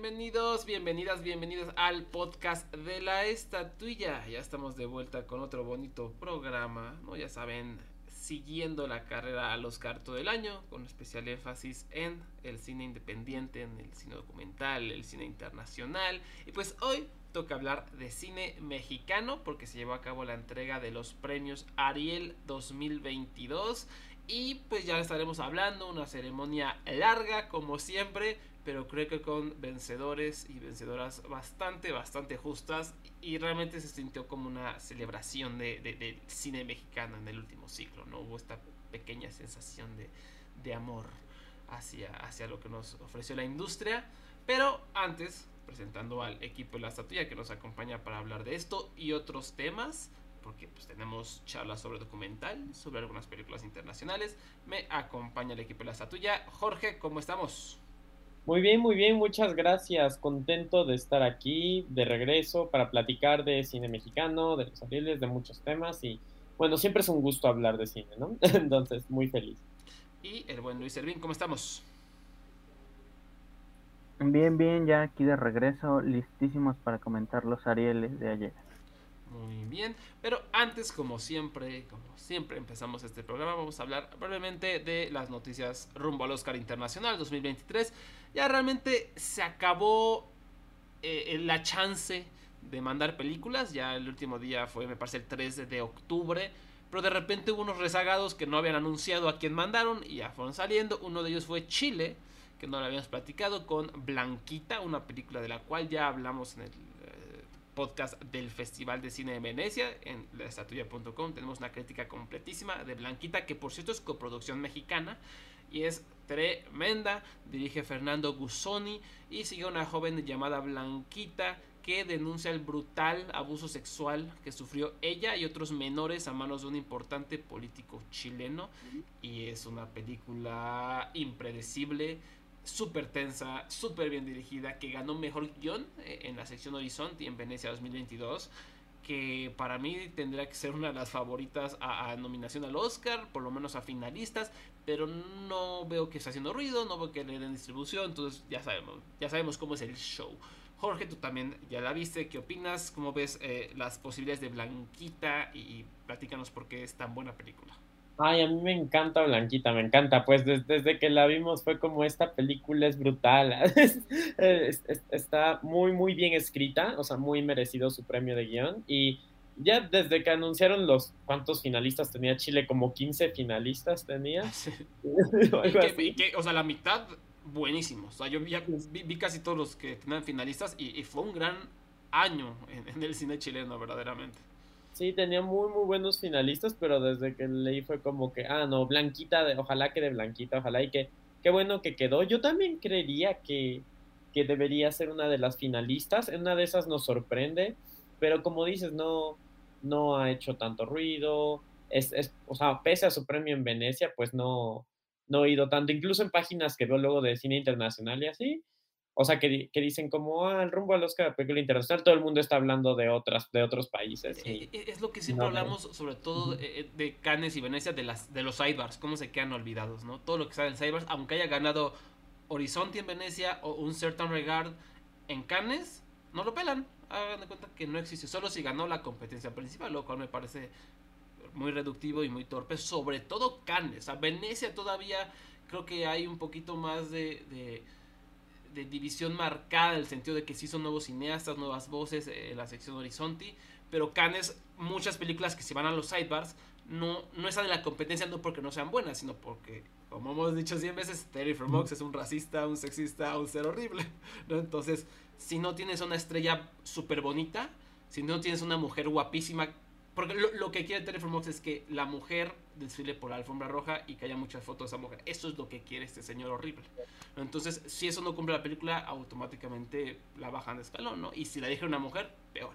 bienvenidos, 0.00 0.66
bienvenidas, 0.66 1.22
bienvenidos 1.22 1.72
al 1.76 2.02
podcast 2.02 2.68
de 2.74 3.00
la 3.00 3.26
estatuilla. 3.26 4.26
Ya 4.26 4.40
estamos 4.40 4.74
de 4.74 4.86
vuelta 4.86 5.24
con 5.24 5.40
otro 5.40 5.62
bonito 5.62 6.12
programa, 6.18 6.98
¿no? 7.04 7.14
Ya 7.14 7.28
saben, 7.28 7.78
siguiendo 8.10 8.88
la 8.88 9.04
carrera 9.04 9.52
al 9.52 9.64
Oscar 9.64 10.02
todo 10.02 10.18
el 10.18 10.26
año, 10.26 10.64
con 10.68 10.84
especial 10.84 11.28
énfasis 11.28 11.86
en 11.92 12.20
el 12.42 12.58
cine 12.58 12.82
independiente, 12.82 13.62
en 13.62 13.78
el 13.78 13.94
cine 13.94 14.16
documental, 14.16 14.90
el 14.90 15.04
cine 15.04 15.26
internacional. 15.26 16.20
Y 16.44 16.50
pues 16.50 16.74
hoy 16.80 17.06
toca 17.30 17.54
hablar 17.54 17.88
de 17.92 18.10
cine 18.10 18.56
mexicano 18.60 19.44
porque 19.44 19.68
se 19.68 19.78
llevó 19.78 19.94
a 19.94 20.00
cabo 20.00 20.24
la 20.24 20.34
entrega 20.34 20.80
de 20.80 20.90
los 20.90 21.14
premios 21.14 21.66
Ariel 21.76 22.34
2022 22.46 23.86
y 24.26 24.56
pues 24.68 24.86
ya 24.86 24.98
estaremos 24.98 25.38
hablando, 25.38 25.88
una 25.88 26.06
ceremonia 26.06 26.80
larga 26.84 27.48
como 27.48 27.78
siempre, 27.78 28.38
pero 28.64 28.88
creo 28.88 29.06
que 29.06 29.20
con 29.20 29.60
vencedores 29.60 30.46
y 30.48 30.58
vencedoras 30.58 31.22
bastante, 31.28 31.92
bastante 31.92 32.36
justas 32.36 32.94
y 33.20 33.38
realmente 33.38 33.80
se 33.80 33.88
sintió 33.88 34.26
como 34.26 34.48
una 34.48 34.80
celebración 34.80 35.58
de, 35.58 35.80
del 35.80 36.20
cine 36.26 36.64
mexicano 36.64 37.16
en 37.18 37.28
el 37.28 37.38
último 37.38 37.68
ciclo, 37.68 38.06
¿no? 38.06 38.20
Hubo 38.20 38.36
esta 38.36 38.58
pequeña 38.90 39.30
sensación 39.30 39.96
de, 39.96 40.08
de 40.62 40.74
amor 40.74 41.06
hacia, 41.68 42.10
hacia 42.26 42.46
lo 42.46 42.58
que 42.58 42.68
nos 42.70 42.94
ofreció 42.94 43.36
la 43.36 43.44
industria, 43.44 44.04
pero 44.46 44.80
antes, 44.94 45.46
presentando 45.66 46.22
al 46.22 46.42
equipo 46.42 46.76
de 46.78 46.82
la 46.82 46.88
estatuilla 46.88 47.28
que 47.28 47.34
nos 47.34 47.50
acompaña 47.50 48.02
para 48.02 48.18
hablar 48.18 48.44
de 48.44 48.54
esto 48.54 48.90
y 48.96 49.12
otros 49.12 49.52
temas, 49.52 50.10
porque 50.42 50.68
pues 50.68 50.86
tenemos 50.86 51.42
charlas 51.46 51.80
sobre 51.80 51.98
documental, 51.98 52.74
sobre 52.74 52.98
algunas 52.98 53.26
películas 53.26 53.64
internacionales. 53.64 54.36
Me 54.66 54.86
acompaña 54.90 55.54
el 55.54 55.60
equipo 55.60 55.78
de 55.78 55.86
la 55.86 55.92
estatuilla. 55.92 56.44
Jorge, 56.52 56.98
¿cómo 56.98 57.18
estamos? 57.18 57.78
Muy 58.46 58.60
bien, 58.60 58.80
muy 58.80 58.94
bien, 58.94 59.16
muchas 59.16 59.54
gracias. 59.54 60.18
Contento 60.18 60.84
de 60.84 60.94
estar 60.94 61.22
aquí 61.22 61.86
de 61.88 62.04
regreso 62.04 62.68
para 62.68 62.90
platicar 62.90 63.44
de 63.44 63.64
cine 63.64 63.88
mexicano, 63.88 64.56
de 64.56 64.66
los 64.66 64.82
aviones, 64.82 65.18
de 65.18 65.26
muchos 65.26 65.60
temas 65.60 66.04
y 66.04 66.20
bueno, 66.58 66.76
siempre 66.76 67.00
es 67.00 67.08
un 67.08 67.20
gusto 67.20 67.48
hablar 67.48 67.78
de 67.78 67.86
cine, 67.86 68.10
¿no? 68.18 68.36
Entonces, 68.40 69.10
muy 69.10 69.28
feliz. 69.28 69.58
Y 70.22 70.44
el 70.48 70.60
buen 70.60 70.78
Luis 70.78 70.92
Servín, 70.92 71.20
¿cómo 71.20 71.32
estamos? 71.32 71.82
Bien, 74.20 74.56
bien, 74.56 74.86
ya 74.86 75.02
aquí 75.02 75.24
de 75.24 75.36
regreso, 75.36 76.00
listísimos 76.00 76.76
para 76.76 76.98
comentar 76.98 77.44
los 77.44 77.66
Arieles 77.66 78.18
de 78.20 78.28
ayer. 78.28 78.52
Muy 79.34 79.64
bien, 79.64 79.96
pero 80.22 80.40
antes, 80.52 80.92
como 80.92 81.18
siempre, 81.18 81.86
como 81.90 82.04
siempre 82.16 82.56
empezamos 82.56 83.02
este 83.02 83.24
programa, 83.24 83.56
vamos 83.56 83.80
a 83.80 83.82
hablar 83.82 84.08
brevemente 84.20 84.78
de 84.78 85.10
las 85.10 85.28
noticias 85.28 85.88
rumbo 85.94 86.22
al 86.22 86.30
Oscar 86.30 86.54
Internacional 86.54 87.18
2023. 87.18 87.92
Ya 88.32 88.46
realmente 88.46 89.10
se 89.16 89.42
acabó 89.42 90.24
eh, 91.02 91.36
la 91.40 91.64
chance 91.64 92.24
de 92.70 92.80
mandar 92.80 93.16
películas, 93.16 93.72
ya 93.72 93.96
el 93.96 94.08
último 94.08 94.38
día 94.38 94.68
fue, 94.68 94.86
me 94.86 94.94
parece, 94.94 95.16
el 95.16 95.26
3 95.26 95.68
de 95.68 95.80
octubre, 95.80 96.52
pero 96.90 97.02
de 97.02 97.10
repente 97.10 97.50
hubo 97.50 97.62
unos 97.62 97.78
rezagados 97.78 98.36
que 98.36 98.46
no 98.46 98.56
habían 98.56 98.76
anunciado 98.76 99.28
a 99.28 99.40
quién 99.40 99.52
mandaron 99.52 100.04
y 100.06 100.16
ya 100.16 100.30
fueron 100.30 100.54
saliendo. 100.54 100.98
Uno 101.02 101.24
de 101.24 101.30
ellos 101.30 101.44
fue 101.44 101.66
Chile, 101.66 102.14
que 102.60 102.68
no 102.68 102.78
lo 102.78 102.86
habíamos 102.86 103.08
platicado, 103.08 103.66
con 103.66 103.90
Blanquita, 103.96 104.80
una 104.80 105.02
película 105.02 105.40
de 105.40 105.48
la 105.48 105.58
cual 105.58 105.88
ya 105.88 106.06
hablamos 106.06 106.54
en 106.54 106.62
el 106.62 106.70
podcast 107.74 108.22
del 108.24 108.50
Festival 108.50 109.02
de 109.02 109.10
Cine 109.10 109.32
de 109.32 109.40
Venecia 109.40 109.96
en 110.02 110.26
laestatuya.com. 110.32 111.34
Tenemos 111.34 111.58
una 111.58 111.72
crítica 111.72 112.08
completísima 112.08 112.84
de 112.84 112.94
Blanquita, 112.94 113.46
que 113.46 113.54
por 113.54 113.72
cierto 113.72 113.92
es 113.92 114.00
coproducción 114.00 114.60
mexicana 114.60 115.18
y 115.70 115.82
es 115.82 116.04
tremenda. 116.26 117.22
Dirige 117.50 117.82
Fernando 117.82 118.34
Gusoni 118.34 119.00
y 119.30 119.44
sigue 119.44 119.66
una 119.66 119.84
joven 119.84 120.24
llamada 120.24 120.60
Blanquita 120.60 121.58
que 121.82 122.04
denuncia 122.04 122.50
el 122.50 122.60
brutal 122.60 123.26
abuso 123.34 123.68
sexual 123.68 124.32
que 124.42 124.52
sufrió 124.52 124.94
ella 125.02 125.36
y 125.36 125.44
otros 125.44 125.70
menores 125.70 126.26
a 126.28 126.32
manos 126.32 126.62
de 126.62 126.68
un 126.68 126.76
importante 126.76 127.38
político 127.38 128.02
chileno. 128.10 128.70
Y 129.20 129.46
es 129.46 129.66
una 129.66 129.86
película 129.86 131.10
impredecible 131.12 132.20
súper 132.64 133.06
tensa, 133.06 133.68
súper 133.68 134.10
bien 134.10 134.24
dirigida, 134.24 134.78
que 134.78 134.90
ganó 134.90 135.14
mejor 135.14 135.48
guion 135.60 135.86
eh, 135.98 136.20
en 136.22 136.36
la 136.36 136.46
sección 136.46 136.74
Horizonte 136.74 137.26
en 137.26 137.36
Venecia 137.36 137.70
2022, 137.70 138.50
que 139.02 139.52
para 139.56 139.78
mí 139.78 140.10
tendría 140.16 140.48
que 140.48 140.54
ser 140.54 140.72
una 140.72 140.88
de 140.88 140.94
las 140.94 141.10
favoritas 141.10 141.76
a, 141.80 142.16
nominación 142.16 142.64
al 142.64 142.74
Oscar, 142.74 143.28
por 143.32 143.42
lo 143.42 143.50
menos 143.50 143.76
a 143.76 143.82
finalistas, 143.82 144.50
pero 144.86 145.06
no 145.06 145.86
veo 145.86 146.08
que 146.08 146.18
está 146.18 146.30
haciendo 146.30 146.52
ruido, 146.52 146.84
no 146.86 146.98
veo 146.98 147.12
que 147.12 147.22
le 147.22 147.38
den 147.38 147.52
distribución, 147.52 148.06
entonces 148.06 148.44
ya 148.48 148.62
sabemos, 148.62 148.96
ya 149.20 149.28
sabemos 149.28 149.58
cómo 149.58 149.74
es 149.74 149.82
el 149.82 149.96
show. 149.96 150.30
Jorge, 150.78 151.06
tú 151.06 151.16
también 151.16 151.56
ya 151.70 151.80
la 151.80 151.92
viste, 151.92 152.28
¿qué 152.28 152.38
opinas? 152.38 152.90
¿Cómo 152.90 153.12
ves 153.12 153.38
eh, 153.40 153.72
las 153.76 153.98
posibilidades 153.98 154.40
de 154.40 154.48
Blanquita? 154.48 155.50
Y, 155.54 155.58
y 155.58 155.86
platícanos 156.06 156.50
por 156.50 156.66
qué 156.66 156.82
es 156.82 156.94
tan 156.94 157.14
buena 157.14 157.32
película. 157.32 157.74
Ay, 158.16 158.42
a 158.42 158.48
mí 158.48 158.60
me 158.62 158.72
encanta 158.72 159.22
Blanquita, 159.22 159.72
me 159.72 159.80
encanta. 159.80 160.24
Pues 160.24 160.44
desde, 160.44 160.98
que 160.98 161.10
la 161.10 161.26
vimos 161.26 161.64
fue 161.64 161.78
como 161.78 162.04
esta 162.04 162.32
película 162.32 162.86
es 162.86 162.98
brutal. 162.98 163.52
está 165.10 165.58
muy, 165.62 165.92
muy 165.92 166.14
bien 166.14 166.32
escrita, 166.32 166.94
o 166.96 167.04
sea, 167.04 167.16
muy 167.16 167.42
merecido 167.42 167.90
su 167.90 168.04
premio 168.04 168.36
de 168.36 168.46
guion. 168.46 168.84
Y 168.86 169.20
ya 169.56 169.80
desde 169.80 170.22
que 170.22 170.30
anunciaron 170.30 170.86
los 170.86 171.12
cuántos 171.24 171.60
finalistas 171.62 172.12
tenía 172.12 172.36
Chile, 172.36 172.66
como 172.66 172.94
15 172.94 173.30
finalistas 173.30 174.06
tenía. 174.06 174.44
o 176.36 176.42
sea, 176.42 176.52
la 176.52 176.62
mitad 176.62 177.08
buenísimos. 177.44 178.14
O 178.14 178.18
sea, 178.18 178.28
yo 178.28 178.38
vi, 178.40 179.18
casi 179.18 179.40
todos 179.40 179.58
los 179.58 179.74
que 179.74 179.96
tenían 179.96 180.22
finalistas 180.22 180.76
y, 180.78 181.02
fue 181.02 181.22
un 181.22 181.32
gran 181.32 181.56
año 182.12 182.54
en 182.68 183.02
el 183.02 183.14
cine 183.16 183.40
chileno, 183.40 183.76
verdaderamente. 183.76 184.38
Sí, 184.94 185.12
tenía 185.12 185.42
muy, 185.42 185.72
muy 185.72 185.84
buenos 185.86 186.20
finalistas, 186.20 186.76
pero 186.78 187.00
desde 187.00 187.34
que 187.34 187.48
leí 187.48 187.82
fue 187.82 188.00
como 188.00 188.32
que, 188.32 188.46
ah, 188.46 188.66
no, 188.68 188.86
Blanquita, 188.86 189.42
de, 189.42 189.58
ojalá 189.58 189.92
que 189.92 190.00
de 190.00 190.10
Blanquita, 190.10 190.58
ojalá 190.58 190.84
y 190.84 190.90
que, 190.90 191.10
qué 191.42 191.50
bueno 191.50 191.82
que 191.82 191.96
quedó. 191.96 192.22
Yo 192.22 192.40
también 192.40 192.78
creería 192.78 193.40
que, 193.40 193.82
que 194.32 194.44
debería 194.44 194.92
ser 194.92 195.10
una 195.10 195.28
de 195.28 195.38
las 195.38 195.56
finalistas, 195.56 196.28
en 196.28 196.42
una 196.42 196.54
de 196.54 196.62
esas 196.62 196.86
nos 196.86 197.06
sorprende, 197.06 197.74
pero 198.20 198.44
como 198.44 198.64
dices, 198.64 198.92
no, 198.92 199.36
no 199.82 200.16
ha 200.16 200.30
hecho 200.30 200.54
tanto 200.54 200.86
ruido, 200.86 201.60
es, 201.90 202.12
es, 202.12 202.32
o 202.46 202.54
sea, 202.54 202.80
pese 202.84 203.06
a 203.06 203.10
su 203.10 203.26
premio 203.26 203.56
en 203.56 203.64
Venecia, 203.64 204.12
pues 204.14 204.32
no, 204.32 204.86
no 205.26 205.44
he 205.44 205.50
ido 205.50 205.68
tanto, 205.68 205.90
incluso 205.90 206.22
en 206.22 206.30
páginas 206.30 206.76
que 206.76 206.86
veo 206.86 206.98
luego 206.98 207.20
de 207.20 207.36
cine 207.36 207.56
internacional 207.56 208.22
y 208.22 208.28
así, 208.28 208.62
o 209.16 209.24
sea, 209.24 209.38
que, 209.38 209.70
que 209.72 209.80
dicen 209.80 210.10
como, 210.10 210.48
ah, 210.48 210.62
el 210.64 210.72
rumbo 210.72 210.92
al 210.92 211.04
Oscar 211.04 211.36
película 211.36 211.60
internacional, 211.60 212.02
todo 212.02 212.14
el 212.14 212.20
mundo 212.20 212.40
está 212.40 212.56
hablando 212.56 212.96
de 212.96 213.08
otras, 213.08 213.50
de 213.52 213.62
otros 213.62 213.88
países. 213.88 214.38
Eh, 214.44 214.68
eh, 214.72 214.84
es 214.88 215.00
lo 215.00 215.12
que 215.12 215.22
siempre 215.22 215.46
hablamos, 215.46 215.82
sobre 215.92 216.16
todo 216.16 216.56
eh, 216.58 216.90
de 216.96 217.14
Cannes 217.16 217.54
y 217.54 217.60
Venecia, 217.60 217.92
de 217.92 218.02
las, 218.02 218.32
de 218.32 218.42
los 218.42 218.56
sidebars, 218.56 218.98
cómo 218.98 219.16
se 219.16 219.30
quedan 219.30 219.52
olvidados, 219.52 220.02
¿no? 220.02 220.18
Todo 220.18 220.38
lo 220.38 220.48
que 220.48 220.54
sale 220.54 220.70
en 220.70 220.76
sidebars, 220.76 221.06
aunque 221.08 221.36
haya 221.36 221.46
ganado 221.46 221.94
Horizonte 222.48 222.98
en 222.98 223.06
Venecia 223.06 223.60
o 223.62 223.74
un 223.74 223.94
Certain 223.94 224.30
Regard 224.30 224.72
en 225.28 225.44
Cannes, 225.44 226.02
no 226.32 226.42
lo 226.42 226.52
pelan. 226.52 226.84
Hagan 227.08 227.40
de 227.40 227.46
cuenta 227.46 227.68
que 227.76 227.86
no 227.86 228.00
existe, 228.00 228.26
solo 228.26 228.50
si 228.50 228.62
ganó 228.62 228.88
la 228.88 229.02
competencia 229.02 229.54
principal, 229.54 229.92
lo 229.92 230.04
cual 230.04 230.18
me 230.18 230.26
parece 230.26 230.70
muy 231.52 231.70
reductivo 231.70 232.24
y 232.24 232.28
muy 232.28 232.44
torpe, 232.44 232.76
sobre 232.76 233.20
todo 233.20 233.60
Cannes. 233.64 234.08
A 234.08 234.16
Venecia 234.16 234.74
todavía 234.74 235.32
creo 235.68 235.86
que 235.86 236.06
hay 236.06 236.26
un 236.26 236.38
poquito 236.38 236.74
más 236.74 237.12
de 237.12 237.44
de 237.50 237.84
división 238.74 239.36
marcada 239.36 239.92
en 239.92 239.98
el 240.00 240.06
sentido 240.06 240.34
de 240.34 240.44
que 240.44 240.54
sí 240.54 240.66
son 240.66 240.82
nuevos 240.82 241.04
cineastas, 241.04 241.56
nuevas 241.56 241.88
voces 241.88 242.26
en 242.26 242.56
la 242.56 242.66
sección 242.66 242.96
Horizonte, 242.96 243.54
pero 243.90 244.12
Cannes, 244.12 244.60
muchas 244.76 245.16
películas 245.16 245.54
que 245.54 245.62
se 245.62 245.74
van 245.74 245.86
a 245.86 245.92
los 245.92 246.06
sidebars, 246.06 246.56
no, 246.88 247.22
no 247.36 247.48
están 247.48 247.64
en 247.64 247.70
la 247.70 247.82
competencia 247.82 248.26
no 248.26 248.42
porque 248.42 248.60
no 248.60 248.72
sean 248.72 248.90
buenas, 248.90 249.18
sino 249.18 249.34
porque, 249.34 249.84
como 250.08 250.32
hemos 250.32 250.54
dicho 250.56 250.78
100 250.78 250.96
veces, 250.96 251.26
Terry 251.32 251.54
Fox 251.54 251.92
es 251.92 252.00
un 252.00 252.12
racista, 252.12 252.66
un 252.66 252.76
sexista, 252.76 253.38
un 253.38 253.48
ser 253.48 253.66
horrible. 253.66 254.06
Entonces, 254.48 255.06
si 255.38 255.58
no 255.58 255.74
tienes 255.74 256.00
una 256.00 256.16
estrella 256.16 256.68
súper 256.82 257.20
bonita, 257.20 257.70
si 258.08 258.22
no 258.22 258.40
tienes 258.40 258.62
una 258.62 258.76
mujer 258.76 259.08
guapísima 259.08 259.70
porque 260.14 260.34
lo, 260.34 260.70
que 260.70 260.84
quiere 260.84 261.18
Fox 261.18 261.48
es 261.48 261.60
que 261.60 261.84
la 261.88 262.04
mujer 262.04 262.54
desfile 262.76 263.14
por 263.14 263.30
la 263.30 263.36
alfombra 263.36 263.66
roja 263.66 264.02
y 264.06 264.14
que 264.14 264.26
haya 264.26 264.36
muchas 264.36 264.62
fotos 264.62 264.90
de 264.90 264.96
esa 264.96 265.02
mujer. 265.02 265.20
Eso 265.26 265.48
es 265.48 265.58
lo 265.58 265.68
que 265.68 265.82
quiere 265.82 266.04
este 266.04 266.22
señor 266.22 266.50
horrible. 266.50 266.84
Entonces, 267.36 267.82
si 267.86 268.06
eso 268.06 268.20
no 268.20 268.34
cumple 268.34 268.54
la 268.54 268.62
película, 268.62 268.98
automáticamente 268.98 270.20
la 270.38 270.50
bajan 270.50 270.76
de 270.76 270.82
escalón, 270.82 271.20
¿no? 271.20 271.32
Y 271.34 271.46
si 271.46 271.60
la 271.60 271.66
deja 271.66 271.86
una 271.86 271.98
mujer, 271.98 272.32
peor, 272.52 272.72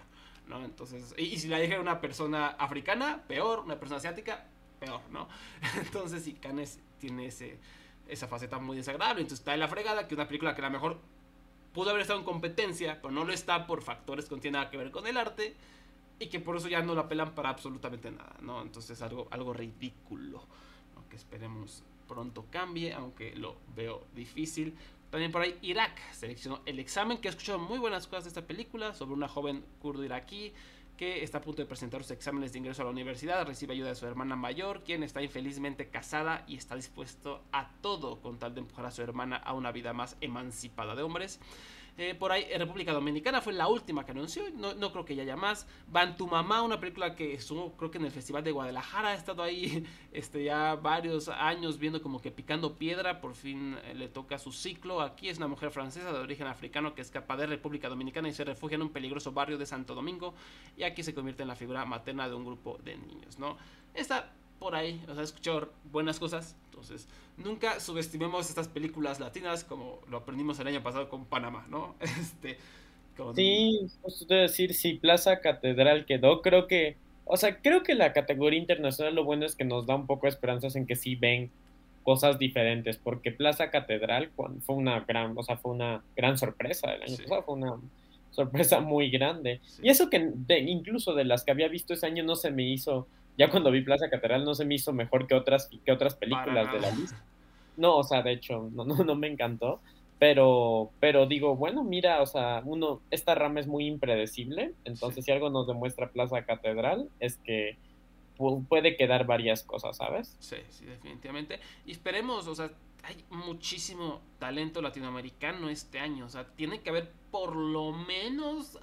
¿no? 0.48 0.62
Entonces, 0.64 1.14
y, 1.16 1.38
si 1.38 1.48
la 1.48 1.58
deja 1.58 1.80
una 1.80 2.00
persona 2.00 2.48
africana, 2.48 3.24
peor, 3.26 3.60
una 3.60 3.78
persona 3.78 3.96
asiática, 3.96 4.46
peor, 4.78 5.00
¿no? 5.10 5.28
Entonces, 5.78 6.24
si 6.24 6.34
Canes 6.34 6.78
tiene 6.98 7.26
ese, 7.26 7.58
esa 8.06 8.28
faceta 8.28 8.58
muy 8.58 8.76
desagradable, 8.76 9.22
entonces 9.22 9.40
está 9.40 9.54
en 9.54 9.60
la 9.60 9.68
fregada 9.68 10.06
que 10.06 10.14
una 10.14 10.26
película 10.26 10.54
que 10.54 10.60
a 10.60 10.64
lo 10.66 10.70
mejor 10.70 10.98
pudo 11.72 11.90
haber 11.90 12.02
estado 12.02 12.18
en 12.18 12.24
competencia, 12.26 13.00
pero 13.00 13.12
no 13.12 13.24
lo 13.24 13.32
está 13.32 13.66
por 13.66 13.80
factores 13.80 14.28
que 14.28 14.34
no 14.34 14.40
tienen 14.40 14.60
nada 14.60 14.70
que 14.70 14.76
ver 14.76 14.90
con 14.90 15.06
el 15.06 15.16
arte 15.16 15.56
y 16.20 16.28
que 16.28 16.38
por 16.38 16.56
eso 16.56 16.68
ya 16.68 16.82
no 16.82 16.94
la 16.94 17.02
apelan 17.02 17.34
para 17.34 17.48
absolutamente 17.48 18.10
nada, 18.10 18.36
¿no? 18.42 18.62
Entonces 18.62 19.00
algo, 19.02 19.26
algo 19.30 19.52
ridículo, 19.52 20.44
que 21.08 21.16
esperemos 21.16 21.82
pronto 22.06 22.46
cambie, 22.50 22.92
aunque 22.92 23.34
lo 23.34 23.56
veo 23.74 24.04
difícil. 24.14 24.74
También 25.10 25.32
por 25.32 25.42
ahí 25.42 25.58
Irak 25.62 25.98
seleccionó 26.12 26.60
El 26.66 26.78
examen, 26.78 27.18
que 27.18 27.28
he 27.28 27.30
escuchado 27.30 27.58
muy 27.58 27.78
buenas 27.78 28.06
cosas 28.06 28.24
de 28.24 28.28
esta 28.28 28.46
película 28.46 28.94
sobre 28.94 29.14
una 29.14 29.26
joven 29.26 29.64
kurdo 29.80 30.04
iraquí 30.04 30.52
que 30.96 31.24
está 31.24 31.38
a 31.38 31.40
punto 31.40 31.62
de 31.62 31.66
presentar 31.66 32.02
sus 32.02 32.10
exámenes 32.10 32.52
de 32.52 32.58
ingreso 32.58 32.82
a 32.82 32.84
la 32.84 32.90
universidad, 32.90 33.46
recibe 33.46 33.72
ayuda 33.72 33.88
de 33.88 33.94
su 33.94 34.06
hermana 34.06 34.36
mayor, 34.36 34.82
quien 34.84 35.02
está 35.02 35.22
infelizmente 35.22 35.88
casada 35.88 36.44
y 36.46 36.56
está 36.56 36.76
dispuesto 36.76 37.42
a 37.52 37.70
todo 37.80 38.20
con 38.20 38.38
tal 38.38 38.54
de 38.54 38.60
empujar 38.60 38.84
a 38.84 38.90
su 38.90 39.00
hermana 39.00 39.36
a 39.36 39.54
una 39.54 39.72
vida 39.72 39.94
más 39.94 40.18
emancipada 40.20 40.94
de 40.94 41.02
hombres. 41.02 41.40
Eh, 41.98 42.14
por 42.14 42.32
ahí, 42.32 42.46
República 42.56 42.92
Dominicana 42.92 43.40
fue 43.40 43.52
la 43.52 43.68
última 43.68 44.04
que 44.04 44.12
anunció. 44.12 44.42
No, 44.54 44.74
no 44.74 44.92
creo 44.92 45.04
que 45.04 45.20
haya 45.20 45.36
más. 45.36 45.66
Van 45.88 46.16
tu 46.16 46.26
mamá, 46.26 46.62
una 46.62 46.80
película 46.80 47.14
que 47.14 47.34
estuvo, 47.34 47.72
creo 47.76 47.90
que 47.90 47.98
en 47.98 48.04
el 48.04 48.10
Festival 48.10 48.44
de 48.44 48.52
Guadalajara. 48.52 49.08
Ha 49.08 49.14
estado 49.14 49.42
ahí 49.42 49.84
este, 50.12 50.44
ya 50.44 50.74
varios 50.76 51.28
años 51.28 51.78
viendo 51.78 52.02
como 52.02 52.20
que 52.20 52.30
picando 52.30 52.76
piedra. 52.76 53.20
Por 53.20 53.34
fin 53.34 53.76
eh, 53.84 53.94
le 53.94 54.08
toca 54.08 54.38
su 54.38 54.52
ciclo. 54.52 55.00
Aquí 55.00 55.28
es 55.28 55.38
una 55.38 55.48
mujer 55.48 55.70
francesa 55.70 56.12
de 56.12 56.18
origen 56.18 56.46
africano 56.46 56.94
que 56.94 57.02
escapa 57.02 57.36
de 57.36 57.46
República 57.46 57.88
Dominicana 57.88 58.28
y 58.28 58.32
se 58.32 58.44
refugia 58.44 58.76
en 58.76 58.82
un 58.82 58.90
peligroso 58.90 59.32
barrio 59.32 59.58
de 59.58 59.66
Santo 59.66 59.94
Domingo. 59.94 60.34
Y 60.76 60.84
aquí 60.84 61.02
se 61.02 61.14
convierte 61.14 61.42
en 61.42 61.48
la 61.48 61.56
figura 61.56 61.84
materna 61.84 62.28
de 62.28 62.34
un 62.34 62.44
grupo 62.44 62.78
de 62.82 62.96
niños, 62.96 63.38
¿no? 63.38 63.56
Esta 63.94 64.32
por 64.60 64.76
ahí, 64.76 65.02
o 65.08 65.14
sea, 65.14 65.24
escuchado 65.24 65.72
buenas 65.90 66.20
cosas. 66.20 66.54
Entonces, 66.66 67.08
nunca 67.36 67.80
subestimemos 67.80 68.48
estas 68.48 68.68
películas 68.68 69.18
latinas 69.18 69.64
como 69.64 69.98
lo 70.08 70.18
aprendimos 70.18 70.60
el 70.60 70.68
año 70.68 70.82
pasado 70.82 71.08
con 71.08 71.24
Panamá, 71.24 71.66
¿no? 71.68 71.96
Este, 72.20 72.58
Sí, 73.34 73.90
justo 74.02 74.26
te 74.26 74.34
decir, 74.34 74.74
si 74.74 74.94
Plaza 74.94 75.40
Catedral 75.40 76.06
quedó, 76.06 76.42
creo 76.42 76.66
que, 76.66 76.96
o 77.24 77.36
sea, 77.36 77.60
creo 77.60 77.82
que 77.82 77.94
la 77.94 78.12
categoría 78.12 78.58
internacional 78.58 79.14
lo 79.14 79.24
bueno 79.24 79.44
es 79.44 79.56
que 79.56 79.64
nos 79.64 79.86
da 79.86 79.94
un 79.94 80.06
poco 80.06 80.22
de 80.26 80.30
esperanzas 80.30 80.74
en 80.76 80.86
que 80.86 80.96
sí 80.96 81.16
ven 81.16 81.50
cosas 82.02 82.38
diferentes, 82.38 82.96
porque 82.96 83.30
Plaza 83.30 83.70
Catedral 83.70 84.30
fue 84.34 84.74
una 84.74 85.00
gran, 85.00 85.36
o 85.36 85.42
sea, 85.42 85.56
fue 85.56 85.72
una 85.72 86.02
gran 86.16 86.38
sorpresa 86.38 86.94
el 86.94 87.02
año 87.02 87.16
pasado, 87.18 87.42
fue 87.42 87.54
una 87.54 87.76
sorpresa 88.30 88.80
muy 88.80 89.10
grande. 89.10 89.60
Y 89.82 89.90
eso 89.90 90.08
que 90.08 90.32
incluso 90.66 91.14
de 91.14 91.24
las 91.24 91.44
que 91.44 91.50
había 91.50 91.68
visto 91.68 91.92
ese 91.92 92.06
año 92.06 92.24
no 92.24 92.36
se 92.36 92.50
me 92.50 92.62
hizo 92.62 93.06
ya 93.40 93.48
cuando 93.48 93.70
vi 93.70 93.80
Plaza 93.80 94.10
Catedral 94.10 94.44
no 94.44 94.54
se 94.54 94.66
me 94.66 94.74
hizo 94.74 94.92
mejor 94.92 95.26
que 95.26 95.34
otras, 95.34 95.70
que 95.82 95.92
otras 95.92 96.14
películas 96.14 96.70
de 96.70 96.78
la 96.78 96.90
lista. 96.90 97.24
No, 97.78 97.96
o 97.96 98.04
sea, 98.04 98.20
de 98.20 98.32
hecho, 98.32 98.68
no, 98.74 98.84
no, 98.84 99.02
no 99.02 99.14
me 99.14 99.28
encantó. 99.28 99.80
Pero, 100.18 100.90
pero 101.00 101.24
digo, 101.24 101.56
bueno, 101.56 101.82
mira, 101.82 102.20
o 102.20 102.26
sea, 102.26 102.60
uno, 102.66 103.00
esta 103.10 103.34
rama 103.34 103.60
es 103.60 103.66
muy 103.66 103.86
impredecible. 103.86 104.74
Entonces, 104.84 105.24
si 105.24 105.32
algo 105.32 105.48
nos 105.48 105.66
demuestra 105.66 106.10
Plaza 106.10 106.44
Catedral, 106.44 107.08
es 107.18 107.38
que 107.38 107.78
puede 108.68 108.98
quedar 108.98 109.24
varias 109.24 109.62
cosas, 109.62 109.96
¿sabes? 109.96 110.36
Sí, 110.38 110.56
sí, 110.68 110.84
definitivamente. 110.84 111.60
Y 111.86 111.92
esperemos, 111.92 112.46
o 112.46 112.54
sea, 112.54 112.70
hay 113.04 113.24
muchísimo 113.30 114.20
talento 114.38 114.82
latinoamericano 114.82 115.70
este 115.70 115.98
año. 115.98 116.26
O 116.26 116.28
sea, 116.28 116.44
tiene 116.44 116.80
que 116.80 116.90
haber 116.90 117.10
por 117.30 117.56
lo 117.56 117.92
menos 117.92 118.78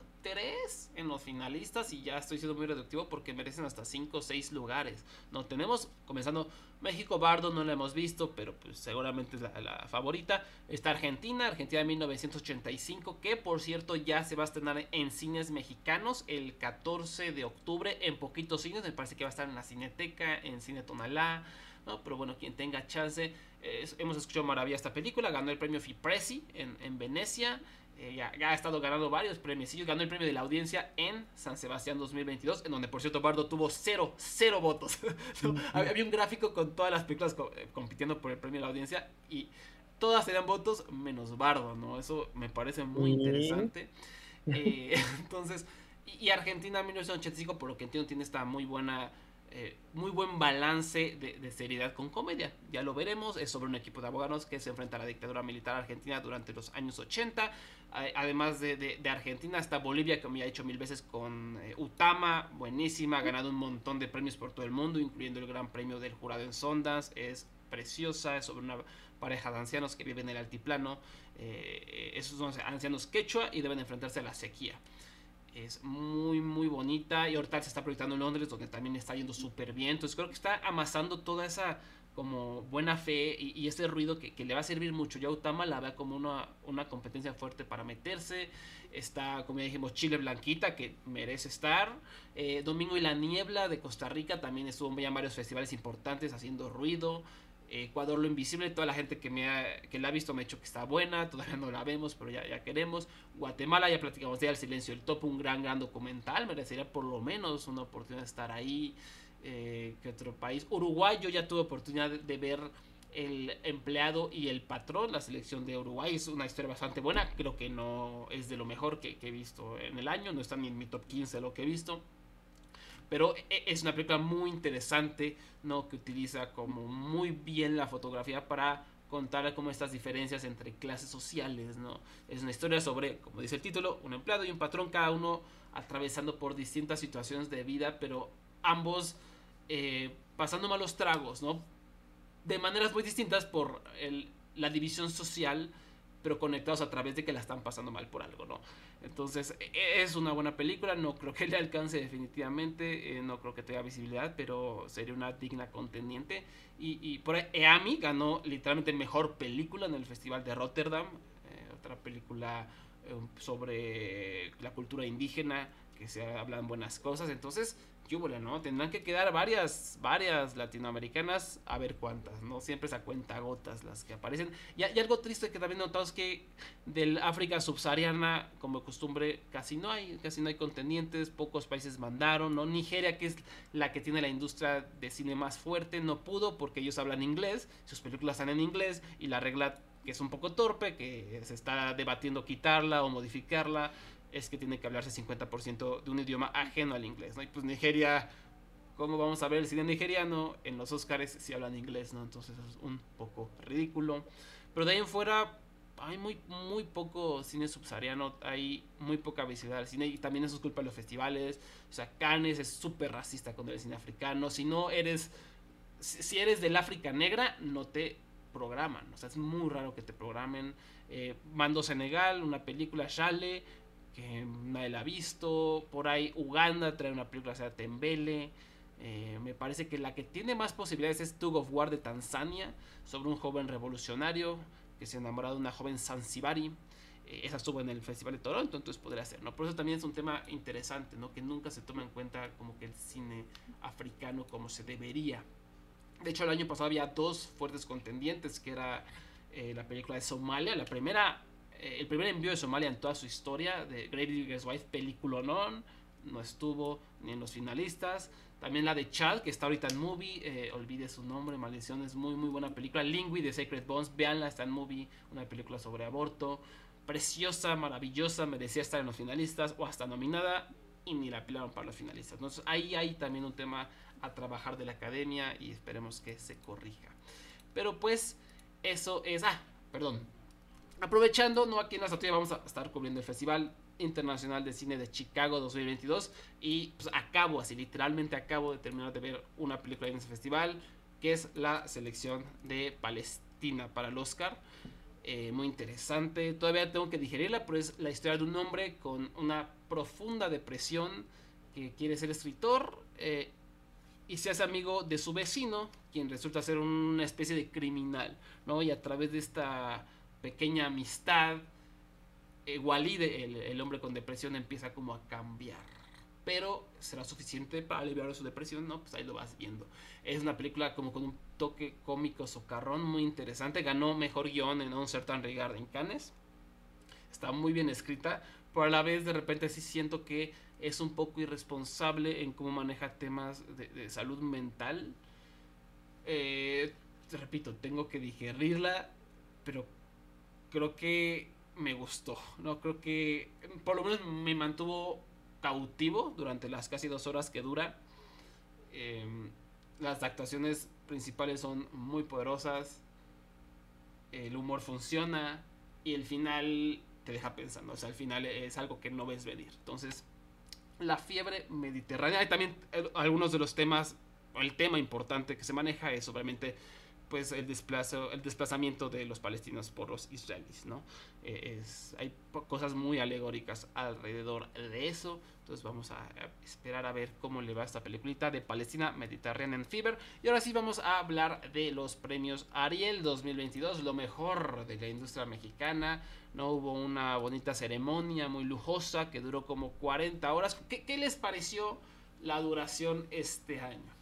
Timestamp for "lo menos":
107.04-107.68, 343.96-344.26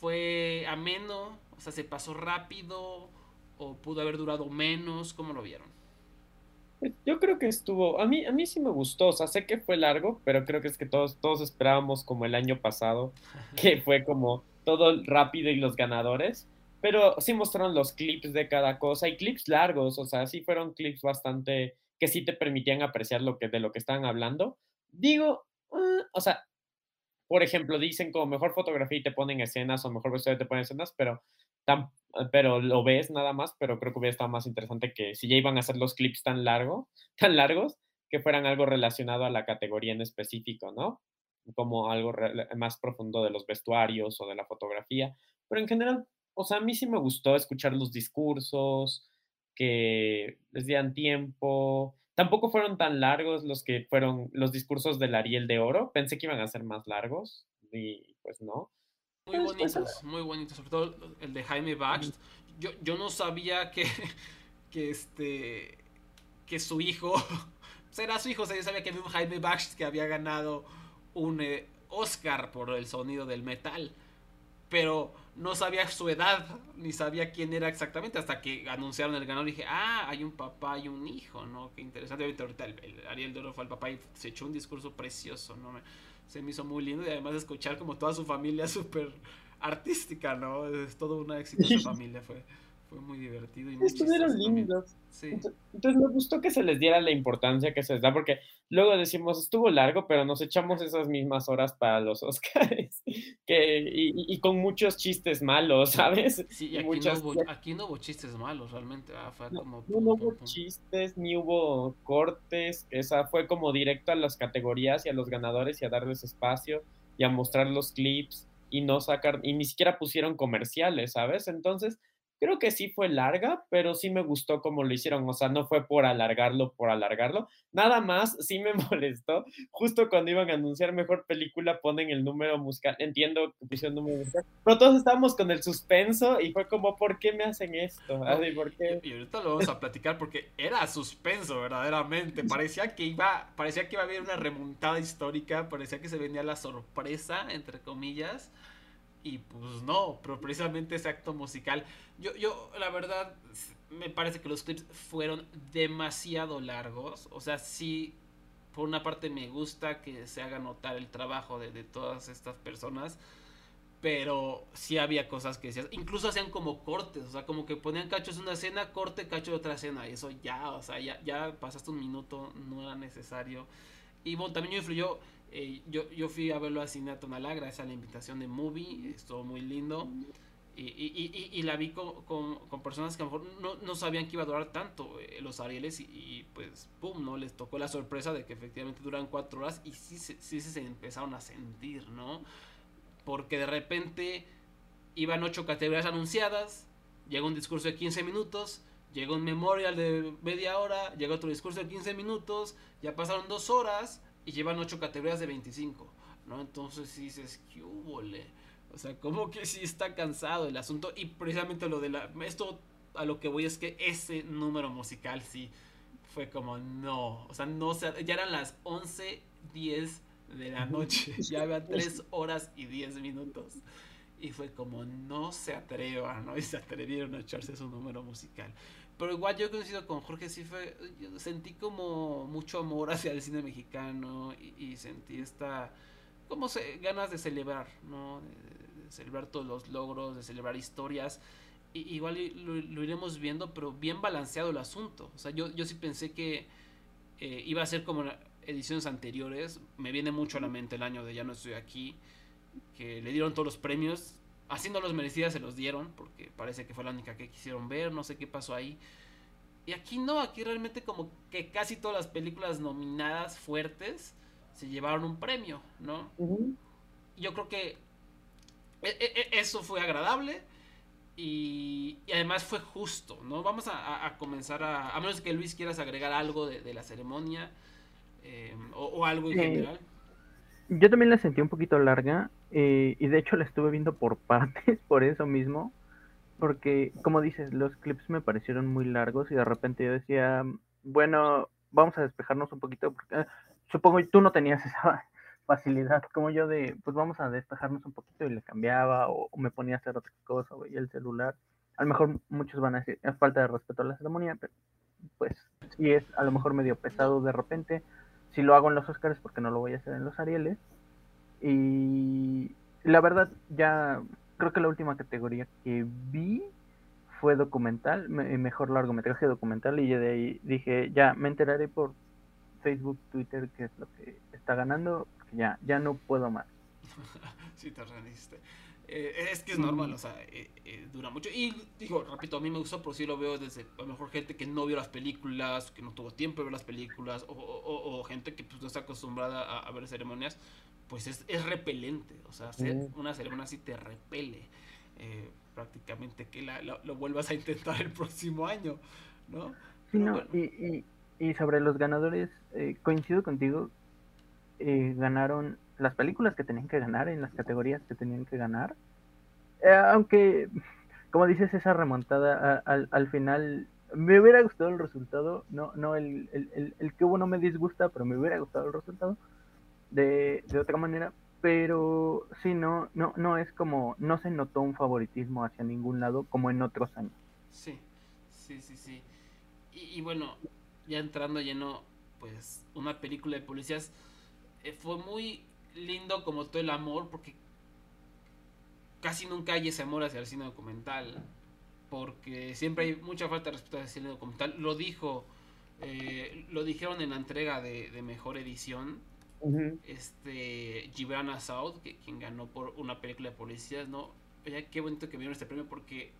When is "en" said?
39.92-40.00, 45.60-45.68, 279.52-279.58, 308.88-308.94, 310.14-310.24, 357.28-357.40, 376.70-376.82, 397.20-397.30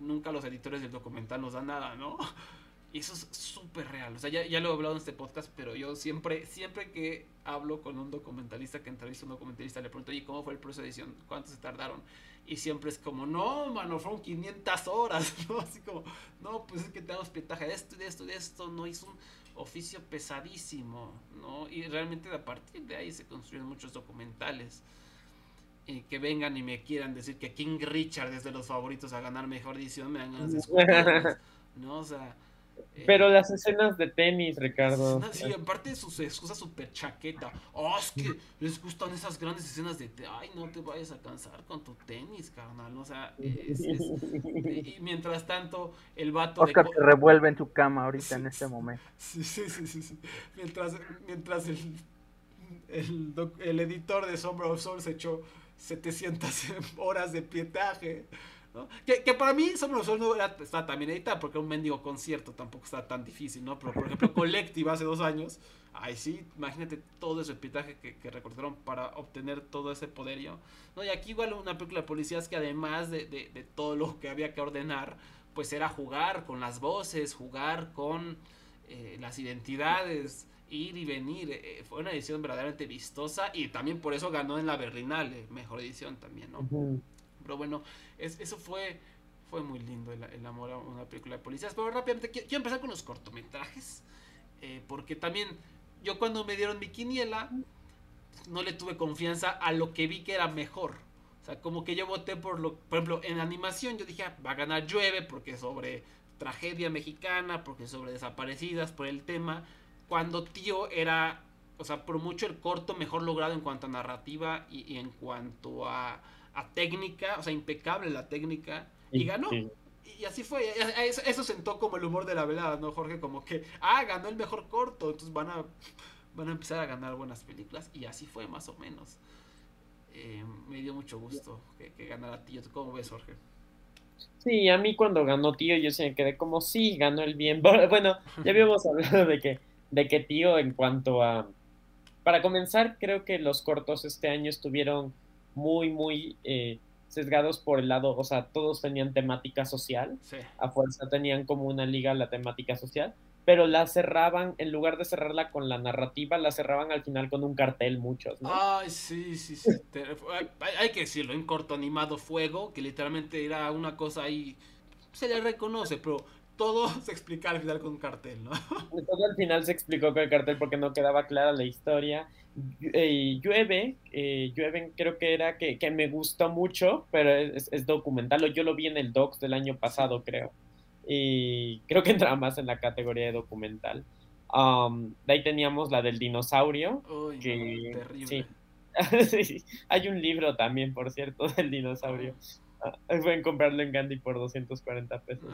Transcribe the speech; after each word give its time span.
nunca 0.00 0.32
los 0.32 0.44
editores 0.44 0.80
del 0.82 0.90
documental 0.90 1.40
nos 1.40 1.52
dan 1.52 1.66
nada, 1.66 1.94
¿no? 1.94 2.16
Y 2.92 2.98
eso 2.98 3.14
es 3.14 3.26
súper 3.30 3.90
real. 3.90 4.14
O 4.14 4.18
sea, 4.18 4.28
ya, 4.28 4.44
ya, 4.44 4.60
lo 4.60 4.68
he 4.68 4.72
hablado 4.74 4.92
en 4.92 4.98
este 4.98 5.14
podcast, 5.14 5.50
pero 5.56 5.74
yo 5.74 5.96
siempre, 5.96 6.44
siempre 6.44 6.90
que 6.90 7.26
hablo 7.42 7.80
con 7.80 7.98
un 7.98 8.10
documentalista, 8.10 8.82
que 8.82 8.90
entrevista 8.90 9.24
a 9.24 9.26
un 9.28 9.32
documentalista, 9.32 9.80
le 9.80 9.88
pregunto, 9.88 10.10
oye, 10.10 10.24
¿cómo 10.24 10.44
fue 10.44 10.52
el 10.52 10.58
proceso 10.58 10.82
de 10.82 10.88
edición? 10.88 11.14
¿Cuánto 11.26 11.50
se 11.50 11.56
tardaron? 11.56 12.02
Y 12.46 12.56
siempre 12.56 12.90
es 12.90 12.98
como, 12.98 13.24
no, 13.24 13.72
mano, 13.72 13.98
fueron 13.98 14.20
500 14.20 14.88
horas, 14.88 15.34
¿no? 15.48 15.60
Así 15.60 15.80
como, 15.80 16.04
no, 16.42 16.66
pues 16.66 16.82
es 16.82 16.90
que 16.90 17.00
tenemos 17.00 17.30
pietaje 17.30 17.66
de 17.66 17.72
esto 17.72 17.94
y 17.94 17.98
de 17.98 18.06
esto 18.06 18.24
y 18.24 18.26
de 18.26 18.34
esto, 18.34 18.68
no 18.68 18.86
hizo 18.86 19.06
un 19.06 19.16
oficio 19.54 20.00
pesadísimo, 20.02 21.14
¿no? 21.40 21.70
Y 21.70 21.84
realmente 21.84 22.30
a 22.30 22.44
partir 22.44 22.82
de 22.82 22.96
ahí 22.96 23.10
se 23.10 23.24
construyen 23.26 23.66
muchos 23.66 23.94
documentales. 23.94 24.82
Y 25.86 26.02
que 26.02 26.18
vengan 26.18 26.56
y 26.56 26.62
me 26.62 26.82
quieran 26.82 27.14
decir 27.14 27.38
que 27.38 27.54
King 27.54 27.78
Richard 27.80 28.32
es 28.34 28.44
de 28.44 28.52
los 28.52 28.66
favoritos 28.66 29.14
a 29.14 29.20
ganar 29.20 29.46
mejor 29.46 29.76
edición, 29.78 30.12
me 30.12 30.18
dan 30.18 30.32
ganas 30.32 30.52
de 30.52 30.58
escucharlos, 30.60 31.38
¿no? 31.76 31.98
O 31.98 32.04
sea, 32.04 32.36
pero 33.06 33.28
las 33.28 33.50
escenas 33.50 33.96
de 33.98 34.08
tenis, 34.08 34.56
Ricardo. 34.56 35.20
Sí, 35.32 35.52
aparte 35.52 35.90
de 35.90 35.96
sus 35.96 36.18
excusas 36.20 36.58
super 36.58 36.92
chaqueta. 36.92 37.52
Oh, 37.72 37.96
es 37.98 38.12
que 38.12 38.38
les 38.60 38.80
gustan 38.80 39.12
esas 39.12 39.38
grandes 39.38 39.64
escenas 39.64 39.98
de. 39.98 40.10
Ay, 40.30 40.50
no 40.54 40.68
te 40.68 40.80
vayas 40.80 41.12
a 41.12 41.18
cansar 41.20 41.64
con 41.64 41.82
tu 41.82 41.94
tenis, 42.06 42.50
carnal. 42.50 42.96
O 42.96 43.04
sea, 43.04 43.34
y 43.38 44.96
mientras 45.00 45.46
tanto, 45.46 45.92
el 46.16 46.32
vato. 46.32 46.62
Oscar 46.62 46.86
se 46.88 47.02
revuelve 47.02 47.48
en 47.48 47.56
su 47.56 47.72
cama 47.72 48.04
ahorita 48.04 48.36
en 48.36 48.46
este 48.46 48.66
momento. 48.66 49.02
Sí, 49.16 49.44
sí, 49.44 49.68
sí, 49.68 49.86
sí. 49.86 50.18
Mientras, 50.56 50.94
mientras 51.26 51.68
el, 51.68 51.96
el, 52.88 53.34
el 53.60 53.80
editor 53.80 54.26
de 54.26 54.36
Sombra 54.36 54.66
of 54.66 54.80
Soul 54.80 55.00
se 55.00 55.12
echó 55.12 55.42
700 55.76 56.50
horas 56.96 57.32
de 57.32 57.42
pietaje. 57.42 58.26
Que, 59.04 59.34
para 59.34 59.52
mí 59.52 59.76
Somos 59.76 60.08
no 60.18 60.34
era, 60.34 60.56
está 60.60 60.86
también 60.86 61.10
editada 61.10 61.38
porque 61.38 61.58
un 61.58 61.68
mendigo 61.68 62.02
concierto 62.02 62.52
tampoco 62.52 62.84
está 62.84 63.06
tan 63.06 63.24
difícil, 63.24 63.64
¿no? 63.64 63.78
Pero 63.78 63.92
por 63.92 64.06
ejemplo 64.06 64.32
Collective 64.34 64.90
hace 64.90 65.04
dos 65.04 65.20
años, 65.20 65.60
ay 65.92 66.16
sí, 66.16 66.46
imagínate 66.56 67.02
todo 67.18 67.42
ese 67.42 67.54
pitaje 67.54 67.98
que, 67.98 68.16
que 68.16 68.30
recortaron 68.30 68.76
para 68.76 69.08
obtener 69.16 69.60
todo 69.60 69.92
ese 69.92 70.08
poderío, 70.08 70.58
¿no? 70.96 71.04
Y 71.04 71.10
aquí 71.10 71.30
igual 71.30 71.52
una 71.52 71.76
película 71.76 72.00
de 72.00 72.06
policías 72.06 72.48
que 72.48 72.56
además 72.56 73.10
de, 73.10 73.26
de, 73.26 73.66
todo 73.74 73.94
lo 73.94 74.18
que 74.20 74.30
había 74.30 74.54
que 74.54 74.60
ordenar, 74.60 75.18
pues 75.54 75.72
era 75.72 75.88
jugar 75.88 76.46
con 76.46 76.60
las 76.60 76.80
voces, 76.80 77.34
jugar 77.34 77.92
con 77.92 78.38
eh, 78.88 79.18
las 79.20 79.38
identidades, 79.38 80.46
ir 80.70 80.96
y 80.96 81.04
venir. 81.04 81.50
Eh, 81.52 81.84
fue 81.86 82.00
una 82.00 82.12
edición 82.12 82.40
verdaderamente 82.40 82.86
vistosa 82.86 83.50
y 83.52 83.68
también 83.68 84.00
por 84.00 84.14
eso 84.14 84.30
ganó 84.30 84.58
en 84.58 84.66
la 84.66 84.76
Berlinale, 84.76 85.46
mejor 85.50 85.80
edición 85.80 86.16
también, 86.16 86.50
¿no? 86.52 86.66
Pero 87.42 87.56
bueno, 87.56 87.82
es, 88.18 88.38
eso 88.40 88.56
fue, 88.56 89.00
fue 89.50 89.62
muy 89.62 89.78
lindo 89.78 90.12
el, 90.12 90.46
amor 90.46 90.70
a 90.70 90.78
una 90.78 91.04
película 91.04 91.36
de 91.36 91.42
policías. 91.42 91.74
Pero 91.74 91.90
rápidamente 91.90 92.30
quiero, 92.30 92.56
empezar 92.56 92.80
con 92.80 92.90
los 92.90 93.02
cortometrajes. 93.02 94.02
Eh, 94.60 94.80
porque 94.86 95.16
también 95.16 95.48
yo 96.02 96.18
cuando 96.18 96.44
me 96.44 96.56
dieron 96.56 96.78
mi 96.78 96.88
quiniela, 96.88 97.50
no 98.48 98.62
le 98.62 98.72
tuve 98.72 98.96
confianza 98.96 99.50
a 99.50 99.72
lo 99.72 99.92
que 99.92 100.06
vi 100.06 100.22
que 100.22 100.34
era 100.34 100.48
mejor. 100.48 100.96
O 101.42 101.44
sea, 101.44 101.60
como 101.60 101.84
que 101.84 101.96
yo 101.96 102.06
voté 102.06 102.36
por 102.36 102.60
lo, 102.60 102.76
por 102.76 102.98
ejemplo, 102.98 103.20
en 103.24 103.40
animación 103.40 103.98
yo 103.98 104.04
dije, 104.04 104.22
ah, 104.22 104.36
va 104.44 104.52
a 104.52 104.54
ganar 104.54 104.86
Llueve 104.86 105.22
porque 105.22 105.56
sobre 105.56 106.04
tragedia 106.38 106.90
mexicana, 106.90 107.64
porque 107.64 107.86
sobre 107.86 108.12
desaparecidas, 108.12 108.92
por 108.92 109.06
el 109.06 109.22
tema. 109.22 109.64
Cuando 110.08 110.44
Tío 110.44 110.88
era, 110.90 111.42
o 111.78 111.84
sea, 111.84 112.04
por 112.06 112.18
mucho 112.18 112.46
el 112.46 112.58
corto 112.58 112.94
mejor 112.94 113.22
logrado 113.22 113.54
en 113.54 113.60
cuanto 113.60 113.86
a 113.86 113.90
narrativa 113.90 114.66
y 114.70 114.98
en 114.98 115.10
cuanto 115.10 115.88
a, 115.88 116.20
a 116.54 116.68
técnica, 116.68 117.36
o 117.38 117.42
sea, 117.42 117.52
impecable 117.52 118.10
la 118.10 118.28
técnica, 118.28 118.88
y 119.10 119.24
ganó. 119.24 119.50
Y 119.50 120.24
así 120.24 120.44
fue, 120.44 120.72
eso, 121.06 121.44
sentó 121.44 121.78
como 121.78 121.96
el 121.96 122.04
humor 122.04 122.26
de 122.26 122.34
la 122.34 122.44
velada, 122.44 122.76
¿no, 122.76 122.92
Jorge? 122.92 123.20
Como 123.20 123.44
que, 123.44 123.64
ah, 123.80 124.04
ganó 124.04 124.28
el 124.28 124.36
mejor 124.36 124.68
corto, 124.68 125.06
entonces 125.06 125.32
van 125.32 125.48
a, 125.48 125.64
van 126.34 126.48
a 126.48 126.52
empezar 126.52 126.78
a 126.78 126.86
ganar 126.86 127.14
buenas 127.14 127.42
películas, 127.44 127.90
y 127.92 128.04
así 128.04 128.26
fue 128.26 128.46
más 128.46 128.68
o 128.68 128.74
menos. 128.74 129.18
Eh, 130.14 130.44
me 130.68 130.82
dio 130.82 130.94
mucho 130.94 131.18
gusto 131.18 131.60
que, 131.78 131.92
que 131.92 132.06
ganara 132.06 132.44
Tío. 132.44 132.60
¿Cómo 132.72 132.92
ves, 132.92 133.08
Jorge? 133.08 133.32
Sí, 134.38 134.68
a 134.68 134.78
mí 134.78 134.96
cuando 134.96 135.24
ganó 135.24 135.54
Tío 135.54 135.76
yo 135.76 135.90
se 135.90 136.04
me 136.04 136.14
quedé 136.14 136.36
como, 136.36 136.60
sí, 136.60 136.96
ganó 136.96 137.22
el 137.22 137.34
bien. 137.34 137.62
Bueno, 137.88 138.18
ya 138.44 138.50
habíamos 138.50 138.84
hablado 138.86 139.26
de 139.26 139.40
que, 139.40 139.60
de 139.90 140.08
que 140.08 140.20
Tío 140.20 140.58
en 140.58 140.74
cuanto 140.74 141.22
a... 141.22 141.48
Para 142.22 142.42
comenzar, 142.42 142.98
creo 143.00 143.24
que 143.24 143.38
los 143.38 143.62
cortos 143.62 144.04
este 144.04 144.28
año 144.28 144.48
estuvieron 144.48 145.12
muy, 145.54 145.90
muy 145.90 146.36
eh, 146.44 146.78
sesgados 147.08 147.58
por 147.58 147.78
el 147.78 147.88
lado, 147.88 148.16
o 148.16 148.24
sea, 148.24 148.46
todos 148.46 148.80
tenían 148.80 149.12
temática 149.12 149.64
social, 149.66 150.18
a 150.58 150.70
fuerza 150.70 151.08
tenían 151.10 151.44
como 151.44 151.64
una 151.64 151.84
liga 151.84 152.14
la 152.14 152.30
temática 152.30 152.74
social, 152.74 153.14
pero 153.44 153.66
la 153.66 153.86
cerraban, 153.86 154.54
en 154.58 154.70
lugar 154.72 154.96
de 154.96 155.04
cerrarla 155.04 155.50
con 155.50 155.68
la 155.68 155.78
narrativa, 155.78 156.38
la 156.38 156.52
cerraban 156.52 156.92
al 156.92 157.02
final 157.02 157.28
con 157.28 157.44
un 157.44 157.54
cartel 157.54 157.98
muchos, 157.98 158.40
¿no? 158.40 158.50
Ay, 158.52 158.88
sí, 158.88 159.36
sí, 159.36 159.56
sí. 159.56 159.70
hay, 160.78 160.90
que 160.90 161.00
decirlo, 161.00 161.34
en 161.34 161.44
corto 161.44 161.74
animado 161.74 162.18
Fuego, 162.18 162.72
que 162.72 162.80
literalmente 162.80 163.44
era 163.44 163.70
una 163.72 163.96
cosa 163.96 164.22
ahí, 164.22 164.56
se 165.12 165.28
le 165.28 165.40
reconoce, 165.40 165.98
pero 165.98 166.24
todo 166.56 166.88
se 166.88 167.12
explica 167.12 167.50
al 167.50 167.60
final 167.60 167.80
con 167.80 167.92
un 167.92 167.98
cartel, 167.98 168.42
¿no? 168.44 168.50
Todo 168.90 169.26
al 169.28 169.36
final 169.36 169.64
se 169.64 169.72
explicó 169.72 170.12
con 170.12 170.22
el 170.22 170.30
cartel 170.30 170.58
porque 170.58 170.76
no 170.76 170.92
quedaba 170.92 171.26
clara 171.26 171.52
la 171.52 171.64
historia 171.64 172.28
eh, 172.80 173.40
llueve, 173.42 173.96
eh, 174.10 174.52
llueve 174.54 174.92
creo 174.94 175.16
que 175.16 175.32
era 175.32 175.56
que, 175.56 175.90
me 175.90 176.08
gustó 176.08 176.50
mucho, 176.50 177.06
pero 177.10 177.30
es, 177.30 177.68
es, 177.72 177.86
documental, 177.86 178.52
yo 178.52 178.62
lo 178.62 178.74
vi 178.74 178.88
en 178.88 178.98
el 178.98 179.12
Docs 179.12 179.40
del 179.40 179.54
año 179.54 179.76
pasado, 179.78 180.22
creo, 180.22 180.52
y 181.06 181.80
creo 181.88 182.02
que 182.02 182.10
entraba 182.10 182.36
más 182.36 182.58
en 182.58 182.66
la 182.66 182.78
categoría 182.78 183.26
de 183.26 183.32
documental. 183.32 184.04
Um, 184.52 185.14
de 185.26 185.32
ahí 185.32 185.42
teníamos 185.42 185.90
la 185.90 186.02
del 186.02 186.18
dinosaurio, 186.18 187.02
que 187.40 187.96
sí. 189.26 189.64
hay 189.88 190.08
un 190.08 190.20
libro 190.20 190.54
también, 190.54 190.92
por 190.92 191.10
cierto, 191.10 191.48
del 191.48 191.70
dinosaurio. 191.70 192.34
Ah, 192.84 192.98
pueden 193.08 193.42
comprarlo 193.42 193.82
en 193.82 193.92
Gandhi 193.92 194.16
por 194.16 194.34
240 194.34 195.22
pesos. 195.22 195.50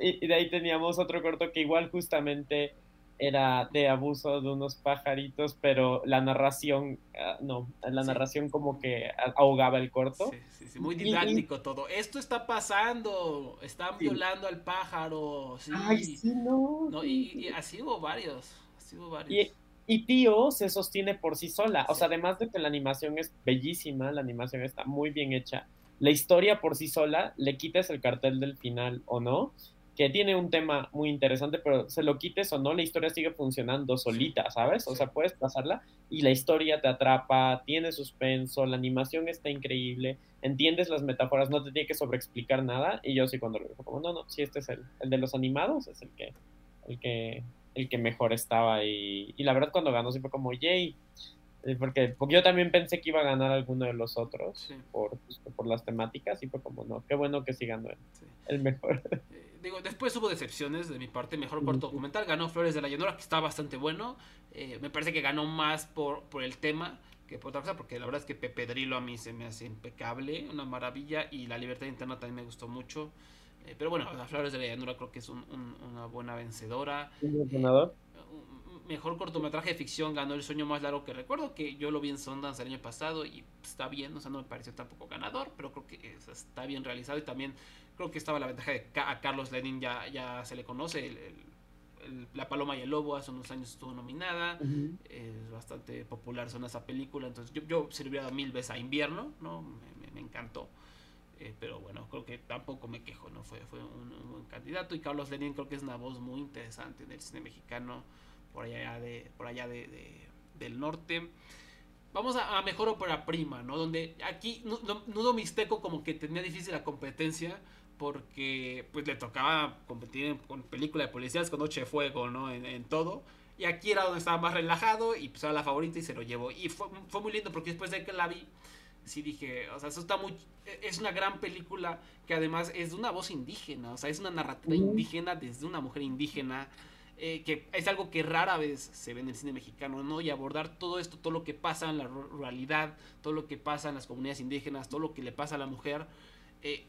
Y 0.00 0.26
de 0.26 0.34
ahí 0.34 0.48
teníamos 0.48 0.98
otro 0.98 1.22
corto 1.22 1.52
que 1.52 1.60
igual 1.60 1.90
justamente 1.90 2.74
era 3.18 3.68
de 3.72 3.88
abuso 3.88 4.40
de 4.40 4.50
unos 4.50 4.74
pajaritos, 4.74 5.56
pero 5.60 6.02
la 6.04 6.20
narración, 6.20 6.98
ah, 7.16 7.38
no, 7.40 7.68
la 7.82 8.02
narración 8.02 8.48
como 8.48 8.80
que 8.80 9.10
ahogaba 9.36 9.78
el 9.78 9.90
corto. 9.92 10.32
Sí, 10.50 10.66
sí, 10.66 10.80
muy 10.80 10.96
didáctico 10.96 11.60
todo. 11.60 11.86
Esto 11.88 12.18
está 12.18 12.46
pasando, 12.46 13.58
están 13.62 13.96
violando 13.98 14.48
al 14.48 14.62
pájaro. 14.62 15.56
Ay, 15.72 16.02
sí, 16.02 16.32
no. 16.34 16.90
y, 17.04 17.48
así 17.48 17.80
hubo 17.80 18.00
varios, 18.00 18.56
así 18.76 18.96
hubo 18.96 19.10
varios. 19.10 19.46
Y, 19.86 19.94
y 19.94 20.04
Tío 20.04 20.50
se 20.50 20.68
sostiene 20.68 21.14
por 21.14 21.36
sí 21.36 21.48
sola, 21.48 21.86
o 21.88 21.94
sea, 21.94 22.08
además 22.08 22.40
de 22.40 22.50
que 22.50 22.58
la 22.58 22.66
animación 22.68 23.18
es 23.18 23.32
bellísima, 23.44 24.10
la 24.10 24.20
animación 24.20 24.62
está 24.62 24.84
muy 24.84 25.10
bien 25.10 25.32
hecha. 25.32 25.68
La 26.00 26.10
historia 26.10 26.60
por 26.60 26.76
sí 26.76 26.88
sola, 26.88 27.34
le 27.36 27.56
quites 27.56 27.90
el 27.90 28.00
cartel 28.00 28.40
del 28.40 28.56
final 28.56 29.02
o 29.06 29.20
no, 29.20 29.52
que 29.96 30.08
tiene 30.08 30.34
un 30.34 30.50
tema 30.50 30.88
muy 30.92 31.10
interesante, 31.10 31.58
pero 31.58 31.88
se 31.90 32.02
lo 32.02 32.18
quites 32.18 32.52
o 32.52 32.58
no, 32.58 32.72
la 32.72 32.82
historia 32.82 33.10
sigue 33.10 33.30
funcionando 33.30 33.98
solita, 33.98 34.50
¿sabes? 34.50 34.88
O 34.88 34.96
sea, 34.96 35.08
puedes 35.08 35.34
pasarla 35.34 35.82
y 36.08 36.22
la 36.22 36.30
historia 36.30 36.80
te 36.80 36.88
atrapa, 36.88 37.62
tiene 37.66 37.92
suspenso, 37.92 38.64
la 38.64 38.76
animación 38.76 39.28
está 39.28 39.50
increíble, 39.50 40.18
entiendes 40.40 40.88
las 40.88 41.02
metáforas, 41.02 41.50
no 41.50 41.62
te 41.62 41.72
tiene 41.72 41.86
que 41.86 41.94
sobreexplicar 41.94 42.64
nada. 42.64 43.00
Y 43.02 43.14
yo 43.14 43.26
sí 43.26 43.38
cuando 43.38 43.58
lo 43.58 43.68
digo, 43.68 43.84
como, 43.84 44.00
no, 44.00 44.12
no, 44.12 44.28
sí, 44.28 44.42
este 44.42 44.60
es 44.60 44.68
el, 44.70 44.82
el 45.00 45.10
de 45.10 45.18
los 45.18 45.34
animados, 45.34 45.86
es 45.88 46.00
el 46.00 46.08
que, 46.16 46.32
el 46.88 46.98
que, 46.98 47.42
el 47.74 47.88
que 47.90 47.98
mejor 47.98 48.32
estaba. 48.32 48.84
Y, 48.84 49.34
y 49.36 49.44
la 49.44 49.52
verdad 49.52 49.70
cuando 49.72 49.92
ganó 49.92 50.10
sí 50.10 50.20
fue 50.20 50.30
como, 50.30 50.52
yay, 50.54 50.96
porque, 51.78 52.14
porque, 52.18 52.34
yo 52.34 52.42
también 52.42 52.70
pensé 52.70 53.00
que 53.00 53.10
iba 53.10 53.20
a 53.20 53.24
ganar 53.24 53.52
alguno 53.52 53.86
de 53.86 53.92
los 53.92 54.16
otros 54.16 54.72
por, 54.90 55.10
pues, 55.18 55.40
por 55.54 55.66
las 55.66 55.84
temáticas 55.84 56.42
y 56.42 56.48
fue 56.48 56.60
como, 56.60 56.84
no, 56.84 57.04
qué 57.06 57.14
bueno 57.14 57.44
que 57.44 57.52
sí 57.52 57.66
ganó 57.66 57.88
el, 58.46 58.58
mejor. 58.60 59.02
Eh, 59.30 59.58
digo, 59.62 59.80
después 59.80 60.14
hubo 60.16 60.28
decepciones 60.28 60.88
de 60.88 60.98
mi 60.98 61.08
parte, 61.08 61.36
mejor 61.36 61.64
corto 61.64 61.88
documental, 61.88 62.24
ganó 62.24 62.48
Flores 62.48 62.74
de 62.74 62.82
la 62.82 62.88
Llanura, 62.88 63.14
que 63.14 63.22
está 63.22 63.40
bastante 63.40 63.76
bueno, 63.76 64.16
eh, 64.52 64.78
me 64.82 64.90
parece 64.90 65.12
que 65.12 65.20
ganó 65.20 65.44
más 65.44 65.86
por, 65.86 66.22
por 66.24 66.42
el 66.42 66.56
tema 66.58 66.98
que 67.26 67.38
por 67.38 67.50
otra 67.50 67.62
cosa, 67.62 67.76
porque 67.76 67.98
la 67.98 68.04
verdad 68.04 68.20
es 68.20 68.26
que 68.26 68.34
Pepe 68.34 68.66
Drilo 68.66 68.96
a 68.96 69.00
mí 69.00 69.16
se 69.16 69.32
me 69.32 69.46
hace 69.46 69.64
impecable, 69.64 70.48
una 70.50 70.64
maravilla, 70.64 71.28
y 71.30 71.46
La 71.46 71.56
Libertad 71.56 71.86
Interna 71.86 72.18
también 72.18 72.34
me 72.34 72.42
gustó 72.42 72.68
mucho. 72.68 73.10
pero 73.78 73.88
bueno, 73.88 74.06
Flores 74.26 74.52
de 74.52 74.58
la 74.58 74.66
Llanura 74.66 74.96
creo 74.96 75.10
que 75.10 75.20
es 75.20 75.28
una 75.30 76.06
buena 76.06 76.34
vencedora. 76.34 77.10
¿Un 77.22 77.48
ganador? 77.48 77.94
Mejor 78.86 79.16
cortometraje 79.16 79.70
de 79.70 79.74
ficción 79.74 80.14
ganó 80.14 80.34
El 80.34 80.42
sueño 80.42 80.66
más 80.66 80.82
largo 80.82 81.04
que 81.04 81.12
recuerdo, 81.12 81.54
que 81.54 81.76
yo 81.76 81.90
lo 81.90 82.00
vi 82.00 82.10
en 82.10 82.18
Sundance 82.18 82.62
el 82.62 82.68
año 82.68 82.80
pasado 82.80 83.24
y 83.24 83.44
está 83.62 83.88
bien, 83.88 84.16
o 84.16 84.20
sea, 84.20 84.30
no 84.30 84.38
me 84.38 84.44
pareció 84.44 84.74
tampoco 84.74 85.08
ganador, 85.08 85.52
pero 85.56 85.72
creo 85.72 85.86
que 85.86 86.14
está 86.14 86.66
bien 86.66 86.84
realizado 86.84 87.18
y 87.18 87.22
también 87.22 87.54
creo 87.96 88.10
que 88.10 88.18
estaba 88.18 88.38
la 88.38 88.46
ventaja 88.46 88.72
de 88.72 88.90
que 88.92 89.00
a 89.00 89.20
Carlos 89.20 89.52
Lenin 89.52 89.80
ya, 89.80 90.08
ya 90.08 90.44
se 90.44 90.56
le 90.56 90.64
conoce, 90.64 91.34
La 92.34 92.48
Paloma 92.48 92.76
y 92.76 92.80
el 92.80 92.90
Lobo 92.90 93.16
hace 93.16 93.30
unos 93.30 93.50
años 93.50 93.70
estuvo 93.70 93.92
nominada, 93.92 94.58
es 95.08 95.50
bastante 95.50 96.04
popular 96.04 96.50
son 96.50 96.64
esa 96.64 96.84
película, 96.84 97.28
entonces 97.28 97.54
yo, 97.54 97.62
yo 97.62 97.88
se 97.90 98.04
mil 98.32 98.52
veces 98.52 98.70
a 98.70 98.78
Invierno, 98.78 99.32
¿no? 99.40 99.62
me 100.12 100.20
encantó. 100.20 100.68
Eh, 101.42 101.54
pero 101.58 101.80
bueno, 101.80 102.06
creo 102.08 102.24
que 102.24 102.38
tampoco 102.38 102.86
me 102.86 103.02
quejo, 103.02 103.28
¿no? 103.28 103.42
Fue, 103.42 103.58
fue 103.66 103.82
un, 103.82 104.30
buen 104.30 104.44
candidato. 104.44 104.94
Y 104.94 105.00
Carlos 105.00 105.28
Lenin 105.28 105.54
creo 105.54 105.68
que 105.68 105.74
es 105.74 105.82
una 105.82 105.96
voz 105.96 106.20
muy 106.20 106.40
interesante 106.40 107.02
en 107.02 107.10
el 107.10 107.20
cine 107.20 107.40
mexicano, 107.40 108.04
por 108.52 108.64
allá, 108.64 109.00
de, 109.00 109.30
por 109.36 109.46
allá 109.46 109.66
de, 109.66 110.28
del 110.58 110.78
norte. 110.78 111.28
Vamos 112.12 112.36
a, 112.36 112.60
mejor 112.62 112.88
ópera 112.88 113.24
prima, 113.24 113.62
¿no? 113.62 113.76
Donde 113.76 114.16
aquí 114.24 114.62
Nudo 115.06 115.32
Mixteco 115.32 115.80
como 115.80 116.04
que 116.04 116.14
tenía 116.14 116.42
difícil 116.42 116.72
la 116.72 116.84
competencia 116.84 117.58
porque 117.96 118.86
pues 118.92 119.06
le 119.06 119.14
tocaba 119.16 119.78
competir 119.86 120.36
con 120.46 120.62
película 120.62 121.06
de 121.06 121.12
policías 121.12 121.48
con 121.48 121.60
Noche 121.60 121.80
de 121.80 121.86
Fuego, 121.86 122.28
¿no? 122.28 122.52
En, 122.52 122.66
en, 122.66 122.84
todo. 122.84 123.22
Y 123.56 123.64
aquí 123.64 123.92
era 123.92 124.04
donde 124.04 124.18
estaba 124.18 124.38
más 124.38 124.54
relajado 124.54 125.16
y 125.16 125.28
pues 125.28 125.42
era 125.44 125.52
la 125.52 125.62
favorita 125.62 125.98
y 125.98 126.02
se 126.02 126.14
lo 126.14 126.22
llevó. 126.22 126.50
Y 126.50 126.68
fue, 126.68 126.88
fue 127.08 127.20
muy 127.20 127.32
lindo 127.32 127.52
porque 127.52 127.70
después 127.70 127.90
de 127.90 128.04
que 128.04 128.12
la 128.12 128.28
vi 128.28 128.46
sí 129.04 129.22
dije, 129.22 129.68
o 129.70 129.78
sea, 129.78 129.88
eso 129.88 130.00
está 130.00 130.16
muy, 130.16 130.34
es 130.82 130.98
una 130.98 131.12
gran 131.12 131.40
película 131.40 132.00
que 132.26 132.34
además 132.34 132.72
es 132.74 132.90
de 132.90 132.96
una 132.96 133.10
voz 133.10 133.30
indígena, 133.30 133.92
o 133.92 133.96
sea, 133.96 134.10
es 134.10 134.20
una 134.20 134.30
narrativa 134.30 134.74
indígena 134.74 135.34
desde 135.34 135.66
una 135.66 135.80
mujer 135.80 136.02
indígena, 136.02 136.68
eh, 137.24 137.44
que 137.44 137.68
es 137.72 137.86
algo 137.86 138.10
que 138.10 138.24
rara 138.24 138.56
vez 138.56 138.80
se 138.80 139.14
ve 139.14 139.20
en 139.20 139.28
el 139.28 139.36
cine 139.36 139.52
mexicano, 139.52 140.02
¿no? 140.02 140.20
Y 140.20 140.28
abordar 140.28 140.76
todo 140.76 140.98
esto, 140.98 141.16
todo 141.16 141.32
lo 141.32 141.44
que 141.44 141.54
pasa 141.54 141.88
en 141.88 141.98
la 141.98 142.08
ruralidad, 142.08 142.96
todo 143.22 143.32
lo 143.32 143.46
que 143.46 143.56
pasa 143.56 143.90
en 143.90 143.94
las 143.94 144.08
comunidades 144.08 144.40
indígenas, 144.40 144.88
todo 144.88 144.98
lo 144.98 145.14
que 145.14 145.22
le 145.22 145.30
pasa 145.30 145.54
a 145.54 145.58
la 145.58 145.66
mujer, 145.66 146.08
eh, 146.62 146.84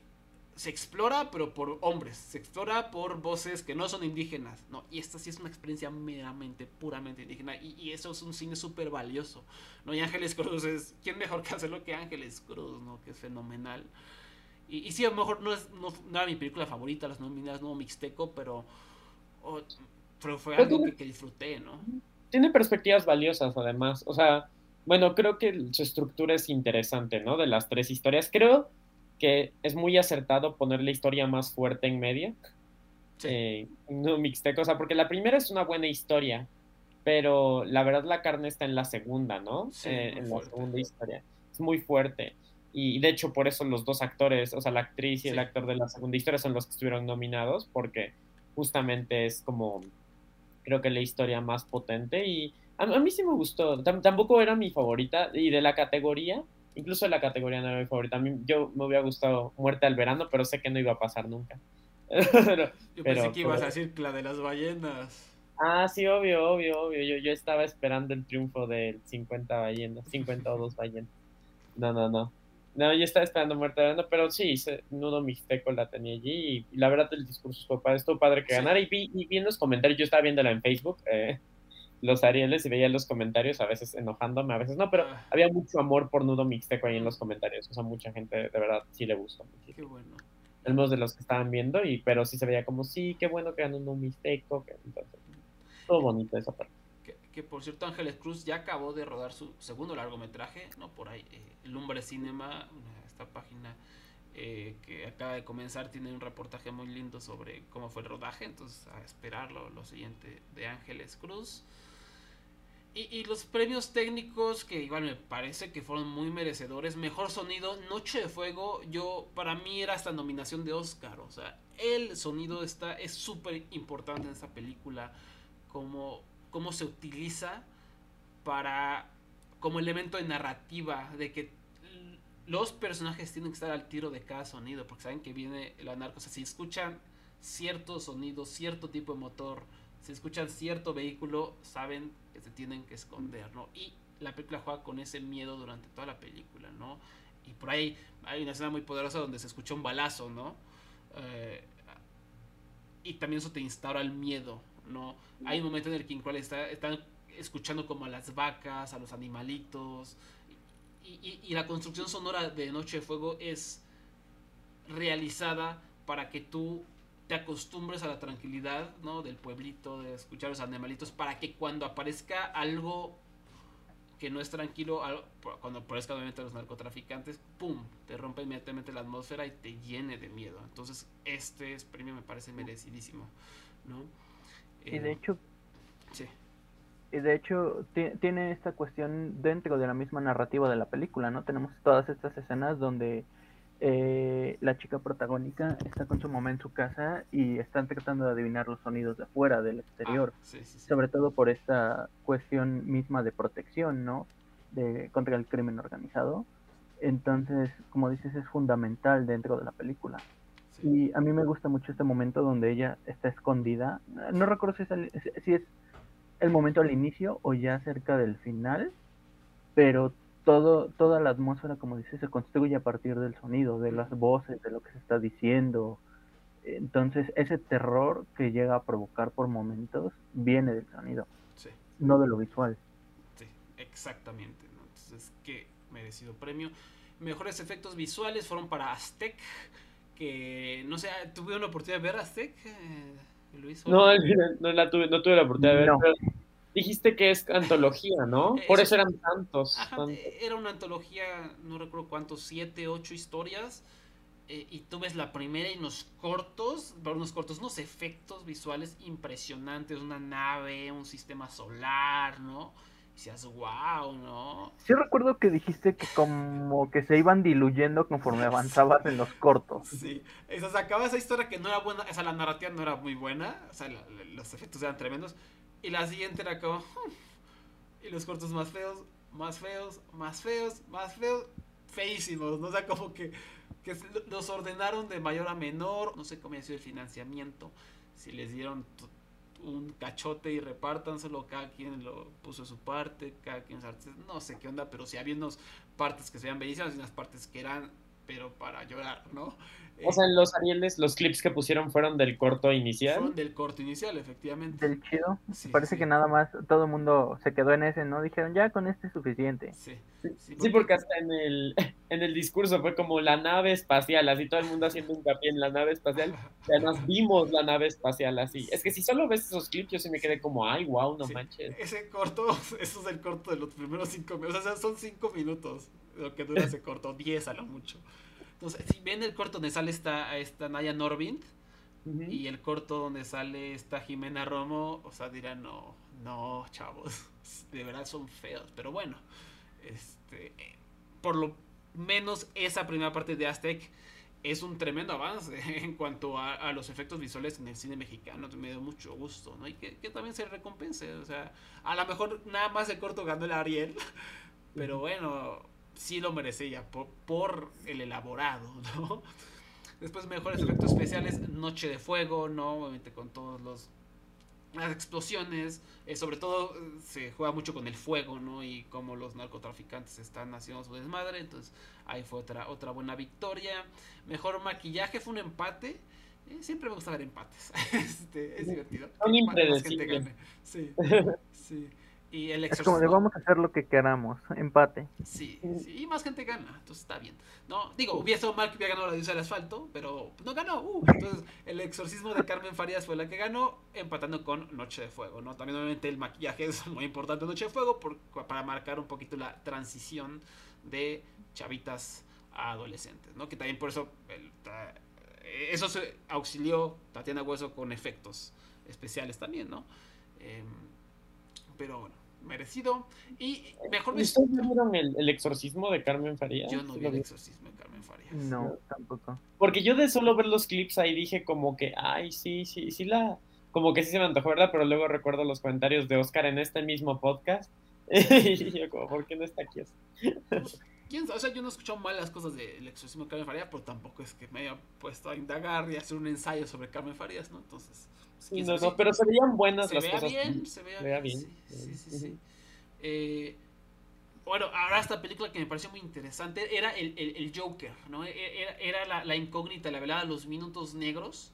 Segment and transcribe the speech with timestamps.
[0.55, 4.85] se explora, pero por hombres, se explora por voces que no son indígenas, ¿no?
[4.89, 8.89] Y esta sí es una experiencia meramente, puramente indígena, y, eso es un cine súper
[8.89, 9.43] valioso,
[9.85, 9.93] ¿no?
[9.93, 12.99] Y Ángeles Cruz es, ¿quién mejor que hacerlo que Ángeles Cruz, ¿no?
[13.03, 13.85] Que es fenomenal.
[14.67, 17.75] Y, sí, a lo mejor no, es, no, era mi película favorita, las nominadas no
[17.75, 18.65] mixteco, pero,
[20.23, 21.79] pero fue algo que, que disfruté, ¿no?
[22.29, 24.49] Tiene perspectivas valiosas, además, o sea,
[24.85, 27.37] bueno, creo que su estructura es interesante, ¿no?
[27.37, 28.69] De las tres historias, creo
[29.19, 32.33] que es muy acertado poner la historia más fuerte en medio.
[33.23, 36.47] Eh, no mixteco, o sea, porque la primera es una buena historia,
[37.05, 39.71] pero la verdad la carne está en la segunda, ¿no?
[39.85, 41.23] Eh, en la segunda historia.
[41.53, 42.33] Es muy fuerte.
[42.73, 45.67] Y de hecho, por eso los dos actores, o sea, la actriz y el actor
[45.67, 48.13] de la segunda historia son los que estuvieron nominados, porque
[48.55, 49.81] justamente es como,
[50.63, 52.25] creo que la historia más potente.
[52.25, 53.83] Y a, mí sí me gustó.
[53.83, 55.29] tampoco era mi favorita.
[55.33, 56.43] Y de la categoría,
[56.75, 58.17] Incluso la categoría no era mi favorita.
[58.17, 60.99] A mí, yo me hubiera gustado Muerte al Verano, pero sé que no iba a
[60.99, 61.59] pasar nunca.
[62.95, 65.29] yo pensé que ibas a decir la de las ballenas.
[65.59, 67.03] Ah, sí, obvio, obvio, obvio.
[67.03, 71.09] Yo, yo estaba esperando el triunfo del 50 ballenas, 52 ballenas.
[71.75, 72.31] No, no, no.
[72.75, 74.55] No, yo estaba esperando Muerte Verano, pero sí,
[74.89, 76.65] Nudo Mixteco la tenía allí.
[76.71, 78.79] Y la verdad, el discurso fue padre, estuvo padre que ganara.
[78.79, 80.97] Y vi, y vi en los comentarios, yo estaba viéndola en Facebook.
[81.11, 81.39] Eh,
[82.01, 85.25] los Arieles y veía los comentarios, a veces enojándome, a veces no, pero ah.
[85.31, 87.69] había mucho amor por Nudo Mixteco ahí en los comentarios.
[87.69, 89.45] O sea, mucha gente de verdad sí le gustó.
[89.65, 90.17] Qué bueno.
[90.65, 93.53] Algunos de los que estaban viendo, y pero sí se veía como, sí, qué bueno
[93.53, 94.65] que ganó Nudo Mixteco.
[94.65, 95.19] Que, entonces,
[95.87, 96.73] todo bonito esa parte.
[97.33, 100.89] Que, por cierto, Ángeles Cruz ya acabó de rodar su segundo largometraje, ¿no?
[100.89, 102.69] Por ahí, eh, Lumbre Cinema,
[103.05, 103.75] esta página
[104.35, 108.45] eh, que acaba de comenzar, tiene un reportaje muy lindo sobre cómo fue el rodaje,
[108.45, 111.63] entonces a esperarlo, lo siguiente de Ángeles Cruz.
[112.95, 116.95] Y, los premios técnicos que igual me parece que fueron muy merecedores.
[116.95, 121.19] Mejor sonido, Noche de Fuego, yo para mí era hasta nominación de Oscar.
[121.19, 125.11] O sea, el sonido está es súper importante en esta película.
[125.69, 126.21] Como
[126.53, 127.63] cómo se utiliza
[128.45, 129.09] para
[129.59, 131.51] como elemento de narrativa de que
[132.45, 135.95] los personajes tienen que estar al tiro de cada sonido porque saben que viene la
[135.95, 136.17] narco.
[136.17, 136.99] O sea, si escuchan
[137.41, 139.63] cierto sonido, cierto tipo de motor,
[140.01, 143.69] si escuchan cierto vehículo, saben que se tienen que esconder, ¿no?
[143.73, 146.99] Y la película juega con ese miedo durante toda la película, ¿no?
[147.47, 150.55] Y por ahí hay una escena muy poderosa donde se escucha un balazo, ¿no?
[151.15, 151.63] Eh,
[153.03, 155.15] y también eso te instaura el miedo, ¿no?
[155.45, 156.99] Hay un momento en el que cual está, están
[157.37, 160.17] escuchando como a las vacas, a los animalitos.
[161.03, 163.83] Y, y la construcción sonora de Noche de Fuego es
[164.87, 166.83] realizada para que tú
[167.27, 169.21] te acostumbres a la tranquilidad, ¿no?
[169.21, 173.17] Del pueblito, de escuchar los animalitos, para que cuando aparezca algo
[174.19, 175.01] que no es tranquilo,
[175.59, 177.83] cuando aparezcan obviamente los narcotraficantes, ¡pum!
[178.07, 180.59] Te rompe inmediatamente la atmósfera y te llene de miedo.
[180.63, 183.27] Entonces, este premio me parece merecidísimo,
[183.85, 184.03] ¿no?
[184.85, 185.37] Y de eh, hecho...
[186.11, 186.25] Sí.
[187.11, 187.85] Y de hecho,
[188.19, 191.43] tiene esta cuestión dentro de la misma narrativa de la película, ¿no?
[191.43, 193.23] Tenemos todas estas escenas donde
[193.85, 198.31] eh, la chica protagónica está con su mamá en su casa y están tratando de
[198.31, 200.33] adivinar los sonidos de afuera, del exterior.
[200.35, 204.25] Ah, Sobre todo por esta cuestión misma de protección, ¿no?
[204.71, 206.45] De, contra el crimen organizado.
[207.01, 210.17] Entonces, como dices, es fundamental dentro de la película.
[210.83, 214.01] Y a mí me gusta mucho este momento donde ella está escondida.
[214.33, 215.61] No recuerdo si es, si es
[216.41, 218.91] el momento al inicio o ya cerca del final,
[219.75, 224.09] pero todo, toda la atmósfera, como dice, se construye a partir del sonido, de las
[224.09, 225.99] voces, de lo que se está diciendo.
[226.63, 231.27] Entonces, ese terror que llega a provocar por momentos viene del sonido.
[231.55, 231.69] Sí,
[231.99, 232.77] No de lo visual.
[233.35, 233.45] Sí,
[233.77, 234.65] exactamente.
[234.75, 234.81] ¿no?
[234.81, 236.69] Entonces, qué merecido premio.
[237.19, 239.35] Mejores efectos visuales fueron para Aztec,
[240.15, 243.13] que no sé, ¿tuve una oportunidad de ver Aztec, eh,
[243.61, 243.85] Luis?
[243.87, 244.07] No,
[244.59, 245.87] no, la tuve, no tuve la oportunidad de ver.
[245.87, 245.99] No.
[245.99, 246.13] pero
[246.73, 248.57] dijiste que es antología, ¿no?
[248.57, 249.77] Eh, Por eso- eso eran tantos.
[249.77, 250.09] Ajá, tantos.
[250.17, 253.83] eh, era una antología, no recuerdo cuántos, siete, ocho historias.
[254.49, 258.97] eh, y tú ves la primera y unos cortos, para unos cortos, unos efectos visuales
[259.05, 262.73] impresionantes, una nave, un sistema solar, ¿no?
[263.13, 264.73] Decías, wow, ¿no?
[264.77, 269.87] Sí recuerdo que dijiste que como que se iban diluyendo conforme avanzabas en los cortos.
[269.87, 270.23] Sí,
[270.63, 272.95] o sea, acaba esa historia que no era buena, o sea, la narrativa no era
[272.95, 275.35] muy buena, o sea, la- la- los efectos eran tremendos,
[275.83, 277.11] y la siguiente era como, "Hmm",
[278.03, 281.45] y los cortos más feos, más feos, más feos, más feos,
[281.91, 282.67] feísimos, ¿no?
[282.67, 283.31] O sea, como que,
[284.29, 287.71] los ordenaron de mayor a menor, no sé cómo ha sido el financiamiento,
[288.15, 288.85] si les dieron
[289.63, 293.79] un cachote y repártanselo, cada quien lo puso de su parte, cada quien
[294.27, 295.59] no sé qué onda, pero sí había unas
[295.97, 297.91] partes que se veían bellísimas y unas partes que eran,
[298.27, 299.57] pero para llorar, ¿no?
[300.05, 303.15] O sea, en los Arieles, los clips que pusieron fueron del corto inicial.
[303.19, 304.87] Fueron del corto inicial, efectivamente.
[304.87, 305.39] Del chido.
[305.53, 305.99] Sí, Parece sí.
[305.99, 308.21] que nada más todo el mundo se quedó en ese, ¿no?
[308.21, 309.73] Dijeron, ya con este es suficiente.
[309.73, 309.97] Sí,
[310.59, 311.75] Sí, porque hasta en el,
[312.09, 315.59] en el discurso fue como la nave espacial, así todo el mundo haciendo hincapié en
[315.59, 316.33] la nave espacial.
[316.67, 318.69] Y además vimos la nave espacial así.
[318.71, 321.25] Es que si solo ves esos clips, yo sí me quedé como, ay, wow, no
[321.27, 321.33] Sí.
[321.33, 321.75] manches.
[321.77, 322.45] Ese corto,
[322.79, 324.61] eso es el corto de los primeros cinco minutos.
[324.61, 327.99] O sea, son cinco minutos lo que dura ese corto, diez a lo mucho.
[328.63, 331.43] Entonces, si ven el corto donde sale esta, esta Naya Norvind
[332.05, 332.31] Ujú.
[332.31, 337.25] y el corto donde sale esta Jimena Romo, o sea, dirán, no, no, chavos,
[337.73, 338.71] de verdad son feos.
[338.73, 339.17] Pero bueno,
[339.83, 340.53] este,
[341.19, 341.57] por lo
[341.93, 343.91] menos esa primera parte de Aztec
[344.43, 348.47] es un tremendo avance en cuanto a, a los efectos visuales en el cine mexicano.
[348.55, 349.67] Me dio mucho gusto, ¿no?
[349.67, 351.15] Y que, que también se recompense.
[351.15, 351.51] O sea,
[351.83, 353.93] a lo mejor nada más de corto ganó el Ariel,
[354.73, 359.23] pero bueno, sí lo merecía por, por el elaborado, ¿no?
[359.99, 362.73] Después, mejores efectos especiales, Noche de Fuego, ¿no?
[362.73, 363.89] Obviamente con todos los
[364.73, 368.63] las explosiones, eh, sobre todo eh, se juega mucho con el fuego, ¿no?
[368.63, 371.71] Y cómo los narcotraficantes están haciendo su desmadre, entonces
[372.05, 373.85] ahí fue otra, otra buena victoria.
[374.27, 375.99] Mejor maquillaje fue un empate.
[376.49, 377.71] Eh, siempre me gusta ver empates.
[377.93, 379.09] este, es divertido.
[379.19, 380.25] Son impredecibles.
[380.63, 380.91] Sí,
[381.51, 381.89] sí.
[382.33, 385.07] Y el Es como de vamos a hacer lo que queramos, empate.
[385.23, 387.37] Sí, sí, y más gente gana, entonces está bien.
[387.67, 390.81] No, digo, hubiera estado mal que hubiera ganado la diosa del asfalto, pero no ganó.
[390.81, 395.09] uh, entonces, el exorcismo de Carmen Farías fue la que ganó, empatando con Noche de
[395.09, 395.55] Fuego, ¿no?
[395.55, 398.17] También, obviamente, el maquillaje es muy importante en Noche de Fuego por-
[398.47, 400.41] para marcar un poquito la transición
[400.83, 403.47] de chavitas a adolescentes, ¿no?
[403.47, 404.51] Que también por eso el-
[405.71, 408.53] eso se auxilió Tatiana Hueso con efectos
[408.87, 409.85] especiales también, ¿no?
[410.39, 410.65] Em,
[411.77, 413.07] pero bueno, merecido.
[413.39, 416.71] Y mejor ¿Ustedes vieron el, el exorcismo de Carmen Farías?
[416.71, 418.33] Yo no vi el exorcismo de Carmen Farías.
[418.33, 419.39] No, tampoco.
[419.57, 423.05] Porque yo de solo ver los clips ahí dije como que, ay, sí, sí, sí
[423.05, 423.37] la...
[423.71, 424.69] Como que sí se me antojó, ¿verdad?
[424.71, 427.71] Pero luego recuerdo los comentarios de Oscar en este mismo podcast.
[428.11, 429.81] y yo como, ¿por qué no está aquí?
[431.09, 431.37] ¿Quién sabe?
[431.37, 433.83] O sea, yo no he escuchado mal las cosas del exorcismo de Carmen Farías, pero
[433.83, 437.51] tampoco es que me haya puesto a indagar y hacer un ensayo sobre Carmen Farías,
[437.51, 437.57] ¿no?
[437.57, 438.09] Entonces, pues,
[438.49, 438.93] Sí, no, no, sí.
[438.97, 440.29] pero se veían buenas se las vea cosas.
[440.31, 441.39] bien, se vea, vea bien.
[441.39, 441.51] bien.
[441.67, 442.19] Sí, sí, sí.
[442.19, 442.25] sí.
[442.27, 442.37] Ujú.
[443.01, 443.55] Eh,
[444.45, 448.25] bueno, ahora esta película que me pareció muy interesante era el, el- el Joker, ¿no?
[448.25, 451.51] E- Era, era la, la incógnita, la velada de los minutos negros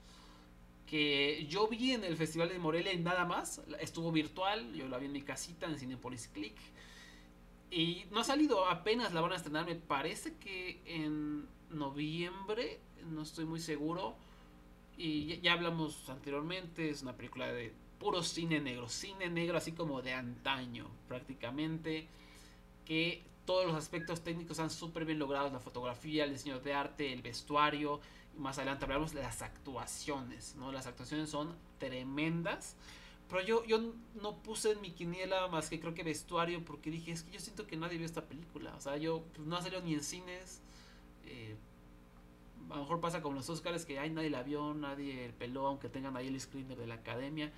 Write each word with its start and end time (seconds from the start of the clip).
que 0.88 1.46
yo 1.48 1.68
vi 1.68 1.92
en 1.94 2.04
el 2.04 2.18
Festival 2.18 2.50
de 2.50 2.58
Morelia 2.60 2.94
y 2.94 2.98
nada 3.00 3.26
más. 3.26 3.62
Estuvo 3.80 4.12
virtual, 4.12 4.74
yo 4.74 4.88
la 4.88 4.98
vi 4.98 5.06
en 5.06 5.12
mi 5.12 5.22
casita 5.22 5.68
en 5.68 5.78
Cinepolis 5.78 6.28
Click. 6.30 6.58
Y 7.72 8.06
no 8.12 8.22
ha 8.22 8.24
salido, 8.24 8.66
apenas 8.68 9.14
la 9.14 9.22
van 9.22 9.34
a 9.34 9.36
estrenar, 9.36 9.66
me 9.66 9.76
parece 9.76 10.36
que 10.38 10.82
en 10.86 11.48
noviembre, 11.70 12.80
no 13.12 13.22
estoy 13.22 13.46
muy 13.46 13.60
seguro. 13.60 14.16
Y 15.02 15.40
ya, 15.40 15.54
hablamos 15.54 16.10
anteriormente, 16.10 16.90
es 16.90 17.04
una 17.04 17.16
película 17.16 17.48
de 17.48 17.74
puro 18.00 18.22
cine 18.22 18.60
negro, 18.60 18.90
cine 18.90 19.30
negro 19.30 19.58
así 19.58 19.72
como 19.72 20.02
de 20.02 20.12
antaño 20.12 20.90
prácticamente, 21.08 22.06
que 22.84 23.24
todos 23.46 23.66
los 23.66 23.76
aspectos 23.76 24.22
técnicos 24.26 24.58
están 24.58 24.70
súper 24.70 25.06
bien 25.06 25.18
logrados, 25.18 25.54
la 25.54 25.62
fotografía, 25.62 26.26
el 26.26 26.34
diseño 26.34 26.60
de 26.60 26.74
arte, 26.74 27.14
el 27.14 27.22
vestuario, 27.22 28.02
y 28.36 28.42
más 28.42 28.58
adelante 28.58 28.84
hablamos 28.84 29.14
de 29.14 29.22
las 29.22 29.42
actuaciones, 29.42 30.58
¿no? 30.58 30.70
Las 30.74 30.86
actuaciones 30.86 31.30
son 31.30 31.56
tremendas. 31.78 32.76
Pero 33.30 33.42
yo, 33.42 33.64
yo 33.64 33.94
no 34.22 34.36
puse 34.44 34.74
en 34.74 34.82
mi 34.82 34.92
quiniela 34.92 35.48
más 35.48 35.70
que 35.70 35.80
creo 35.80 35.94
que 35.94 36.04
vestuario 36.04 36.66
porque 36.66 36.92
dije, 36.92 37.14
es 37.14 37.24
que 37.24 37.32
yo 37.32 37.40
siento 37.40 37.66
que 37.66 37.78
nadie 37.78 37.98
vio 37.98 38.06
esta 38.06 38.26
película. 38.28 38.76
O 38.76 38.82
sea, 38.82 38.98
yo 38.98 39.24
pues, 39.34 39.48
no 39.48 39.56
ha 39.56 39.62
salido 39.62 39.82
ni 39.82 39.94
en 39.94 40.04
cines. 40.04 40.62
eh, 41.26 41.56
a 42.70 42.76
lo 42.76 42.82
mejor 42.82 43.00
pasa 43.00 43.22
con 43.22 43.36
los 43.36 43.50
Oscars 43.50 43.86
que 43.86 44.00
ay, 44.00 44.10
nadie 44.10 44.30
la 44.30 44.44
vio, 44.44 44.74
nadie 44.74 45.34
peló, 45.38 45.68
aunque 45.68 45.90
tengan 45.90 46.16
ahí 46.18 46.28
el 46.28 46.40
screener 46.40 46.78
de 46.78 46.88
la 46.88 46.96
academia. 46.96 47.52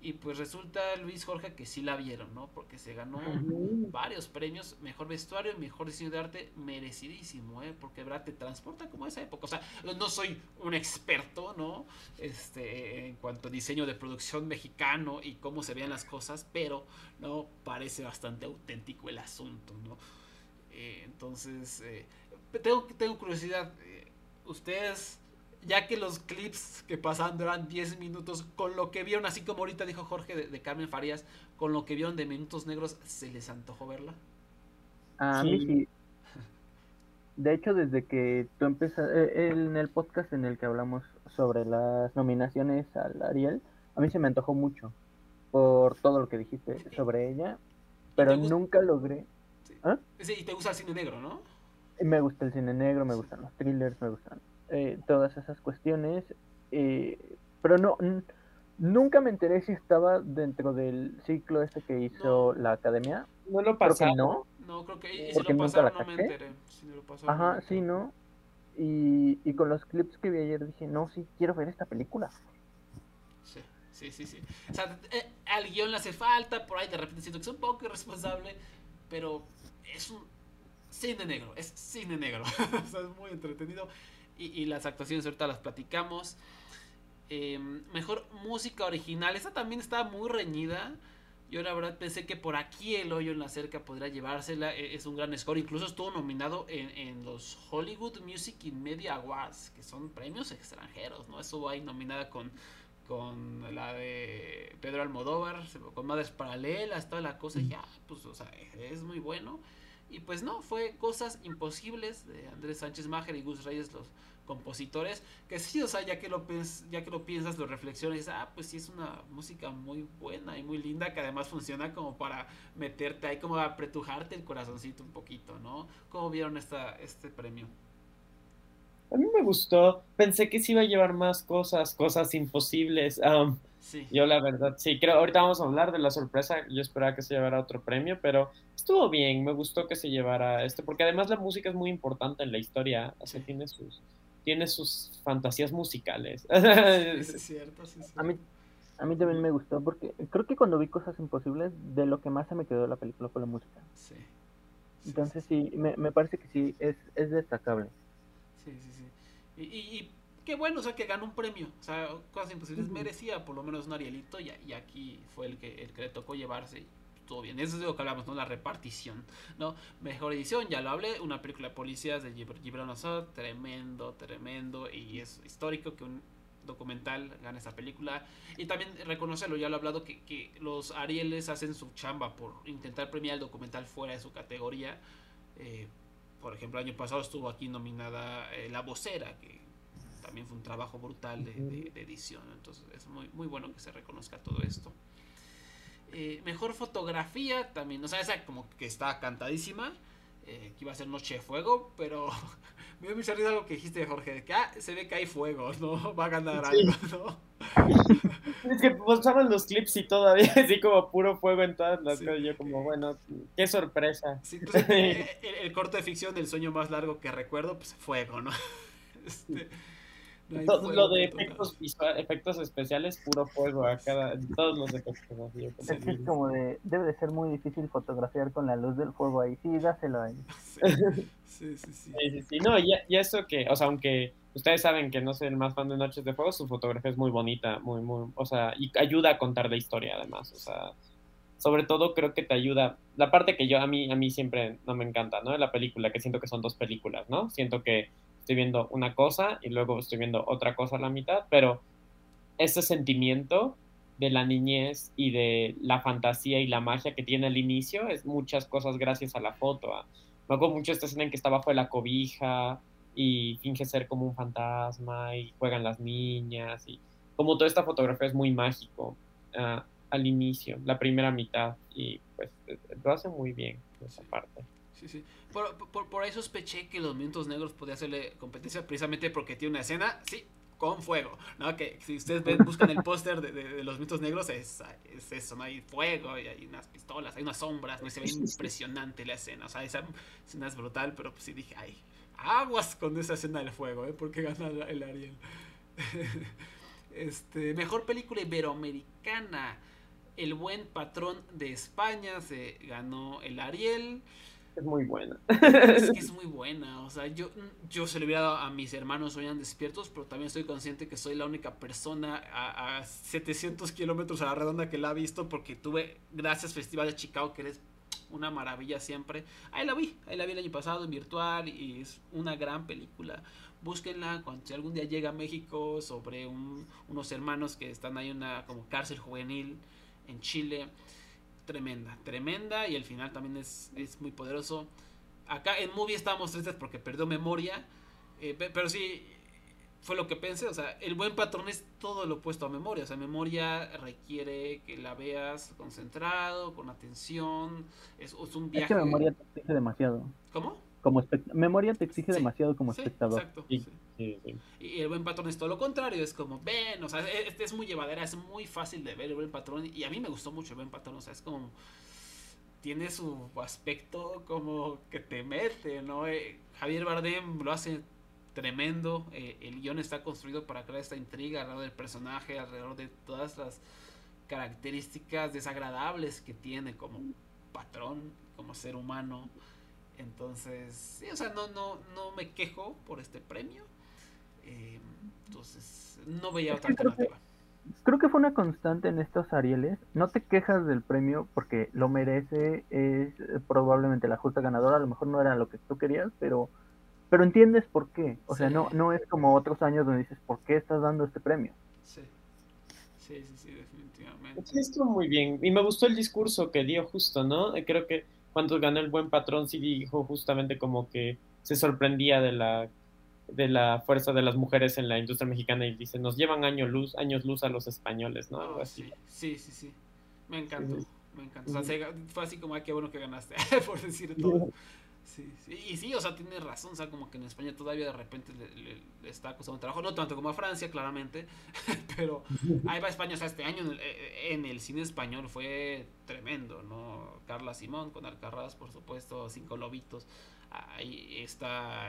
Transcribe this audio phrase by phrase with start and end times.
[0.00, 2.48] Y pues resulta Luis Jorge que sí la vieron, ¿no?
[2.48, 3.88] Porque se ganó Ujú.
[3.90, 7.74] varios premios, mejor vestuario y mejor diseño de arte, merecidísimo, ¿eh?
[7.78, 9.46] Porque verdad te transporta como a esa época.
[9.46, 11.86] O sea, no soy un experto, ¿no?
[12.18, 16.86] Este, en cuanto a diseño de producción mexicano y cómo se vean las cosas, pero,
[17.18, 17.46] ¿no?
[17.64, 19.96] Parece bastante auténtico el asunto, ¿no?
[20.70, 22.06] Eh, entonces, eh,
[22.62, 23.72] tengo, tengo curiosidad.
[24.46, 25.18] ¿Ustedes
[25.66, 29.60] ya que los clips que pasaban duran 10 minutos, con lo que vieron, así como
[29.60, 31.24] ahorita dijo Jorge de, Carmen Farías,
[31.56, 34.14] con lo que vieron de Minutos Negros, ¿se les antojó verla?
[35.18, 35.88] A mí sí.
[37.36, 41.02] De hecho, desde que tú empezaste, eh, en el podcast en el que hablamos
[41.34, 43.60] sobre las nominaciones al Ariel,
[43.94, 44.92] a mí se me antojó mucho
[45.50, 47.58] por todo lo que dijiste sobre ella,
[48.14, 49.26] pero nunca logré.
[49.82, 49.98] ¿Ah?
[50.18, 50.34] Sí.
[50.38, 51.40] y te gusta el cine negro, ¿no?
[52.00, 56.24] Me gusta el cine negro, me gustan los thrillers, me gustan eh, todas esas cuestiones,
[56.70, 57.96] eh, pero no,
[58.78, 63.26] nunca me enteré si estaba dentro del ciclo este que hizo la academia.
[63.48, 64.14] No lo pasé.
[64.14, 64.46] no.
[64.66, 66.52] No, creo que si lo pasaron no me enteré.
[66.66, 68.12] Si lo pasaron, Ajá, sí, ¿no?
[68.76, 72.30] Y, y con los clips que vi ayer dije, no, sí, quiero ver esta película.
[73.44, 73.60] Sí,
[73.92, 74.42] sí, sí, sí.
[74.70, 77.48] O sea, eh, al guion le hace falta, por ahí de repente siento que es
[77.48, 78.56] un poco irresponsable,
[79.08, 79.44] pero
[79.94, 80.35] es un
[80.96, 82.42] cine negro, es cine negro.
[82.84, 83.88] o sea, es muy entretenido
[84.38, 86.36] y, las actuaciones ahorita las platicamos.
[87.28, 90.94] Em, mejor música original, esa también estaba muy reñida.
[91.50, 94.74] Yo la verdad pensé que por aquí el hoyo en la cerca podría llevársela.
[94.74, 95.58] E, es un gran score.
[95.58, 101.40] Incluso estuvo nominado en, los Hollywood Music in Media Awards, que son premios extranjeros, ¿no?
[101.40, 102.52] Estuvo ahí nominada con,
[103.08, 107.60] con la de Pedro Almodóvar, con Madres Paralelas, toda la cosa.
[107.60, 109.60] Y ya, pues, o sea, es muy bueno.
[110.10, 114.08] Y pues no, fue Cosas Imposibles de Andrés Sánchez Májer y Gus Reyes, los
[114.46, 115.22] compositores.
[115.48, 116.46] Que sí, o sea, ya que lo,
[116.90, 120.62] ya que lo piensas, lo reflexiones, ah, pues sí es una música muy buena y
[120.62, 125.58] muy linda que además funciona como para meterte ahí, como apretujarte el corazoncito un poquito,
[125.58, 125.88] ¿no?
[126.08, 127.66] ¿Cómo vieron esta, este premio?
[129.10, 133.20] A mí me gustó, pensé que se iba a llevar más cosas, cosas imposibles.
[134.10, 137.22] Yo la verdad, sí, creo, ahorita vamos a hablar de la sorpresa, yo esperaba que
[137.22, 141.28] se llevara otro premio, pero estuvo bien, me gustó que se llevara este, porque además
[141.28, 144.02] la música es muy importante en la historia, o sea, tiene sus,
[144.44, 146.46] tiene sus fantasías musicales.
[146.50, 148.12] es cierto, sí, sí.
[148.16, 148.36] A mí,
[148.98, 152.30] a mí también me gustó, porque creo que cuando vi Cosas Imposibles, de lo que
[152.30, 153.80] más se me quedó de la película fue la música.
[153.94, 154.14] Sí.
[155.06, 157.86] Entonces sí, me, me, parece que sí, es, es destacable.
[158.64, 159.62] Sí, sí, sí.
[159.62, 160.10] y
[160.46, 161.68] qué bueno, o sea, que ganó un premio.
[161.80, 165.58] O sea, Cosas Imposibles merecía por lo menos un Arielito y, y, aquí fue el
[165.58, 166.86] que, el que le tocó llevarse.
[167.26, 168.34] Todo bien, eso es de lo que hablamos, ¿no?
[168.34, 169.24] La repartición,
[169.58, 169.74] ¿no?
[170.00, 172.32] Mejor edición, ya lo hablé, una película de policías de
[172.62, 176.22] Gibran Assad, tremendo, tremendo, y es histórico que un
[176.64, 178.24] documental gane esa película.
[178.56, 182.54] Y también reconocerlo, ya lo he hablado, que, que los Arieles hacen su chamba por
[182.66, 185.00] intentar premiar el documental fuera de su categoría.
[185.56, 185.88] Eh,
[186.40, 189.65] por ejemplo, el año pasado estuvo aquí nominada eh, La Vocera, que
[190.26, 192.42] también fue un trabajo brutal de, edición.
[192.52, 194.92] Entonces es muy, muy bueno que se reconozca todo esto.
[196.12, 199.96] Eh, mejor fotografía también, o sea, esa como que está cantadísima.
[200.48, 202.28] Eh, que iba a ser Noche de Fuego, pero
[203.00, 205.26] me dio mucha risa algo que dijiste, Jorge, de que ah, se ve que hay
[205.26, 206.14] fuego, ¿no?
[206.14, 207.36] Va a ganar algo, ¿no?
[208.70, 212.40] Es que pasaban los clips y todavía así como puro fuego en todas las cosas.
[212.42, 213.16] Yo como, bueno,
[213.56, 214.40] qué sorpresa.
[214.42, 215.24] Sí, pues, el,
[215.62, 218.50] el, corto de ficción del sueño más largo que recuerdo, pues fuego, ¿no?
[219.24, 219.68] Este,
[220.48, 221.76] lo de efectos,
[222.16, 225.16] efectos especiales, puro fuego a cada, todos los efectos.
[225.90, 229.56] es como de, debe de ser muy difícil fotografiar con la luz del fuego ahí.
[229.62, 230.36] Sí, dáselo ahí.
[231.46, 232.12] Sí, sí, sí.
[232.12, 232.42] sí.
[232.42, 235.72] sí, No, y, eso que, o sea, aunque ustedes saben que no soy el más
[235.74, 238.92] fan de Noches de Fuego, su fotografía es muy bonita, muy, muy, o sea, y
[238.98, 240.92] ayuda a contar la historia además, o sea,
[241.56, 244.78] sobre todo creo que te ayuda, la parte que yo, a mí, a mí siempre
[244.86, 245.52] no me encanta, ¿no?
[245.52, 247.48] De la película, que siento que son dos películas, ¿no?
[247.50, 248.10] Siento que
[248.46, 251.80] estoy viendo una cosa y luego estoy viendo otra cosa a la mitad, pero
[252.58, 253.76] ese sentimiento
[254.18, 258.24] de la niñez y de la fantasía y la magia que tiene al inicio es
[258.24, 259.92] muchas cosas gracias a la foto.
[259.92, 260.06] ¿ah?
[260.48, 262.78] Me acuerdo mucho esta escena en que está bajo de la cobija
[263.16, 267.00] y finge ser como un fantasma y juegan las niñas y
[267.34, 269.16] como toda esta fotografía es muy mágico
[269.58, 272.50] ah, al inicio, la primera mitad y pues
[273.02, 274.62] lo hace muy bien esa parte.
[274.98, 275.24] Sí, sí.
[275.52, 275.76] Por,
[276.08, 280.20] por, ahí sospeché que los minutos negros podía hacerle competencia precisamente porque tiene una escena,
[280.28, 280.44] sí,
[280.78, 281.76] con fuego, ¿no?
[281.76, 285.56] Que si ustedes ven, buscan el póster de, de, los minutos negros, es, es, eso,
[285.56, 285.64] ¿no?
[285.64, 288.10] Hay fuego, y hay unas pistolas, hay unas sombras, ¿no?
[288.10, 290.02] se ve impresionante la escena, o sea, esa
[290.46, 291.96] escena es brutal, pero pues sí dije, ay,
[292.38, 294.12] aguas con esa escena del fuego, ¿eh?
[294.12, 295.36] Porque gana el Ariel.
[297.14, 299.78] este, mejor película iberoamericana.
[300.36, 304.22] El buen patrón de España se ganó el Ariel
[304.76, 305.40] es muy buena.
[305.48, 307.02] Es que es muy buena.
[307.02, 307.50] O sea, yo,
[307.88, 311.16] yo se lo hubiera dado a mis hermanos hoy despiertos, pero también estoy consciente que
[311.16, 315.48] soy la única persona a, a 700 kilómetros a la redonda que la ha visto
[315.48, 317.80] porque tuve, gracias Festival de Chicago, que eres
[318.30, 319.44] una maravilla siempre.
[319.72, 322.86] Ahí la vi, ahí la vi el año pasado en virtual y es una gran
[322.86, 323.42] película.
[323.82, 328.38] Búsquenla cuando si algún día llega a México sobre unos hermanos que están ahí en
[328.38, 329.76] una como cárcel juvenil
[330.28, 330.88] en Chile.
[331.66, 334.86] Tremenda, tremenda y el final también es, es muy poderoso.
[335.48, 337.84] Acá en Movie estábamos tristes porque perdió memoria,
[338.40, 339.26] eh, pero sí,
[340.00, 343.02] fue lo que pensé, o sea, el buen patrón es todo lo opuesto a memoria,
[343.02, 347.84] o sea, memoria requiere que la veas concentrado, con atención,
[348.18, 348.84] es, un viaje.
[348.84, 350.22] Es que memoria te exige demasiado.
[350.52, 350.76] ¿Cómo?
[351.00, 353.40] Como memoria te exige demasiado como espectador.
[353.40, 353.64] Exacto.
[353.68, 353.84] y
[354.18, 357.86] el buen patrón es todo lo contrario, es como, ven, o sea, es, es, muy
[357.86, 360.70] llevadera, es muy fácil de ver el buen patrón, y a mí me gustó mucho
[360.70, 361.70] el buen patrón, o sea, es como
[362.86, 366.28] tiene su aspecto como que te mete, ¿no?
[366.28, 368.00] Eh, Javier Bardem lo hace
[368.54, 369.26] tremendo.
[369.32, 373.58] Eh, el guion está construido para crear esta intriga alrededor del personaje, alrededor de todas
[373.58, 373.80] las
[374.46, 377.20] características desagradables que tiene como
[377.72, 379.48] patrón, como ser humano.
[380.16, 383.84] Entonces, sí, o sea, no, no, no me quejo por este premio.
[384.66, 385.00] Eh,
[385.46, 387.38] entonces, no veía otra alternativa.
[388.02, 389.98] Creo que fue una constante en estos Arieles.
[390.12, 393.32] No te quejas del premio porque lo merece, es
[393.68, 394.96] probablemente la justa ganadora.
[394.96, 396.68] A lo mejor no era lo que tú querías, pero
[397.28, 398.38] pero entiendes por qué.
[398.46, 401.40] O sea, no, no es como otros años donde dices, ¿por qué estás dando este
[401.40, 401.72] premio?
[402.04, 402.22] Sí,
[403.18, 404.62] sí, sí, sí definitivamente.
[404.64, 405.58] Sí, estuvo muy bien.
[405.62, 407.72] Y me gustó el discurso que dio justo, ¿no?
[407.84, 412.52] Creo que cuando ganó el buen patrón sí dijo justamente como que se sorprendía de
[412.52, 412.88] la
[413.48, 416.90] de la fuerza de las mujeres en la industria mexicana y dice, nos llevan años
[416.90, 418.60] luz, años luz a los españoles, ¿no?
[418.60, 419.04] Algo así.
[419.28, 419.92] Sí, sí, sí.
[420.48, 420.96] Me encantó,
[421.36, 421.78] me encantó.
[421.78, 423.54] O sea, fue así como, ah, qué bueno que ganaste,
[423.86, 424.70] por decir todo.
[425.24, 428.06] Sí, sí, y sí, o sea, tiene razón, o sea, como que en España todavía
[428.06, 431.48] de repente le, está costando trabajo, no tanto como a Francia, claramente,
[432.16, 432.44] pero
[432.86, 433.82] ahí va España, o sea, este año
[434.44, 437.40] en el, cine español fue tremendo, ¿no?
[437.46, 440.28] Carla Simón con Alcarraz, por supuesto, Cinco Lobitos,
[440.70, 442.08] ahí está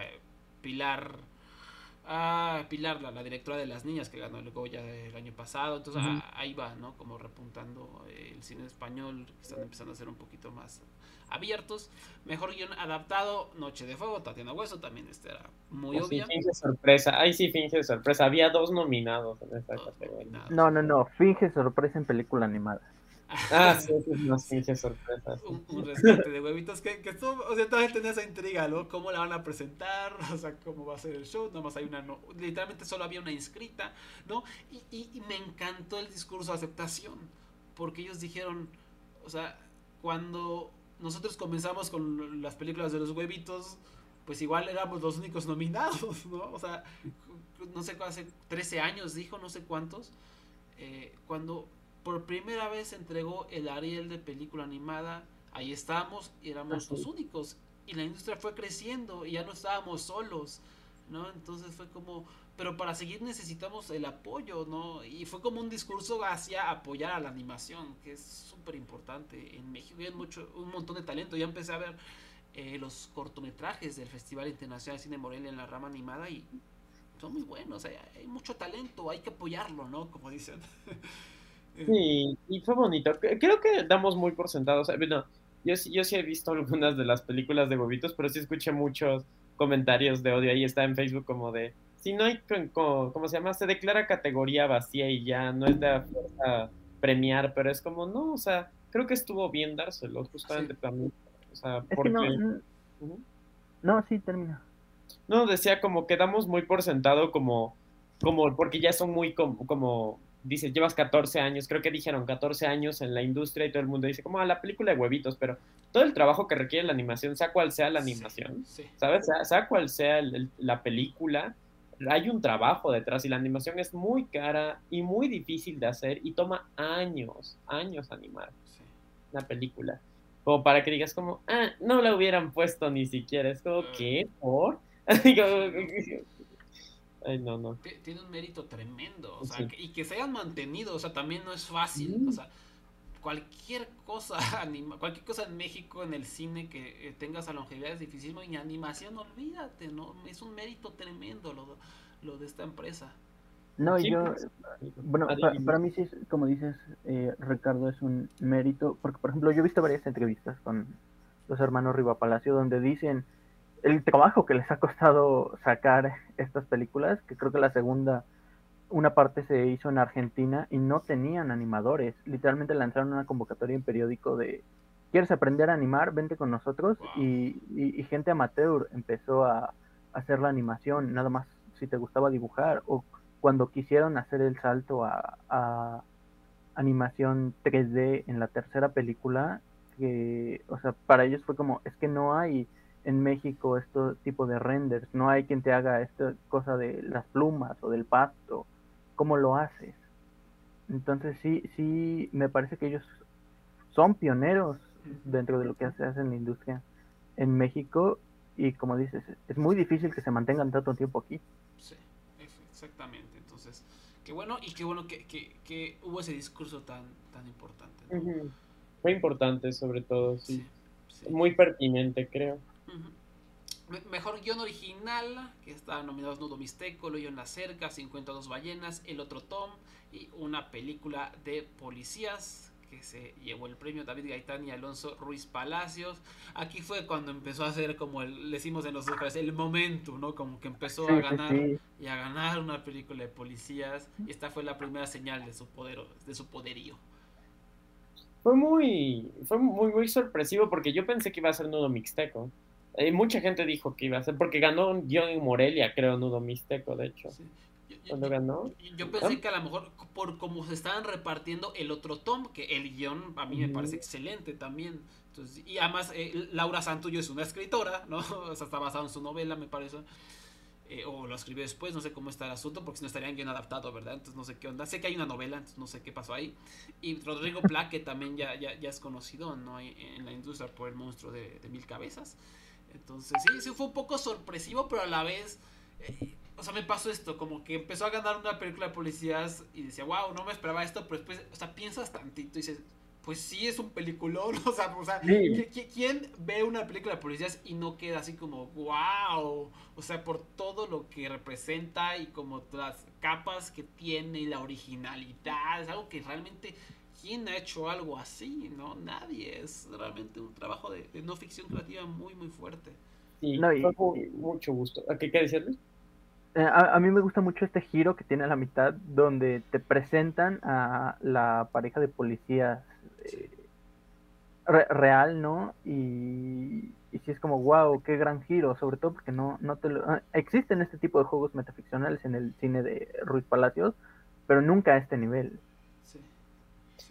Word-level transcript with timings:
Pilar, 0.62 1.16
ah, 2.06 2.66
Pilar, 2.70 3.02
la, 3.02 3.24
directora 3.24 3.58
de 3.58 3.66
Las 3.66 3.86
Niñas 3.86 4.10
que 4.10 4.20
ganó 4.20 4.40
el 4.40 4.52
Goya 4.52 4.82
el 4.82 5.16
año 5.16 5.34
pasado, 5.34 5.78
entonces 5.78 6.04
ahí 6.34 6.54
va, 6.54 6.76
¿no? 6.76 6.98
Como 6.98 7.18
repuntando 7.18 8.06
el 8.10 8.42
cine 8.44 8.66
español, 8.66 9.26
que 9.26 9.42
están 9.42 9.62
empezando 9.62 9.94
a 9.94 9.96
ser 9.96 10.10
un 10.10 10.16
poquito 10.16 10.52
más 10.52 10.82
abiertos. 11.30 11.90
Mejor 12.26 12.54
guion 12.54 12.74
adaptado, 12.74 13.50
Noche 13.58 13.86
de 13.86 13.96
Fuego, 13.96 14.22
Tatiana 14.22 14.54
Hueso, 14.54 14.80
también 14.80 15.08
este 15.08 15.30
era 15.30 15.50
muy 15.70 15.98
obvio. 15.98 16.26
Sí, 16.26 16.32
finge 16.34 16.54
sorpresa, 16.54 17.20
ahí 17.20 17.34
sí 17.34 17.52
finge 17.52 17.84
sorpresa, 17.84 18.26
había 18.26 18.50
dos 18.50 18.72
nominados 18.72 19.42
en 19.42 19.58
esta 19.58 19.76
categoría. 19.76 20.46
No, 20.50 20.72
no, 20.72 20.82
no, 20.82 21.06
finge 21.06 21.50
sorpresa 21.52 22.00
en 22.00 22.06
película 22.06 22.46
animada. 22.46 22.82
Ah, 23.30 23.78
sí, 23.80 23.92
no 24.08 24.40
finge 24.40 24.76
sorpresa. 24.76 25.36
Un, 25.46 25.86
rescate 25.86 26.30
de 26.30 26.42
huevitos 26.42 26.82
que, 26.82 27.02
que 27.02 27.14
tú, 27.14 27.28
o 27.28 27.56
sea, 27.56 27.68
todavía 27.70 27.92
tenía 27.92 28.12
esa 28.12 28.24
intriga, 28.24 28.68
¿no? 28.68 28.88
¿Cómo 28.88 29.12
la 29.12 29.20
van 29.20 29.34
a 29.34 29.44
presentar? 29.44 30.18
O 30.34 30.38
sea, 30.38 30.58
¿cómo 30.60 30.86
va 30.86 30.96
a 30.96 31.00
ser 31.00 31.16
el 31.16 31.26
show? 31.26 31.48
Nada 31.48 31.62
más 31.62 31.76
hay 31.76 31.86
una, 31.86 32.02
no, 32.02 32.20
literalmente 32.38 32.86
solo 32.86 33.04
había 33.04 33.20
una 33.20 33.32
inscrita, 33.32 33.94
¿no? 34.28 34.44
Y, 34.72 34.78
y, 34.92 35.10
y 35.14 35.22
me 35.22 35.36
encantó 35.36 36.00
el 36.00 36.10
discurso 36.10 36.52
de 36.52 36.58
aceptación, 36.58 37.16
porque 37.76 38.02
ellos 38.02 38.20
dijeron, 38.20 38.70
o 39.26 39.30
sea, 39.30 39.60
cuando 40.02 40.72
nosotros 41.00 41.36
comenzamos 41.38 41.90
con 41.90 42.42
las 42.42 42.56
películas 42.56 42.92
de 42.92 43.00
los 43.00 43.12
huevitos, 43.12 43.78
pues 44.26 44.42
igual 44.42 44.68
éramos 44.70 45.02
los 45.02 45.18
únicos 45.18 45.46
nominados, 45.46 46.26
¿no? 46.26 46.52
O 46.52 46.60
sea, 46.60 46.84
no 47.74 47.84
sé, 47.84 47.98
hace 48.06 48.28
13 48.48 48.80
años 48.80 49.14
dijo, 49.14 49.38
no 49.38 49.50
sé 49.50 49.64
cuántos, 49.64 50.12
eh, 50.78 51.16
cuando 51.28 51.68
por 52.08 52.24
primera 52.24 52.70
vez 52.70 52.94
entregó 52.94 53.48
el 53.52 53.68
Ariel 53.68 54.08
de 54.08 54.18
película 54.18 54.64
animada, 54.64 55.26
ahí 55.52 55.74
estábamos 55.74 56.32
y 56.42 56.52
éramos 56.52 56.90
los 56.90 57.06
únicos. 57.06 57.58
Y 57.86 57.96
la 57.96 58.04
industria 58.06 58.38
fue 58.38 58.56
creciendo 58.56 59.26
y 59.26 59.32
ya 59.32 59.44
no 59.44 59.52
estábamos 59.52 60.04
solos, 60.04 60.62
¿no? 61.10 61.30
Entonces 61.32 61.76
fue 61.76 61.90
como, 61.90 62.26
pero 62.56 62.78
para 62.78 62.96
seguir 62.96 63.22
necesitamos 63.22 63.90
el 63.90 64.06
apoyo, 64.06 64.66
¿no? 64.66 65.04
Y 65.04 65.26
fue 65.26 65.42
como 65.42 65.60
un 65.60 65.70
discurso 65.70 66.24
hacia 66.24 66.72
apoyar 66.72 67.12
a 67.12 67.20
la 67.20 67.28
animación, 67.28 67.98
que 68.06 68.14
es 68.14 68.22
súper 68.22 68.76
importante. 68.76 69.58
En 69.58 69.70
México 69.70 70.00
hay 70.00 70.12
mucho, 70.12 70.50
un 70.56 70.70
montón 70.70 70.96
de 70.96 71.02
talento. 71.02 71.36
Ya 71.36 71.44
empecé 71.44 71.74
a 71.74 71.78
ver 71.78 71.98
eh, 72.54 72.78
los 72.80 73.12
cortometrajes 73.14 73.98
del 73.98 74.08
Festival 74.08 74.48
Internacional 74.48 74.98
de 74.98 75.04
Cine 75.04 75.18
Morelia 75.18 75.50
en 75.50 75.58
la 75.58 75.66
rama 75.66 75.90
animada 75.90 76.30
y 76.30 76.46
son 77.20 77.34
muy 77.34 77.44
buenos. 77.44 77.84
Hay, 77.84 77.98
hay 78.16 78.28
mucho 78.28 78.56
talento, 78.56 79.10
hay 79.10 79.20
que 79.20 79.32
apoyarlo, 79.32 79.90
¿no? 79.90 80.10
Como 80.10 80.30
dicen. 80.30 80.62
sí, 81.86 82.38
y 82.50 82.62
fue 82.62 82.76
bonito. 82.76 83.12
Creo 83.20 83.60
que 83.60 83.84
damos 83.88 84.16
muy 84.16 84.32
por 84.32 84.50
sentado. 84.50 84.84
bueno, 84.98 85.26
yo, 85.64 85.74
yo 85.92 86.04
sí 86.04 86.16
he 86.16 86.24
visto 86.24 86.52
algunas 86.52 86.98
de 86.98 87.06
las 87.06 87.22
películas 87.22 87.70
de 87.70 87.78
huevitos, 87.78 88.14
pero 88.14 88.30
sí 88.30 88.40
escuché 88.40 88.72
muchos 88.72 89.24
comentarios 89.56 90.24
de 90.24 90.34
odio. 90.34 90.52
Ahí 90.52 90.64
está 90.64 90.84
en 90.84 90.96
Facebook 90.96 91.26
como 91.26 91.52
de 91.52 91.74
si 92.08 92.14
no 92.14 92.24
hay, 92.24 92.40
como, 92.72 93.28
se 93.28 93.38
llama? 93.38 93.54
Se 93.54 93.66
declara 93.66 94.08
categoría 94.08 94.68
vacía 94.68 95.10
y 95.10 95.26
ya 95.26 95.52
no 95.52 95.66
es 95.66 95.80
de 95.80 96.02
fuerza 96.02 96.70
premiar, 97.02 97.54
pero 97.54 97.70
es 97.70 97.82
como, 97.82 98.06
no, 98.06 98.34
o 98.34 98.38
sea, 98.38 98.72
creo 98.92 99.08
que 99.08 99.14
estuvo 99.14 99.50
bien 99.50 99.76
dárselo, 99.76 100.24
justamente 100.26 100.74
también. 100.74 101.12
O 101.52 101.56
sea, 101.56 101.84
porque... 101.96 102.12
no, 102.12 102.62
no, 103.82 104.06
sí, 104.08 104.20
termina. 104.20 104.62
No, 105.28 105.46
decía 105.46 105.82
como 105.82 106.08
que 106.08 106.18
damos 106.18 106.48
muy 106.48 106.62
por 106.62 106.82
sentado 106.82 107.32
como, 107.32 107.76
como 108.22 108.56
porque 108.56 108.80
ya 108.80 108.94
son 108.94 109.12
muy 109.12 109.34
como, 109.34 109.68
como 109.68 110.20
dice, 110.44 110.72
llevas 110.72 110.94
14 110.94 111.40
años, 111.40 111.68
creo 111.68 111.82
que 111.82 111.92
dijeron 111.92 112.26
14 112.26 112.68
años 112.68 113.02
en 113.02 113.14
la 113.14 113.22
industria 113.22 113.66
y 113.66 113.72
todo 113.72 113.82
el 113.82 113.88
mundo 113.88 114.08
dice, 114.08 114.24
como 114.24 114.40
a 114.40 114.46
la 114.46 114.62
película 114.62 114.94
de 114.94 114.98
huevitos, 114.98 115.36
pero 115.38 115.58
todo 115.92 116.04
el 116.04 116.14
trabajo 116.14 116.48
que 116.48 116.56
requiere 116.56 116.86
la 116.86 116.94
animación, 116.94 117.36
sea 117.36 117.52
cual 117.52 117.72
sea 117.72 117.90
la 117.90 118.00
animación, 118.00 118.66
¿sabes? 118.98 119.28
Sea, 119.44 119.68
cual 119.68 119.90
sea 119.90 120.22
la 120.58 120.84
película, 120.84 121.56
hay 122.10 122.30
un 122.30 122.42
trabajo 122.42 122.92
detrás 122.92 123.26
y 123.26 123.30
la 123.30 123.38
animación 123.38 123.80
es 123.80 123.94
muy 123.94 124.26
cara 124.26 124.80
y 124.90 125.02
muy 125.02 125.28
difícil 125.28 125.80
de 125.80 125.88
hacer 125.88 126.20
y 126.24 126.34
toma 126.34 126.70
años, 126.76 127.58
años 127.68 128.12
animar 128.12 128.52
una 129.32 129.48
película. 129.48 130.00
Como 130.44 130.64
para 130.64 130.84
que 130.84 130.92
digas 130.92 131.14
como, 131.14 131.42
ah, 131.48 131.72
no 131.82 132.02
la 132.02 132.16
hubieran 132.16 132.54
puesto 132.54 132.90
ni 132.90 133.06
siquiera. 133.06 133.50
Es 133.50 133.62
como, 133.62 133.84
¿qué? 133.98 134.30
¿Por? 134.40 134.80
Ay, 137.28 137.40
no, 137.40 137.58
no. 137.58 137.78
Tiene 138.04 138.22
un 138.22 138.32
mérito 138.32 138.66
tremendo, 138.66 139.38
o 139.38 139.46
sea, 139.46 139.68
y 139.78 139.90
que 139.90 140.06
se 140.06 140.16
hayan 140.16 140.32
mantenido, 140.32 140.96
o 140.96 141.00
sea, 141.00 141.12
también 141.12 141.44
no 141.44 141.52
es 141.52 141.66
fácil, 141.66 142.26
o 142.26 142.32
sea, 142.32 142.48
cualquier 143.20 143.90
cosa, 144.06 144.38
anima, 144.62 144.98
cualquier 144.98 145.26
cosa 145.26 145.44
en 145.44 145.58
México, 145.58 146.04
en 146.04 146.14
el 146.14 146.24
cine 146.24 146.70
que 146.70 147.10
eh, 147.10 147.16
tenga 147.20 147.42
esa 147.42 147.52
longevidad 147.52 147.92
es 147.92 148.00
difícil, 148.00 148.34
y 148.50 148.56
animación, 148.56 149.18
olvídate, 149.18 149.90
¿no? 149.90 150.16
Es 150.26 150.42
un 150.42 150.56
mérito 150.56 150.94
tremendo 150.94 151.52
lo, 151.52 151.76
lo 152.22 152.38
de 152.38 152.46
esta 152.46 152.64
empresa. 152.64 153.12
No, 153.78 154.00
yo, 154.00 154.24
pues, 154.24 154.48
bueno, 154.96 155.28
para, 155.66 155.80
mí 155.80 155.92
sí, 155.92 156.10
como 156.30 156.46
dices, 156.46 156.78
eh, 157.04 157.36
Ricardo, 157.40 157.90
es 157.90 158.02
un 158.02 158.30
mérito, 158.40 158.98
porque 159.02 159.18
por 159.20 159.32
ejemplo 159.32 159.52
yo 159.52 159.60
he 159.60 159.64
visto 159.64 159.82
varias 159.82 160.08
entrevistas 160.08 160.58
con 160.62 160.88
los 161.50 161.60
hermanos 161.60 161.94
Riva 161.94 162.18
Palacio 162.20 162.54
donde 162.54 162.80
dicen 162.80 163.26
el 163.88 164.04
trabajo 164.04 164.46
que 164.46 164.54
les 164.54 164.70
ha 164.70 164.78
costado 164.78 165.58
sacar 165.64 166.14
estas 166.38 166.66
películas, 166.66 167.22
que 167.24 167.38
creo 167.38 167.52
que 167.52 167.60
la 167.60 167.72
segunda 167.72 168.26
una 168.90 169.14
parte 169.14 169.44
se 169.44 169.68
hizo 169.68 169.90
en 169.90 169.98
Argentina 169.98 170.68
y 170.70 170.78
no 170.78 171.02
tenían 171.02 171.52
animadores. 171.52 172.16
Literalmente 172.26 172.74
lanzaron 172.74 173.12
una 173.12 173.26
convocatoria 173.26 173.76
en 173.76 173.84
periódico 173.84 174.38
de 174.38 174.64
¿quieres 175.12 175.32
aprender 175.32 175.70
a 175.70 175.74
animar? 175.74 176.14
Vente 176.14 176.38
con 176.38 176.52
nosotros. 176.52 176.98
Y, 177.18 177.62
y, 177.70 178.04
gente 178.04 178.32
amateur 178.32 178.88
empezó 178.94 179.46
a, 179.46 179.74
hacer 180.14 180.40
la 180.40 180.50
animación, 180.50 181.14
nada 181.14 181.30
más 181.30 181.48
si 181.80 181.86
te 181.86 181.98
gustaba 181.98 182.30
dibujar. 182.30 182.82
O 182.88 183.04
cuando 183.42 183.72
quisieron 183.72 184.18
hacer 184.18 184.42
el 184.42 184.60
salto 184.62 185.04
a, 185.04 185.38
a 185.50 186.02
animación 186.76 187.54
3D 187.64 188.24
en 188.28 188.40
la 188.40 188.48
tercera 188.48 188.90
película, 188.90 189.62
que, 189.98 190.62
o 190.70 190.80
sea, 190.80 190.94
para 191.06 191.26
ellos 191.26 191.44
fue 191.44 191.56
como, 191.56 191.82
es 191.84 191.96
que 191.98 192.08
no 192.08 192.38
hay 192.38 192.68
en 193.08 193.24
México 193.24 193.78
este 193.78 194.00
tipo 194.26 194.48
de 194.48 194.60
renders, 194.60 195.08
no 195.14 195.30
hay 195.30 195.46
quien 195.46 195.62
te 195.62 195.72
haga 195.72 196.02
esta 196.02 196.34
cosa 196.50 196.76
de 196.76 197.02
las 197.04 197.26
plumas 197.28 197.78
o 197.82 197.90
del 197.90 198.04
pasto, 198.04 198.68
¿cómo 199.16 199.38
lo 199.38 199.56
haces? 199.56 199.96
Entonces 200.90 201.38
sí, 201.42 201.64
sí, 201.78 202.30
me 202.34 202.50
parece 202.50 202.76
que 202.76 202.88
ellos 202.88 203.04
son 203.92 204.14
pioneros 204.14 204.78
dentro 205.24 205.58
de 205.58 205.66
lo 205.66 205.74
que 205.74 205.90
se 205.92 206.04
hace 206.04 206.20
en 206.20 206.32
la 206.32 206.36
industria 206.36 206.82
en 207.38 207.58
México 207.58 208.20
y 208.58 208.74
como 208.74 208.98
dices, 208.98 209.24
es 209.48 209.58
muy 209.58 209.78
difícil 209.78 210.14
que 210.14 210.22
se 210.22 210.30
mantengan 210.30 210.70
tanto 210.70 210.94
tiempo 210.94 211.20
aquí. 211.20 211.40
Sí, 211.80 211.96
exactamente. 212.74 213.38
Entonces, 213.38 213.86
qué 214.26 214.34
bueno 214.34 214.58
y 214.62 214.74
qué 214.74 214.84
bueno 214.84 215.08
que, 215.08 215.26
que, 215.26 215.98
hubo 216.04 216.20
ese 216.20 216.34
discurso 216.34 216.82
tan, 216.82 217.04
tan 217.32 217.48
importante. 217.48 218.04
Fue 219.02 219.14
importante 219.14 219.72
sobre 219.72 220.02
todo, 220.02 220.38
sí. 220.40 220.66
Muy 221.30 221.56
pertinente, 221.56 222.28
creo. 222.28 222.60
Mejor 224.12 224.42
guion 224.42 224.60
original, 224.60 225.54
que 225.64 225.72
está 225.72 226.04
nominado 226.04 226.36
Nudo 226.36 226.58
Mixteco, 226.58 227.10
Lo 227.10 227.18
en 227.18 227.36
la 227.36 227.46
cerca, 227.46 227.90
52 227.90 228.50
ballenas, 228.50 229.02
El 229.06 229.20
otro 229.22 229.42
Tom 229.42 229.72
y 230.12 230.30
una 230.38 230.72
película 230.72 231.32
de 231.46 231.64
policías 231.64 232.74
que 232.90 233.04
se 233.04 233.34
llevó 233.44 233.68
el 233.68 233.76
premio 233.76 234.06
David 234.06 234.30
Gaitán 234.30 234.66
y 234.66 234.72
Alonso 234.72 235.16
Ruiz 235.20 235.46
Palacios. 235.46 236.22
Aquí 236.54 236.82
fue 236.82 237.06
cuando 237.06 237.32
empezó 237.32 237.66
a 237.66 237.70
hacer 237.70 237.98
como 237.98 238.22
el, 238.22 238.52
decimos 238.52 238.86
en 238.86 238.94
los 238.94 239.08
Oscars, 239.08 239.36
el 239.36 239.52
momento, 239.52 240.18
¿no? 240.18 240.36
Como 240.36 240.60
que 240.60 240.68
empezó 240.68 241.08
a 241.08 241.20
ganar 241.20 241.54
y 241.56 242.08
a 242.08 242.16
ganar 242.16 242.60
una 242.60 242.84
película 242.84 243.24
de 243.24 243.30
policías 243.30 244.10
y 244.26 244.32
esta 244.32 244.50
fue 244.50 244.64
la 244.64 244.78
primera 244.78 245.08
señal 245.08 245.46
de 245.46 245.54
su 245.54 245.66
poder, 245.68 246.00
de 246.26 246.36
su 246.36 246.48
poderío 246.48 246.98
fue 248.48 248.56
muy, 248.56 249.30
fue 249.44 249.58
muy, 249.58 249.92
muy 249.92 250.08
sorpresivo 250.08 250.70
porque 250.70 250.94
yo 250.94 251.06
pensé 251.06 251.34
que 251.34 251.42
iba 251.42 251.50
a 251.50 251.54
ser 251.54 251.68
Nudo 251.68 251.90
Mixteco. 251.90 252.50
Y 252.98 253.12
mucha 253.12 253.42
gente 253.42 253.66
dijo 253.66 253.96
que 253.96 254.06
iba 254.06 254.18
a 254.18 254.24
ser, 254.24 254.38
porque 254.38 254.60
ganó 254.60 254.90
un 254.90 255.08
guion 255.08 255.30
en 255.30 255.44
Morelia, 255.44 255.94
creo, 255.94 256.18
Nudo 256.18 256.40
Mixteco, 256.40 256.96
de 256.96 257.08
hecho. 257.08 257.30
Cuando 258.10 258.30
ganó. 258.30 258.72
Yo 258.96 259.12
pensé 259.12 259.40
que 259.40 259.48
a 259.48 259.58
lo 259.58 259.64
mejor 259.64 259.92
por 260.14 260.38
cómo 260.38 260.66
se 260.66 260.74
estaban 260.74 261.04
repartiendo 261.04 261.74
el 261.76 261.92
otro 261.92 262.18
tom, 262.18 262.48
que 262.54 262.66
el 262.78 262.96
guion 262.96 263.34
a 263.36 263.46
mí 263.46 263.58
me 263.58 263.70
parece 263.70 263.98
excelente 263.98 264.54
también. 264.54 265.02
Entonces, 265.30 265.64
y 265.68 265.78
además, 265.78 266.12
eh, 266.16 266.50
Laura 266.52 266.82
Santuyo 266.82 267.20
es 267.20 267.30
una 267.30 267.44
escritora, 267.44 268.06
¿no? 268.10 268.18
O 268.18 268.56
sea, 268.56 268.66
está 268.66 268.80
basado 268.80 269.04
en 269.04 269.12
su 269.12 269.22
novela, 269.22 269.56
me 269.56 269.68
parece. 269.68 269.98
Eh, 270.90 271.04
o 271.06 271.28
lo 271.28 271.36
escribió 271.36 271.64
después, 271.64 271.94
no 271.94 272.00
sé 272.00 272.14
cómo 272.14 272.30
está 272.30 272.46
el 272.46 272.52
asunto, 272.52 272.86
porque 272.86 273.00
si 273.00 273.04
no 273.04 273.08
estarían 273.08 273.36
bien 273.36 273.50
adaptado, 273.50 273.92
¿verdad? 273.92 274.14
Entonces 274.14 274.36
no 274.36 274.46
sé 274.46 274.58
qué 274.58 274.70
onda. 274.70 274.86
Sé 274.86 275.02
que 275.02 275.08
hay 275.08 275.16
una 275.16 275.26
novela, 275.26 275.58
entonces 275.58 275.78
no 275.78 275.86
sé 275.86 276.02
qué 276.02 276.14
pasó 276.14 276.34
ahí. 276.34 276.56
Y 277.02 277.20
Rodrigo 277.22 277.62
Plaque 277.62 278.00
también 278.00 278.38
ya, 278.38 278.56
ya, 278.56 278.74
ya, 278.80 278.90
es 278.90 279.00
conocido, 279.02 279.58
¿no? 279.58 279.82
En 279.82 280.24
la 280.24 280.32
industria 280.32 280.74
por 280.74 280.88
el 280.88 280.96
monstruo 280.96 281.32
de, 281.32 281.60
mil 281.70 281.86
cabezas. 281.86 282.38
Entonces 282.98 283.42
sí, 283.48 283.62
sí 283.62 283.70
fue 283.72 283.88
un 283.88 283.94
poco 283.94 284.18
sorpresivo, 284.18 284.88
pero 284.88 285.04
a 285.04 285.08
la 285.08 285.24
vez... 285.24 285.60
Eh, 286.00 286.36
o 286.58 286.64
sea, 286.64 286.74
me 286.74 286.82
pasó 286.82 287.12
esto, 287.12 287.38
como 287.38 287.64
que 287.64 287.76
empezó 287.76 288.06
a 288.06 288.10
ganar 288.10 288.38
una 288.38 288.58
película 288.58 288.88
de 288.88 288.94
policías 288.94 289.64
y 289.76 289.84
decía, 289.84 290.04
wow, 290.04 290.34
no 290.34 290.44
me 290.44 290.52
esperaba 290.52 290.84
esto, 290.84 291.08
pero 291.08 291.20
después, 291.20 291.40
o 291.54 291.56
sea, 291.56 291.76
piensas 291.76 292.12
tantito 292.12 292.58
y 292.58 292.62
dices, 292.64 292.80
pues 293.28 293.40
sí 293.40 293.68
es 293.68 293.78
un 293.78 293.92
peliculón, 293.92 294.56
o 294.66 294.72
sea, 294.72 294.96
o 294.96 295.06
sea 295.06 295.20
¿quién 295.94 296.32
ve 296.40 296.64
una 296.64 296.88
película 296.88 297.16
de 297.16 297.22
policías 297.22 297.60
y 297.64 297.76
no 297.76 297.98
queda 297.98 298.20
así 298.20 298.34
como, 298.34 298.68
wow? 298.68 299.70
O 299.96 300.02
sea, 300.02 300.24
por 300.24 300.44
todo 300.56 300.88
lo 300.88 301.10
que 301.10 301.30
representa 301.30 302.18
y 302.18 302.28
como 302.28 302.64
las 302.72 303.06
capas 303.20 303.70
que 303.70 303.84
tiene 303.84 304.40
y 304.40 304.46
la 304.48 304.60
originalidad, 304.60 305.82
es 305.82 305.90
algo 305.90 306.10
que 306.10 306.22
realmente, 306.22 306.74
¿quién 307.22 307.48
ha 307.48 307.58
hecho 307.58 307.90
algo 307.90 308.18
así? 308.18 308.72
No, 308.76 308.96
nadie, 308.96 309.62
es 309.62 309.88
realmente 309.98 310.40
un 310.40 310.54
trabajo 310.54 310.92
de, 310.92 311.08
no 311.24 311.36
ficción 311.36 311.68
creativa 311.68 312.06
muy, 312.06 312.36
muy 312.36 312.50
fuerte. 312.50 312.92
Sí, 313.40 313.58
no, 313.58 313.72
y, 313.74 313.84
mucho 314.34 314.74
gusto. 314.74 315.04
¿Qué 315.20 315.32
qué 315.32 315.42
decirle? 315.42 315.78
Eh, 316.56 316.66
a, 316.66 317.00
mí 317.00 317.12
me 317.12 317.22
gusta 317.22 317.40
mucho 317.40 317.66
este 317.66 317.82
giro 317.82 318.16
que 318.16 318.24
tiene 318.24 318.44
a 318.44 318.48
la 318.48 318.56
mitad 318.56 318.94
donde 318.94 319.62
te 319.72 319.80
presentan 319.80 320.60
a 320.64 321.18
la 321.22 321.70
pareja 321.72 322.00
de 322.00 322.08
policías 322.08 322.80
eh, 323.26 323.50
real, 324.66 325.40
¿no? 325.40 325.76
Y, 325.86 326.92
y 327.12 327.20
sí 327.20 327.32
es 327.32 327.40
como, 327.40 327.60
wow, 327.62 328.02
qué 328.02 328.18
gran 328.18 328.42
giro, 328.44 328.76
sobre 328.78 328.98
todo 328.98 329.14
porque 329.14 329.32
no, 329.32 329.58
no 329.62 329.76
te 329.76 329.90
lo... 329.90 330.04
Ah, 330.10 330.22
existen 330.34 330.82
este 330.82 330.98
tipo 330.98 331.20
de 331.20 331.26
juegos 331.26 331.54
metaficcionales 331.54 332.26
en 332.26 332.34
el 332.34 332.54
cine 332.60 332.82
de 332.82 333.08
Ruiz 333.24 333.46
Palacios, 333.46 333.94
pero 334.48 334.62
nunca 334.62 334.94
a 334.94 334.98
este 334.98 335.18
nivel. 335.18 335.60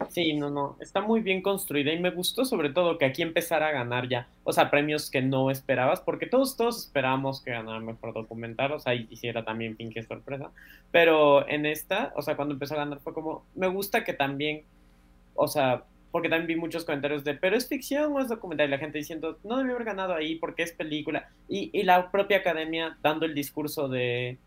Sí, 0.09 0.33
no, 0.33 0.49
no, 0.49 0.77
está 0.79 1.01
muy 1.01 1.21
bien 1.21 1.41
construida 1.41 1.91
y 1.91 1.99
me 1.99 2.11
gustó 2.11 2.45
sobre 2.45 2.69
todo 2.69 2.97
que 2.97 3.05
aquí 3.05 3.23
empezara 3.23 3.67
a 3.67 3.71
ganar 3.71 4.07
ya, 4.07 4.27
o 4.43 4.53
sea, 4.53 4.69
premios 4.69 5.09
que 5.09 5.21
no 5.21 5.49
esperabas, 5.49 6.01
porque 6.01 6.27
todos, 6.27 6.55
todos 6.55 6.85
esperábamos 6.85 7.41
que 7.41 7.51
ganara 7.51 7.79
mejor 7.79 8.13
documental, 8.13 8.73
o 8.73 8.79
sea, 8.79 8.93
y 8.93 9.07
hiciera 9.09 9.43
también 9.43 9.75
pinche 9.75 10.03
sorpresa, 10.03 10.51
pero 10.91 11.47
en 11.49 11.65
esta, 11.65 12.13
o 12.15 12.21
sea, 12.21 12.35
cuando 12.35 12.53
empezó 12.53 12.75
a 12.75 12.77
ganar 12.77 12.99
fue 12.99 13.13
como, 13.13 13.43
me 13.55 13.67
gusta 13.67 14.03
que 14.03 14.13
también, 14.13 14.63
o 15.33 15.47
sea, 15.47 15.83
porque 16.11 16.29
también 16.29 16.47
vi 16.47 16.55
muchos 16.55 16.85
comentarios 16.85 17.23
de, 17.23 17.33
pero 17.33 17.55
es 17.55 17.67
ficción 17.67 18.13
o 18.13 18.19
es 18.19 18.29
documental, 18.29 18.67
y 18.67 18.71
la 18.71 18.77
gente 18.77 18.99
diciendo, 18.99 19.39
no 19.43 19.57
debió 19.57 19.73
haber 19.73 19.85
ganado 19.85 20.13
ahí 20.13 20.35
porque 20.35 20.61
es 20.61 20.71
película, 20.73 21.29
y, 21.49 21.71
y 21.73 21.83
la 21.83 22.11
propia 22.11 22.37
academia 22.37 22.97
dando 23.01 23.25
el 23.25 23.33
discurso 23.33 23.87
de, 23.87 24.37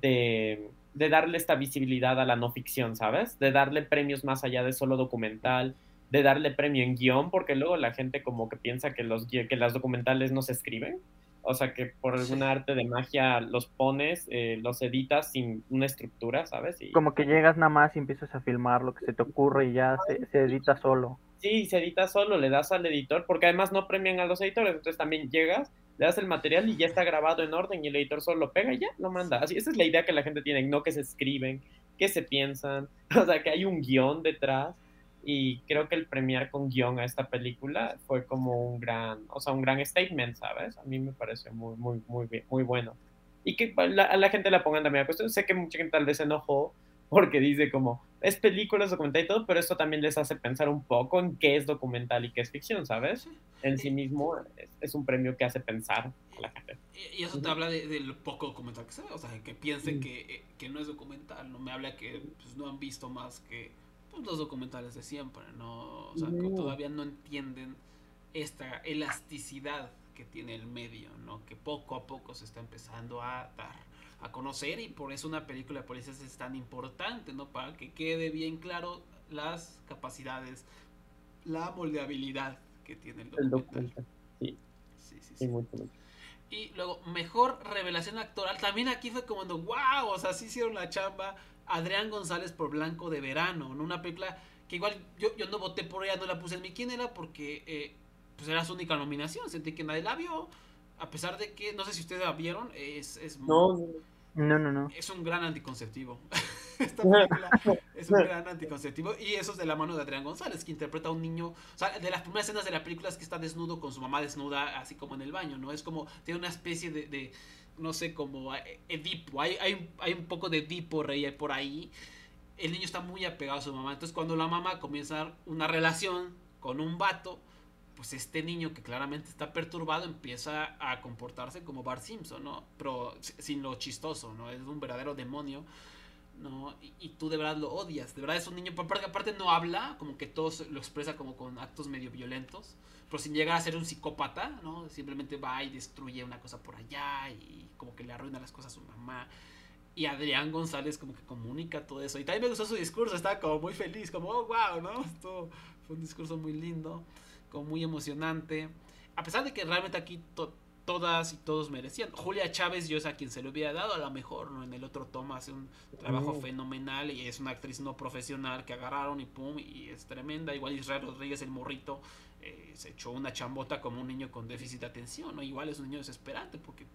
de 0.00 0.68
de 1.00 1.08
darle 1.08 1.38
esta 1.38 1.54
visibilidad 1.54 2.20
a 2.20 2.26
la 2.26 2.36
no 2.36 2.52
ficción, 2.52 2.94
¿sabes? 2.94 3.38
De 3.38 3.52
darle 3.52 3.80
premios 3.80 4.22
más 4.22 4.44
allá 4.44 4.62
de 4.62 4.74
solo 4.74 4.98
documental, 4.98 5.74
de 6.10 6.22
darle 6.22 6.50
premio 6.50 6.84
en 6.84 6.94
guion, 6.94 7.30
porque 7.30 7.54
luego 7.54 7.78
la 7.78 7.94
gente 7.94 8.22
como 8.22 8.50
que 8.50 8.58
piensa 8.58 8.92
que, 8.92 9.02
los, 9.02 9.26
que 9.26 9.56
las 9.56 9.72
documentales 9.72 10.30
no 10.30 10.42
se 10.42 10.52
escriben. 10.52 10.98
O 11.40 11.54
sea, 11.54 11.72
que 11.72 11.86
por 11.86 12.16
alguna 12.16 12.50
arte 12.50 12.74
de 12.74 12.84
magia 12.84 13.40
los 13.40 13.64
pones, 13.66 14.28
eh, 14.30 14.58
los 14.62 14.82
editas 14.82 15.32
sin 15.32 15.64
una 15.70 15.86
estructura, 15.86 16.44
¿sabes? 16.44 16.78
Y... 16.82 16.92
Como 16.92 17.14
que 17.14 17.24
llegas 17.24 17.56
nada 17.56 17.70
más 17.70 17.96
y 17.96 17.98
empiezas 17.98 18.34
a 18.34 18.42
filmar 18.42 18.82
lo 18.82 18.92
que 18.92 19.06
se 19.06 19.14
te 19.14 19.22
ocurre 19.22 19.68
y 19.68 19.72
ya 19.72 19.96
se, 20.06 20.26
se 20.26 20.40
edita 20.42 20.76
solo. 20.76 21.18
Sí, 21.40 21.66
se 21.66 21.78
edita 21.78 22.06
solo, 22.06 22.38
le 22.38 22.50
das 22.50 22.70
al 22.70 22.84
editor, 22.86 23.24
porque 23.26 23.46
además 23.46 23.72
no 23.72 23.86
premian 23.88 24.20
a 24.20 24.26
los 24.26 24.40
editores, 24.40 24.70
entonces 24.70 24.98
también 24.98 25.30
llegas 25.30 25.70
le 26.00 26.06
das 26.06 26.16
el 26.16 26.26
material 26.26 26.66
y 26.66 26.78
ya 26.78 26.86
está 26.86 27.04
grabado 27.04 27.42
en 27.42 27.52
orden 27.52 27.84
y 27.84 27.88
el 27.88 27.96
editor 27.96 28.22
solo 28.22 28.40
lo 28.40 28.52
pega 28.52 28.72
y 28.72 28.78
ya 28.78 28.88
lo 28.96 29.10
manda. 29.10 29.36
Así, 29.36 29.58
esa 29.58 29.70
es 29.70 29.76
la 29.76 29.84
idea 29.84 30.06
que 30.06 30.12
la 30.12 30.22
gente 30.22 30.40
tiene, 30.40 30.62
no 30.62 30.82
que 30.82 30.92
se 30.92 31.02
escriben, 31.02 31.60
que 31.98 32.08
se 32.08 32.22
piensan, 32.22 32.88
o 33.14 33.26
sea, 33.26 33.42
que 33.42 33.50
hay 33.50 33.66
un 33.66 33.82
guion 33.82 34.22
detrás 34.22 34.74
y 35.22 35.58
creo 35.68 35.90
que 35.90 35.96
el 35.96 36.06
premiar 36.06 36.50
con 36.50 36.70
guion 36.70 36.98
a 36.98 37.04
esta 37.04 37.28
película 37.28 37.98
fue 38.06 38.24
como 38.24 38.66
un 38.66 38.80
gran, 38.80 39.18
o 39.28 39.42
sea, 39.42 39.52
un 39.52 39.60
gran 39.60 39.84
statement, 39.84 40.36
¿sabes? 40.36 40.78
A 40.78 40.84
mí 40.84 40.98
me 40.98 41.12
pareció 41.12 41.52
muy, 41.52 41.76
muy, 41.76 42.00
muy, 42.08 42.26
muy 42.48 42.62
bueno. 42.62 42.96
Y 43.44 43.56
que 43.56 43.74
a 43.76 44.16
la 44.16 44.30
gente 44.30 44.50
la 44.50 44.64
pongan 44.64 44.82
también 44.82 45.02
a 45.02 45.06
cuestión. 45.06 45.28
Sé 45.28 45.44
que 45.44 45.52
mucha 45.52 45.76
gente 45.76 45.90
tal 45.92 46.06
vez 46.06 46.16
se 46.16 46.22
enojó 46.22 46.72
porque 47.10 47.40
dice 47.40 47.70
como, 47.70 48.02
es 48.20 48.36
película, 48.36 48.84
es 48.84 48.92
documental 48.92 49.24
y 49.24 49.26
todo, 49.26 49.46
pero 49.46 49.58
esto 49.58 49.76
también 49.76 50.00
les 50.00 50.16
hace 50.16 50.36
pensar 50.36 50.68
un 50.68 50.84
poco 50.84 51.18
en 51.18 51.36
qué 51.36 51.56
es 51.56 51.66
documental 51.66 52.24
y 52.24 52.32
qué 52.32 52.40
es 52.40 52.50
ficción, 52.50 52.86
¿sabes? 52.86 53.28
En 53.62 53.78
sí 53.78 53.90
mismo 53.90 54.36
es, 54.80 54.94
un 54.94 55.04
premio 55.04 55.36
que 55.36 55.44
hace 55.44 55.58
pensar 55.58 56.12
a 56.38 56.40
la 56.40 56.50
gente. 56.50 56.78
Y, 57.18 57.24
eso 57.24 57.40
te 57.42 57.48
habla 57.48 57.68
del 57.68 58.14
poco 58.14 58.46
documental 58.46 58.86
que 58.86 58.92
se 58.92 59.02
ve, 59.02 59.08
o 59.12 59.18
sea, 59.18 59.30
que 59.42 59.54
piensen 59.54 60.00
que, 60.00 60.20
eh, 60.20 60.44
que, 60.56 60.68
no 60.68 60.78
es 60.78 60.86
documental, 60.86 61.50
no 61.50 61.58
me 61.58 61.72
habla 61.72 61.96
que 61.96 62.22
pues, 62.40 62.56
no 62.56 62.68
han 62.68 62.78
visto 62.78 63.10
más 63.10 63.40
que 63.40 63.72
pues, 64.12 64.24
los 64.24 64.38
documentales 64.38 64.94
de 64.94 65.02
siempre, 65.02 65.42
¿no? 65.58 66.10
O 66.10 66.16
sea, 66.16 66.28
que 66.28 66.48
todavía 66.50 66.88
no 66.88 67.02
entienden 67.02 67.74
esta 68.34 68.76
elasticidad 68.84 69.90
que 70.14 70.24
tiene 70.24 70.54
el 70.54 70.66
medio, 70.66 71.10
¿no? 71.24 71.44
Que 71.46 71.56
poco 71.56 71.96
a 71.96 72.06
poco 72.06 72.34
se 72.34 72.44
está 72.44 72.60
empezando 72.60 73.20
a 73.20 73.50
dar 73.56 73.89
a 74.22 74.32
conocer 74.32 74.80
y 74.80 74.88
por 74.88 75.12
eso 75.12 75.28
una 75.28 75.46
película 75.46 75.80
de 75.80 75.86
policías 75.86 76.20
es 76.20 76.36
tan 76.36 76.54
importante, 76.54 77.32
¿no? 77.32 77.48
Para 77.48 77.76
que 77.76 77.92
quede 77.92 78.30
bien 78.30 78.58
claro 78.58 79.02
las 79.30 79.80
capacidades, 79.88 80.64
la 81.44 81.70
moldeabilidad 81.70 82.58
que 82.84 82.96
tiene 82.96 83.30
el 83.38 83.50
documental. 83.50 84.04
Sí. 84.40 84.58
Sí, 84.98 85.18
sí, 85.20 85.34
sí. 85.36 85.50
Y 86.50 86.72
luego, 86.74 87.00
mejor 87.06 87.60
revelación 87.64 88.18
actoral. 88.18 88.58
También 88.58 88.88
aquí 88.88 89.10
fue 89.10 89.24
como, 89.24 89.44
wow, 89.44 90.08
o 90.08 90.18
sea, 90.18 90.32
sí 90.32 90.46
hicieron 90.46 90.74
la 90.74 90.90
chamba. 90.90 91.36
Adrián 91.66 92.10
González 92.10 92.50
por 92.50 92.70
Blanco 92.70 93.08
de 93.08 93.20
Verano, 93.20 93.74
¿no? 93.74 93.84
Una 93.84 94.02
película 94.02 94.36
que 94.68 94.76
igual 94.76 94.96
yo, 95.18 95.34
yo 95.36 95.46
no 95.48 95.58
voté 95.58 95.84
por 95.84 96.04
ella, 96.04 96.16
no 96.16 96.26
la 96.26 96.40
puse 96.40 96.56
en 96.56 96.62
mi 96.62 96.72
quién 96.72 96.90
era 96.90 97.14
porque 97.14 97.62
eh, 97.66 97.94
pues 98.36 98.48
era 98.48 98.64
su 98.64 98.74
única 98.74 98.96
nominación. 98.96 99.48
Sentí 99.48 99.72
que 99.72 99.84
nadie 99.84 100.02
la 100.02 100.16
vio. 100.16 100.48
A 100.98 101.08
pesar 101.10 101.38
de 101.38 101.54
que, 101.54 101.72
no 101.72 101.84
sé 101.84 101.94
si 101.94 102.00
ustedes 102.00 102.22
la 102.22 102.32
vieron, 102.32 102.70
es, 102.74 103.16
es 103.16 103.38
no, 103.38 103.78
No, 104.34 104.58
no, 104.58 104.72
no. 104.72 104.88
Es 104.96 105.10
un 105.10 105.24
gran 105.24 105.44
anticonceptivo. 105.44 106.20
Esta 106.78 107.02
película 107.10 107.50
es 107.94 108.10
un 108.10 108.18
gran 108.18 108.48
anticonceptivo. 108.48 109.12
Y 109.18 109.34
eso 109.34 109.52
es 109.52 109.58
de 109.58 109.66
la 109.66 109.76
mano 109.76 109.94
de 109.96 110.02
Adrián 110.02 110.24
González, 110.24 110.64
que 110.64 110.72
interpreta 110.72 111.08
a 111.08 111.12
un 111.12 111.20
niño. 111.20 111.48
O 111.48 111.56
sea, 111.76 111.98
de 111.98 112.10
las 112.10 112.22
primeras 112.22 112.46
escenas 112.46 112.64
de 112.64 112.70
la 112.70 112.82
película 112.82 113.08
es 113.08 113.16
que 113.16 113.24
está 113.24 113.38
desnudo 113.38 113.80
con 113.80 113.92
su 113.92 114.00
mamá 114.00 114.20
desnuda, 114.20 114.78
así 114.80 114.94
como 114.94 115.14
en 115.14 115.22
el 115.22 115.32
baño, 115.32 115.58
¿no? 115.58 115.72
Es 115.72 115.82
como, 115.82 116.06
tiene 116.24 116.38
una 116.38 116.48
especie 116.48 116.90
de, 116.90 117.06
de 117.06 117.32
no 117.78 117.92
sé, 117.92 118.14
como 118.14 118.54
Edipo. 118.88 119.40
Hay, 119.40 119.56
hay, 119.60 119.90
hay 119.98 120.12
un 120.14 120.26
poco 120.26 120.48
de 120.48 120.58
Edipo 120.58 121.02
rey 121.02 121.30
por 121.32 121.52
ahí. 121.52 121.90
El 122.56 122.72
niño 122.72 122.84
está 122.84 123.00
muy 123.00 123.24
apegado 123.24 123.58
a 123.58 123.62
su 123.62 123.72
mamá. 123.72 123.92
Entonces, 123.92 124.14
cuando 124.14 124.36
la 124.36 124.46
mamá 124.46 124.80
comienza 124.80 125.32
una 125.46 125.66
relación 125.66 126.34
con 126.60 126.80
un 126.80 126.98
vato, 126.98 127.40
pues 128.00 128.14
este 128.14 128.42
niño 128.42 128.72
que 128.72 128.80
claramente 128.80 129.28
está 129.28 129.52
perturbado 129.52 130.06
empieza 130.06 130.74
a 130.80 131.02
comportarse 131.02 131.62
como 131.62 131.82
Bart 131.82 132.00
Simpson, 132.00 132.42
¿no? 132.42 132.64
Pero 132.78 133.14
sin 133.20 133.60
lo 133.60 133.74
chistoso, 133.74 134.32
¿no? 134.32 134.48
Es 134.48 134.58
un 134.62 134.80
verdadero 134.80 135.14
demonio, 135.14 135.66
¿no? 136.38 136.74
Y, 136.98 137.10
tú 137.10 137.28
de 137.28 137.36
verdad 137.36 137.58
lo 137.58 137.70
odias, 137.70 138.14
de 138.14 138.22
verdad 138.22 138.38
es 138.38 138.46
un 138.46 138.56
niño, 138.56 138.72
porque 138.74 139.04
aparte 139.04 139.34
no 139.34 139.50
habla, 139.50 139.96
como 139.98 140.16
que 140.16 140.26
todo 140.26 140.50
lo 140.70 140.78
expresa 140.78 141.14
como 141.14 141.36
con 141.36 141.58
actos 141.58 141.88
medio 141.88 142.10
violentos, 142.10 142.74
pero 143.10 143.22
sin 143.22 143.34
llegar 143.34 143.58
a 143.58 143.60
ser 143.60 143.76
un 143.76 143.84
psicópata, 143.84 144.48
¿no? 144.62 144.88
Simplemente 144.88 145.36
va 145.36 145.62
y 145.62 145.68
destruye 145.68 146.24
una 146.24 146.40
cosa 146.40 146.62
por 146.62 146.76
allá 146.76 147.28
y 147.28 147.68
como 147.76 147.94
que 147.94 148.04
le 148.04 148.14
arruina 148.14 148.40
las 148.40 148.50
cosas 148.50 148.72
a 148.72 148.74
su 148.76 148.80
mamá. 148.80 149.28
Y 149.94 150.06
Adrián 150.06 150.52
González 150.52 150.96
como 150.96 151.12
que 151.12 151.22
comunica 151.26 151.86
todo 151.86 152.00
eso. 152.00 152.18
Y 152.18 152.24
también 152.24 152.44
me 152.44 152.48
gustó 152.48 152.64
su 152.64 152.76
discurso, 152.76 153.14
estaba 153.14 153.38
como 153.38 153.58
muy 153.58 153.74
feliz, 153.74 154.10
como, 154.10 154.30
oh, 154.30 154.46
wow, 154.46 154.80
¿no? 154.80 155.02
Esto 155.02 155.50
fue 155.86 155.96
un 155.96 156.00
discurso 156.00 156.38
muy 156.38 156.54
lindo 156.54 157.04
como 157.50 157.64
muy 157.64 157.82
emocionante. 157.82 158.68
A 159.16 159.22
pesar 159.22 159.44
de 159.44 159.52
que 159.52 159.64
realmente 159.64 159.98
aquí 159.98 160.22
todas 160.84 161.32
y 161.32 161.36
todos 161.36 161.70
merecían. 161.70 162.10
Julia 162.12 162.50
Chávez, 162.50 162.88
yo 162.88 162.96
es 162.96 163.06
a 163.06 163.16
quien 163.16 163.30
se 163.30 163.42
le 163.42 163.48
hubiera 163.48 163.72
dado, 163.72 163.94
a 163.94 163.98
lo 163.98 164.10
mejor 164.10 164.50
¿no? 164.50 164.64
en 164.64 164.72
el 164.72 164.82
otro 164.82 165.06
toma 165.06 165.36
hace 165.36 165.52
un 165.52 165.68
trabajo 165.98 166.34
mm. 166.34 166.40
fenomenal 166.40 167.10
y 167.10 167.28
es 167.28 167.38
una 167.38 167.50
actriz 167.50 167.80
no 167.80 167.96
profesional 167.96 168.64
que 168.64 168.72
agarraron 168.72 169.20
y 169.20 169.26
pum, 169.26 169.58
y 169.58 169.88
es 169.88 170.06
tremenda. 170.06 170.54
Igual 170.54 170.78
Israel 170.78 171.02
Rodríguez, 171.02 171.42
el 171.42 171.50
morrito, 171.50 172.00
eh, 172.40 172.72
se 172.74 172.90
echó 172.90 173.10
una 173.10 173.32
chambota 173.32 173.80
como 173.80 174.00
un 174.00 174.08
niño 174.08 174.30
con 174.30 174.48
déficit 174.48 174.80
de 174.80 174.86
atención, 174.86 175.36
¿no? 175.36 175.42
Igual 175.42 175.68
es 175.68 175.78
un 175.78 175.86
niño 175.86 175.98
desesperante 175.98 176.58
porque 176.58 176.86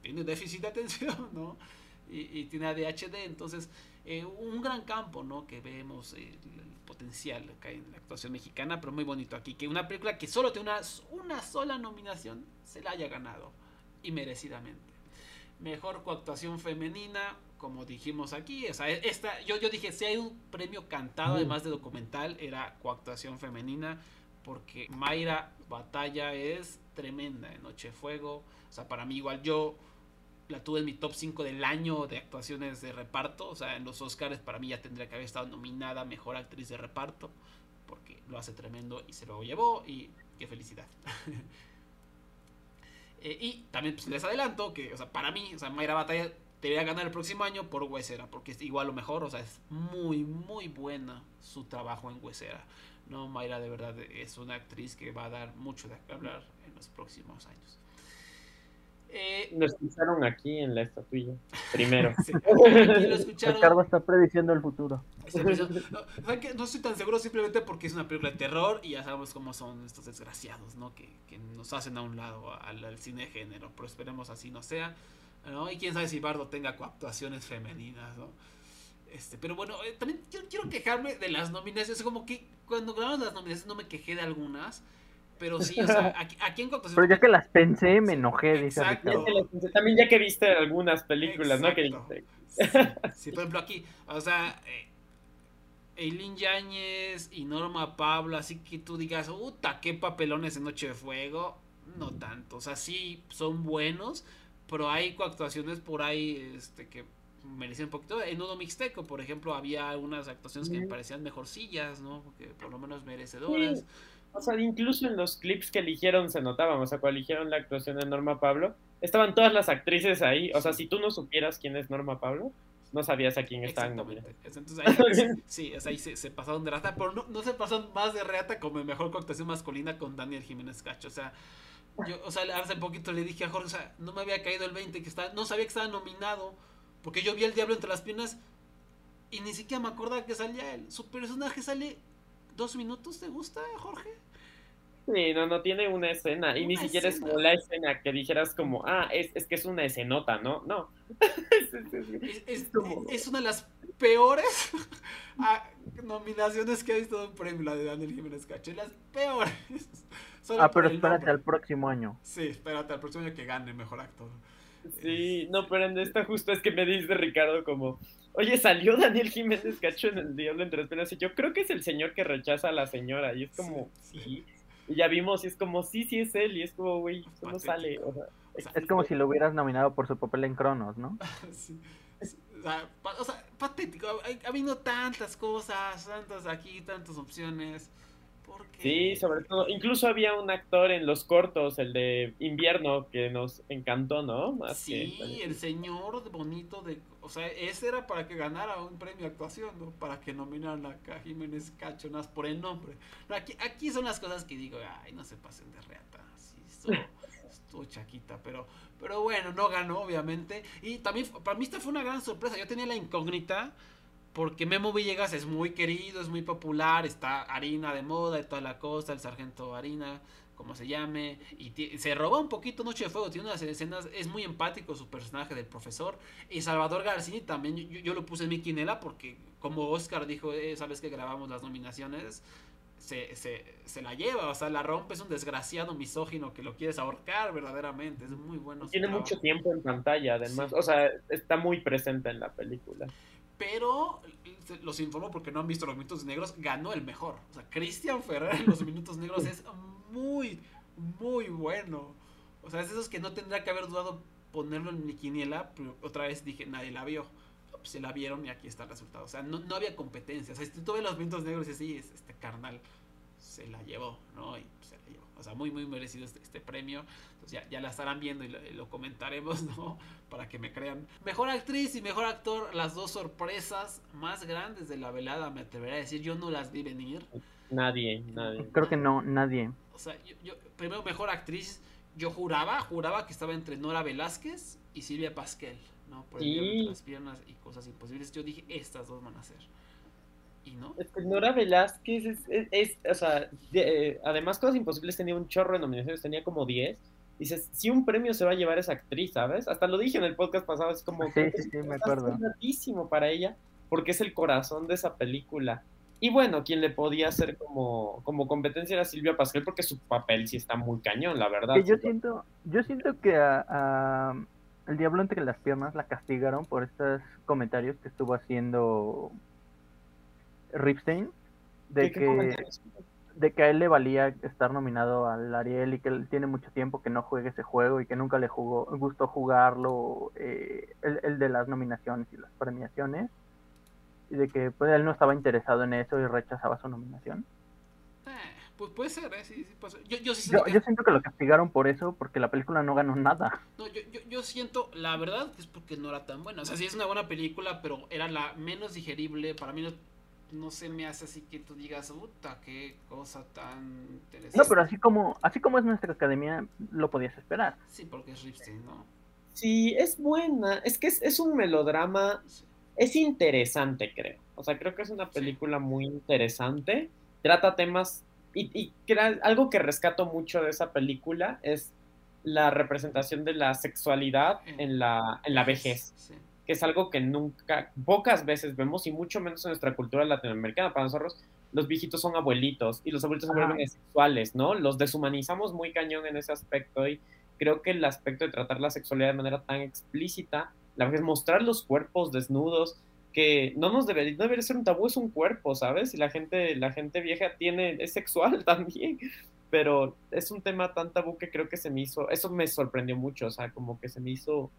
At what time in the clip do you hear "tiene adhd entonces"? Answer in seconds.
2.46-3.68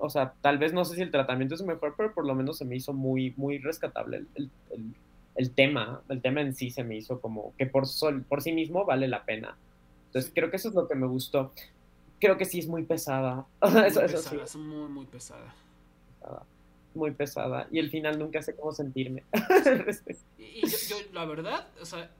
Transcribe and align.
o 0.00 0.10
sea, 0.10 0.34
tal 0.40 0.58
vez 0.58 0.72
no 0.72 0.84
sé 0.84 0.96
si 0.96 1.02
el 1.02 1.10
tratamiento 1.10 1.54
es 1.54 1.62
mejor, 1.62 1.94
pero 1.96 2.12
por 2.12 2.26
lo 2.26 2.34
menos 2.34 2.58
se 2.58 2.64
me 2.64 2.76
hizo 2.76 2.92
muy, 2.92 3.34
muy 3.36 3.58
rescatable 3.58 4.24
el, 5.36 5.50
tema, 5.50 6.02
el 6.08 6.20
tema 6.20 6.40
en 6.40 6.54
sí 6.54 6.70
se 6.70 6.84
me 6.84 6.96
hizo 6.96 7.20
como 7.20 7.54
que 7.56 7.66
por, 7.66 7.86
sol, 7.86 8.24
por 8.28 8.42
sí 8.42 8.52
mismo 8.52 8.84
vale 8.84 9.08
la 9.08 9.24
pena. 9.24 9.56
Entonces 10.06 10.30
creo 10.34 10.50
que 10.50 10.56
eso 10.56 10.68
es 10.68 10.74
lo 10.74 10.88
que 10.88 10.94
me 10.94 11.06
gustó. 11.06 11.52
Creo 12.20 12.38
que 12.38 12.44
sí 12.44 12.60
es 12.60 12.68
muy 12.68 12.84
pesada. 12.84 13.46
Muy 13.62 13.82
pesada, 13.82 14.44
es 14.44 14.56
muy, 14.56 14.88
muy 14.88 15.06
pesada. 15.06 15.54
Muy 16.94 17.10
pesada. 17.10 17.66
Y 17.70 17.80
el 17.80 17.90
final 17.90 18.18
nunca 18.18 18.40
sé 18.40 18.54
cómo 18.54 18.72
sentirme. 18.72 19.24
y 20.38 20.66
yo, 20.66 20.96
la 21.12 21.24
verdad, 21.26 21.66
o 21.82 21.84
sea, 21.84 22.10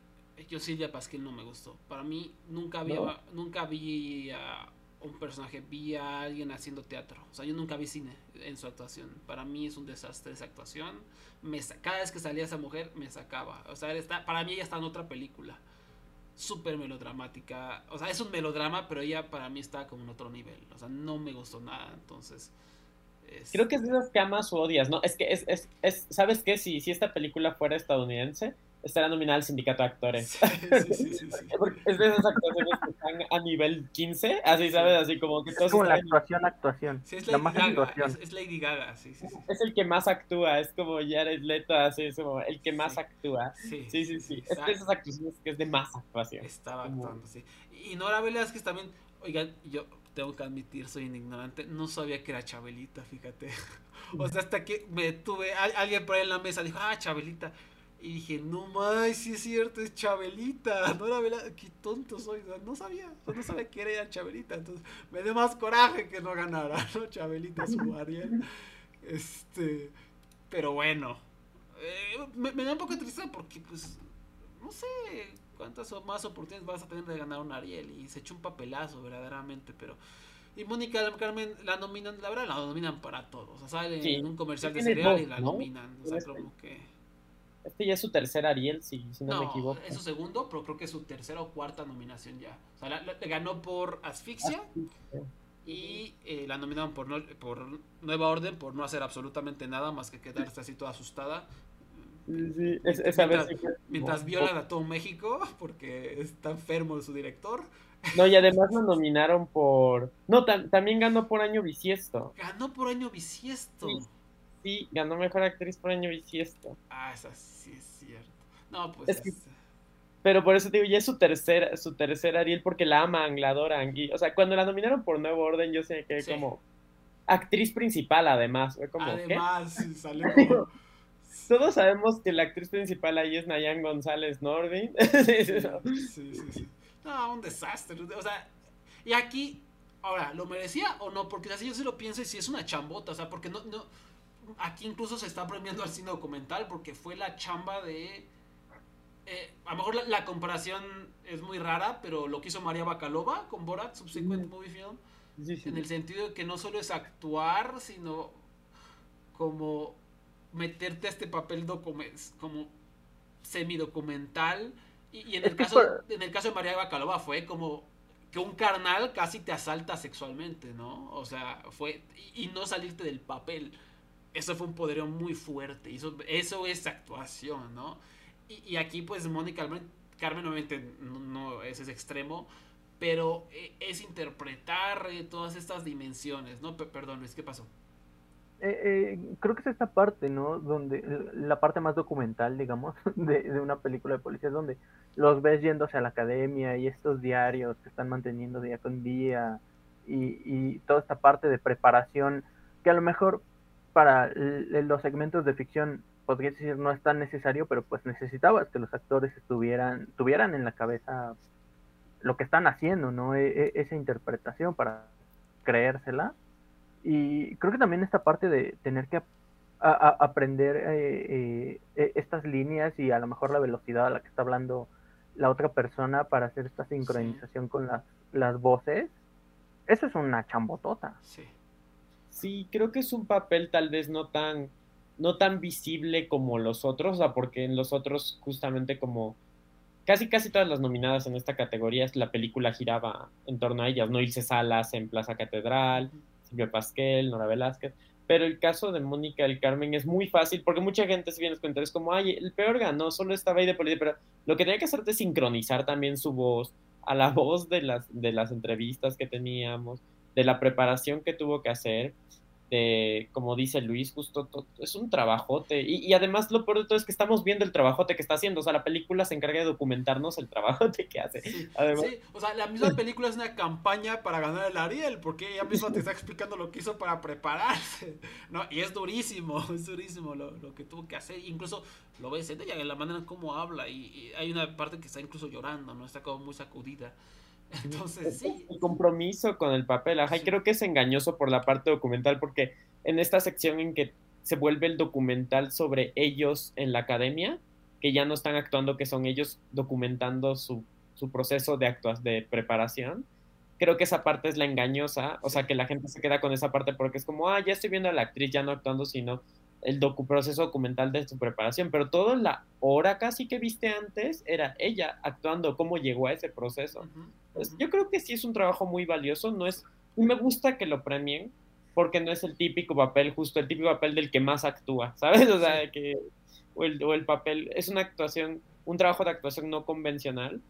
yo 0.49 0.59
Silvia 0.59 0.91
Pasquel 0.91 1.23
no 1.23 1.33
me 1.33 1.45
gustó. 1.45 1.77
Para 1.89 2.03
mí 2.03 2.35
nunca 2.49 2.81
había, 2.81 3.21
nunca 3.33 3.65
vi 3.67 4.31
a 4.31 4.69
un 5.05 5.19
personaje, 5.19 5.61
vi 5.61 5.95
a 5.95 6.23
alguien 6.23 6.51
haciendo 6.51 6.83
teatro. 6.83 7.23
O 7.31 7.35
sea, 7.35 7.45
yo 7.45 7.55
nunca 7.55 7.77
vi 7.77 7.87
cine 7.87 8.17
en 8.35 8.57
su 8.57 8.67
actuación. 8.67 9.11
Para 9.27 9.45
mí 9.45 9.67
es 9.67 9.77
un 9.77 9.87
desastre 9.87 10.33
esa 10.33 10.47
actuación. 10.47 10.99
Me, 11.43 11.61
cada 11.81 11.99
vez 11.99 12.11
que 12.11 12.19
salía 12.19 12.45
esa 12.45 12.57
mujer 12.57 12.91
me 12.95 13.11
sacaba. 13.11 13.65
O 13.69 13.77
sea, 13.77 13.93
está, 13.93 14.25
para 14.25 14.45
mí 14.45 14.55
ella 14.55 14.63
está 14.63 14.79
en 14.79 14.85
otra 14.85 15.09
película. 15.09 15.59
Súper 16.35 16.77
melodramática. 16.79 17.85
O 17.91 17.99
sea, 17.99 18.09
es 18.09 18.21
un 18.21 18.31
melodrama, 18.31 18.89
pero 18.89 19.03
ella 19.03 19.31
para 19.31 19.49
mí 19.49 19.61
está 19.61 19.87
como 19.87 20.03
en 20.03 20.09
otro 20.09 20.31
nivel. 20.31 20.67
O 20.75 20.79
sea, 20.79 20.89
no 20.89 21.19
me 21.19 21.33
gustó 21.33 21.61
nada. 21.61 21.93
Entonces... 21.95 22.51
Creo 23.51 23.67
que 23.67 23.77
es 23.77 23.83
de 23.83 23.89
esas 23.89 24.11
que 24.11 24.21
amas 24.21 24.53
o 24.53 24.59
odias, 24.59 24.91
¿no? 24.91 25.03
Es 25.03 25.17
que 25.17 25.33
es, 25.33 25.45
es, 25.49 25.69
es 25.83 26.07
¿sabes 26.11 26.43
qué? 26.45 26.57
Si, 26.57 26.81
si 26.81 26.93
esta 26.93 27.13
película 27.13 27.55
fuera 27.55 27.75
estadounidense, 27.75 28.55
estará 28.85 29.09
nominada 29.09 29.37
al 29.37 29.43
sindicato 29.43 29.83
de 29.83 29.89
actores. 29.89 30.39
es 30.43 31.99
de 31.99 32.07
esas 32.07 32.25
actuaciones 32.25 32.79
que 32.85 32.91
están 32.91 33.15
a 33.31 33.41
nivel 33.41 33.89
15, 33.91 34.43
así, 34.45 34.71
¿sabes? 34.71 35.03
Así 35.03 35.19
como 35.19 35.43
que 35.43 35.53
todos 35.53 35.67
Es 35.67 35.73
como 35.73 35.85
la 35.85 35.95
actuación, 35.95 36.45
actuación. 36.45 37.03
es 37.11 37.27
la 37.27 37.39
más 37.39 37.57
actuación. 37.57 38.19
Es, 38.21 38.33
Lady 38.33 38.59
Gaga, 38.59 38.97
sí, 38.97 39.15
sí, 39.15 39.27
Es 39.49 39.61
el 39.63 39.75
que 39.75 39.85
más 39.85 40.07
actúa, 40.07 40.61
es 40.61 40.73
como 40.73 40.99
Jared 40.99 41.41
Leto, 41.41 41.75
así, 41.75 42.05
es 42.05 42.17
como 42.17 42.41
el 42.43 42.61
que 42.61 42.73
más 42.73 42.99
actúa. 42.99 43.55
Sí, 43.57 43.87
sí, 43.89 44.21
sí. 44.21 44.45
Es 44.49 44.65
de 44.65 44.73
esas 44.73 44.89
actuaciones 44.89 45.35
que 45.43 45.51
es 45.51 45.59
de 45.59 45.67
más 45.67 45.95
actuación. 45.97 46.45
Estaba 46.45 46.85
actuando, 46.85 47.27
sí. 47.27 47.43
Y 47.73 47.97
Nora 47.97 48.21
Velázquez 48.21 48.63
también, 48.63 48.91
oigan, 49.23 49.55
yo 49.65 49.87
tengo 50.15 50.37
que 50.37 50.43
admitir, 50.43 50.89
soy 50.89 51.07
un 51.07 51.17
ignorante, 51.17 51.65
no 51.65 51.89
sabía 51.89 52.23
que 52.23 52.33
era 52.33 52.45
Chabelita, 52.45 53.03
fíjate. 53.03 53.49
o 54.19 54.29
sea, 54.29 54.43
hasta 54.43 54.65
que 54.65 54.87
me 54.91 55.13
tuve, 55.13 55.53
alguien 55.55 56.05
por 56.07 56.17
ahí 56.17 56.23
en 56.23 56.29
la 56.29 56.39
mesa 56.39 56.63
dijo, 56.63 56.79
ah, 56.81 56.99
Chabelita. 56.99 57.53
Y 58.05 58.13
dije, 58.13 58.39
no 58.39 58.67
más, 58.67 59.17
si 59.17 59.33
es 59.33 59.41
cierto, 59.41 59.81
es 59.81 59.95
Chabelita. 59.95 60.93
No 60.99 61.07
era 61.07 61.21
Vela, 61.21 61.39
qué 61.57 61.71
tonto 61.81 62.19
soy. 62.19 62.43
No 62.63 62.77
sabía, 62.77 63.11
no 63.27 63.43
sabía 63.43 63.71
que 63.71 63.81
era 63.81 64.11
Chabelita. 64.11 64.57
Entonces 64.57 64.85
me 65.11 65.23
dio 65.23 65.33
más 65.33 65.57
coraje 65.57 66.07
que 66.11 66.21
no 66.21 66.35
ganara, 66.35 66.77
¿no? 66.95 67.07
Chabelita 67.07 67.67
su 67.67 67.97
Ariel. 67.97 68.45
Este, 69.03 69.91
pero 70.51 70.73
bueno, 70.73 71.17
eh, 71.81 72.19
me, 72.35 72.53
da 72.53 72.73
un 72.73 72.79
poco 72.79 72.93
de 72.93 72.99
tristeza 72.99 73.33
porque, 73.33 73.61
pues, 73.61 73.99
no 74.61 74.71
sé 74.71 74.87
cuántas 75.57 75.91
más 76.05 76.27
oportunidades 76.27 76.67
vas 76.67 76.83
a 76.83 76.89
tener 76.89 77.07
de 77.07 77.17
ganar 77.17 77.41
un 77.41 77.53
Ariel. 77.53 77.91
Y 77.91 78.09
se 78.11 78.19
echó 78.19 78.35
un 78.35 78.43
papelazo, 78.43 79.01
verdaderamente, 79.01 79.73
pero 79.73 79.97
Y 80.57 80.65
Mónica 80.65 81.11
Carmen 81.17 81.55
la 81.65 81.79
nominan, 81.79 82.21
la 82.21 82.29
verdad 82.29 82.49
la 82.49 82.57
nominan 82.57 83.01
para 83.01 83.31
todos. 83.31 83.63
O 83.63 83.67
sea, 83.67 83.81
sale 83.81 84.03
Sí. 84.03 84.17
en 84.17 84.27
un 84.27 84.37
comercial 84.37 84.75
de 84.75 84.83
cereal 84.83 85.19
y 85.23 85.25
la 85.25 85.41
¿no? 85.41 85.53
nominan. 85.53 85.97
O 86.05 86.07
sea, 86.07 86.21
como 86.21 86.55
que. 86.59 86.93
Este 87.65 87.87
ya 87.87 87.95
es 87.95 88.01
su 88.01 88.11
tercer 88.11 88.45
Ariel, 88.47 88.83
si, 88.83 89.07
si 89.13 89.25
no, 89.25 89.35
No, 89.35 89.41
me 89.41 89.47
equivoco. 89.47 89.81
es 89.87 89.95
su 89.95 90.01
segundo, 90.01 90.49
pero 90.49 90.63
creo 90.65 90.77
que 90.77 90.85
es 90.85 90.91
su 90.91 91.03
tercera 91.05 91.41
o 91.41 91.49
cuarta 91.49 91.85
nominación 91.85 92.39
ya. 92.39 92.59
O 92.77 92.79
sea, 92.79 92.89
la- 92.91 93.15
ganó 93.27 93.63
por 93.63 94.01
Asfixia 94.03 94.63
y 95.67 96.15
eh, 96.27 96.45
la 96.47 96.59
nominaron 96.59 96.93
por, 96.93 97.09
no- 97.09 97.25
por 97.39 97.67
Nueva 98.03 98.29
Orden 98.29 98.57
por 98.57 98.75
no 98.75 98.85
hacer 98.85 99.03
absolutamente 99.03 99.67
nada 99.67 99.93
más 99.93 100.11
que 100.11 100.21
quedarse 100.21 100.61
así 100.61 100.75
toda 100.75 100.91
asustada. 100.91 101.47
Sí, 102.27 102.53
sí, 102.57 102.81
es- 102.85 103.01
esa 103.01 103.27
vez 103.27 103.47
Mientras- 103.49 103.75
Mientras 103.89 104.25
violan 104.25 104.57
a 104.59 104.69
todo 104.69 104.83
México 104.83 105.41
porque 105.59 106.21
está 106.21 106.51
enfermo 106.51 107.01
su 107.01 107.13
director. 107.15 107.63
No, 108.19 108.27
y 108.27 108.37
además 108.37 108.69
lo 108.71 108.83
nominaron 108.83 109.47
por... 109.47 110.13
No, 110.29 110.45
tam- 110.45 110.69
también 110.69 111.01
ganó 111.01 111.27
por 111.27 111.41
año 111.41 111.63
bisiesto. 111.63 112.35
Ganó 112.37 112.71
por 112.75 112.89
año 112.89 113.09
bisiesto. 113.09 113.89
Sí. 113.89 113.99
Sí, 114.65 114.89
ganó 114.91 115.17
mejor 115.17 115.43
actriz 115.45 115.77
por 115.77 115.93
año 115.93 116.09
bisiesto. 116.11 116.77
Ah, 116.91 117.13
esa 117.15 117.33
sí 117.35 117.73
es 117.79 117.85
cierto. 117.85 118.27
No, 118.73 118.91
pues. 118.91 119.09
Es 119.11 119.21
que- 119.21 119.29
es- 119.29 119.47
Pero 120.23 120.43
por 120.43 120.57
eso 120.57 120.71
te 120.71 120.79
digo, 120.79 120.91
ya 120.91 120.97
es 120.99 121.05
su 121.05 121.19
tercer, 121.19 121.77
su 121.77 121.95
tercer 121.95 122.37
Ariel 122.39 122.63
porque 122.63 122.87
la 122.87 123.03
aman, 123.03 123.39
la 123.41 123.51
adoran. 123.51 123.95
Y, 123.97 124.11
o 124.11 124.17
sea, 124.19 124.35
cuando 124.35 124.57
la 124.57 124.65
nominaron 124.65 125.05
por 125.05 125.21
Nuevo 125.21 125.43
Orden, 125.45 125.71
yo 125.73 125.83
sé 125.83 126.05
que 126.09 126.23
Sí. 126.23 126.33
como 126.33 126.61
actriz 127.27 127.73
principal, 127.73 128.27
además. 128.27 128.77
Fue 128.77 128.89
como, 128.89 129.05
¿qué? 129.17 129.25
Además, 129.25 129.75
sí, 129.75 129.95
salió 129.95 130.25
como- 130.35 130.69
Todos 131.47 131.75
sabemos 131.75 132.21
que 132.23 132.33
la 132.33 132.45
actriz 132.45 132.71
principal 132.71 133.19
ahí 133.19 133.37
es 133.37 133.47
Nayan 133.47 133.83
González 133.83 134.41
Nordin. 134.41 134.95
Sí, 135.27 135.45
sí, 135.45 136.33
sí, 136.35 136.53
sí. 136.53 136.69
No, 137.05 137.35
un 137.35 137.43
desastre. 137.43 138.01
O 138.03 138.23
sea, 138.23 138.49
y 139.05 139.13
aquí, 139.13 139.61
ahora, 140.01 140.33
¿lo 140.33 140.47
merecía 140.47 140.97
o 141.01 141.11
no? 141.11 141.29
Porque 141.29 141.53
así 141.53 141.67
yo 141.69 141.75
sí 141.75 141.85
lo 141.85 141.99
pienso 141.99 142.23
y 142.23 142.25
sí 142.25 142.39
es 142.39 142.49
una 142.49 142.65
chambota. 142.65 143.13
O 143.13 143.15
sea, 143.15 143.29
porque 143.29 143.51
no, 143.51 143.63
no. 143.67 143.85
Aquí 144.59 144.87
incluso 144.87 145.19
se 145.19 145.27
está 145.27 145.47
premiando 145.47 145.83
al 145.83 145.89
cine 145.91 146.11
documental 146.11 146.67
porque 146.69 146.95
fue 146.95 147.17
la 147.17 147.37
chamba 147.37 147.83
de. 147.83 148.29
eh, 149.27 149.55
a 149.65 149.73
lo 149.73 149.77
mejor 149.79 149.95
la, 149.95 150.05
la 150.05 150.25
comparación 150.25 150.85
es 151.25 151.43
muy 151.43 151.59
rara, 151.59 152.01
pero 152.03 152.29
lo 152.29 152.41
que 152.41 152.49
hizo 152.49 152.61
María 152.61 152.85
Bacalova 152.85 153.49
con 153.49 153.65
Borat, 153.67 153.95
Subsequent. 153.95 154.49
Movie 154.51 154.71
Film, 154.71 154.99
Sí, 155.37 155.57
sí. 155.57 155.71
en 155.71 155.79
el 155.79 155.87
sentido 155.87 156.29
de 156.29 156.35
que 156.35 156.45
no 156.45 156.59
solo 156.59 156.81
es 156.81 156.91
actuar, 156.91 157.81
sino 157.81 158.33
como 159.33 159.97
meterte 160.53 161.07
a 161.07 161.11
este 161.11 161.27
papel 161.27 161.67
como 162.39 162.69
semidocumental. 163.43 164.75
Y, 165.13 165.21
y 165.33 165.37
en, 165.37 165.45
el 165.45 165.57
caso, 165.57 165.81
en 166.09 166.23
el 166.23 166.31
caso 166.33 166.49
de 166.49 166.55
María 166.55 166.77
Bacalova 166.77 167.19
fue 167.19 167.47
como 167.47 167.85
que 168.31 168.39
un 168.39 168.55
carnal 168.55 169.13
casi 169.13 169.41
te 169.41 169.53
asalta 169.53 169.97
sexualmente, 169.97 170.73
¿no? 170.75 171.11
O 171.13 171.25
sea, 171.25 171.63
fue. 171.71 172.03
Y, 172.35 172.45
y 172.45 172.47
no 172.49 172.67
salirte 172.67 173.05
del 173.05 173.21
papel. 173.21 173.73
Eso 174.35 174.57
fue 174.57 174.67
un 174.67 174.75
poderío 174.75 175.07
muy 175.07 175.35
fuerte. 175.35 175.95
Eso, 175.95 176.17
eso 176.29 176.67
es 176.67 176.87
actuación, 176.87 177.75
¿no? 177.75 177.99
Y, 178.49 178.77
aquí, 178.77 179.03
pues, 179.03 179.27
Mónica 179.29 179.63
Carmen, 179.63 179.83
Carmen 180.19 180.47
obviamente 180.47 180.97
no, 181.01 181.19
no 181.21 181.63
es 181.63 181.81
ese 181.81 181.93
extremo, 181.93 182.49
pero 182.99 183.49
eh, 183.53 183.77
es 183.81 184.03
interpretar 184.03 185.07
eh, 185.11 185.25
todas 185.25 185.57
estas 185.57 185.85
dimensiones, 185.85 186.61
¿no? 186.63 186.77
Pe- 186.77 186.87
perdón, 186.87 187.21
Luis, 187.21 187.35
¿qué 187.35 187.43
pasó? 187.43 187.67
Eh, 188.61 189.19
eh, 189.21 189.37
creo 189.41 189.55
que 189.55 189.63
es 189.63 189.67
esta 189.67 189.93
parte, 189.93 190.31
¿no? 190.31 190.59
Donde 190.61 191.03
la 191.35 191.61
parte 191.61 191.81
más 191.81 191.95
documental, 191.95 192.57
digamos, 192.57 192.95
de, 193.17 193.43
de 193.43 193.61
una 193.61 193.81
película 193.81 194.17
de 194.17 194.23
policías, 194.23 194.53
donde 194.53 194.79
los 195.17 195.43
ves 195.43 195.61
yéndose 195.63 195.97
a 195.99 196.01
la 196.01 196.09
academia 196.11 196.77
y 196.77 196.87
estos 196.87 197.21
diarios 197.21 197.77
que 197.83 197.89
están 197.89 198.09
manteniendo 198.09 198.61
día 198.61 198.79
con 198.79 199.03
día 199.03 199.61
y 200.07 200.79
toda 200.81 201.01
esta 201.01 201.19
parte 201.21 201.49
de 201.49 201.59
preparación 201.59 202.45
que 202.83 202.91
a 202.91 202.95
lo 202.95 203.01
mejor 203.01 203.43
para 203.95 204.31
los 204.35 205.01
segmentos 205.01 205.47
de 205.47 205.55
ficción 205.55 206.03
podría 206.27 206.51
decir 206.51 206.77
no 206.77 206.91
es 206.91 207.01
tan 207.01 207.19
necesario, 207.19 207.67
pero 207.67 207.83
pues 207.83 208.05
necesitabas 208.05 208.69
que 208.69 208.79
los 208.79 208.93
actores 208.93 209.35
estuvieran, 209.37 210.09
tuvieran 210.17 210.55
en 210.55 210.65
la 210.65 210.73
cabeza 210.73 211.35
lo 212.21 212.37
que 212.37 212.45
están 212.45 212.67
haciendo, 212.67 213.13
¿no? 213.13 213.35
E- 213.35 213.69
e- 213.69 213.73
esa 213.77 213.95
interpretación 213.95 214.75
para 214.75 215.07
creérsela. 215.63 216.35
Y 217.03 217.57
creo 217.57 217.73
que 217.73 217.79
también 217.79 218.03
esta 218.03 218.23
parte 218.23 218.49
de 218.49 218.77
tener 218.83 219.09
que 219.09 219.23
aprender 219.81 220.77
eh, 220.77 221.27
eh, 221.29 221.81
eh, 221.97 222.13
estas 222.15 222.45
líneas 222.45 222.99
y 222.99 223.11
a 223.11 223.19
lo 223.19 223.27
mejor 223.27 223.53
la 223.53 223.59
velocidad 223.59 224.07
a 224.07 224.11
la 224.11 224.21
que 224.21 224.29
está 224.29 224.43
hablando 224.43 224.89
la 225.37 225.51
otra 225.51 225.69
persona 225.69 226.25
para 226.25 226.47
hacer 226.47 226.65
esta 226.67 226.87
sincronización 226.87 227.69
con 227.69 227.87
las, 227.87 228.03
las 228.33 228.59
voces, 228.61 229.11
eso 229.87 230.07
es 230.07 230.15
una 230.15 230.47
chambotota. 230.47 231.15
Sí. 231.21 231.47
Sí, 232.35 232.67
creo 232.73 232.91
que 232.91 232.99
es 232.99 233.13
un 233.13 233.27
papel 233.27 233.71
tal 233.71 233.91
vez 233.91 234.09
no 234.09 234.27
tan, 234.27 234.69
no 235.19 235.37
tan 235.37 235.61
visible 235.61 236.27
como 236.27 236.59
los 236.59 236.85
otros, 236.85 237.15
o 237.15 237.19
sea, 237.19 237.33
porque 237.33 237.65
en 237.65 237.77
los 237.77 237.93
otros 237.93 238.39
justamente 238.41 238.99
como 238.99 239.37
casi 240.05 240.29
casi 240.29 240.51
todas 240.51 240.69
las 240.69 240.81
nominadas 240.81 241.29
en 241.29 241.37
esta 241.37 241.55
categoría, 241.55 242.07
la 242.15 242.33
película 242.33 242.75
giraba 242.75 243.31
en 243.47 243.61
torno 243.61 243.85
a 243.85 243.89
ellas, 243.89 244.11
no 244.11 244.21
Ilse 244.21 244.43
Salas 244.43 244.95
en 244.95 245.09
Plaza 245.09 245.37
Catedral, 245.37 246.11
Silvia 246.43 246.73
Pasquel, 246.73 247.31
Nora 247.31 247.47
Velázquez, 247.47 247.95
pero 248.27 248.45
el 248.45 248.59
caso 248.59 248.91
de 248.91 248.99
Mónica 248.99 249.45
del 249.45 249.61
Carmen 249.61 249.95
es 249.95 250.05
muy 250.05 250.27
fácil 250.27 250.63
porque 250.65 250.81
mucha 250.81 251.07
gente 251.07 251.31
se 251.31 251.39
viene 251.39 251.51
en 251.51 251.53
los 251.53 251.61
comentarios 251.61 251.93
como, 251.93 252.13
ay, 252.13 252.33
el 252.33 252.53
peor 252.53 252.81
ganó, 252.81 253.13
solo 253.13 253.33
estaba 253.33 253.61
ahí 253.61 253.67
de 253.67 253.75
policía, 253.75 253.99
pero 254.01 254.17
lo 254.45 254.57
que 254.57 254.65
tenía 254.65 254.79
que 254.81 254.87
hacer 254.87 255.05
es 255.07 255.19
sincronizar 255.19 255.87
también 255.87 256.19
su 256.19 256.33
voz 256.33 256.73
a 257.07 257.15
la 257.15 257.31
voz 257.31 257.69
de 257.69 257.81
las, 257.83 258.07
de 258.11 258.33
las 258.33 258.51
entrevistas 258.51 259.17
que 259.17 259.29
teníamos, 259.29 260.01
de 260.35 260.45
la 260.45 260.59
preparación 260.61 261.21
que 261.23 261.33
tuvo 261.33 261.63
que 261.63 261.71
hacer, 261.71 262.15
de, 262.71 263.29
como 263.33 263.55
dice 263.55 263.81
Luis, 263.83 264.13
justo 264.13 264.47
to- 264.47 264.67
es 264.79 264.95
un 264.97 265.09
trabajote. 265.11 265.83
Y, 265.83 265.97
y 266.07 266.13
además 266.15 266.51
lo 266.51 266.65
peor 266.65 266.79
de 266.79 266.85
todo 266.87 266.97
es 266.97 267.05
que 267.05 267.13
estamos 267.13 267.45
viendo 267.45 267.65
el 267.65 267.71
trabajote 267.71 268.17
que 268.17 268.23
está 268.23 268.35
haciendo. 268.35 268.61
O 268.61 268.63
sea, 268.65 268.73
la 268.73 268.83
película 268.83 269.25
se 269.27 269.35
encarga 269.35 269.61
de 269.61 269.67
documentarnos 269.67 270.39
el 270.39 270.49
trabajote 270.49 271.07
que 271.07 271.21
hace. 271.21 271.43
Sí, 271.43 271.69
Además, 271.77 272.07
sí, 272.09 272.19
o 272.33 272.41
sea, 272.41 272.55
la 272.55 272.67
misma 272.67 272.91
película 272.97 273.29
es 273.29 273.37
una 273.37 273.55
campaña 273.55 274.23
para 274.23 274.41
ganar 274.41 274.69
el 274.71 274.77
Ariel, 274.77 275.21
porque 275.21 275.53
ella 275.55 275.65
misma 275.65 275.93
te 275.93 276.01
está 276.01 276.11
explicando 276.11 276.57
lo 276.57 276.73
que 276.73 276.81
hizo 276.81 276.99
para 276.99 277.21
prepararse, 277.21 278.19
¿no? 278.51 278.63
Y 278.71 278.81
es 278.81 278.93
durísimo, 278.93 279.59
es 279.73 279.87
durísimo 279.87 280.35
lo, 280.35 280.51
lo 280.53 280.75
que 280.75 280.83
tuvo 280.85 281.07
que 281.07 281.15
hacer, 281.17 281.39
incluso 281.41 281.85
lo 282.19 282.31
ves 282.31 282.49
en 282.51 282.61
ella, 282.63 282.75
en 282.75 282.89
la 282.89 282.95
manera 282.97 283.19
en 283.19 283.25
cómo 283.27 283.55
habla, 283.55 283.89
y, 283.89 284.07
y 284.07 284.33
hay 284.37 284.51
una 284.51 284.75
parte 284.77 284.99
que 284.99 285.07
está 285.07 285.21
incluso 285.21 285.49
llorando, 285.49 285.95
¿no? 285.95 286.07
Está 286.07 286.23
como 286.23 286.47
muy 286.47 286.55
sacudida. 286.55 287.13
Entonces, 287.85 288.39
sí, 288.39 288.67
el 288.71 288.79
compromiso 288.79 289.59
con 289.59 289.73
el 289.73 289.87
papel. 289.87 290.21
Ajá, 290.21 290.37
y 290.37 290.41
creo 290.41 290.63
que 290.63 290.71
es 290.71 290.83
engañoso 290.83 291.37
por 291.37 291.51
la 291.51 291.63
parte 291.63 291.91
documental, 291.91 292.39
porque 292.39 292.75
en 293.05 293.19
esta 293.19 293.41
sección 293.41 293.81
en 293.81 293.95
que 293.95 294.13
se 294.43 294.57
vuelve 294.57 294.87
el 294.87 294.97
documental 294.97 295.73
sobre 295.73 296.13
ellos 296.17 296.73
en 296.77 296.93
la 296.93 297.01
academia, 297.01 297.59
que 298.01 298.13
ya 298.13 298.25
no 298.25 298.35
están 298.35 298.57
actuando, 298.57 298.97
que 298.97 299.07
son 299.07 299.27
ellos 299.27 299.59
documentando 299.73 300.57
su, 300.57 300.85
su 301.15 301.31
proceso 301.31 301.77
de 301.77 301.87
actua 301.87 302.15
de 302.15 302.47
preparación. 302.49 303.25
Creo 303.79 303.97
que 303.97 304.05
esa 304.05 304.23
parte 304.23 304.49
es 304.49 304.57
la 304.57 304.67
engañosa, 304.67 305.39
o 305.43 305.49
sea, 305.49 305.67
que 305.67 305.75
la 305.75 305.87
gente 305.87 306.09
se 306.09 306.21
queda 306.21 306.41
con 306.41 306.53
esa 306.53 306.71
parte 306.71 306.93
porque 306.93 307.19
es 307.19 307.25
como, 307.25 307.49
ah, 307.49 307.65
ya 307.65 307.73
estoy 307.73 307.91
viendo 307.91 308.09
a 308.09 308.13
la 308.13 308.23
actriz 308.23 308.51
ya 308.51 308.63
no 308.63 308.73
actuando, 308.73 309.05
sino 309.05 309.43
el 309.85 310.01
docu 310.01 310.27
proceso 310.27 310.63
documental 310.63 311.13
de 311.13 311.29
su 311.29 311.39
preparación, 311.39 311.91
pero 311.91 312.09
toda 312.09 312.37
la 312.37 312.65
hora 312.81 313.19
casi 313.19 313.47
que 313.47 313.59
viste 313.59 313.89
antes 313.89 314.43
era 314.47 314.75
ella 314.79 315.19
actuando, 315.23 315.77
cómo 315.77 315.99
llegó 315.99 316.27
a 316.27 316.33
ese 316.33 316.49
proceso. 316.49 317.01
Pues, 317.13 317.27
ujú. 317.55 317.77
yo 317.79 317.91
creo 317.91 318.09
que 318.11 318.21
sí 318.21 318.33
es 318.33 318.45
un 318.45 318.53
trabajo 318.53 318.87
muy 318.87 319.05
valioso, 319.05 319.51
no 319.51 319.67
es, 319.67 319.85
y 320.17 320.23
me 320.23 320.35
gusta 320.35 320.77
que 320.79 320.87
lo 320.87 321.03
premien, 321.03 321.51
porque 321.95 322.21
no 322.21 322.33
es 322.33 322.43
el 322.45 322.57
típico 322.57 322.95
papel, 322.97 323.33
justo 323.35 323.61
el 323.61 323.69
típico 323.69 323.89
papel 323.89 324.15
del 324.15 324.31
que 324.31 324.41
más 324.41 324.65
actúa, 324.65 325.15
¿sabes? 325.17 325.49
O 325.49 325.59
sea, 325.61 325.83
Sí. 325.85 325.91
que, 325.93 326.19
o 326.75 326.85
el, 326.85 327.03
o 327.03 327.15
el 327.15 327.25
papel, 327.25 327.71
es 327.77 327.89
una 327.89 328.01
actuación, 328.01 328.61
un 328.85 328.97
trabajo 328.97 329.25
de 329.25 329.31
actuación 329.31 329.71
no 329.71 329.85
convencional, 329.85 330.61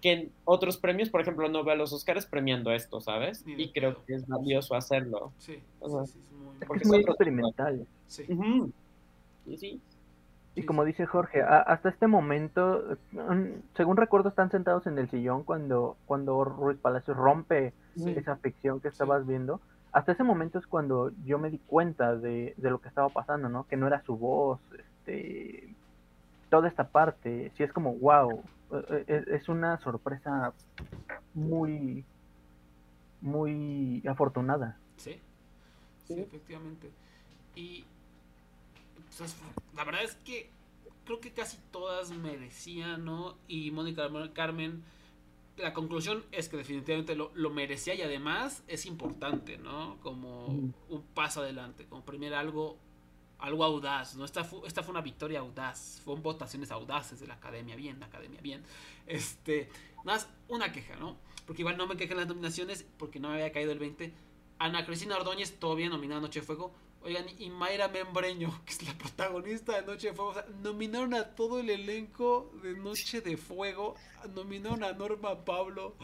que 0.00 0.12
en 0.12 0.32
otros 0.46 0.78
premios, 0.78 1.10
por 1.10 1.20
ejemplo, 1.20 1.46
no 1.50 1.62
veo 1.62 1.74
a 1.74 1.76
los 1.76 1.92
Oscars 1.92 2.24
premiando 2.24 2.72
esto, 2.72 3.02
¿sabes? 3.02 3.44
Y 3.46 3.68
creo 3.68 3.92
pedo. 3.92 4.04
que 4.06 4.14
es 4.14 4.26
valioso 4.26 4.74
hacerlo. 4.74 5.30
Sí, 5.38 5.58
Ajá. 5.84 6.06
sí, 6.06 6.12
sí, 6.14 6.18
es 6.24 6.32
muy, 6.32 6.54
Porque 6.66 6.82
es 6.84 6.88
muy 6.88 7.00
experimental. 7.00 7.86
Sí, 8.06 8.24
sí. 9.58 9.80
Y 10.56 10.62
Sí, 10.62 10.66
como 10.66 10.82
sí. 10.82 10.88
dice 10.88 11.06
Jorge, 11.06 11.42
a- 11.42 11.60
hasta 11.60 11.88
este 11.90 12.06
momento, 12.08 12.82
mm, 13.12 13.60
según 13.76 13.96
recuerdo, 13.96 14.28
están 14.28 14.50
sentados 14.50 14.86
en 14.86 14.98
el 14.98 15.08
sillón 15.08 15.44
cuando, 15.44 15.96
cuando 16.06 16.42
Ruiz 16.44 16.78
Palacios 16.78 17.16
rompe 17.16 17.72
Sí. 17.96 18.10
esa 18.16 18.36
ficción 18.36 18.80
que 18.80 18.88
estabas 18.88 19.26
viendo. 19.26 19.60
Hasta 19.92 20.12
ese 20.12 20.24
momento 20.24 20.58
es 20.58 20.66
cuando 20.66 21.10
yo 21.24 21.38
me 21.38 21.50
di 21.50 21.58
cuenta 21.58 22.16
de, 22.16 22.54
de 22.56 22.70
lo 22.70 22.80
que 22.80 22.88
estaba 22.88 23.08
pasando, 23.10 23.48
¿no? 23.48 23.64
Que 23.68 23.76
no 23.76 23.86
era 23.86 24.02
su 24.02 24.16
voz, 24.16 24.60
este, 24.78 25.74
toda 26.48 26.68
esta 26.68 26.88
parte. 26.88 27.52
Sí 27.56 27.62
es 27.62 27.72
como, 27.72 27.94
wow, 27.94 28.42
es, 29.06 29.26
es 29.28 29.48
una 29.48 29.78
sorpresa 29.78 30.52
muy, 31.34 32.04
muy 33.20 34.02
afortunada. 34.06 34.76
Sí, 34.96 35.20
sí, 36.06 36.14
Sí. 36.14 36.20
efectivamente. 36.20 36.90
Y 37.56 37.84
la 39.76 39.84
verdad 39.84 40.04
es 40.04 40.14
que 40.16 40.50
creo 41.04 41.20
que 41.20 41.32
casi 41.32 41.58
todas 41.70 42.10
merecían, 42.10 43.04
¿no? 43.04 43.36
Y 43.48 43.70
Mónica 43.70 44.08
Carmen 44.32 44.82
la 45.60 45.72
conclusión 45.72 46.24
es 46.32 46.48
que 46.48 46.56
definitivamente 46.56 47.14
lo, 47.14 47.30
lo, 47.34 47.50
merecía 47.50 47.94
y 47.94 48.02
además 48.02 48.62
es 48.66 48.86
importante, 48.86 49.58
¿no? 49.58 49.98
Como 50.00 50.46
un 50.46 51.02
paso 51.14 51.40
adelante, 51.40 51.86
como 51.86 52.04
primer 52.04 52.34
algo, 52.34 52.78
algo 53.38 53.64
audaz, 53.64 54.16
¿no? 54.16 54.24
Esta 54.24 54.44
fue, 54.44 54.60
esta 54.66 54.82
fue 54.82 54.92
una 54.92 55.00
victoria 55.00 55.40
audaz, 55.40 56.00
fueron 56.04 56.22
votaciones 56.22 56.70
audaces 56.70 57.20
de 57.20 57.26
la 57.26 57.34
academia, 57.34 57.76
bien, 57.76 58.00
la 58.00 58.06
academia, 58.06 58.40
bien. 58.40 58.62
Este, 59.06 59.68
más 60.04 60.28
una 60.48 60.72
queja, 60.72 60.96
¿no? 60.96 61.16
Porque 61.46 61.62
igual 61.62 61.76
no 61.76 61.86
me 61.86 61.96
quejan 61.96 62.16
las 62.16 62.26
nominaciones 62.26 62.86
porque 62.98 63.20
no 63.20 63.28
me 63.28 63.34
había 63.34 63.52
caído 63.52 63.72
el 63.72 63.78
20. 63.78 64.12
Ana 64.58 64.84
Cristina 64.84 65.16
Ordóñez, 65.16 65.58
todavía 65.58 65.88
nominada 65.88 66.20
Noche 66.20 66.40
de 66.40 66.46
Fuego, 66.46 66.72
Oigan, 67.02 67.24
y 67.38 67.48
Mayra 67.48 67.88
Membreño, 67.88 68.52
que 68.66 68.72
es 68.72 68.82
la 68.82 68.92
protagonista 68.94 69.80
de 69.80 69.86
Noche 69.86 70.08
de 70.08 70.14
Fuego, 70.14 70.30
o 70.30 70.34
sea, 70.34 70.46
nominaron 70.62 71.14
a 71.14 71.34
todo 71.34 71.60
el 71.60 71.70
elenco 71.70 72.52
de 72.62 72.74
Noche 72.74 73.22
de 73.22 73.36
Fuego, 73.36 73.94
nominaron 74.34 74.84
a 74.84 74.92
Norma 74.92 75.44
Pablo, 75.44 75.96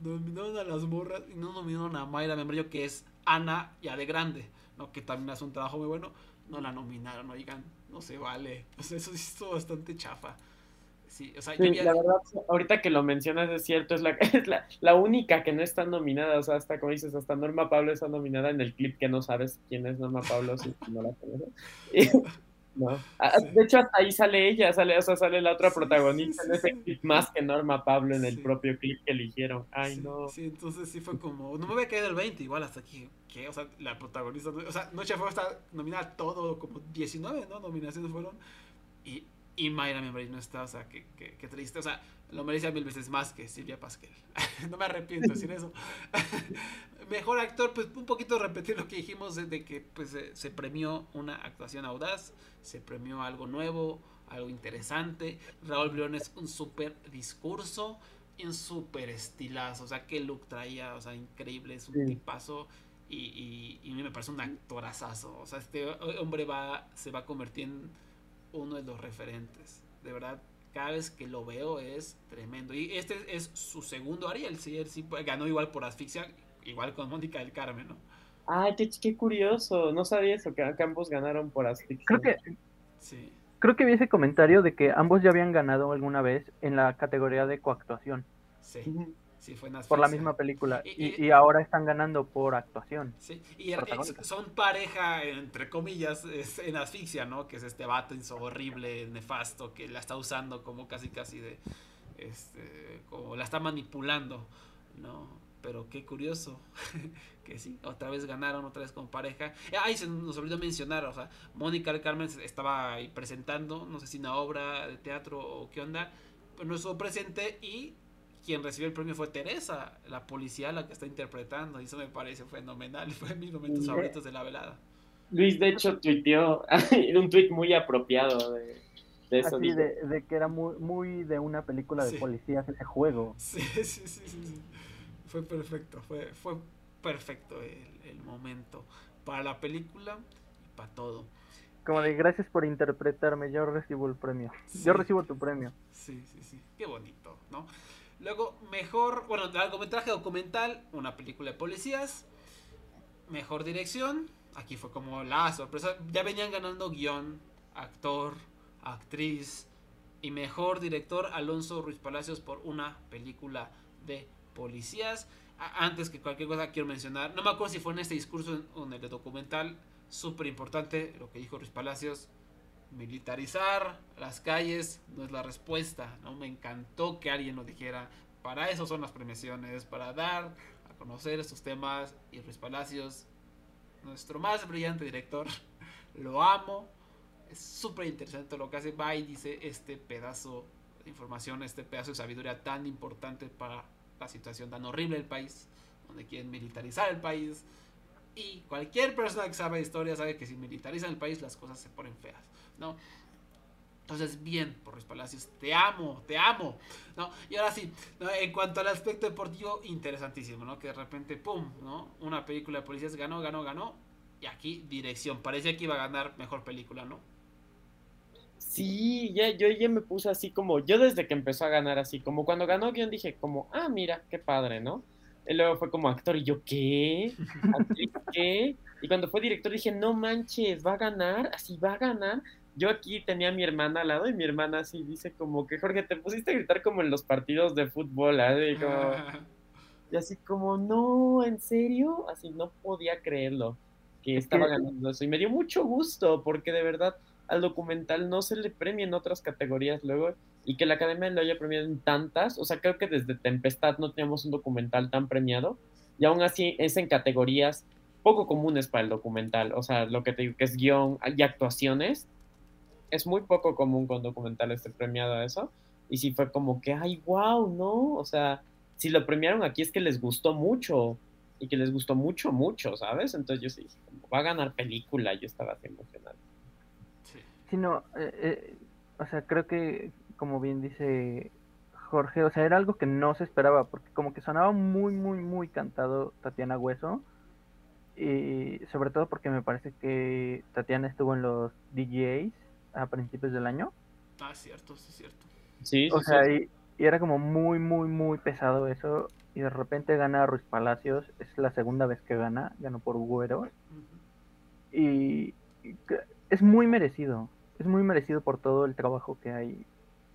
nominaron 0.00 0.58
a 0.58 0.64
las 0.64 0.82
morras 0.82 1.22
y 1.30 1.34
no 1.34 1.52
nominaron 1.52 1.94
a 1.96 2.04
Mayra 2.04 2.34
Membreño, 2.34 2.68
que 2.68 2.84
es 2.84 3.04
Ana 3.24 3.76
ya 3.80 3.96
de 3.96 4.06
grande, 4.06 4.50
¿no? 4.76 4.90
que 4.90 5.02
también 5.02 5.30
hace 5.30 5.44
un 5.44 5.52
trabajo 5.52 5.78
muy 5.78 5.86
bueno, 5.86 6.12
no 6.48 6.60
la 6.60 6.72
nominaron, 6.72 7.30
oigan, 7.30 7.64
no 7.88 8.02
se 8.02 8.18
vale, 8.18 8.66
o 8.78 8.82
sea, 8.82 8.96
eso 8.96 9.10
sí 9.12 9.16
estuvo 9.16 9.52
bastante 9.52 9.96
chafa. 9.96 10.36
Sí, 11.10 11.34
o 11.36 11.42
sea, 11.42 11.54
la 11.58 11.92
verdad, 11.92 12.14
ahorita 12.48 12.80
que 12.80 12.88
lo 12.88 13.02
mencionas 13.02 13.50
es 13.50 13.64
cierto, 13.64 13.96
es 13.96 14.00
la, 14.00 14.10
es 14.20 14.46
la, 14.46 14.68
la, 14.80 14.94
única 14.94 15.42
que 15.42 15.52
no 15.52 15.60
está 15.60 15.84
nominada, 15.84 16.38
o 16.38 16.42
sea, 16.42 16.54
hasta 16.54 16.78
como 16.78 16.92
dices, 16.92 17.12
hasta 17.16 17.34
Norma 17.34 17.68
Pablo 17.68 17.92
está 17.92 18.06
nominada 18.06 18.50
en 18.50 18.60
el 18.60 18.74
clip 18.74 18.96
que 18.96 19.08
no 19.08 19.20
sabes 19.20 19.58
quién 19.68 19.86
es 19.88 19.98
Norma 19.98 20.20
Pablo, 20.20 20.56
si 20.56 20.72
no 20.88 21.02
la 21.02 21.10
conoces. 21.14 21.48
no. 22.76 22.96
Ah, 23.18 23.40
de 23.40 23.64
hecho, 23.64 23.78
hasta 23.78 23.98
ahí 23.98 24.12
sale 24.12 24.50
ella, 24.50 24.72
sale, 24.72 24.96
o 24.96 25.02
sea, 25.02 25.16
sale 25.16 25.42
la 25.42 25.54
otra 25.54 25.72
protagonista 25.72 26.44
en 26.44 26.54
ese 26.54 26.70
clip 26.84 27.02
más 27.02 27.28
que 27.32 27.42
Norma 27.42 27.84
Pablo 27.84 28.14
en 28.14 28.24
el 28.24 28.40
propio 28.40 28.78
clip 28.78 29.04
que 29.04 29.10
eligieron. 29.10 29.66
Ay, 29.72 29.96
no. 29.96 30.28
Sí, 30.28 30.44
entonces 30.44 30.88
sí 30.88 31.00
fue 31.00 31.18
como, 31.18 31.58
no 31.58 31.66
me 31.66 31.72
había 31.72 31.88
caído 31.88 32.06
el 32.06 32.14
20, 32.14 32.44
igual 32.44 32.62
hasta 32.62 32.78
aquí, 32.78 33.08
¿qué? 33.26 33.48
O 33.48 33.52
sea, 33.52 33.66
la 33.80 33.98
protagonista, 33.98 34.50
o 34.50 34.72
sea, 34.72 34.88
Noche 34.92 35.14
Fuego 35.14 35.30
está 35.30 35.58
nominada 35.72 36.04
a 36.04 36.16
todo, 36.16 36.56
como 36.60 36.80
19, 36.94 37.46
¿no? 37.50 37.58
Nominaciones 37.58 38.12
fueron. 38.12 38.36
Y 39.04 39.24
y 39.60 39.68
Mayra 39.68 40.00
Membray 40.00 40.26
no 40.30 40.38
está, 40.38 40.62
o 40.62 40.66
sea, 40.66 40.88
qué, 40.88 41.04
qué, 41.16 41.46
triste. 41.46 41.78
O 41.78 41.82
sea, 41.82 42.00
lo 42.30 42.44
merecía 42.44 42.70
mil 42.70 42.82
veces 42.82 43.10
más 43.10 43.34
que 43.34 43.46
Silvia 43.46 43.78
Pasquel. 43.78 44.08
no 44.70 44.78
me 44.78 44.86
arrepiento 44.86 45.28
de 45.28 45.34
decir 45.34 45.52
eso. 45.52 45.70
Mejor 47.10 47.38
actor, 47.38 47.74
pues 47.74 47.88
un 47.94 48.06
poquito 48.06 48.38
repetir 48.38 48.78
lo 48.78 48.88
que 48.88 48.96
dijimos 48.96 49.34
de, 49.34 49.62
que 49.66 49.82
pues 49.82 50.16
se 50.32 50.50
premió 50.50 51.06
una 51.12 51.34
actuación 51.34 51.84
audaz, 51.84 52.32
se 52.62 52.80
premió 52.80 53.20
algo 53.20 53.46
nuevo, 53.46 54.00
algo 54.28 54.48
interesante. 54.48 55.38
Raúl 55.62 55.90
Briones 55.90 56.32
un 56.36 56.48
súper 56.48 56.96
discurso 57.10 57.98
y 58.38 58.46
un 58.46 58.54
súper 58.54 59.10
estilazo. 59.10 59.84
O 59.84 59.88
sea, 59.88 60.06
qué 60.06 60.20
look 60.20 60.46
traía, 60.48 60.94
o 60.94 61.02
sea, 61.02 61.14
increíble, 61.14 61.74
es 61.74 61.86
un 61.86 62.06
tipazo. 62.06 62.66
Y, 63.10 63.78
y, 63.84 63.90
a 63.90 63.94
mí 63.94 64.02
me 64.02 64.10
parece 64.10 64.30
un 64.30 64.40
actorazazo. 64.40 65.36
O 65.38 65.44
sea, 65.44 65.58
este 65.58 65.86
hombre 66.18 66.46
va, 66.46 66.88
se 66.94 67.10
va 67.10 67.18
a 67.18 67.26
convertir 67.26 67.64
en 67.64 67.90
uno 68.52 68.76
de 68.76 68.82
los 68.82 69.00
referentes. 69.00 69.82
De 70.02 70.12
verdad, 70.12 70.40
cada 70.72 70.92
vez 70.92 71.10
que 71.10 71.26
lo 71.26 71.44
veo 71.44 71.78
es 71.78 72.16
tremendo. 72.28 72.74
Y 72.74 72.96
este 72.96 73.14
es 73.28 73.50
su 73.54 73.82
segundo 73.82 74.28
Ariel, 74.28 74.58
sí, 74.58 74.76
él 74.76 74.88
sí 74.88 75.04
ganó 75.24 75.46
igual 75.46 75.70
por 75.70 75.84
asfixia, 75.84 76.28
igual 76.64 76.94
con 76.94 77.08
Mónica 77.08 77.38
del 77.38 77.52
Carmen, 77.52 77.88
¿no? 77.88 77.96
Ay, 78.46 78.74
qué, 78.76 79.16
curioso, 79.16 79.92
no 79.92 80.04
sabía 80.04 80.34
eso, 80.34 80.54
que 80.54 80.62
ambos 80.82 81.08
ganaron 81.08 81.50
por 81.50 81.66
asfixia. 81.66 82.04
Creo 82.06 82.20
que, 82.20 82.36
sí. 82.98 83.32
creo 83.58 83.76
que 83.76 83.84
vi 83.84 83.92
ese 83.92 84.08
comentario 84.08 84.62
de 84.62 84.74
que 84.74 84.90
ambos 84.90 85.22
ya 85.22 85.30
habían 85.30 85.52
ganado 85.52 85.92
alguna 85.92 86.20
vez 86.20 86.50
en 86.60 86.74
la 86.74 86.96
categoría 86.96 87.46
de 87.46 87.60
coactuación. 87.60 88.24
Sí 88.60 88.82
por 89.88 89.98
la 89.98 90.08
misma 90.08 90.36
película. 90.36 90.82
Y, 90.84 91.30
ahora 91.30 91.60
están 91.60 91.84
ganando 91.84 92.24
por 92.24 92.54
actuación. 92.54 93.14
Sí, 93.18 93.40
y 93.58 93.74
son 94.22 94.50
pareja, 94.50 95.24
entre 95.24 95.68
comillas, 95.68 96.24
en 96.58 96.76
asfixia, 96.76 97.24
¿no? 97.24 97.48
Que 97.48 97.56
es 97.56 97.62
este 97.62 97.86
vato 97.86 98.14
horrible, 98.38 99.06
nefasto, 99.06 99.72
que 99.72 99.88
la 99.88 100.00
está 100.00 100.16
usando 100.16 100.62
como 100.62 100.88
casi 100.88 101.08
casi 101.08 101.40
de. 101.40 101.58
Este, 102.18 103.02
como 103.08 103.34
la 103.34 103.44
está 103.44 103.60
manipulando, 103.60 104.46
¿no? 104.96 105.40
Pero 105.62 105.88
qué 105.88 106.04
curioso 106.04 106.60
que 107.44 107.58
sí, 107.58 107.78
otra 107.82 108.10
vez 108.10 108.26
ganaron, 108.26 108.64
otra 108.64 108.82
vez 108.82 108.92
como 108.92 109.10
pareja. 109.10 109.54
Ay, 109.82 109.96
se 109.96 110.06
nos 110.06 110.36
olvidó 110.36 110.58
mencionar, 110.58 111.04
o 111.06 111.14
sea, 111.14 111.30
Mónica 111.54 111.92
del 111.92 112.02
Carmen 112.02 112.28
estaba 112.42 112.94
ahí 112.94 113.08
presentando, 113.08 113.86
no 113.86 114.00
sé 114.00 114.06
si 114.06 114.18
una 114.18 114.36
obra 114.36 114.86
de 114.86 114.98
teatro 114.98 115.40
o 115.40 115.70
qué 115.70 115.80
onda, 115.80 116.12
pero 116.56 116.68
no 116.68 116.74
estuvo 116.74 116.98
presente 116.98 117.58
y 117.62 117.94
quien 118.44 118.62
recibió 118.62 118.88
el 118.88 118.92
premio 118.92 119.14
fue 119.14 119.28
Teresa, 119.28 119.98
la 120.08 120.26
policía 120.26 120.72
la 120.72 120.86
que 120.86 120.92
está 120.92 121.06
interpretando. 121.06 121.80
Y 121.80 121.84
eso 121.84 121.96
me 121.96 122.08
parece 122.08 122.44
fenomenal. 122.44 123.10
Fue 123.12 123.34
mis 123.34 123.52
momentos 123.52 123.86
favoritos 123.86 124.24
de 124.24 124.32
la 124.32 124.42
velada. 124.42 124.78
Luis, 125.30 125.58
de 125.58 125.68
hecho, 125.68 125.98
tuiteó 125.98 126.64
un 127.16 127.30
tuit 127.30 127.50
muy 127.50 127.72
apropiado 127.72 128.54
de, 128.54 128.80
eso. 129.30 129.56
Así 129.56 129.72
de, 129.72 130.24
que 130.28 130.34
era 130.34 130.48
muy, 130.48 130.76
muy 130.78 131.22
de 131.22 131.38
una 131.38 131.62
película 131.62 132.04
de 132.04 132.18
policías 132.18 132.68
ese 132.68 132.84
juego. 132.84 133.34
Sí, 133.38 133.60
sí, 133.60 133.84
sí, 133.84 134.22
sí, 134.26 134.62
Fue 135.26 135.42
perfecto, 135.42 136.00
fue, 136.00 136.26
fue 136.34 136.56
perfecto 137.00 137.60
el, 137.62 138.20
momento 138.24 138.84
para 139.24 139.42
la 139.42 139.58
película 139.58 140.18
y 140.64 140.76
para 140.76 140.88
todo. 140.90 141.24
Como 141.84 142.00
de 142.00 142.14
gracias 142.14 142.46
por 142.48 142.64
interpretarme, 142.64 143.50
yo 143.50 143.66
recibo 143.66 144.08
el 144.08 144.14
premio. 144.14 144.52
Yo 144.84 144.92
recibo 144.92 145.22
tu 145.24 145.38
premio. 145.38 145.72
Sí, 145.92 146.22
sí, 146.26 146.42
sí. 146.42 146.60
Qué 146.76 146.86
bonito, 146.86 147.38
¿no? 147.50 147.66
Luego, 148.20 148.58
mejor, 148.70 149.26
bueno, 149.26 149.46
largometraje 149.46 150.10
documental, 150.10 150.86
una 150.92 151.16
película 151.16 151.52
de 151.52 151.56
policías. 151.56 152.26
Mejor 153.30 153.64
dirección, 153.64 154.30
aquí 154.54 154.76
fue 154.76 154.90
como 154.90 155.24
la 155.24 155.52
sorpresa. 155.52 155.96
Ya 156.12 156.22
venían 156.22 156.50
ganando 156.50 156.90
guion, 156.90 157.40
actor, 157.74 158.34
actriz 158.82 159.68
y 160.20 160.30
mejor 160.30 160.80
director 160.80 161.30
Alonso 161.32 161.80
Ruiz 161.80 161.98
Palacios 161.98 162.40
por 162.40 162.58
una 162.64 162.98
película 163.08 163.70
de 164.04 164.28
policías. 164.54 165.26
Antes 165.58 166.10
que 166.10 166.20
cualquier 166.20 166.48
cosa 166.48 166.72
quiero 166.72 166.88
mencionar, 166.88 167.34
no 167.34 167.42
me 167.42 167.50
acuerdo 167.50 167.72
si 167.72 167.80
fue 167.80 167.94
en 167.94 168.00
este 168.00 168.14
discurso 168.14 168.62
o 168.74 168.84
en 168.84 168.92
el 168.92 169.08
documental, 169.08 169.78
súper 170.08 170.46
importante 170.46 171.14
lo 171.18 171.30
que 171.30 171.38
dijo 171.38 171.58
Ruiz 171.58 171.70
Palacios, 171.70 172.28
militarizar 172.92 173.98
las 174.18 174.40
calles 174.40 175.00
no 175.16 175.24
es 175.24 175.30
la 175.30 175.42
respuesta, 175.42 176.16
¿no? 176.22 176.34
Me 176.34 176.46
encantó 176.46 177.20
que 177.20 177.30
alguien 177.30 177.56
lo 177.56 177.64
dijera. 177.64 178.10
Para 178.42 178.70
eso 178.70 178.86
son 178.86 179.00
las 179.00 179.12
premiaciones, 179.12 179.84
para 179.84 180.12
dar 180.12 180.54
a 180.88 180.94
conocer 180.98 181.40
estos 181.40 181.62
temas. 181.62 182.14
Y 182.32 182.40
Ruiz 182.40 182.56
Palacios, 182.56 183.26
nuestro 184.02 184.38
más 184.38 184.66
brillante 184.66 185.04
director, 185.04 185.46
lo 186.14 186.42
amo. 186.42 186.88
Es 187.50 187.58
súper 187.58 188.06
interesante 188.06 188.56
lo 188.56 188.70
que 188.70 188.76
hace. 188.76 188.92
Va 188.92 189.14
y 189.14 189.22
dice 189.22 189.58
este 189.62 189.96
pedazo 189.96 190.64
de 191.04 191.10
información, 191.10 191.62
este 191.62 191.84
pedazo 191.84 192.12
de 192.12 192.16
sabiduría 192.16 192.62
tan 192.62 192.86
importante 192.86 193.48
para 193.48 193.84
la 194.18 194.28
situación 194.28 194.70
tan 194.70 194.84
horrible 194.84 195.16
del 195.16 195.26
país, 195.26 195.68
donde 196.06 196.26
quieren 196.26 196.50
militarizar 196.50 197.10
el 197.10 197.20
país. 197.20 197.64
Y 198.34 198.60
cualquier 198.68 199.14
persona 199.16 199.46
que 199.46 199.54
sabe 199.54 199.80
historia 199.80 200.14
sabe 200.14 200.36
que 200.36 200.46
si 200.46 200.56
militarizan 200.56 201.10
el 201.10 201.16
país 201.16 201.42
las 201.42 201.56
cosas 201.56 201.80
se 201.80 201.88
ponen 201.88 202.14
feas. 202.16 202.49
¿No? 202.80 202.96
Entonces, 204.02 204.42
bien, 204.42 204.74
por 204.82 204.94
Ruiz 204.94 205.04
Palacios, 205.04 205.48
te 205.60 205.72
amo, 205.72 206.24
te 206.26 206.36
amo, 206.36 206.76
¿no? 207.16 207.30
Y 207.48 207.54
ahora 207.54 207.70
sí, 207.70 207.92
en 208.40 208.52
cuanto 208.52 208.80
al 208.80 208.88
aspecto 208.88 209.28
deportivo, 209.28 209.80
interesantísimo, 209.84 210.64
¿no? 210.64 210.80
Que 210.80 210.88
de 210.88 210.94
repente, 210.94 211.36
¡pum!, 211.36 211.70
¿no? 211.80 212.08
Una 212.20 212.44
película 212.44 212.80
de 212.80 212.86
policías 212.86 213.14
ganó, 213.14 213.40
ganó, 213.40 213.62
ganó. 213.62 213.94
Y 214.40 214.46
aquí, 214.46 214.84
dirección. 214.88 215.42
Parecía 215.42 215.76
que 215.76 215.84
iba 215.84 215.94
a 215.94 216.08
ganar 216.08 216.34
mejor 216.38 216.64
película, 216.64 217.04
¿no? 217.04 217.20
Sí, 218.58 219.32
ya, 219.32 219.50
yo 219.50 219.68
ya 219.68 219.88
me 219.88 220.00
puse 220.00 220.28
así 220.28 220.50
como, 220.50 220.80
yo 220.80 220.98
desde 220.98 221.28
que 221.28 221.34
empezó 221.34 221.64
a 221.66 221.68
ganar 221.68 221.98
así, 221.98 222.18
como 222.18 222.44
cuando 222.44 222.66
ganó 222.66 222.90
guion 222.90 223.10
dije 223.10 223.36
como, 223.40 223.68
ah, 223.72 223.88
mira, 223.88 224.24
qué 224.28 224.40
padre, 224.40 224.80
¿no? 224.80 225.04
Y 225.46 225.54
luego 225.54 225.76
fue 225.76 225.90
como 225.90 226.08
actor 226.08 226.36
y 226.36 226.42
yo, 226.42 226.64
¿qué? 226.64 227.32
¿Qué? 228.32 228.76
Y 229.02 229.08
cuando 229.08 229.28
fue 229.28 229.40
director 229.40 229.72
dije, 229.72 229.92
no 229.92 230.14
manches, 230.14 230.84
va 230.84 230.94
a 230.94 230.98
ganar, 230.98 231.50
así 231.54 231.76
va 231.76 231.94
a 231.94 231.98
ganar 231.98 232.42
yo 232.76 232.88
aquí 232.88 233.20
tenía 233.20 233.48
a 233.48 233.52
mi 233.52 233.64
hermana 233.64 234.02
al 234.02 234.08
lado 234.08 234.28
y 234.28 234.32
mi 234.32 234.44
hermana 234.44 234.80
así 234.80 235.02
dice 235.02 235.32
como 235.32 235.66
que 235.66 235.78
Jorge, 235.78 236.02
te 236.02 236.16
pusiste 236.16 236.50
a 236.50 236.54
gritar 236.54 236.82
como 236.82 237.02
en 237.02 237.10
los 237.10 237.22
partidos 237.22 237.74
de 237.74 237.86
fútbol, 237.86 238.40
¿eh? 238.40 238.76
y, 240.12 240.16
así 240.16 240.36
como, 240.36 240.76
no, 240.76 241.44
¿en 241.44 241.60
serio? 241.60 242.26
Así 242.30 242.50
no 242.50 242.70
podía 242.82 243.20
creerlo 243.20 243.76
que 244.22 244.36
estaba 244.36 244.66
ganando 244.66 245.10
eso. 245.10 245.24
Y 245.24 245.28
me 245.28 245.38
dio 245.38 245.50
mucho 245.50 245.84
gusto 245.84 246.42
porque 246.42 246.72
de 246.72 246.82
verdad 246.82 247.16
al 247.48 247.60
documental 247.60 248.28
no 248.28 248.42
se 248.42 248.56
le 248.56 248.70
premia 248.70 249.04
en 249.04 249.14
otras 249.14 249.42
categorías 249.42 250.04
luego 250.04 250.34
y 250.64 250.76
que 250.76 250.86
la 250.86 250.94
academia 250.94 251.30
lo 251.30 251.40
haya 251.40 251.58
premiado 251.58 251.86
en 251.86 251.98
tantas. 251.98 252.58
O 252.58 252.64
sea, 252.64 252.80
creo 252.80 252.98
que 252.98 253.06
desde 253.06 253.34
Tempestad 253.34 253.98
no 253.98 254.12
teníamos 254.12 254.44
un 254.44 254.52
documental 254.52 255.10
tan 255.10 255.26
premiado 255.26 255.78
y 256.18 256.26
aún 256.26 256.42
así 256.42 256.76
es 256.78 256.96
en 256.96 257.08
categorías 257.08 257.84
poco 258.22 258.46
comunes 258.46 258.88
para 258.88 259.02
el 259.02 259.10
documental. 259.10 259.72
O 259.74 259.82
sea, 259.82 260.04
lo 260.04 260.22
que 260.22 260.32
te 260.32 260.42
digo 260.42 260.54
que 260.56 260.64
es 260.64 260.76
guion 260.76 261.18
y 261.36 261.42
actuaciones 261.42 262.28
es 263.10 263.26
muy 263.26 263.42
poco 263.42 263.74
común 263.74 264.06
con 264.06 264.22
documentales 264.22 264.80
esté 264.80 264.90
premiado 264.90 265.34
a 265.34 265.44
eso. 265.44 265.70
Y 266.08 266.18
sí 266.18 266.32
fue 266.32 266.50
como 266.50 266.80
que, 266.80 266.92
ay, 266.92 267.22
wow, 267.24 267.72
¿no? 267.72 268.14
O 268.14 268.24
sea, 268.24 268.62
si 268.96 269.08
lo 269.08 269.24
premiaron 269.26 269.62
aquí 269.62 269.82
es 269.82 269.92
que 269.92 270.00
les 270.00 270.20
gustó 270.20 270.54
mucho 270.54 271.16
y 271.58 271.68
que 271.68 271.76
les 271.76 271.92
gustó 271.92 272.14
mucho, 272.14 272.52
mucho, 272.52 272.96
¿sabes? 272.96 273.34
Entonces 273.34 273.62
yo 273.62 273.70
sí 273.70 273.82
dije, 273.82 273.96
como, 274.06 274.28
va 274.32 274.38
a 274.38 274.42
ganar 274.42 274.72
película, 274.74 275.34
yo 275.34 275.46
estaba 275.46 275.72
así 275.72 275.86
emocionado. 275.86 276.36
Sí, 277.68 277.76
no, 277.76 278.02
eh, 278.16 278.32
eh, 278.42 278.74
o 279.18 279.26
sea, 279.26 279.42
creo 279.42 279.66
que, 279.66 280.10
como 280.36 280.58
bien 280.58 280.82
dice 280.82 281.52
Jorge, 281.92 282.42
o 282.42 282.50
sea, 282.50 282.64
era 282.64 282.76
algo 282.76 282.94
que 282.94 283.06
no 283.06 283.34
se 283.36 283.44
esperaba, 283.44 283.84
porque 283.84 284.10
como 284.12 284.34
que 284.34 284.40
sonaba 284.40 284.72
muy, 284.72 285.14
muy, 285.14 285.38
muy 285.38 285.68
cantado 285.68 286.32
Tatiana 286.42 286.76
Hueso, 286.76 287.22
y 288.16 288.80
sobre 288.92 289.10
todo 289.10 289.26
porque 289.26 289.48
me 289.48 289.62
parece 289.62 289.92
que 290.00 290.64
Tatiana 290.74 291.06
estuvo 291.06 291.34
en 291.34 291.42
los 291.42 291.72
DJs 291.92 292.52
a 292.94 293.06
principios 293.06 293.52
del 293.52 293.66
año. 293.66 293.92
Ah, 294.40 294.54
cierto, 294.54 294.96
sí, 294.96 295.12
cierto. 295.12 295.46
Sí, 295.82 296.08
O 296.12 296.18
sí, 296.20 296.24
sea, 296.26 296.44
sí. 296.44 296.70
y, 296.98 297.02
y 297.02 297.06
era 297.06 297.18
como 297.18 297.38
muy, 297.38 297.78
muy, 297.78 298.08
muy 298.08 298.38
pesado 298.38 298.86
eso, 298.88 299.28
y 299.54 299.60
de 299.60 299.70
repente 299.70 300.16
gana 300.16 300.46
Ruiz 300.46 300.62
Palacios, 300.68 301.24
es 301.38 301.58
la 301.58 301.70
segunda 301.72 302.06
vez 302.06 302.20
que 302.22 302.36
gana, 302.36 302.72
ganó 302.78 302.98
por 302.98 303.16
Güero, 303.16 303.68
y 304.92 305.54
es 306.50 306.62
muy 306.62 306.86
merecido, 306.86 307.48
es 307.78 307.86
muy 307.86 308.02
merecido 308.02 308.40
por 308.40 308.58
todo 308.58 308.84
el 308.84 308.94
trabajo 308.94 309.38
que 309.42 309.52
hay. 309.52 309.86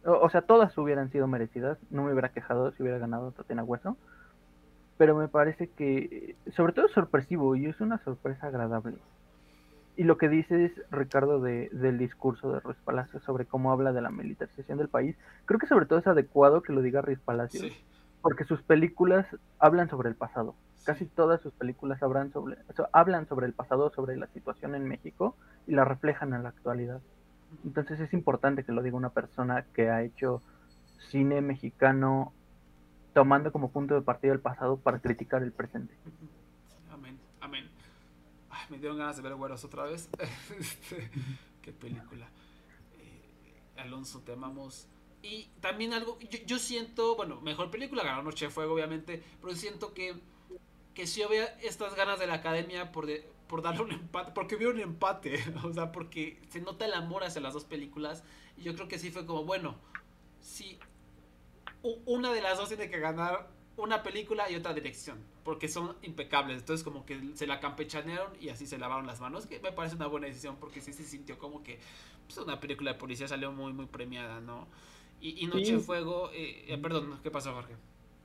O, 0.06 0.14
o 0.14 0.30
sea, 0.30 0.42
todas 0.42 0.78
hubieran 0.78 1.12
sido 1.12 1.28
merecidas, 1.28 1.78
no 1.90 2.04
me 2.04 2.12
hubiera 2.12 2.30
quejado 2.30 2.72
si 2.72 2.84
hubiera 2.84 2.98
ganado 3.00 3.32
Tatiana 3.32 3.64
Hueso, 3.64 3.98
pero 4.98 5.16
me 5.16 5.28
parece 5.28 5.68
que, 5.68 6.36
sobre 6.56 6.74
todo 6.74 6.86
es 6.86 6.94
sorpresivo 6.94 7.56
y 7.56 7.66
es 7.66 7.80
una 7.82 7.98
sorpresa 8.00 8.48
agradable. 8.48 8.98
Y 9.98 10.04
lo 10.04 10.18
que 10.18 10.28
dices, 10.28 10.72
Ricardo, 10.92 11.40
de, 11.40 11.70
del 11.72 11.98
discurso 11.98 12.52
de 12.52 12.60
Ruiz 12.60 12.78
Palacios 12.84 13.24
sobre 13.24 13.46
cómo 13.46 13.72
habla 13.72 13.94
de 13.94 14.02
la 14.02 14.10
militarización 14.10 14.78
del 14.78 14.90
país, 14.90 15.16
creo 15.46 15.60
que 15.60 15.68
sobre 15.68 15.86
todo 15.86 16.00
es 16.00 16.08
adecuado 16.08 16.62
que 16.62 16.74
lo 16.74 16.82
diga 16.82 17.02
Ruiz 17.02 17.20
Palacios, 17.20 17.64
Sí, 17.64 17.74
porque 18.22 18.44
sus 18.44 18.62
películas 18.64 19.28
hablan 19.60 19.90
sobre 19.90 20.10
el 20.10 20.16
pasado. 20.16 20.56
Casi 20.84 21.06
todas 21.06 21.42
sus 21.42 21.54
películas 21.54 22.02
hablan 22.04 22.32
sobre, 22.32 22.58
o 22.68 22.74
sea, 22.74 22.90
hablan 22.92 23.28
sobre 23.28 23.46
el 23.46 23.54
pasado, 23.54 23.92
sobre 23.92 24.18
la 24.18 24.28
situación 24.28 24.76
en 24.76 24.88
México 24.88 25.36
y 25.68 25.74
la 25.74 25.86
reflejan 25.86 26.34
en 26.34 26.44
la 26.44 26.50
actualidad. 26.50 27.02
Entonces 27.64 28.00
es 28.00 28.14
importante 28.14 28.64
que 28.64 28.72
lo 28.72 28.82
diga 28.82 28.98
una 28.98 29.10
persona 29.10 29.66
que 29.74 29.90
ha 29.90 30.02
hecho 30.02 30.42
cine 31.10 31.42
mexicano 31.42 32.34
tomando 33.14 33.52
como 33.52 33.70
punto 33.70 33.96
de 33.96 34.02
partida 34.02 34.34
el 34.34 34.40
pasado 34.40 34.78
para 34.78 35.00
criticar 35.00 35.44
el 35.44 35.52
presente. 35.52 35.94
me 38.70 38.78
dieron 38.78 38.98
ganas 38.98 39.18
de 39.18 39.22
ver 39.24 39.36
Güeros 39.36 39.64
otra 39.64 39.84
vez. 39.84 40.10
Este, 40.60 41.10
qué 41.62 41.72
película. 41.72 42.28
Eh, 43.00 43.64
Alonso, 43.78 44.22
te 44.22 44.34
amamos. 44.34 44.88
Y 45.22 45.46
también 45.60 45.94
algo, 45.94 46.20
yo, 46.46 46.60
siento, 46.60 47.16
bueno, 47.16 47.42
mejor 47.42 47.72
película, 47.72 48.04
ganó 48.04 48.22
Noche 48.24 48.46
de 48.46 48.52
Fuego, 48.52 48.74
obviamente, 48.76 49.24
pero 49.42 49.56
siento 49.56 49.94
que, 49.96 50.16
que 50.94 51.08
si 51.08 51.24
había 51.24 51.46
estas 51.62 51.96
ganas 51.96 52.20
de 52.20 52.28
la 52.28 52.36
academia 52.36 52.92
por, 52.92 53.08
de- 53.08 53.28
por 53.48 53.64
darle 53.64 53.82
un 53.84 53.92
empate, 53.92 54.32
porque 54.34 54.56
hubo 54.56 54.70
un 54.70 54.80
empate, 54.80 55.44
o 55.64 55.74
sea, 55.74 55.92
porque 55.92 56.40
se 56.50 56.62
nota 56.62 56.86
el 56.86 56.94
amor 56.94 57.24
hacia 57.24 57.42
las 57.42 57.54
dos 57.56 57.66
películas, 57.66 58.24
y 58.58 58.64
yo 58.64 58.76
creo 58.76 58.88
que 58.88 59.00
sí 59.00 59.10
fue 59.12 59.26
como, 59.26 59.46
bueno, 59.46 59.76
u- 61.84 62.00
una 62.06 62.32
de 62.34 62.42
las 62.42 62.58
dos 62.58 62.70
tiene 62.70 62.90
que 62.90 63.00
ganar 63.00 63.48
una 63.78 64.04
película 64.04 64.50
y 64.50 64.56
otra 64.56 64.74
dirección, 64.74 65.18
porque 65.44 65.68
son 65.68 65.96
impecables. 66.02 66.60
Entonces 66.60 66.84
como 66.84 67.06
que 67.06 67.20
se 67.36 67.48
la 67.48 67.60
campechanearon 67.60 68.34
y 68.42 68.50
así 68.50 68.66
se 68.68 68.78
lavaron 68.78 69.08
las 69.08 69.20
manos, 69.22 69.48
que 69.48 69.60
me 69.60 69.72
parece 69.72 69.96
una 69.96 70.08
buena 70.08 70.28
decisión 70.28 70.58
porque 70.60 70.82
sí 70.82 70.94
se 70.94 71.04
sintió 71.04 71.38
como 71.38 71.64
que 71.64 71.80
pues, 72.28 72.38
una 72.40 72.60
película 72.60 72.94
de 72.94 73.00
policía 73.00 73.28
salió 73.28 73.52
muy 73.52 73.74
muy 73.74 73.86
premiada, 73.88 74.40
¿no? 74.42 74.68
Y, 75.20 75.44
y 75.44 75.48
Noche 75.48 75.74
Sí. 75.74 75.76
de 75.76 75.80
Fuego, 75.80 76.30
eh, 76.34 76.66
eh, 76.68 76.78
perdón, 76.78 77.20
¿qué 77.24 77.32
pasó 77.32 77.54
Jorge? 77.54 77.76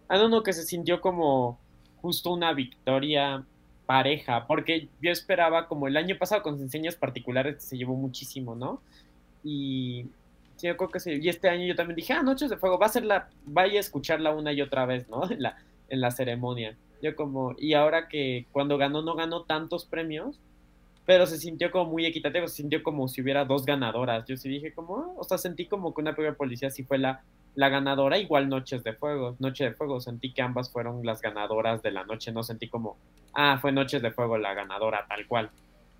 Ah, 0.09 0.19
no, 0.19 0.29
no, 0.29 0.43
que 0.43 0.53
se 0.53 0.65
sintió 0.65 1.01
como 1.01 1.65
justo 1.97 2.33
una 2.33 2.53
victoria 2.53 3.47
pareja, 3.87 4.47
porque 4.47 4.91
yo 5.01 5.11
esperaba, 5.11 5.69
como 5.69 5.87
el 5.89 5.97
año 5.97 6.17
pasado 6.19 6.43
con 6.43 6.61
enseñas 6.61 6.97
particulares 6.97 7.65
se 7.65 7.77
llevó 7.77 7.97
muchísimo, 7.97 8.57
¿no? 8.57 8.85
Y 9.43 10.13
sí, 10.61 10.67
yo 10.67 10.77
creo 10.77 10.91
que 10.91 11.01
sí. 11.01 11.19
Y 11.21 11.29
este 11.29 11.49
año 11.49 11.67
yo 11.67 11.75
también 11.75 11.97
dije, 11.97 12.13
ah, 12.13 12.23
Noches 12.23 12.51
de 12.51 12.57
Fuego, 12.57 12.79
va 12.79 12.87
a 12.87 12.91
ser 12.91 13.05
la, 13.05 13.29
vaya 13.47 13.79
a 13.79 13.81
escucharla 13.81 14.33
una 14.33 14.53
y 14.53 14.61
otra 14.61 14.87
vez, 14.87 15.09
¿no? 15.09 15.23
En 15.31 15.43
la, 15.43 15.57
en 15.89 16.01
la 16.01 16.11
ceremonia. 16.11 16.77
Yo 17.03 17.17
como, 17.17 17.55
y 17.59 17.75
ahora 17.75 18.09
que 18.09 18.47
cuando 18.53 18.77
ganó 18.77 19.03
no 19.03 19.15
ganó 19.15 19.45
tantos 19.45 19.87
premios, 19.87 20.39
pero 21.07 21.27
se 21.27 21.39
sintió 21.39 21.71
como 21.71 21.91
muy 21.91 22.05
equitativo, 22.05 22.47
se 22.47 22.57
sintió 22.57 22.83
como 22.83 23.09
si 23.09 23.23
hubiera 23.23 23.45
dos 23.45 23.65
ganadoras. 23.65 24.27
Yo 24.27 24.37
sí 24.37 24.49
dije 24.49 24.73
como, 24.73 24.99
ah, 24.99 25.13
o 25.17 25.25
sea, 25.25 25.39
sentí 25.39 25.67
como 25.67 25.95
que 25.95 26.03
una 26.03 26.13
película 26.13 26.33
de 26.33 26.37
policía 26.37 26.71
sí 26.71 26.85
fue 26.85 26.99
la, 26.99 27.23
la 27.55 27.69
ganadora, 27.69 28.19
igual 28.19 28.49
Noches 28.49 28.85
de 28.85 28.93
Fuego, 28.93 29.35
Noche 29.39 29.65
de 29.65 29.73
Fuego, 29.73 30.01
sentí 30.01 30.33
que 30.33 30.43
ambas 30.43 30.71
fueron 30.71 31.05
las 31.05 31.21
ganadoras 31.21 31.83
de 31.83 31.91
la 31.91 32.05
noche, 32.05 32.33
no 32.33 32.43
sentí 32.43 32.69
como, 32.69 32.97
ah, 33.33 33.59
fue 33.61 33.73
Noches 33.73 34.03
de 34.03 34.11
Fuego 34.11 34.39
la 34.39 34.55
ganadora, 34.55 35.07
tal 35.09 35.27
cual. 35.27 35.51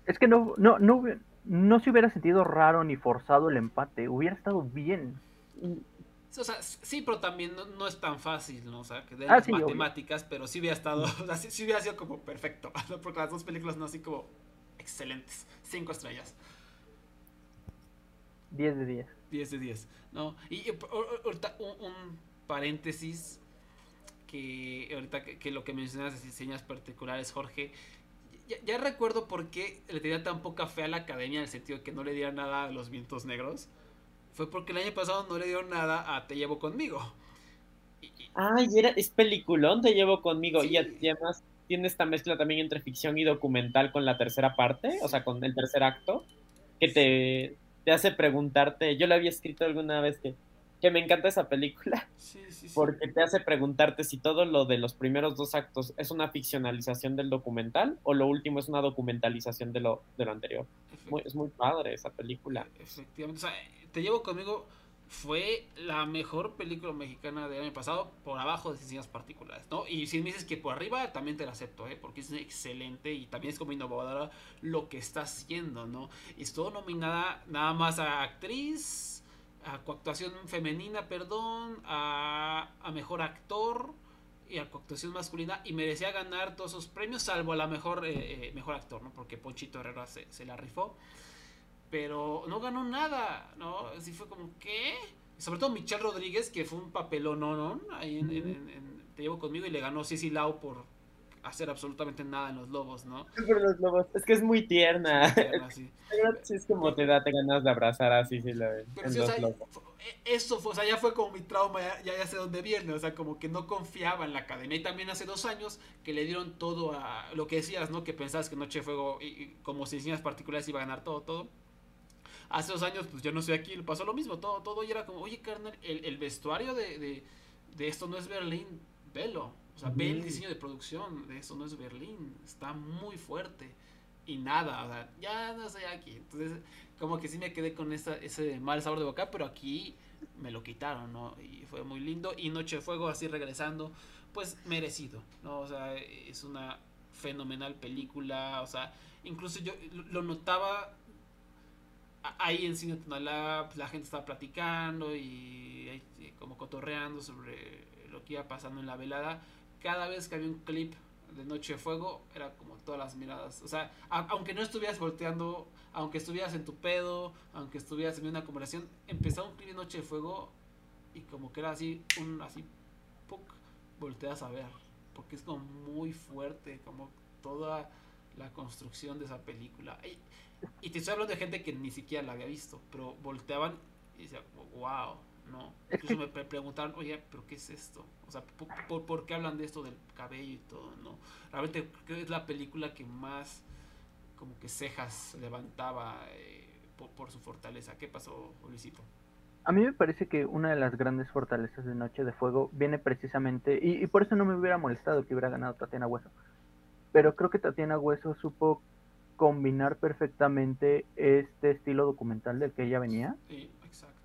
Es 0.05 0.17
que 0.17 0.27
no, 0.27 0.53
no, 0.57 0.79
no, 0.79 1.03
no 1.45 1.79
se 1.79 1.89
hubiera 1.91 2.09
sentido 2.09 2.43
raro 2.43 2.83
ni 2.83 2.95
forzado 2.95 3.49
el 3.49 3.57
empate, 3.57 4.09
hubiera 4.09 4.35
estado 4.35 4.61
bien. 4.63 5.19
O 6.37 6.43
sea, 6.43 6.61
sí, 6.61 7.01
pero 7.01 7.19
también 7.19 7.55
no, 7.55 7.65
no 7.65 7.87
es 7.87 7.99
tan 7.99 8.17
fácil, 8.19 8.63
¿no? 8.65 8.79
O 8.79 8.83
sea, 8.85 9.05
que 9.05 9.15
de 9.15 9.27
Ah, 9.27 9.35
las 9.35 9.45
sí, 9.45 9.51
obvio. 9.51 9.75
matemáticas, 9.75 10.23
pero 10.23 10.47
sí 10.47 10.59
hubiera 10.59 10.75
estado, 10.75 11.03
o 11.21 11.25
sea, 11.25 11.35
sí, 11.37 11.51
sí 11.51 11.63
hubiera 11.65 11.81
sido 11.81 11.97
como 11.97 12.19
perfecto, 12.21 12.71
¿no? 12.89 13.01
porque 13.01 13.19
las 13.19 13.29
dos 13.29 13.43
películas 13.43 13.75
no 13.77 13.85
así 13.85 13.99
como 13.99 14.27
excelentes, 14.79 15.45
cinco 15.63 15.91
estrellas. 15.91 16.33
10 18.51 18.77
de 18.77 18.85
10. 18.85 19.07
10 19.31 19.51
de 19.51 19.59
10, 19.59 19.87
¿no? 20.11 20.35
Y 20.49 20.65
ahorita 21.23 21.55
un, 21.59 21.85
un 21.87 22.19
paréntesis 22.47 23.39
que 24.27 24.89
ahorita 24.93 25.23
que, 25.23 25.39
que 25.39 25.51
lo 25.51 25.63
que 25.63 25.73
mencionas 25.73 26.13
de 26.19 26.25
diseños 26.27 26.61
particulares, 26.63 27.31
Jorge, 27.31 27.73
ya, 28.51 28.57
ya 28.65 28.77
recuerdo 28.77 29.27
por 29.27 29.49
qué 29.49 29.81
le 29.89 29.99
tenía 29.99 30.23
tan 30.23 30.41
poca 30.41 30.67
fe 30.67 30.83
a 30.83 30.87
la 30.87 30.97
academia 30.97 31.39
en 31.39 31.43
el 31.45 31.49
sentido 31.49 31.79
de 31.79 31.83
que 31.83 31.91
no 31.91 32.03
le 32.03 32.13
dieron 32.13 32.35
nada 32.35 32.65
a 32.65 32.71
los 32.71 32.89
vientos 32.89 33.25
negros. 33.25 33.67
Fue 34.33 34.49
porque 34.49 34.71
el 34.71 34.79
año 34.79 34.93
pasado 34.93 35.25
no 35.29 35.37
le 35.37 35.45
dieron 35.45 35.69
nada 35.69 36.15
a 36.15 36.27
Te 36.27 36.35
llevo 36.35 36.59
conmigo. 36.59 37.13
Y- 38.01 38.07
y- 38.07 38.29
Ay, 38.33 38.67
era, 38.75 38.89
es 38.89 39.09
peliculón, 39.09 39.81
te 39.81 39.93
llevo 39.93 40.21
conmigo. 40.21 40.61
Sí. 40.61 40.69
Y 41.01 41.07
además 41.09 41.43
tiene 41.67 41.87
esta 41.87 42.05
mezcla 42.05 42.37
también 42.37 42.59
entre 42.61 42.81
ficción 42.81 43.17
y 43.17 43.23
documental 43.23 43.91
con 43.91 44.03
la 44.05 44.17
tercera 44.17 44.55
parte, 44.55 44.99
o 45.03 45.07
sea, 45.07 45.23
con 45.23 45.43
el 45.43 45.55
tercer 45.55 45.83
acto, 45.83 46.25
que 46.79 46.87
te, 46.89 47.55
te 47.85 47.91
hace 47.91 48.11
preguntarte, 48.11 48.97
yo 48.97 49.07
lo 49.07 49.15
había 49.15 49.29
escrito 49.29 49.63
alguna 49.65 50.01
vez 50.01 50.17
que, 50.19 50.35
que 50.81 50.91
me 50.91 50.99
encanta 51.03 51.27
esa 51.27 51.47
película, 51.47 52.09
sí, 52.17 52.39
sí, 52.49 52.67
sí. 52.67 52.71
porque 52.75 53.07
te 53.07 53.21
hace 53.21 53.39
preguntarte 53.39 54.03
si 54.03 54.17
todo 54.17 54.45
lo 54.45 54.65
de 54.65 54.77
los 54.77 54.93
primeros 54.93 55.37
dos 55.37 55.55
actos 55.55 55.93
es 55.97 56.11
una 56.11 56.29
ficcionalización 56.29 57.15
del 57.15 57.29
documental 57.29 57.99
o 58.03 58.13
lo 58.13 58.27
último 58.27 58.59
es 58.59 58.67
una 58.67 58.81
documentalización 58.81 59.71
de 59.73 59.79
lo, 59.81 60.03
de 60.17 60.25
lo 60.25 60.31
anterior. 60.31 60.65
Muy- 61.09 61.21
es 61.25 61.35
muy 61.35 61.49
padre 61.49 61.93
esa 61.93 62.09
película. 62.09 62.67
Efectivamente, 62.79 63.45
o 63.45 63.49
sea, 63.49 63.53
Te 63.91 64.01
llevo 64.01 64.23
conmigo 64.23 64.65
fue 65.09 65.67
la 65.75 66.05
mejor 66.05 66.55
película 66.55 66.93
mexicana 66.93 67.49
del 67.49 67.63
año 67.63 67.73
pasado 67.73 68.11
por 68.23 68.39
abajo 68.39 68.71
de 68.71 68.79
diseños 68.79 69.07
particulares, 69.07 69.65
¿no? 69.69 69.85
Y 69.85 70.07
si 70.07 70.19
me 70.19 70.27
dices 70.27 70.45
que 70.45 70.55
por 70.55 70.73
arriba 70.73 71.11
también 71.11 71.35
te 71.35 71.45
la 71.45 71.51
acepto, 71.51 71.85
¿eh? 71.89 71.97
Porque 72.01 72.21
es 72.21 72.31
excelente 72.31 73.11
y 73.13 73.25
también 73.25 73.51
es 73.51 73.59
como 73.59 73.73
innovadora 73.73 74.31
lo 74.61 74.87
que 74.87 74.97
está 74.97 75.23
haciendo, 75.23 75.85
¿no? 75.85 76.09
Estuvo 76.37 76.69
nominada 76.71 77.43
nada 77.47 77.73
más 77.73 77.99
a 77.99 78.23
actriz, 78.23 79.20
a 79.65 79.79
coactuación 79.83 80.33
femenina, 80.47 81.07
perdón, 81.07 81.81
a, 81.85 82.71
a 82.81 82.91
mejor 82.91 83.21
actor 83.21 83.93
y 84.49 84.57
a 84.57 84.69
coactuación 84.69 85.13
masculina 85.13 85.61
y 85.63 85.73
merecía 85.73 86.11
ganar 86.11 86.55
todos 86.55 86.71
esos 86.71 86.87
premios 86.87 87.21
salvo 87.23 87.53
a 87.53 87.55
la 87.55 87.67
mejor 87.67 88.05
eh, 88.05 88.47
eh, 88.47 88.51
mejor 88.53 88.75
actor, 88.75 89.01
¿no? 89.01 89.11
Porque 89.11 89.37
Ponchito 89.37 89.79
Herrera 89.79 90.05
se, 90.07 90.31
se 90.31 90.45
la 90.45 90.57
rifó 90.57 90.97
pero 91.89 92.45
no 92.47 92.59
ganó 92.59 92.83
nada, 92.85 93.53
¿no? 93.57 93.87
Así 93.87 94.13
fue 94.13 94.27
como, 94.29 94.51
¿qué? 94.59 94.93
Sobre 95.37 95.59
todo 95.59 95.71
Michelle 95.71 96.01
Rodríguez, 96.01 96.49
que 96.49 96.63
fue 96.63 96.79
un 96.79 96.91
papelón, 96.91 97.39
¿no? 97.41 97.55
¿no? 97.55 97.81
Ahí 97.95 98.19
en, 98.19 98.29
en- 98.29 98.47
en- 98.47 98.69
en 98.69 99.05
Te 99.15 99.23
llevo 99.23 99.39
conmigo 99.39 99.65
y 99.65 99.69
le 99.71 99.79
ganó 99.81 100.03
Cici 100.05 100.29
Lau 100.29 100.59
por 100.59 100.85
hacer 101.43 101.69
absolutamente 101.69 102.23
nada 102.23 102.49
en 102.49 102.57
los 102.57 102.69
lobos, 102.69 103.05
¿no? 103.05 103.25
Por 103.47 103.61
los 103.61 103.79
lobos. 103.79 104.07
Es 104.15 104.23
que 104.25 104.33
es 104.33 104.41
muy 104.43 104.67
tierna. 104.67 105.33
Tierna, 105.35 105.65
así. 105.67 105.91
Sí, 106.43 106.55
es 106.55 106.65
como 106.65 106.93
te 106.95 107.05
da 107.05 107.23
te 107.23 107.31
ganas 107.31 107.63
de 107.63 107.69
abrazar 107.69 108.11
así, 108.13 108.41
sí, 108.41 108.53
la 108.53 108.69
ven. 108.69 108.85
Pero 108.93 109.07
en 109.07 109.09
sí, 109.09 109.19
o 109.19 109.23
los 109.23 109.25
sea, 109.25 109.37
lobos. 109.37 109.69
fu- 109.69 109.81
eso 110.25 110.59
fue, 110.59 110.73
o 110.73 110.75
sea, 110.75 110.85
ya 110.85 110.97
fue 110.97 111.13
como 111.13 111.31
mi 111.31 111.41
trauma, 111.41 111.79
ya, 112.03 112.17
ya, 112.17 112.27
sé 112.27 112.35
dónde 112.37 112.61
viene, 112.61 112.91
o 112.93 112.99
sea, 112.99 113.15
como 113.15 113.39
que 113.39 113.47
no 113.47 113.65
confiaba 113.67 114.25
en 114.25 114.33
la 114.33 114.39
academia. 114.39 114.77
Y 114.77 114.83
también 114.83 115.09
hace 115.09 115.25
dos 115.25 115.45
años 115.45 115.79
que 116.03 116.13
le 116.13 116.25
dieron 116.25 116.57
todo 116.57 116.91
a 116.93 117.29
lo 117.33 117.47
que 117.47 117.57
decías, 117.57 117.89
¿no? 117.89 118.03
Que 118.03 118.13
pensabas 118.13 118.49
que 118.49 118.55
Noche 118.55 118.79
de 118.79 118.83
Fuego, 118.83 119.19
y, 119.21 119.25
y 119.27 119.57
como 119.63 119.85
si 119.85 119.97
enseñas 119.97 120.21
particulares, 120.21 120.67
iba 120.67 120.79
a 120.81 120.83
ganar 120.85 121.03
todo, 121.03 121.21
todo. 121.21 121.47
Hace 122.49 122.73
dos 122.73 122.83
años, 122.83 123.07
pues 123.09 123.23
yo 123.23 123.31
no 123.31 123.39
estoy 123.39 123.55
aquí, 123.55 123.75
le 123.75 123.83
pasó 123.83 124.03
lo 124.05 124.13
mismo, 124.13 124.39
todo, 124.39 124.61
todo, 124.61 124.83
y 124.83 124.91
era 124.91 125.05
como, 125.05 125.21
oye, 125.21 125.39
carnal, 125.41 125.77
el, 125.83 126.03
el 126.05 126.17
vestuario 126.17 126.73
de, 126.73 126.99
de, 126.99 127.23
de 127.77 127.87
esto 127.87 128.07
no 128.07 128.17
es 128.17 128.27
Berlín, 128.27 128.67
velo. 129.13 129.53
O 129.75 129.79
sea, 129.79 129.89
ve 129.89 130.11
el 130.11 130.23
diseño 130.23 130.49
de 130.49 130.55
producción 130.55 131.27
de 131.27 131.37
esto 131.37 131.55
no 131.55 131.65
es 131.65 131.77
Berlín, 131.77 132.35
está 132.45 132.73
muy 132.73 133.17
fuerte. 133.17 133.73
Y 134.25 134.37
nada, 134.37 134.83
o 134.85 134.87
sea, 134.87 135.09
ya 135.19 135.53
no 135.53 135.65
estoy 135.65 135.83
aquí. 135.83 136.11
Entonces, 136.11 136.59
como 136.99 137.19
que 137.19 137.27
sí 137.27 137.37
me 137.37 137.53
quedé 137.53 137.73
con 137.73 137.91
esa, 137.91 138.15
ese 138.17 138.59
mal 138.59 138.81
sabor 138.81 138.99
de 138.99 139.05
boca, 139.05 139.31
pero 139.31 139.45
aquí 139.45 139.95
me 140.39 140.51
lo 140.51 140.61
quitaron, 140.61 141.11
¿no? 141.11 141.35
Y 141.41 141.65
fue 141.65 141.83
muy 141.83 141.99
lindo. 141.99 142.33
Y 142.37 142.49
Noche 142.49 142.77
de 142.77 142.81
Fuego, 142.81 143.07
así 143.07 143.27
regresando, 143.27 143.91
pues 144.33 144.57
merecido, 144.65 145.21
¿no? 145.43 145.59
O 145.59 145.67
sea, 145.67 145.95
es 145.95 146.43
una 146.43 146.79
fenomenal 147.11 147.75
película, 147.75 148.61
o 148.61 148.67
sea, 148.67 148.93
incluso 149.23 149.59
yo 149.59 149.73
lo 150.11 150.21
notaba 150.23 150.93
ahí 152.39 152.65
en 152.65 152.75
Cine 152.75 152.95
Tonalá, 152.95 153.63
pues, 153.67 153.77
la 153.77 153.87
gente 153.87 154.05
estaba 154.05 154.25
platicando 154.25 155.15
y, 155.15 156.01
como 156.39 156.57
cotorreando 156.57 157.21
sobre 157.21 157.85
lo 158.09 158.23
que 158.23 158.33
iba 158.33 158.47
pasando 158.47 158.79
en 158.79 158.87
la 158.87 158.95
velada. 158.95 159.41
Cada 159.81 160.07
vez 160.07 160.27
que 160.27 160.35
había 160.35 160.47
un 160.47 160.59
clip 160.59 160.93
de 161.35 161.45
Noche 161.45 161.73
de 161.73 161.79
Fuego, 161.79 162.23
era 162.35 162.53
como 162.55 162.75
todas 162.77 162.99
las 162.99 163.15
miradas. 163.15 163.61
O 163.61 163.67
sea, 163.67 163.91
aunque 164.09 164.53
no 164.53 164.61
estuvieras 164.61 164.99
volteando, 164.99 165.67
aunque 165.93 166.17
estuvieras 166.17 166.53
en 166.53 166.65
tu 166.65 166.75
pedo, 166.75 167.33
aunque 167.53 167.77
estuvieras 167.77 168.19
en 168.19 168.27
una 168.27 168.43
conversación, 168.43 168.87
empezaba 169.07 169.47
un 169.47 169.55
clip 169.55 169.69
de 169.69 169.75
Noche 169.75 169.99
de 169.99 170.03
Fuego 170.03 170.51
y 171.13 171.21
como 171.21 171.51
que 171.51 171.59
era 171.61 171.71
así, 171.71 172.03
un 172.19 172.41
así, 172.41 172.63
¡puc! 173.27 173.41
volteas 173.99 174.41
a 174.41 174.49
ver. 174.49 174.65
Porque 175.13 175.35
es 175.35 175.41
como 175.41 175.59
muy 175.59 176.13
fuerte, 176.13 176.79
como 176.83 177.11
toda 177.41 177.89
la 178.37 178.51
construcción 178.53 179.19
de 179.19 179.25
esa 179.25 179.41
película. 179.41 179.99
Y, 180.81 180.89
te 180.89 180.99
estoy 180.99 181.13
hablando 181.13 181.33
de 181.33 181.39
gente 181.39 181.63
que 181.63 181.73
ni 181.73 181.91
siquiera 181.91 182.25
la 182.25 182.33
había 182.33 182.45
visto, 182.45 182.81
pero 182.91 183.15
volteaban 183.15 183.77
y 184.17 184.23
decían, 184.23 184.43
wow, 184.75 185.17
no. 185.51 185.73
Incluso 185.91 186.17
me 186.17 186.27
preguntaron, 186.27 186.93
oye, 186.95 187.21
pero 187.29 187.45
¿qué 187.45 187.55
es 187.55 187.69
esto? 187.69 188.05
O 188.27 188.31
sea, 188.31 188.43
¿por, 188.87 189.05
por, 189.05 189.25
qué 189.25 189.35
hablan 189.35 189.57
de 189.57 189.65
esto 189.65 189.83
del 189.83 189.95
cabello 190.15 190.53
y 190.53 190.57
todo? 190.57 190.95
No. 191.03 191.17
Realmente 191.51 191.89
creo 192.05 192.17
que 192.17 192.23
es 192.23 192.29
la 192.29 192.45
película 192.45 192.93
que 192.93 193.05
más 193.05 193.63
como 194.35 194.57
que 194.59 194.69
cejas 194.69 195.37
levantaba 195.39 196.25
eh, 196.31 196.89
por, 197.15 197.29
su 197.29 197.39
fortaleza. 197.39 197.97
¿Qué 197.97 198.07
pasó, 198.07 198.55
Luisito? 198.67 199.01
A 199.63 199.71
mí 199.71 199.83
me 199.83 199.93
parece 199.93 200.27
que 200.27 200.45
una 200.45 200.71
de 200.71 200.77
las 200.77 200.97
grandes 200.97 201.29
fortalezas 201.29 201.85
de 201.85 201.93
Noche 201.93 202.23
de 202.23 202.31
Fuego 202.31 202.71
viene 202.73 202.97
precisamente, 202.97 203.77
y, 203.79 204.03
y 204.03 204.07
por 204.07 204.23
eso 204.23 204.35
no 204.35 204.45
me 204.45 204.55
hubiera 204.55 204.79
molestado 204.79 205.27
que 205.27 205.35
hubiera 205.35 205.49
ganado 205.49 205.75
Tatiana 205.75 206.07
Hueso, 206.07 206.31
pero 207.11 207.35
creo 207.35 207.51
que 207.51 207.59
Tatiana 207.59 207.99
Hueso 207.99 208.33
supo 208.35 208.81
combinar 209.35 209.97
perfectamente 209.97 211.05
este 211.15 211.71
estilo 211.71 212.05
documental 212.05 212.59
del 212.59 212.71
que 212.73 212.83
ella 212.83 212.99
venía 212.99 213.35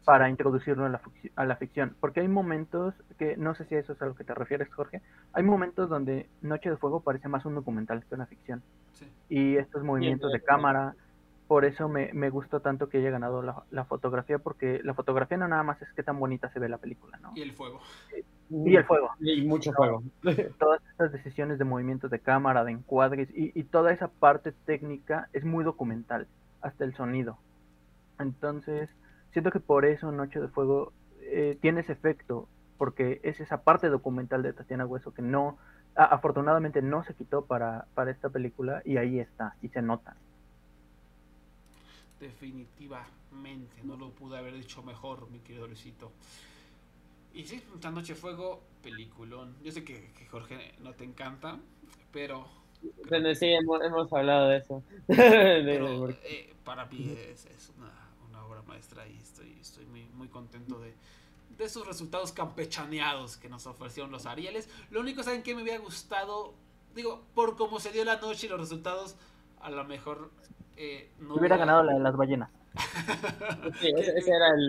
para 0.06 0.30
introducirlo 0.30 0.86
a 0.86 0.88
la, 0.88 1.00
a 1.34 1.44
la 1.44 1.56
ficción. 1.56 1.96
Porque 1.98 2.20
hay 2.20 2.28
momentos 2.28 2.94
que, 3.18 3.36
no 3.36 3.56
sé 3.56 3.64
si 3.64 3.74
eso 3.74 3.92
es 3.92 4.00
a 4.00 4.06
lo 4.06 4.14
que 4.14 4.22
te 4.22 4.34
refieres, 4.34 4.72
Jorge, 4.72 5.02
hay 5.32 5.42
momentos 5.42 5.90
donde 5.90 6.28
Noche 6.42 6.70
de 6.70 6.76
Fuego 6.76 7.00
parece 7.00 7.28
más 7.28 7.44
un 7.44 7.56
documental 7.56 8.04
que 8.04 8.14
una 8.14 8.26
ficción. 8.26 8.62
Y 9.28 9.56
estos 9.56 9.82
movimientos 9.82 10.30
de 10.30 10.40
cámara, 10.40 10.94
por 11.48 11.64
eso 11.64 11.88
me, 11.88 12.12
me, 12.12 12.30
gustó 12.30 12.60
tanto 12.60 12.88
que 12.88 12.98
haya 12.98 13.10
ganado 13.10 13.42
la, 13.42 13.64
la, 13.72 13.84
fotografía, 13.84 14.38
porque 14.38 14.80
la 14.84 14.94
fotografía 14.94 15.38
no 15.38 15.48
nada 15.48 15.64
más 15.64 15.82
es 15.82 15.92
que 15.92 16.04
tan 16.04 16.20
bonita 16.20 16.52
se 16.52 16.60
ve 16.60 16.68
la 16.68 16.78
película, 16.78 17.18
¿no? 17.18 17.32
Y 17.34 17.42
el 17.42 17.52
fuego. 17.52 17.80
Y 18.48 18.76
el 18.76 18.84
fuego. 18.84 19.10
Y 19.18 19.42
mucho 19.42 19.72
fuego. 19.72 20.04
Todas 20.60 20.82
estas 20.88 21.10
decisiones 21.10 21.58
de 21.58 21.64
movimientos 21.64 22.12
de 22.12 22.20
cámara, 22.20 22.62
de 22.62 22.70
encuadres, 22.70 23.28
y, 23.34 23.50
y, 23.58 23.64
toda 23.64 23.92
esa 23.92 24.06
parte 24.06 24.52
técnica 24.52 25.28
es 25.32 25.44
muy 25.44 25.64
documental, 25.64 26.28
hasta 26.62 26.84
el 26.84 26.94
sonido. 26.94 27.38
Entonces, 28.20 28.88
siento 29.36 29.50
que 29.50 29.60
por 29.60 29.84
eso 29.84 30.10
Noche 30.12 30.40
de 30.40 30.48
Fuego 30.48 30.92
eh, 31.20 31.58
tiene 31.60 31.82
ese 31.82 31.92
efecto, 31.92 32.48
porque 32.78 33.20
es 33.22 33.38
esa 33.40 33.62
parte 33.62 33.88
documental 33.88 34.42
de 34.42 34.54
Tatiana 34.54 34.86
Hueso 34.86 35.12
que 35.12 35.22
no, 35.22 35.58
afortunadamente 35.94 36.80
no 36.80 37.04
se 37.04 37.14
quitó 37.14 37.44
para, 37.44 37.86
para 37.94 38.10
esta 38.10 38.30
película, 38.30 38.80
y 38.84 38.96
ahí 38.96 39.18
está, 39.18 39.54
y 39.60 39.68
se 39.68 39.82
nota 39.82 40.16
definitivamente. 42.20 43.82
No 43.84 43.96
lo 43.96 44.10
pude 44.10 44.38
haber 44.38 44.54
dicho 44.54 44.82
mejor, 44.82 45.28
mi 45.30 45.40
querido 45.40 45.66
Luisito. 45.66 46.12
Y 47.34 47.44
sí, 47.44 47.62
esta 47.74 47.90
noche 47.90 48.14
fuego, 48.14 48.62
peliculón. 48.82 49.56
Yo 49.62 49.72
sé 49.72 49.84
que, 49.84 50.10
Jorge 50.30 50.74
no 50.80 50.94
te 50.94 51.04
encanta, 51.04 51.58
pero. 52.12 52.46
Bueno, 53.08 53.34
sí, 53.34 53.46
hemos, 53.46 54.12
hablado 54.12 54.48
de 54.48 54.58
eso. 54.58 54.82
Eh, 55.08 56.54
para 56.64 56.86
mí 56.86 57.14
es, 57.16 57.72
una, 57.76 58.05
obra 58.56 58.62
maestra 58.66 59.06
y 59.06 59.16
estoy, 59.16 59.56
estoy 59.60 59.84
muy, 59.86 60.06
muy 60.14 60.28
contento 60.28 60.78
de, 60.78 60.94
de 61.56 61.64
esos 61.64 61.86
resultados 61.86 62.32
campechaneados 62.32 63.36
que 63.36 63.48
nos 63.48 63.66
ofrecieron 63.66 64.10
los 64.10 64.26
Arieles. 64.26 64.68
Lo 64.90 65.00
único, 65.00 65.22
¿saben 65.22 65.42
que 65.42 65.54
me 65.54 65.62
había 65.62 65.78
gustado? 65.78 66.54
Digo, 66.94 67.22
por 67.34 67.56
cómo 67.56 67.80
se 67.80 67.92
dio 67.92 68.04
la 68.04 68.16
noche 68.16 68.46
y 68.46 68.50
los 68.50 68.60
resultados, 68.60 69.16
a 69.60 69.70
lo 69.70 69.84
mejor 69.84 70.30
eh, 70.76 71.10
no 71.18 71.34
hubiera 71.34 71.56
ganado 71.56 71.82
la 71.82 71.94
de 71.94 72.00
las 72.00 72.16
ballenas. 72.16 72.50
sí, 73.80 73.90
ese, 73.96 74.30
era 74.30 74.50
el, 74.50 74.68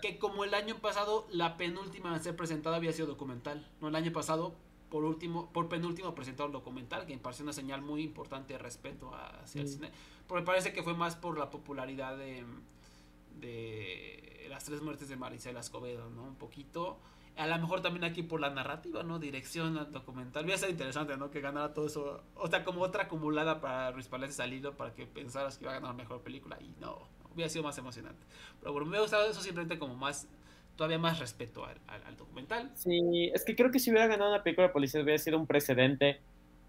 que, 0.00 0.18
como 0.18 0.44
el 0.44 0.54
año 0.54 0.76
pasado 0.76 1.26
la 1.32 1.56
penúltima 1.56 2.14
a 2.14 2.18
ser 2.20 2.36
presentada 2.36 2.76
había 2.76 2.92
sido 2.92 3.08
documental, 3.08 3.66
no 3.80 3.88
el 3.88 3.96
año 3.96 4.12
pasado 4.12 4.54
por 4.92 5.04
último, 5.04 5.50
por 5.50 5.70
penúltimo 5.70 6.14
presentaron 6.14 6.52
documental, 6.52 7.06
que 7.06 7.14
me 7.14 7.18
pareció 7.18 7.44
una 7.44 7.54
señal 7.54 7.80
muy 7.80 8.02
importante 8.02 8.52
de 8.52 8.58
respeto 8.58 9.10
hacia 9.14 9.62
el 9.62 9.68
cine, 9.68 9.90
porque 10.26 10.44
parece 10.44 10.74
que 10.74 10.82
fue 10.82 10.92
más 10.92 11.16
por 11.16 11.38
la 11.38 11.48
popularidad 11.48 12.14
de, 12.18 12.44
de 13.40 14.46
las 14.50 14.64
tres 14.64 14.82
muertes 14.82 15.08
de 15.08 15.16
Maricela 15.16 15.60
Escobedo, 15.60 16.10
¿no? 16.10 16.24
Un 16.24 16.36
poquito 16.36 16.98
a 17.38 17.46
lo 17.46 17.58
mejor 17.58 17.80
también 17.80 18.04
aquí 18.04 18.22
por 18.22 18.38
la 18.38 18.50
narrativa, 18.50 19.02
¿no? 19.02 19.18
Dirección 19.18 19.90
documental. 19.90 20.44
Voy 20.44 20.52
a 20.52 20.58
ser 20.58 20.68
interesante, 20.68 21.16
¿no? 21.16 21.30
Que 21.30 21.40
ganara 21.40 21.72
todo 21.72 21.86
eso. 21.86 22.22
O 22.34 22.48
sea, 22.48 22.62
como 22.62 22.82
otra 22.82 23.04
acumulada 23.04 23.62
para 23.62 23.92
Luis 23.92 24.08
Palacio 24.08 24.34
salido 24.34 24.76
para 24.76 24.94
que 24.94 25.06
pensaras 25.06 25.56
que 25.56 25.64
iba 25.64 25.72
a 25.72 25.80
ganar 25.80 25.94
mejor 25.94 26.20
película. 26.20 26.58
Y 26.60 26.74
no, 26.78 27.08
hubiera 27.32 27.48
sido 27.48 27.64
más 27.64 27.78
emocionante. 27.78 28.26
Pero 28.60 28.74
bueno, 28.74 28.90
me 28.90 28.98
ha 28.98 29.00
gustado 29.00 29.30
eso 29.30 29.40
simplemente 29.40 29.78
como 29.78 29.94
más, 29.94 30.28
todavía 30.82 30.98
más 30.98 31.20
respeto 31.20 31.64
al, 31.64 31.76
al, 31.86 32.16
documental. 32.16 32.68
Sí, 32.74 33.30
es 33.32 33.44
que 33.44 33.54
creo 33.54 33.70
que 33.70 33.78
si 33.78 33.92
hubiera 33.92 34.08
ganado 34.08 34.30
una 34.30 34.42
película 34.42 34.66
de 34.66 34.72
policía 34.72 35.00
hubiera 35.00 35.16
sido 35.16 35.38
un 35.38 35.46
precedente 35.46 36.18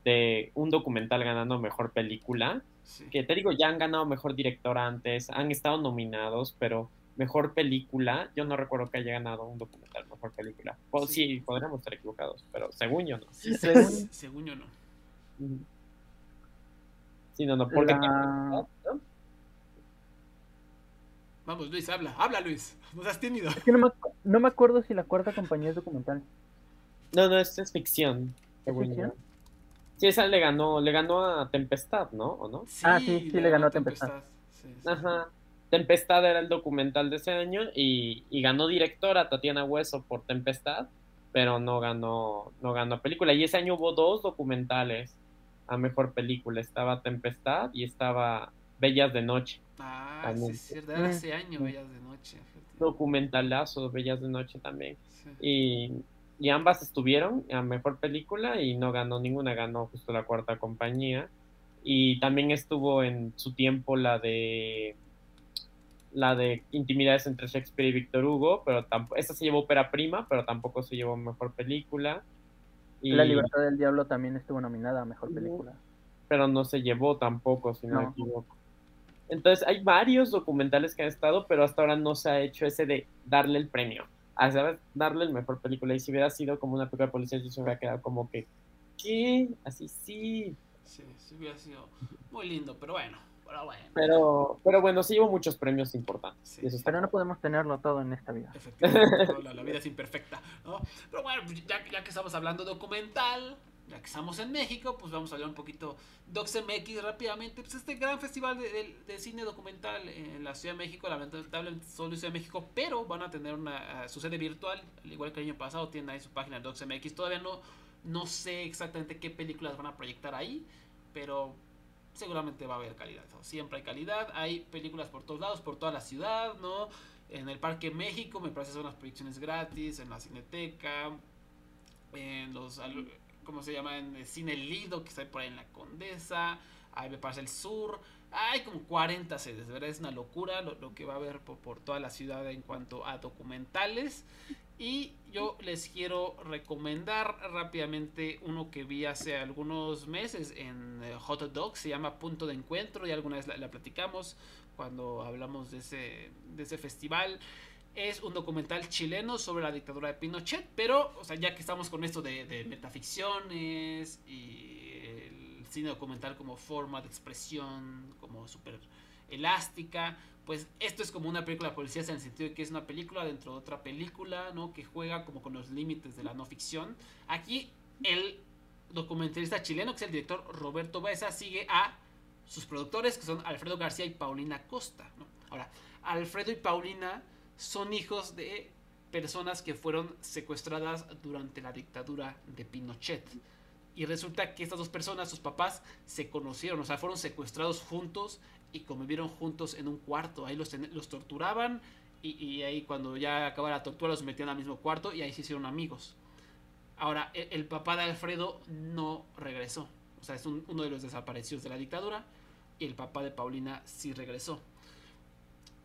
de 0.05 0.51
un 0.53 0.69
documental 0.69 1.23
ganando 1.23 1.57
mejor 1.57 1.93
película. 1.93 2.61
Que 3.09 3.23
te 3.23 3.33
digo, 3.33 3.51
ya 3.53 3.69
han 3.69 3.79
ganado 3.79 4.05
mejor 4.05 4.35
director 4.35 4.77
antes, 4.77 5.31
han 5.31 5.49
estado 5.49 5.81
nominados, 5.81 6.55
pero 6.59 6.91
mejor 7.15 7.55
película, 7.55 8.29
yo 8.35 8.45
no 8.45 8.55
recuerdo 8.55 8.91
que 8.91 8.99
haya 8.99 9.13
ganado 9.13 9.47
un 9.47 9.57
documental 9.57 10.05
mejor 10.07 10.31
película. 10.33 10.77
O, 10.91 11.07
sí. 11.07 11.41
podríamos 11.43 11.79
estar 11.79 11.95
equivocados, 11.95 12.45
pero 12.51 12.71
según 12.71 13.07
yo 13.07 13.17
no. 13.17 13.25
según, 13.31 14.45
yo 14.45 14.55
no. 14.55 14.65
Sí, 17.33 17.47
no, 17.47 17.55
no, 17.55 17.67
porque... 17.67 17.95
Vamos, 21.45 21.69
Luis, 21.69 21.89
habla, 21.89 22.13
habla, 22.17 22.39
Luis. 22.41 22.77
No 22.93 23.03
seas 23.03 23.19
tímido. 23.19 23.49
Es 23.49 23.63
que 23.63 23.71
no 23.71 23.79
me, 23.79 23.89
no 24.23 24.39
me 24.39 24.47
acuerdo 24.47 24.81
si 24.83 24.93
la 24.93 25.03
cuarta 25.03 25.33
compañía 25.33 25.69
es 25.69 25.75
documental. 25.75 26.21
No, 27.13 27.27
no, 27.27 27.37
es, 27.37 27.57
es 27.59 27.71
ficción. 27.71 28.33
¿Es 28.65 28.75
ficción? 28.75 29.13
Sí, 29.97 30.07
esa 30.07 30.25
le 30.27 30.39
ganó, 30.39 30.81
le 30.81 30.91
ganó 30.91 31.25
a 31.25 31.49
Tempestad, 31.49 32.11
¿no? 32.11 32.25
¿O 32.25 32.49
no? 32.49 32.65
ah, 32.83 32.99
sí, 32.99 33.29
sí, 33.29 33.39
le 33.39 33.49
ganó 33.49 33.67
a 33.67 33.69
Tempestad. 33.69 34.23
Ajá. 34.85 35.27
Tempestad 35.69 36.25
era 36.25 36.39
el 36.39 36.49
documental 36.49 37.09
de 37.09 37.15
ese 37.15 37.31
año 37.31 37.61
y, 37.75 38.23
ganó 38.41 38.67
directora 38.67 39.29
Tatiana 39.29 39.63
Hueso 39.63 40.03
por 40.03 40.21
Tempestad, 40.21 40.87
pero 41.31 41.59
no 41.59 41.79
ganó, 41.79 42.51
no 42.61 42.73
ganó 42.73 43.01
película. 43.01 43.33
Y 43.33 43.43
ese 43.43 43.57
año 43.57 43.75
hubo 43.75 43.93
dos 43.93 44.21
documentales 44.21 45.15
a 45.67 45.77
mejor 45.77 46.13
película. 46.13 46.61
Estaba 46.61 47.01
Tempestad 47.01 47.71
y 47.73 47.83
estaba 47.83 48.51
Bellas 48.79 49.13
de 49.13 49.21
Noche. 49.21 49.59
Ah, 49.79 50.33
sí, 50.35 50.51
es 50.51 50.61
cierto, 50.61 50.91
era 50.91 51.09
ese 51.09 51.33
año 51.33 51.61
Bellas 51.61 51.89
de 51.89 51.99
Noche. 52.01 52.37
Documentalazo, 52.79 53.89
Bellas 53.91 54.21
de 54.21 54.29
Noche 54.29 54.59
también. 54.59 54.97
Y, 55.39 55.91
y 56.39 56.49
ambas 56.49 56.81
estuvieron 56.81 57.45
a 57.51 57.61
mejor 57.61 57.97
película 57.97 58.61
y 58.61 58.75
no 58.75 58.91
ganó 58.91 59.19
ninguna, 59.19 59.53
ganó 59.53 59.87
justo 59.87 60.11
la 60.13 60.23
cuarta 60.23 60.57
compañía. 60.57 61.29
Y 61.83 62.19
también 62.19 62.51
estuvo 62.51 63.03
en 63.03 63.33
su 63.35 63.53
tiempo 63.53 63.95
la 63.95 64.19
de 64.19 64.95
la 66.13 66.35
de 66.35 66.63
Intimidades 66.71 67.27
entre 67.27 67.47
Shakespeare 67.47 67.89
y 67.89 67.91
Víctor 67.91 68.23
Hugo, 68.23 68.63
pero 68.63 68.85
tampoco, 68.85 69.15
esa 69.15 69.33
se 69.33 69.45
llevó 69.45 69.59
ópera 69.59 69.89
prima, 69.89 70.27
pero 70.29 70.45
tampoco 70.45 70.83
se 70.83 70.95
llevó 70.95 71.17
mejor 71.17 71.53
película. 71.53 72.23
Y... 73.01 73.11
La 73.11 73.25
Libertad 73.25 73.61
del 73.61 73.77
Diablo 73.77 74.05
también 74.05 74.35
estuvo 74.35 74.61
nominada 74.61 75.01
a 75.01 75.05
mejor 75.05 75.33
película. 75.33 75.73
Pero 76.27 76.47
no 76.47 76.65
se 76.65 76.81
llevó 76.81 77.17
tampoco, 77.17 77.73
si 77.73 77.87
no, 77.87 78.01
me 78.01 78.09
equivoco. 78.09 78.55
Entonces 79.29 79.67
hay 79.67 79.83
varios 79.83 80.31
documentales 80.31 80.95
que 80.95 81.03
han 81.03 81.07
estado, 81.07 81.47
pero 81.47 81.63
hasta 81.63 81.81
ahora 81.81 81.95
no 81.95 82.15
se 82.15 82.29
ha 82.29 82.39
hecho 82.41 82.65
ese 82.65 82.85
de 82.85 83.07
darle 83.25 83.59
el 83.59 83.67
premio. 83.67 84.05
A 84.35 84.51
saber, 84.51 84.79
darle 84.93 85.25
el 85.25 85.33
mejor 85.33 85.61
película. 85.61 85.93
Y 85.93 85.99
si 85.99 86.11
hubiera 86.11 86.29
sido 86.29 86.59
como 86.59 86.75
una 86.75 86.85
película 86.85 87.05
de 87.07 87.11
policía, 87.11 87.39
yo 87.39 87.49
se 87.49 87.61
hubiera 87.61 87.79
quedado 87.79 88.01
como 88.01 88.29
que, 88.29 88.47
¿qué? 89.01 89.49
Así 89.63 89.87
sí. 89.87 90.55
Sí, 90.83 91.03
sí 91.17 91.35
hubiera 91.35 91.57
sido 91.57 91.87
muy 92.31 92.49
lindo, 92.49 92.75
pero 92.79 92.93
bueno 92.93 93.17
pero 93.53 93.65
bueno. 93.65 93.83
Pero, 93.93 94.59
pero 94.63 94.81
bueno, 94.81 95.03
sí 95.03 95.19
hubo 95.19 95.29
muchos 95.29 95.55
premios 95.55 95.93
importantes. 95.93 96.59
pero 96.83 97.01
no 97.01 97.09
podemos 97.09 97.39
tenerlo 97.39 97.77
todo 97.79 98.01
en 98.01 98.13
esta 98.13 98.31
vida. 98.31 98.51
Efectivamente, 98.55 99.43
la, 99.53 99.63
vida 99.63 99.77
es 99.77 99.85
imperfecta. 99.85 100.41
¿no? 100.65 100.81
Pero 101.11 101.23
bueno, 101.23 101.43
pues 101.45 101.65
ya, 101.65 101.83
ya, 101.91 102.03
que 102.03 102.09
estamos 102.09 102.33
hablando 102.33 102.65
documental, 102.65 103.55
ya 103.87 103.99
que 103.99 104.05
estamos 104.05 104.39
en 104.39 104.51
México, 104.51 104.97
pues 104.97 105.11
vamos 105.11 105.31
a 105.31 105.35
hablar 105.35 105.49
un 105.49 105.55
poquito 105.55 105.97
DocsMX 106.27 107.03
rápidamente. 107.03 107.61
Pues 107.61 107.75
este 107.75 107.95
gran 107.95 108.19
festival 108.19 108.57
de, 108.57 109.19
cine 109.19 109.43
documental 109.43 110.07
en 110.07 110.43
la 110.43 110.55
Ciudad 110.55 110.73
de 110.73 110.77
México, 110.77 111.09
lamentablemente 111.09 111.85
solo 111.85 112.13
en 112.13 112.19
Ciudad 112.19 112.33
de 112.33 112.39
México, 112.39 112.69
pero 112.73 113.05
van 113.05 113.23
a 113.23 113.29
tener 113.29 113.53
una 113.53 114.07
su 114.07 114.19
sede 114.19 114.37
virtual, 114.37 114.81
al 115.03 115.11
igual 115.11 115.33
que 115.33 115.41
el 115.41 115.47
año 115.47 115.57
pasado, 115.57 115.89
tienen 115.89 116.09
ahí 116.11 116.19
su 116.19 116.29
página 116.29 116.57
de 116.57 116.63
DocsMX. 116.63 117.13
Todavía 117.13 117.39
no, 117.39 117.61
no 118.03 118.25
sé 118.25 118.63
exactamente 118.63 119.19
qué 119.19 119.29
películas 119.29 119.75
van 119.77 119.87
a 119.87 119.97
proyectar 119.97 120.33
ahí, 120.33 120.65
pero 121.13 121.53
seguramente 122.13 122.65
va 122.67 122.75
a 122.75 122.77
haber 122.77 122.95
calidad. 122.95 123.23
Siempre 123.41 123.79
hay 123.79 123.83
calidad, 123.83 124.29
hay 124.33 124.61
películas 124.61 125.09
por 125.09 125.23
todos 125.23 125.39
lados, 125.39 125.61
por 125.61 125.77
toda 125.77 125.91
la 125.91 126.01
ciudad, 126.01 126.55
¿no? 126.59 126.89
En 127.29 127.49
el 127.49 127.59
Parque 127.59 127.91
México 127.91 128.39
me 128.39 128.49
parece 128.49 128.73
son 128.73 128.83
las 128.83 128.95
proyecciones 128.95 129.39
gratis, 129.39 129.99
en 129.99 130.09
la 130.09 130.19
Cineteca, 130.19 131.11
en 132.13 132.53
los 132.53 132.79
¿cómo 133.43 133.61
se 133.61 133.73
llama? 133.73 133.97
En 133.97 134.15
el 134.15 134.25
Cine 134.25 134.55
Lido, 134.55 135.03
que 135.03 135.09
está 135.09 135.25
por 135.25 135.41
ahí 135.41 135.47
en 135.47 135.55
la 135.55 135.65
Condesa, 135.65 136.59
ahí 136.93 137.09
me 137.09 137.17
parece 137.17 137.41
el 137.41 137.47
sur, 137.47 137.99
hay 138.31 138.61
como 138.61 138.79
40 138.81 139.37
sedes, 139.37 139.67
de 139.67 139.73
verdad 139.73 139.89
es 139.89 139.99
una 139.99 140.11
locura 140.11 140.61
lo, 140.61 140.95
que 140.95 141.05
va 141.05 141.13
a 141.13 141.17
haber 141.17 141.39
por, 141.39 141.79
toda 141.79 141.99
la 141.99 142.09
ciudad 142.09 142.49
en 142.49 142.61
cuanto 142.61 143.05
a 143.05 143.17
documentales. 143.17 144.25
Y 144.79 145.13
yo 145.31 145.55
les 145.61 145.87
quiero 145.87 146.35
recomendar 146.43 147.37
rápidamente 147.51 148.39
uno 148.41 148.71
que 148.71 148.83
vi 148.83 149.05
hace 149.05 149.37
algunos 149.37 150.07
meses 150.07 150.51
en 150.57 151.01
eh, 151.03 151.13
Hot 151.19 151.53
Dog, 151.53 151.77
se 151.77 151.89
llama 151.89 152.17
Punto 152.17 152.47
de 152.47 152.55
Encuentro, 152.55 153.05
y 153.05 153.11
alguna 153.11 153.35
vez 153.35 153.47
la, 153.47 153.69
platicamos 153.69 154.35
cuando 154.75 155.21
hablamos 155.21 155.69
de 155.69 155.77
ese, 155.77 156.31
de 156.55 156.63
ese 156.63 156.79
festival 156.79 157.39
es 157.95 158.21
un 158.23 158.33
documental 158.33 158.87
chileno 158.89 159.37
sobre 159.37 159.63
la 159.63 159.71
dictadura 159.71 160.07
de 160.07 160.15
Pinochet, 160.15 160.67
pero, 160.75 161.13
o 161.19 161.23
sea, 161.23 161.35
ya 161.35 161.53
que 161.53 161.61
estamos 161.61 161.89
con 161.89 162.03
esto 162.03 162.21
de, 162.21 162.65
metaficciones 162.67 164.19
y 164.27 164.99
el 165.03 165.65
cine 165.67 165.89
documental 165.89 166.35
como 166.35 166.55
forma 166.55 167.01
de 167.01 167.07
expresión, 167.07 168.15
como 168.19 168.47
súper 168.47 168.79
elástica, 169.29 170.17
pues 170.45 170.67
esto 170.79 171.03
es 171.03 171.11
como 171.11 171.29
una 171.29 171.45
película 171.45 171.69
de 171.69 171.75
policías 171.75 172.09
en 172.09 172.15
el 172.15 172.21
sentido 172.21 172.49
de 172.49 172.55
que 172.55 172.63
es 172.63 172.71
una 172.71 172.85
película 172.85 173.23
dentro 173.25 173.53
de 173.53 173.57
otra 173.59 173.81
película, 173.81 174.51
¿no? 174.53 174.73
Que 174.73 174.83
juega 174.83 175.23
como 175.23 175.41
con 175.41 175.53
los 175.53 175.69
límites 175.69 176.17
de 176.17 176.23
la 176.23 176.33
no 176.33 176.45
ficción. 176.45 176.97
Aquí 177.27 177.69
el 178.03 178.39
documentalista 178.91 179.61
chileno, 179.61 179.91
que 179.91 179.97
es 179.97 180.01
el 180.03 180.11
director 180.11 180.45
Roberto 180.53 180.99
Baeza, 180.99 181.31
sigue 181.31 181.65
a 181.69 181.97
sus 182.45 182.65
productores, 182.65 183.17
que 183.17 183.25
son 183.25 183.41
Alfredo 183.45 183.77
García 183.77 184.05
y 184.05 184.09
Paulina 184.09 184.63
Costa. 184.63 185.09
Ahora, 185.49 185.69
Alfredo 186.03 186.51
y 186.51 186.55
Paulina 186.55 187.23
son 187.57 187.93
hijos 187.93 188.35
de 188.35 188.71
personas 189.11 189.61
que 189.61 189.75
fueron 189.75 190.15
secuestradas 190.21 191.05
durante 191.21 191.61
la 191.61 191.71
dictadura 191.71 192.35
de 192.47 192.65
Pinochet. 192.65 193.23
Y 193.95 194.05
resulta 194.05 194.55
que 194.55 194.63
estas 194.63 194.79
dos 194.79 194.89
personas, 194.89 195.29
sus 195.29 195.39
papás, 195.39 195.83
se 196.05 196.29
conocieron, 196.29 196.79
o 196.79 196.83
sea, 196.83 196.97
fueron 196.97 197.17
secuestrados 197.17 197.81
juntos 197.81 198.39
y 198.71 198.81
convivieron 198.81 199.29
juntos 199.29 199.75
en 199.75 199.87
un 199.87 199.97
cuarto. 199.99 200.47
Ahí 200.47 200.55
los, 200.55 200.73
los 200.73 201.09
torturaban 201.09 201.81
y, 202.23 202.63
ahí 202.63 202.83
cuando 202.83 203.17
ya 203.17 203.45
acababa 203.45 203.75
la 203.75 203.83
tortura 203.83 204.11
los 204.11 204.23
metían 204.23 204.49
al 204.49 204.55
mismo 204.55 204.77
cuarto 204.77 205.13
y 205.13 205.21
ahí 205.21 205.31
se 205.31 205.41
hicieron 205.41 205.65
amigos. 205.65 206.15
Ahora, 206.97 207.29
el, 207.33 207.49
el 207.51 207.65
papá 207.65 207.95
de 207.97 208.03
Alfredo 208.03 208.61
no 208.67 209.25
regresó. 209.37 209.89
O 210.19 210.23
sea, 210.23 210.35
es 210.35 210.45
uno 210.45 210.83
de 210.83 210.89
los 210.89 211.01
desaparecidos 211.03 211.63
de 211.63 211.69
la 211.69 211.77
dictadura. 211.77 212.25
Y 212.79 212.85
el 212.85 212.95
papá 212.95 213.21
de 213.21 213.29
Paulina 213.29 213.83
sí 213.85 214.13
regresó. 214.13 214.59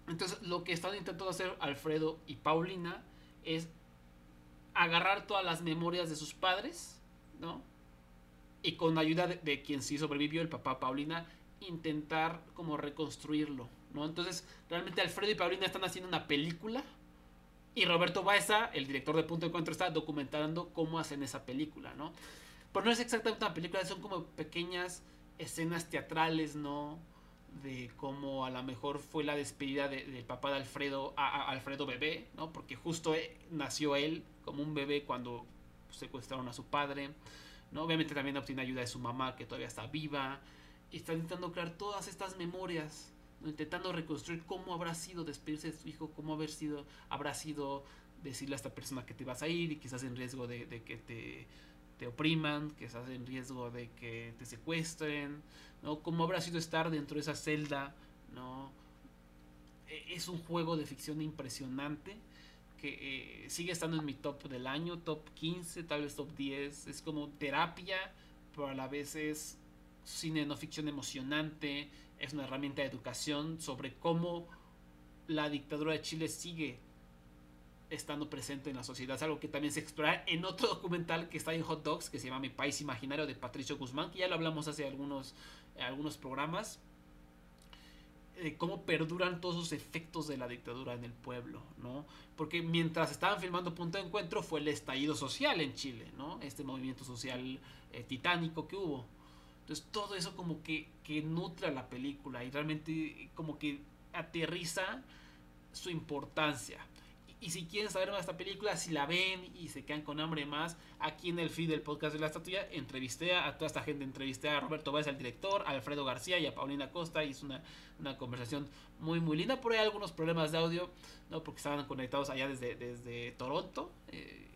Entonces, 0.09 0.41
lo 0.43 0.65
que 0.65 0.73
están 0.73 0.95
intentando 0.95 1.31
hacer 1.31 1.55
Alfredo 1.61 2.19
y 2.27 2.37
Paulina 2.37 3.03
es 3.45 3.69
agarrar 4.75 5.27
todas 5.27 5.45
las 5.45 5.63
memorias 5.63 6.09
de 6.09 6.17
sus 6.17 6.35
padres, 6.35 7.01
¿no? 7.41 7.63
Y 8.63 8.73
con 8.73 8.99
ayuda 8.99 9.27
de, 9.27 9.63
quien 9.63 9.83
sí 9.83 9.99
sobrevivió, 9.99 10.43
el 10.43 10.49
papá 10.49 10.81
Paulina, 10.81 11.27
intentar 11.61 12.43
como 12.55 12.77
reconstruirlo, 12.77 13.69
¿no? 13.93 14.05
Entonces, 14.05 14.47
realmente 14.71 15.01
Alfredo 15.01 15.33
y 15.33 15.35
Paulina 15.35 15.67
están 15.67 15.85
haciendo 15.85 16.09
una 16.09 16.27
película 16.27 16.85
y 17.75 17.85
Roberto 17.85 18.25
Baeza, 18.25 18.67
el 18.73 18.87
director 18.87 19.15
de 19.15 19.23
Punto 19.23 19.47
de 19.47 19.49
Encuentro, 19.49 19.73
está 19.73 19.91
documentando 19.91 20.71
cómo 20.71 20.99
hacen 20.99 21.23
esa 21.23 21.45
película, 21.45 21.95
¿no? 21.95 22.13
Pero 22.73 22.85
no 22.85 22.91
es 22.91 23.01
exactamente 23.01 23.45
una 23.45 23.55
película, 23.55 23.85
son 23.85 24.01
como 24.01 24.25
pequeñas 24.25 25.03
escenas 25.39 25.89
teatrales, 25.89 26.57
¿no? 26.57 26.99
De 27.63 27.91
cómo 27.97 28.45
a 28.45 28.51
lo 28.51 28.63
mejor 28.63 28.99
fue 28.99 29.25
la 29.25 29.35
despedida 29.35 29.89
del 29.89 30.25
papá 30.25 30.51
de 30.51 30.57
Alfredo 30.57 31.15
a, 31.17 31.51
Alfredo 31.51 31.87
bebé, 31.87 32.29
¿no? 32.37 32.53
Porque 32.53 32.77
justo 32.77 33.15
eh, 33.15 33.37
nació 33.51 33.97
él 33.97 34.23
como 34.45 34.63
un 34.63 34.75
bebé 34.75 35.05
cuando 35.05 35.45
secuestraron 35.91 36.49
a 36.49 36.53
su 36.53 36.65
padre, 36.65 37.11
¿no? 37.73 37.83
Obviamente 37.83 38.15
también 38.15 38.37
obtiene 38.37 38.63
ayuda 38.63 38.83
de 38.83 38.87
su 38.87 38.99
mamá 38.99 39.35
que 39.37 39.45
todavía 39.45 39.67
está 39.67 39.87
viva 39.87 40.41
y 40.91 40.99
está 40.99 41.13
intentando 41.13 41.53
crear 41.53 41.71
todas 41.71 42.09
estas 42.09 42.37
memorias, 42.37 43.13
intentando 43.45 43.93
reconstruir 43.93 44.45
cómo 44.45 44.75
habrá 44.75 44.95
sido 44.95 45.25
despedirse 45.25 45.73
de 45.73 45.79
su 45.79 45.89
hijo, 45.89 46.11
cómo 46.13 46.35
haber 46.35 46.51
sido, 46.51 46.87
habrá 47.09 47.35
sido 47.35 47.85
decirle 48.23 48.55
a 48.55 48.57
esta 48.57 48.75
persona 48.75 49.07
que 49.07 49.15
te 49.15 49.25
vas 49.25 49.43
a 49.43 49.49
ir 49.49 49.73
y 49.73 49.77
que 49.77 49.87
estás 49.87 50.03
en 50.03 50.17
riesgo 50.17 50.47
de, 50.47 50.67
de 50.67 50.83
que 50.83 50.97
te, 50.97 51.47
te 51.99 52.07
opriman, 52.07 52.71
que 52.73 52.85
estás 52.85 53.09
en 53.09 53.27
riesgo 53.27 53.71
de 53.71 53.91
que 53.91 54.35
te 54.39 54.47
secuestren, 54.47 55.43
¿no? 55.83 56.01
¿Cómo 56.01 56.25
habrá 56.25 56.41
sido 56.41 56.59
estar 56.59 56.91
dentro 56.91 57.17
de 57.17 57.23
esa 57.23 57.35
celda, 57.35 57.95
¿no? 58.35 58.71
E, 59.89 60.15
es 60.15 60.29
un 60.29 60.39
juego 60.39 60.77
de 60.77 60.87
ficción 60.87 61.21
impresionante 61.21 62.17
que 62.81 63.45
eh, 63.45 63.51
sigue 63.51 63.73
estando 63.73 63.97
en 63.97 64.05
mi 64.05 64.15
top 64.15 64.45
del 64.45 64.67
año, 64.67 64.99
top 64.99 65.29
15, 65.35 65.83
tal 65.83 66.03
vez 66.03 66.15
top 66.15 66.35
10. 66.37 66.87
Es 66.87 67.03
como 67.03 67.29
terapia, 67.31 67.99
pero 68.55 68.69
a 68.69 68.75
la 68.75 68.87
vez 68.87 69.17
es 69.17 69.59
cine 70.05 70.47
no 70.47 70.57
ficción 70.57 70.89
emocionante, 70.89 71.91
es 72.19 72.33
una 72.33 72.45
herramienta 72.45 72.83
de 72.83 72.89
educación 72.89 73.61
sobre 73.61 73.95
cómo 73.95 74.49
la 75.27 75.51
dictadura 75.51 75.93
de 75.93 76.01
Chile 76.01 76.29
sigue 76.29 76.79
estando 77.91 78.29
presente 78.29 78.71
en 78.71 78.77
la 78.77 78.85
sociedad. 78.85 79.17
Es 79.17 79.23
algo 79.23 79.41
que 79.41 79.49
también 79.49 79.73
se 79.73 79.81
explora 79.81 80.25
en 80.27 80.45
otro 80.45 80.69
documental 80.75 81.29
que 81.29 81.39
está 81.39 81.55
en 81.55 81.63
Hot 81.63 81.83
Dogs, 81.83 82.11
que 82.11 82.19
se 82.19 82.27
llama 82.27 82.41
Mi 82.41 82.51
País 82.51 82.81
Imaginario 82.81 83.27
de 83.27 83.35
Patricio 83.35 83.77
Guzmán, 83.77 84.11
que 84.11 84.19
ya 84.19 84.29
lo 84.29 84.35
hablamos 84.35 84.69
hace 84.69 84.87
algunos, 84.87 85.35
algunos 85.81 86.17
programas. 86.17 86.81
De 88.43 88.57
cómo 88.57 88.83
perduran 88.83 89.41
todos 89.41 89.57
los 89.57 89.73
efectos 89.73 90.29
de 90.29 90.37
la 90.37 90.47
dictadura 90.47 90.95
en 90.95 91.03
el 91.03 91.13
pueblo, 91.13 91.61
¿no? 91.83 92.07
Porque 92.37 92.63
mientras 92.63 93.11
estaban 93.11 93.41
filmando 93.41 93.75
Punto 93.75 93.99
de 93.99 94.05
Encuentro 94.05 94.45
fue 94.45 94.61
el 94.61 94.69
estallido 94.69 95.17
social 95.17 95.61
en 95.61 95.75
Chile, 95.75 96.07
¿no? 96.17 96.39
Este 96.41 96.63
movimiento 96.63 97.03
social 97.03 97.59
eh, 97.93 98.05
titánico 98.05 98.69
que 98.69 98.77
hubo. 98.77 99.07
Entonces 99.63 99.87
todo 99.91 100.15
eso 100.15 100.37
como 100.37 100.63
que, 100.63 100.89
que 101.03 101.21
nutre 101.21 101.73
la 101.75 101.89
película 101.89 102.45
y 102.45 102.51
realmente 102.53 103.29
como 103.35 103.59
que 103.59 103.81
aterriza 104.13 105.03
su 105.73 105.91
importancia. 105.91 106.79
Y 107.41 107.51
si 107.51 107.67
quieren 107.67 107.91
saber 107.91 108.09
más 108.09 108.17
de 108.17 108.21
esta 108.23 108.37
película, 108.37 108.77
si 108.77 108.91
la 108.91 109.07
ven 109.07 109.55
y 109.55 109.69
se 109.69 109.85
quedan 109.85 110.03
con 110.03 110.19
hambre 110.19 110.45
más, 110.45 110.77
aquí 110.99 111.29
en 111.29 111.39
el 111.39 111.51
feed 111.51 111.71
del 111.71 111.83
podcast 111.83 112.13
de 112.13 112.19
la 112.19 112.27
estatua, 112.27 112.63
entrevisté 112.73 113.37
a 113.37 113.57
toda 113.57 113.69
esta 113.69 113.83
gente, 113.83 114.03
entrevisté 114.03 114.49
a 114.49 114.59
Roberto 114.59 114.91
Báez, 114.91 115.07
al 115.07 115.17
director, 115.17 115.63
a 115.65 115.71
Alfredo 115.71 116.05
García 116.05 116.39
y 116.41 116.47
a 116.47 116.55
Paulina 116.55 116.91
Costa, 116.91 117.23
y 117.23 117.31
es 117.31 117.45
una, 117.45 117.63
una 118.01 118.17
conversación 118.19 118.69
muy, 118.99 119.21
muy 119.21 119.37
linda. 119.37 119.61
Por 119.61 119.73
ahí 119.73 119.79
algunos 119.79 120.11
problemas 120.11 120.51
de 120.51 120.59
audio, 120.59 120.91
¿no? 121.31 121.45
porque 121.45 121.59
estaban 121.59 121.87
conectados 121.87 122.29
allá 122.29 122.49
desde, 122.49 122.75
desde 122.75 123.31
Toronto, 123.33 123.93
eh, 124.09 124.49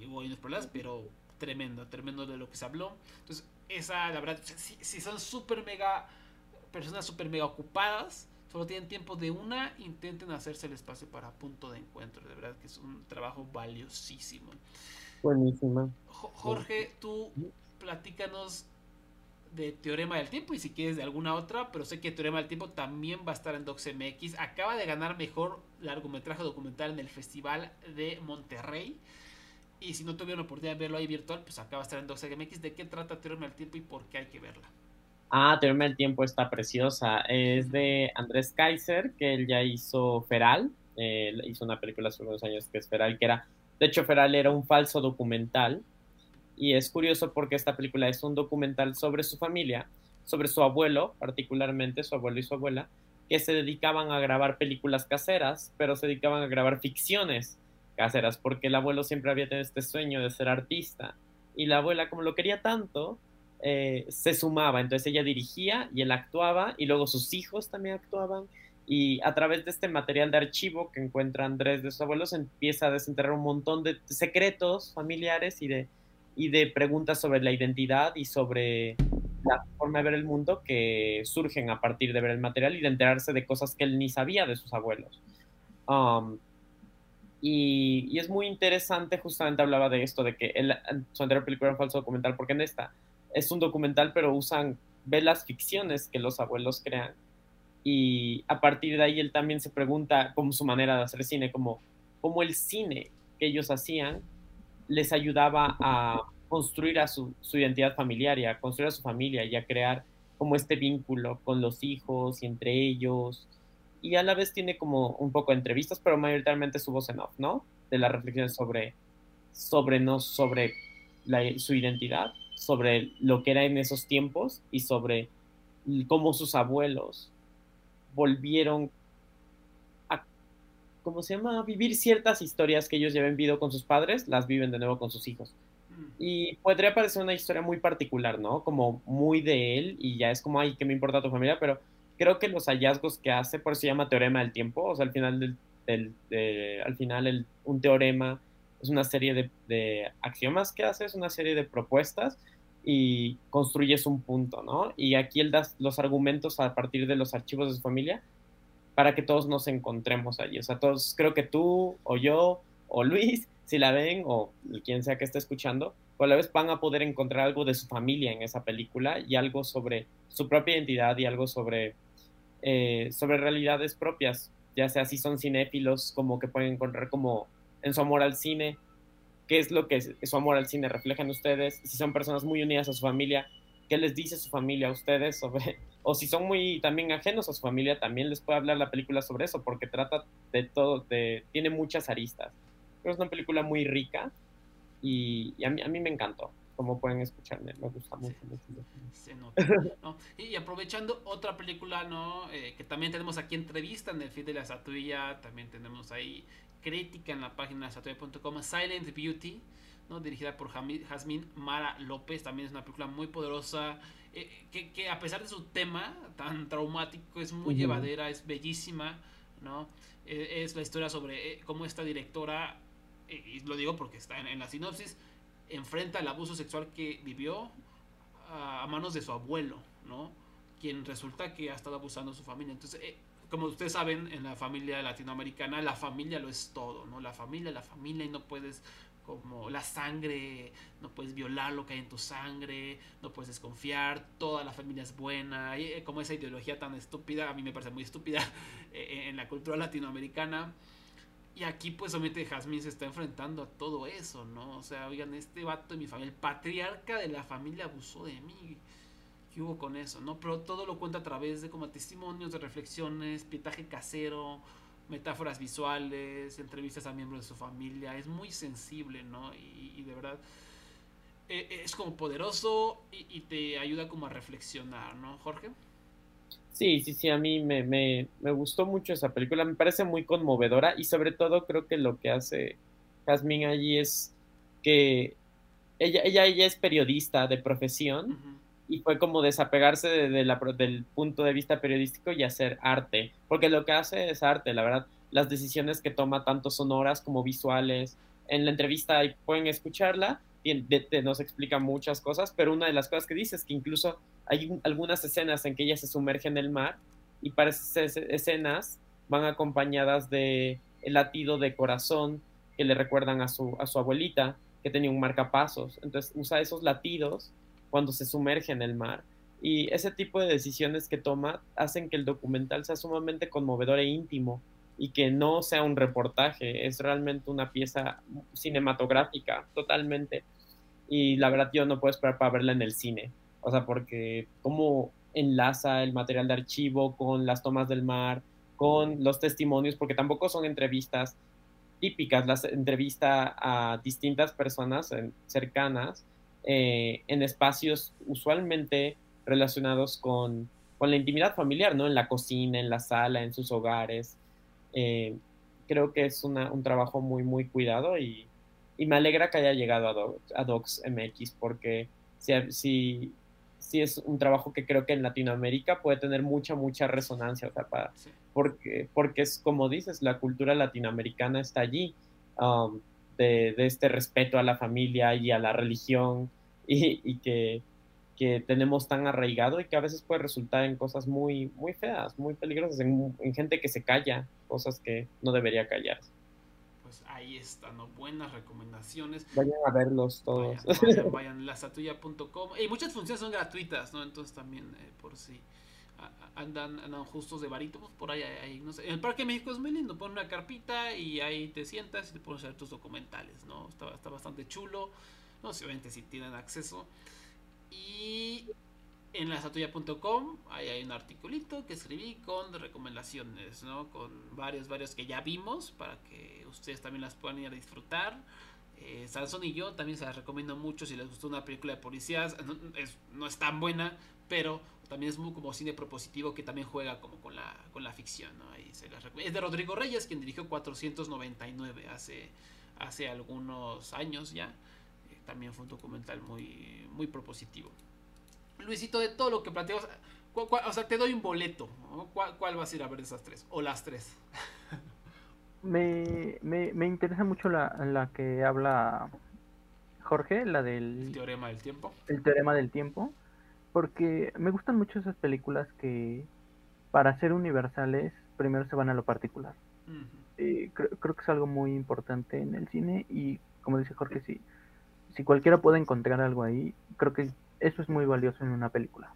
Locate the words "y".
0.00-0.06, 20.54-20.60, 29.80-29.94, 33.78-33.80, 46.56-46.74, 52.38-52.44, 61.56-61.66, 65.94-66.02, 66.76-66.84, 68.86-69.22, 75.62-75.68, 76.36-76.48, 78.14-78.26, 82.76-82.82, 87.40-88.08, 88.10-88.18, 97.82-98.44, 108.38-108.46, 109.44-109.56, 112.42-112.46, 114.00-114.14, 124.70-124.80, 136.18-136.54, 139.98-140.16, 152.84-153.36, 154.96-155.14, 169.18-169.34, 171.16-171.24, 195.02-195.54, 200.36-200.56, 223.46-223.60, 238.24-238.28, 245.78-245.92, 251.56-251.62, 269.54-270.02, 273.12-273.40, 280.98-281.04, 288.88-289.00, 292.32-292.42, 300.64-300.82, 307.42-307.50, 319.62-319.88, 324.98-325.10, 331.08-331.36, 358.16-358.46, 358.96-359.06, 375.34-375.50, 376.86-377.20, 377.24-377.38, 379.80-379.86, 392.82-392.88, 401.16-401.40, 402.30-402.34, 407.90-408.66, 419.64-419.72, 463.28-463.60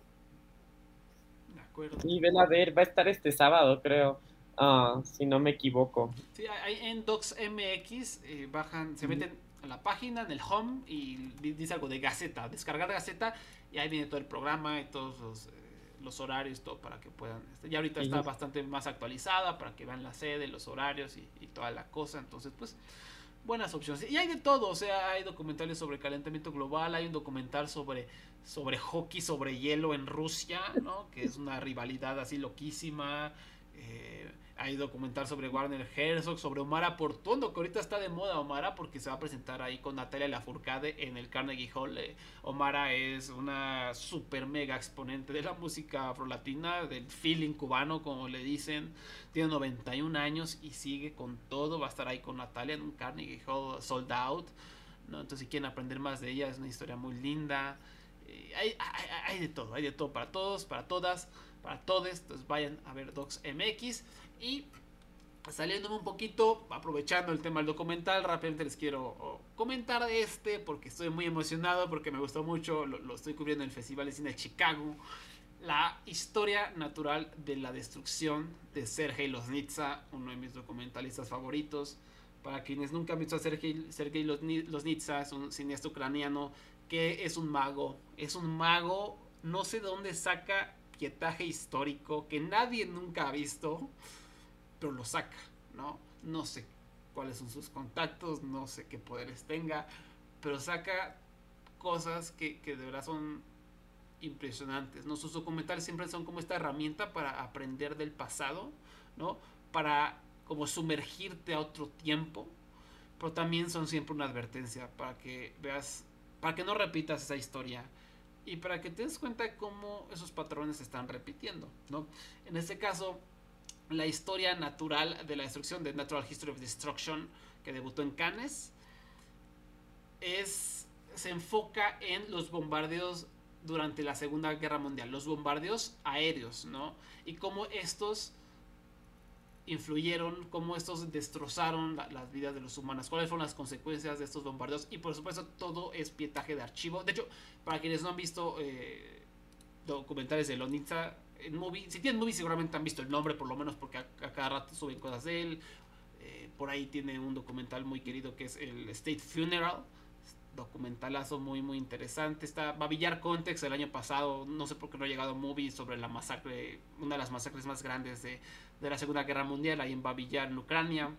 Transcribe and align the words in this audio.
De 1.55 1.60
acuerdo. 1.60 1.97
Y 2.02 2.18
ven 2.18 2.36
a 2.36 2.47
ver, 2.47 2.76
va 2.76 2.82
a 2.82 2.86
estar 2.86 3.06
este 3.06 3.30
sábado, 3.30 3.80
creo. 3.80 4.18
Ah, 4.56 5.01
si 5.05 5.24
no 5.24 5.39
me 5.39 5.51
equivoco. 5.51 6.12
Sí, 6.32 6.47
hay 6.64 6.80
en 6.89 7.05
DocsMX 7.05 8.24
eh, 8.24 8.48
bajan, 8.51 8.98
se 8.98 9.06
meten 9.06 9.30
a 9.62 9.66
la 9.66 9.82
página, 9.82 10.22
en 10.22 10.30
el 10.30 10.40
home, 10.40 10.82
y 10.86 11.16
dice 11.40 11.74
algo 11.74 11.89
de 11.89 11.98
Gaceta, 11.98 12.48
descargar 12.48 12.89
Gaceta, 12.89 13.35
y 13.72 13.78
ahí 13.78 13.89
viene 13.89 14.06
todo 14.06 14.18
el 14.18 14.26
programa 14.26 14.80
y 14.80 14.85
todos 14.86 15.20
los, 15.20 15.47
eh, 15.47 15.51
los 16.02 16.20
horarios, 16.20 16.62
todo 16.62 16.78
para 16.78 17.01
que 17.01 17.10
puedan. 17.10 17.43
Este, 17.55 17.68
ya 17.68 17.78
ahorita 17.78 18.01
está 18.01 18.22
bastante 18.22 18.62
más 18.62 18.86
actualizada 18.86 19.59
para 19.59 19.74
que 19.74 19.85
vean 19.85 20.02
la 20.02 20.12
sede, 20.12 20.47
los 20.48 20.68
horarios 20.68 21.16
y, 21.16 21.28
y 21.40 21.48
toda 21.48 21.70
la 21.70 21.86
cosa. 21.86 22.18
Entonces, 22.18 22.52
pues 22.56 22.76
buenas 23.44 23.74
opciones. 23.74 24.09
Y 24.10 24.16
hay 24.16 24.28
de 24.28 24.36
todo, 24.36 24.68
o 24.68 24.74
sea, 24.74 25.10
hay 25.10 25.24
documentales 25.24 25.78
sobre 25.78 25.98
calentamiento 25.98 26.52
global, 26.52 26.94
hay 26.94 27.06
un 27.06 27.12
documental 27.12 27.68
sobre, 27.68 28.06
sobre 28.44 28.78
hockey 28.78 29.20
sobre 29.20 29.59
hielo 29.59 29.94
en 29.94 30.06
Rusia, 30.06 30.60
¿no? 30.82 31.10
Que 31.10 31.24
es 31.24 31.36
una 31.36 31.59
rivalidad 31.59 32.20
así 32.20 32.36
loquísima. 32.36 33.32
Eh, 33.74 34.30
hay 34.59 34.76
documental 34.76 35.28
sobre 35.28 35.48
Warner 35.48 35.89
Herzog, 35.97 36.39
sobre 36.39 36.60
Omar 36.60 36.97
Portuondo, 36.97 37.52
que 37.52 37.60
ahorita 37.60 37.78
está 37.78 38.01
de 38.01 38.09
moda 38.09 38.40
Omara 38.40 38.74
porque 38.74 38.98
se 38.98 39.09
va 39.09 39.14
a 39.16 39.18
presentar 39.20 39.62
ahí 39.62 39.78
con 39.78 39.94
Natalia 39.94 40.26
Lafourcade 40.26 41.06
en 41.06 41.16
el 41.16 41.28
Carnegie 41.28 41.70
Hall. 41.72 41.97
Eh, 41.97 42.16
Omara 42.43 42.93
es 42.93 43.30
una 43.30 43.94
super 43.94 44.47
mega 44.47 44.74
exponente 44.74 45.32
de 45.32 45.43
la 45.43 45.52
música 45.52 46.10
afrolatina, 46.10 46.86
del 46.86 47.06
feeling 47.06 47.52
cubano, 47.52 48.02
como 48.02 48.28
le 48.28 48.43
dicen. 48.43 48.93
Tiene 49.32 49.48
91 49.48 50.18
años 50.18 50.59
y 50.60 50.70
sigue 50.70 51.14
con 51.14 51.39
todo. 51.48 51.78
Va 51.78 51.86
a 51.86 51.90
estar 51.90 52.09
ahí 52.09 52.18
con 52.18 52.39
Natalia 52.39 52.74
en 52.74 52.82
un 52.82 52.93
Carnegie 52.93 53.40
Hall 53.47 53.80
sold 53.80 54.10
out. 54.10 54.48
¿no? 55.06 55.20
Entonces, 55.20 55.40
si 55.40 55.47
quieren 55.47 55.70
aprender 55.70 56.01
más 56.01 56.20
de 56.20 56.30
ella, 56.30 56.48
es 56.48 56.59
una 56.59 56.66
historia 56.68 56.97
muy 56.97 57.14
linda. 57.14 57.78
Eh, 58.26 58.52
hay, 58.56 58.76
hay, 59.26 59.39
de 59.39 59.48
todo, 59.48 59.72
hay 59.74 59.85
de 59.85 59.93
todo 59.93 60.12
para 60.12 60.32
todos, 60.32 60.64
para 60.64 60.89
todas, 60.89 61.28
para 61.62 61.80
todos. 61.82 62.09
Entonces, 62.09 62.47
vayan 62.48 62.80
a 62.86 62.93
ver 62.93 63.14
Docs 63.14 63.40
MX. 63.44 64.02
Y 64.40 64.65
saliéndome 65.51 65.97
un 65.97 66.05
poquito, 66.05 66.66
aprovechando 66.70 67.32
el 67.32 67.40
tema 67.40 67.60
del 67.60 67.66
documental, 67.66 68.23
rápidamente 68.24 68.65
les 68.65 68.77
quiero 68.77 69.40
comentar 69.56 70.02
este 70.10 70.59
porque 70.59 70.89
estoy 70.89 71.10
muy 71.10 71.24
emocionado, 71.24 71.89
porque 71.89 72.10
me 72.10 72.19
gustó 72.19 72.44
mucho, 72.44 72.86
lo, 72.86 73.15
estoy 73.15 73.35
cubriendo 73.35 73.65
en 73.65 73.70
el 73.70 73.74
Festival 73.74 74.06
de 74.06 74.12
Cine 74.12 74.31
de 74.31 74.36
Chicago. 74.36 74.97
La 75.62 76.01
historia 76.06 76.73
natural 76.77 77.32
de 77.44 77.56
la 77.56 77.73
destrucción 77.73 78.48
de 78.74 78.86
Sergei 78.86 79.27
Loznitsa, 79.27 80.05
uno 80.12 80.31
de 80.31 80.36
mis 80.36 80.55
documentalistas 80.55 81.28
favoritos. 81.28 81.98
Para 82.44 82.62
quienes 82.62 82.93
nunca 82.93 83.15
han 83.15 83.19
visto 83.19 83.35
a 83.35 83.40
Sergei, 83.40 83.86
Sergei 83.90 84.23
Loznitsa, 84.23 85.20
es 85.20 85.32
un 85.32 85.51
cineasta 85.51 85.89
ucraniano 85.89 86.52
que 86.89 87.24
es 87.24 87.36
un 87.36 87.48
mago. 87.48 87.98
Es 88.16 88.36
un 88.36 88.56
mago, 88.56 89.19
no 89.43 89.65
sé 89.65 89.81
de 89.81 89.86
dónde 89.86 90.15
saca 90.15 90.77
pietaje 90.97 91.44
histórico 91.44 92.27
que 92.28 92.40
nadie 92.40 92.86
nunca 92.86 93.28
ha 93.28 93.32
visto 93.32 93.89
pero 94.79 94.93
lo 94.93 95.05
saca, 95.05 95.37
¿no? 95.75 95.99
No 96.23 96.45
sé 96.45 96.67
cuáles 97.15 97.37
son 97.37 97.51
sus 97.51 97.69
contactos, 97.69 98.43
no 98.43 98.67
sé 98.67 98.87
qué 98.87 98.99
poderes 98.99 99.45
tenga, 99.45 99.87
pero 100.41 100.61
saca 100.61 101.17
cosas 101.79 102.33
que, 102.33 102.61
de 102.65 102.77
verdad 102.77 103.05
son 103.05 103.43
impresionantes, 104.21 105.07
¿no? 105.07 105.17
Sus 105.17 105.33
documentales 105.33 105.85
siempre 105.85 106.09
son 106.09 106.25
como 106.25 106.41
esta 106.41 106.57
herramienta 106.57 107.13
para 107.13 107.43
aprender 107.43 107.97
del 107.97 108.11
pasado, 108.11 108.73
¿no? 109.17 109.39
Para 109.73 110.21
como 110.45 110.67
sumergirte 110.67 111.55
a 111.55 111.61
otro 111.61 111.89
tiempo, 111.89 112.49
pero 113.19 113.33
también 113.33 113.71
son 113.71 113.87
siempre 113.87 114.15
una 114.15 114.25
advertencia 114.25 114.91
para 114.97 115.17
que 115.19 115.55
veas, 115.61 116.05
para 116.41 116.55
que 116.55 116.65
no 116.65 116.75
repitas 116.75 117.23
esa 117.23 117.37
historia 117.37 117.85
y 118.45 118.57
para 118.57 118.81
que 118.81 118.91
te 118.91 119.03
des 119.03 119.19
cuenta 119.19 119.57
cómo 119.57 120.09
esos 120.13 120.33
patrones 120.33 120.79
se 120.79 120.83
están 120.83 121.09
repitiendo, 121.09 121.69
¿no? 121.91 122.07
En 122.47 122.57
este 122.57 122.79
caso, 122.79 123.21
la 123.90 124.06
historia 124.06 124.55
natural 124.55 125.27
de 125.27 125.36
la 125.36 125.44
destrucción 125.44 125.82
de 125.82 125.93
Natural 125.94 126.24
History 126.28 126.52
of 126.52 126.59
Destruction 126.59 127.28
que 127.65 127.73
debutó 127.73 128.02
en 128.02 128.10
Cannes 128.10 128.73
es 130.20 130.86
se 131.15 131.31
enfoca 131.31 131.98
en 132.01 132.31
los 132.31 132.51
bombardeos 132.51 133.27
durante 133.65 134.02
la 134.02 134.15
Segunda 134.15 134.55
Guerra 134.55 134.78
Mundial, 134.78 135.10
los 135.10 135.27
bombardeos 135.27 135.97
aéreos, 136.05 136.65
¿no? 136.65 136.94
Y 137.24 137.35
cómo 137.35 137.66
estos 137.66 138.32
influyeron, 139.66 140.48
cómo 140.48 140.77
estos 140.77 141.12
destrozaron 141.12 141.97
las 141.97 142.32
vidas 142.32 142.55
de 142.55 142.60
los 142.60 142.78
humanos, 142.78 143.10
cuáles 143.10 143.28
fueron 143.28 143.44
las 143.44 143.55
consecuencias 143.55 144.19
de 144.19 144.24
estos 144.24 144.44
bombardeos 144.44 144.86
y 144.90 144.98
por 144.98 145.15
supuesto 145.15 145.44
todo 145.59 145.93
es 145.93 146.10
pietaje 146.10 146.55
de 146.55 146.62
archivo. 146.62 147.05
De 147.05 147.12
hecho, 147.12 147.28
para 147.65 147.81
quienes 147.81 148.02
no 148.02 148.10
han 148.10 148.16
visto 148.16 148.56
eh, 148.60 149.23
documentales 149.86 150.48
de 150.48 150.56
Lonitza, 150.56 151.16
en 151.40 151.56
movie, 151.56 151.90
si 151.90 152.01
tienen 152.01 152.19
movie 152.19 152.32
seguramente 152.32 152.77
han 152.77 152.85
visto 152.85 153.02
el 153.02 153.10
nombre 153.10 153.35
por 153.35 153.48
lo 153.48 153.56
menos 153.56 153.74
porque 153.77 153.98
a, 153.98 154.06
cada 154.32 154.48
rato 154.48 154.74
suben 154.74 155.01
cosas 155.01 155.24
de 155.24 155.43
él. 155.43 155.60
Eh, 156.20 156.51
por 156.56 156.70
ahí 156.70 156.86
tiene 156.86 157.19
un 157.19 157.35
documental 157.35 157.85
muy 157.85 158.01
querido 158.01 158.35
que 158.35 158.44
es 158.44 158.56
el 158.56 158.89
State 158.90 159.20
Funeral. 159.20 159.85
Documentalazo 160.56 161.39
muy 161.39 161.62
muy 161.62 161.78
interesante. 161.78 162.44
Está 162.44 162.73
Babillar 162.73 163.20
Context 163.20 163.62
el 163.65 163.73
año 163.73 163.90
pasado. 163.90 164.44
No 164.47 164.66
sé 164.66 164.74
por 164.74 164.90
qué 164.90 164.98
no 164.98 165.05
ha 165.05 165.09
llegado 165.09 165.35
movie 165.35 165.70
sobre 165.70 165.97
la 165.97 166.09
masacre, 166.09 166.81
una 166.98 167.15
de 167.15 167.19
las 167.19 167.31
masacres 167.31 167.65
más 167.66 167.82
grandes 167.82 168.23
de, 168.23 168.40
de 168.81 168.90
la 168.90 168.98
Segunda 168.98 169.23
Guerra 169.23 169.44
Mundial 169.44 169.81
ahí 169.81 169.93
en 169.93 170.02
Babillar, 170.02 170.48
en 170.48 170.59
Ucrania. 170.59 171.10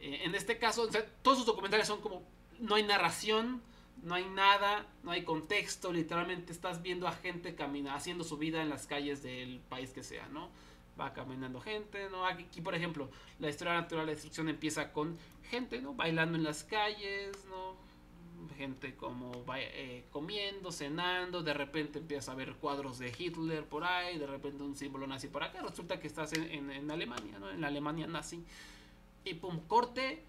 Eh, 0.00 0.22
en 0.24 0.34
este 0.34 0.58
caso, 0.58 0.88
todos 1.22 1.38
sus 1.38 1.46
documentales 1.46 1.86
son 1.86 2.00
como 2.00 2.22
no 2.60 2.74
hay 2.76 2.82
narración 2.82 3.62
no 4.02 4.14
hay 4.14 4.24
nada, 4.26 4.86
no 5.02 5.10
hay 5.10 5.24
contexto, 5.24 5.92
literalmente 5.92 6.52
estás 6.52 6.82
viendo 6.82 7.08
a 7.08 7.12
gente 7.12 7.54
caminar, 7.54 7.96
haciendo 7.96 8.24
su 8.24 8.36
vida 8.36 8.62
en 8.62 8.68
las 8.68 8.86
calles 8.86 9.22
del 9.22 9.60
país 9.68 9.90
que 9.90 10.02
sea, 10.02 10.28
¿no? 10.28 10.50
va 10.98 11.12
caminando 11.12 11.60
gente, 11.60 12.08
¿no? 12.10 12.26
Aquí, 12.26 12.60
por 12.60 12.74
ejemplo, 12.74 13.10
la 13.38 13.48
historia 13.48 13.74
natural 13.74 14.06
de 14.06 14.12
destrucción 14.12 14.48
empieza 14.48 14.92
con 14.92 15.18
gente, 15.50 15.80
¿no? 15.80 15.94
Bailando 15.94 16.36
en 16.38 16.44
las 16.44 16.64
calles, 16.64 17.32
¿no? 17.48 17.76
Gente 18.56 18.94
como 18.94 19.44
eh, 19.56 20.04
comiendo, 20.10 20.70
cenando, 20.70 21.42
de 21.42 21.54
repente 21.54 21.98
empieza 21.98 22.32
a 22.32 22.34
ver 22.34 22.54
cuadros 22.54 22.98
de 22.98 23.12
Hitler 23.16 23.64
por 23.64 23.84
ahí, 23.84 24.18
de 24.18 24.26
repente 24.26 24.62
un 24.62 24.76
símbolo 24.76 25.06
nazi 25.06 25.28
por 25.28 25.42
acá, 25.42 25.62
resulta 25.62 25.98
que 25.98 26.06
estás 26.06 26.32
en, 26.34 26.70
en 26.70 26.90
Alemania, 26.90 27.38
¿no? 27.38 27.50
En 27.50 27.60
la 27.60 27.68
Alemania 27.68 28.06
nazi. 28.06 28.44
Y 29.24 29.34
pum, 29.34 29.60
corte, 29.66 30.22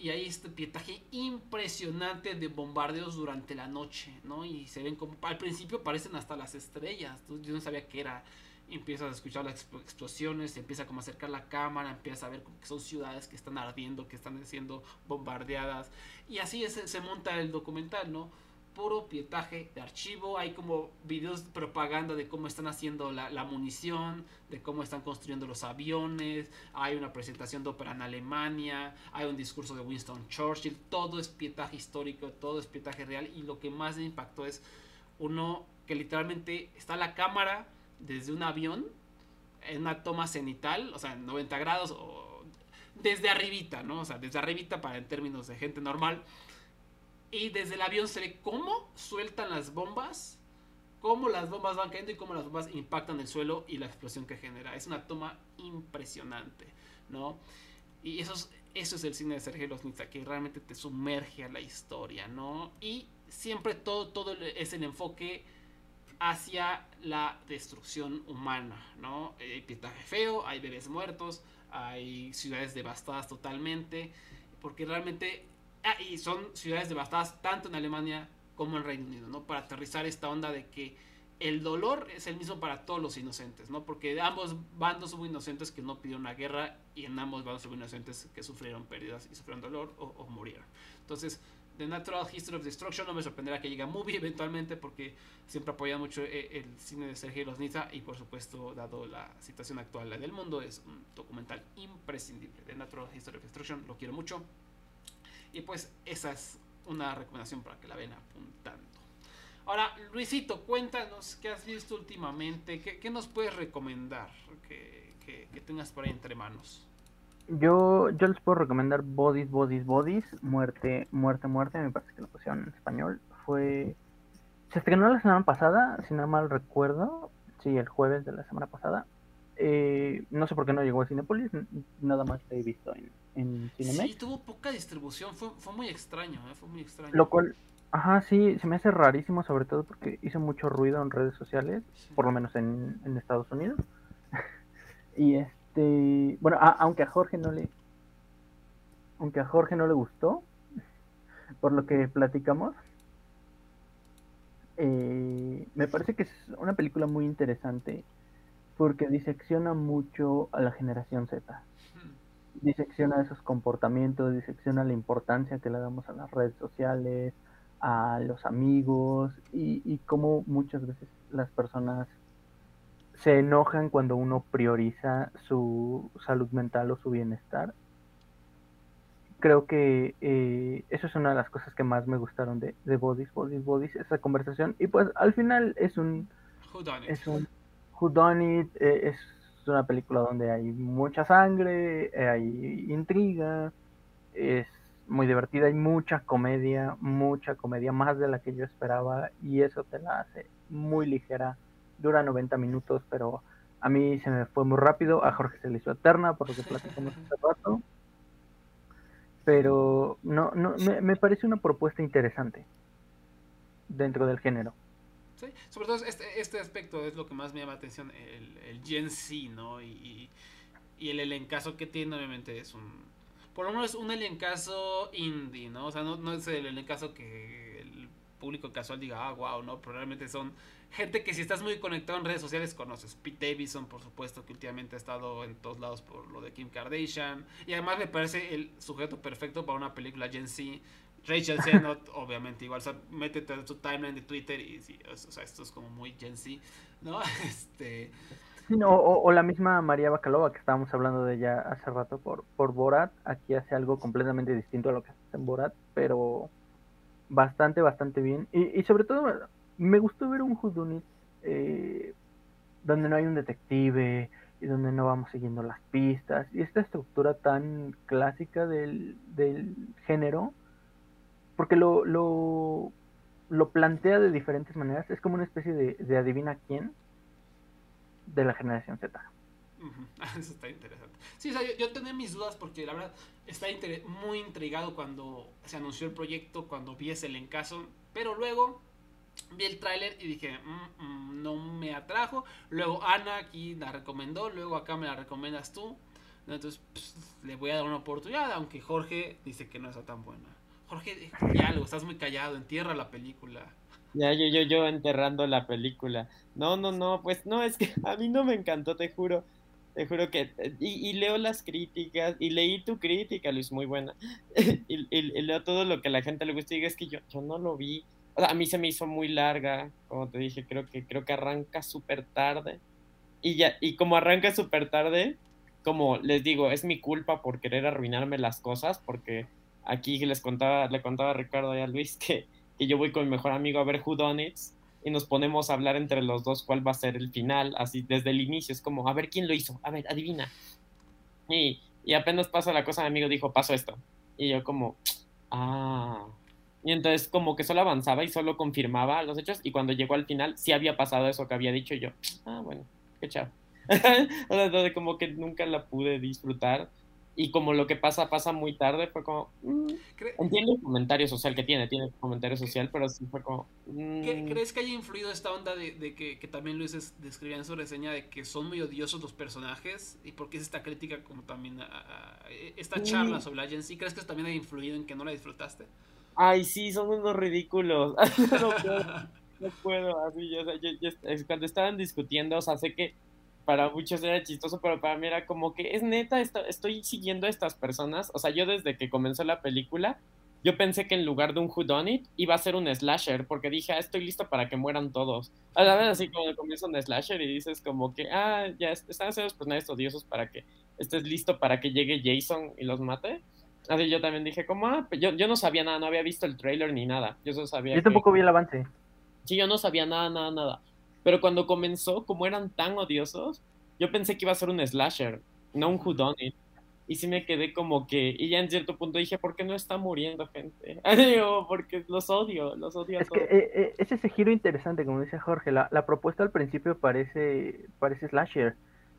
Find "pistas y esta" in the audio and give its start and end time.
265.90-266.80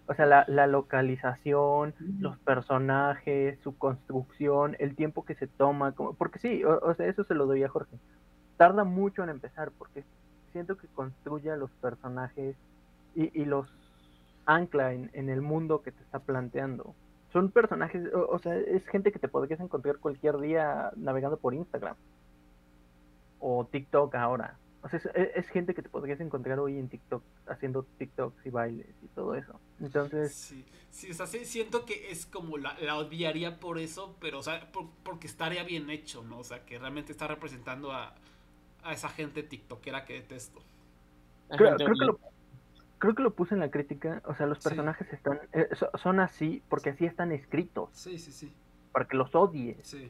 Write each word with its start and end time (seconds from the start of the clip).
O 0.08 0.14
sea, 0.14 0.26
la, 0.26 0.46
la 0.48 0.68
localización, 0.68 1.94
los 2.20 2.38
personajes, 2.40 3.60
su 3.62 3.78
construcción, 3.78 4.78
el 4.80 4.96
tiempo 4.96 5.26
que 5.26 5.36
se 5.36 5.48
toma, 5.48 5.92
como, 5.92 6.14
porque 6.14 6.40
sí, 6.40 6.64
o, 6.64 6.80
o 6.80 6.96
sea, 6.96 7.08
eso 7.08 7.26
se 7.26 7.36
lo 7.36 7.46
doy 7.46 7.64
a 7.64 7.70
Jorge. 7.70 7.98
Tarda 8.56 8.86
mucho 8.86 9.22
en 9.22 9.30
empezar, 9.30 9.72
porque 9.78 10.06
siento 10.52 10.78
que 10.78 10.88
construye 10.88 11.52
a 11.52 11.56
los 11.56 11.72
personajes 11.72 12.56
y, 13.16 13.46
los 13.46 13.68
ancla 14.46 14.94
en, 14.94 15.30
el 15.30 15.42
mundo 15.42 15.82
que 15.82 15.92
te 15.92 16.02
está 16.04 16.20
planteando. 16.20 16.96
Son 17.34 17.50
personajes, 17.50 18.14
o, 18.14 18.40
sea, 18.40 18.56
es 18.56 18.86
gente 18.88 19.12
que 19.12 19.20
te 19.20 19.28
podrías 19.28 19.60
encontrar 19.60 19.98
cualquier 19.98 20.38
día 20.40 20.92
navegando 20.96 21.38
por 21.38 21.54
Instagram 21.54 21.96
o 23.40 23.66
TikTok 23.66 24.16
ahora. 24.16 24.58
O 24.84 24.90
sea, 24.90 25.00
es, 25.14 25.48
gente 25.50 25.76
que 25.76 25.84
te 25.84 25.90
podrías 25.90 26.20
encontrar 26.20 26.60
hoy 26.60 26.78
en 26.78 26.90
TikTok 26.90 27.22
haciendo 27.48 27.86
TikToks 28.00 28.46
y 28.46 28.50
bailes 28.50 28.88
y 29.04 29.08
todo 29.10 29.36
eso. 29.36 29.60
Entonces. 29.80 30.34
Sí, 30.34 30.66
sí, 30.90 31.12
o 31.12 31.14
sea, 31.14 31.28
siento 31.28 31.86
que 31.86 32.12
es 32.12 32.26
como 32.26 32.58
la, 32.58 32.76
la 32.80 32.98
odiaría 32.98 33.60
por 33.60 33.78
eso, 33.78 34.16
pero, 34.20 34.40
o 34.40 34.44
sea, 34.44 34.72
porque 35.04 35.28
estaría 35.28 35.64
bien 35.64 35.90
hecho, 35.92 36.24
¿no? 36.24 36.40
O 36.40 36.44
sea, 36.44 36.66
que 36.66 36.80
realmente 36.80 37.12
está 37.12 37.28
representando 37.28 37.92
a, 37.92 38.16
a 38.84 38.94
esa 38.94 39.10
gente 39.10 39.44
tiktokera 39.44 40.06
que 40.06 40.14
detesto. 40.14 40.62
Creo, 41.50 41.76
que 41.76 42.06
lo, 42.06 42.20
creo 42.98 43.16
que 43.16 43.24
lo 43.24 43.34
puse 43.34 43.54
en 43.54 43.60
la 43.60 43.70
crítica, 43.70 44.22
o 44.26 44.36
sea, 44.36 44.46
los 44.46 44.60
personajes 44.60 45.12
están 45.12 45.40
eh, 45.54 45.68
son 46.02 46.20
así 46.20 46.62
porque 46.70 46.92
así 46.92 47.06
están 47.06 47.32
escritos. 47.32 47.90
Sí, 47.92 48.18
sí, 48.18 48.32
sí. 48.32 48.52
Para 48.92 49.06
que 49.06 49.18
los 49.18 49.34
odies. 49.36 49.78
Sí. 49.84 50.10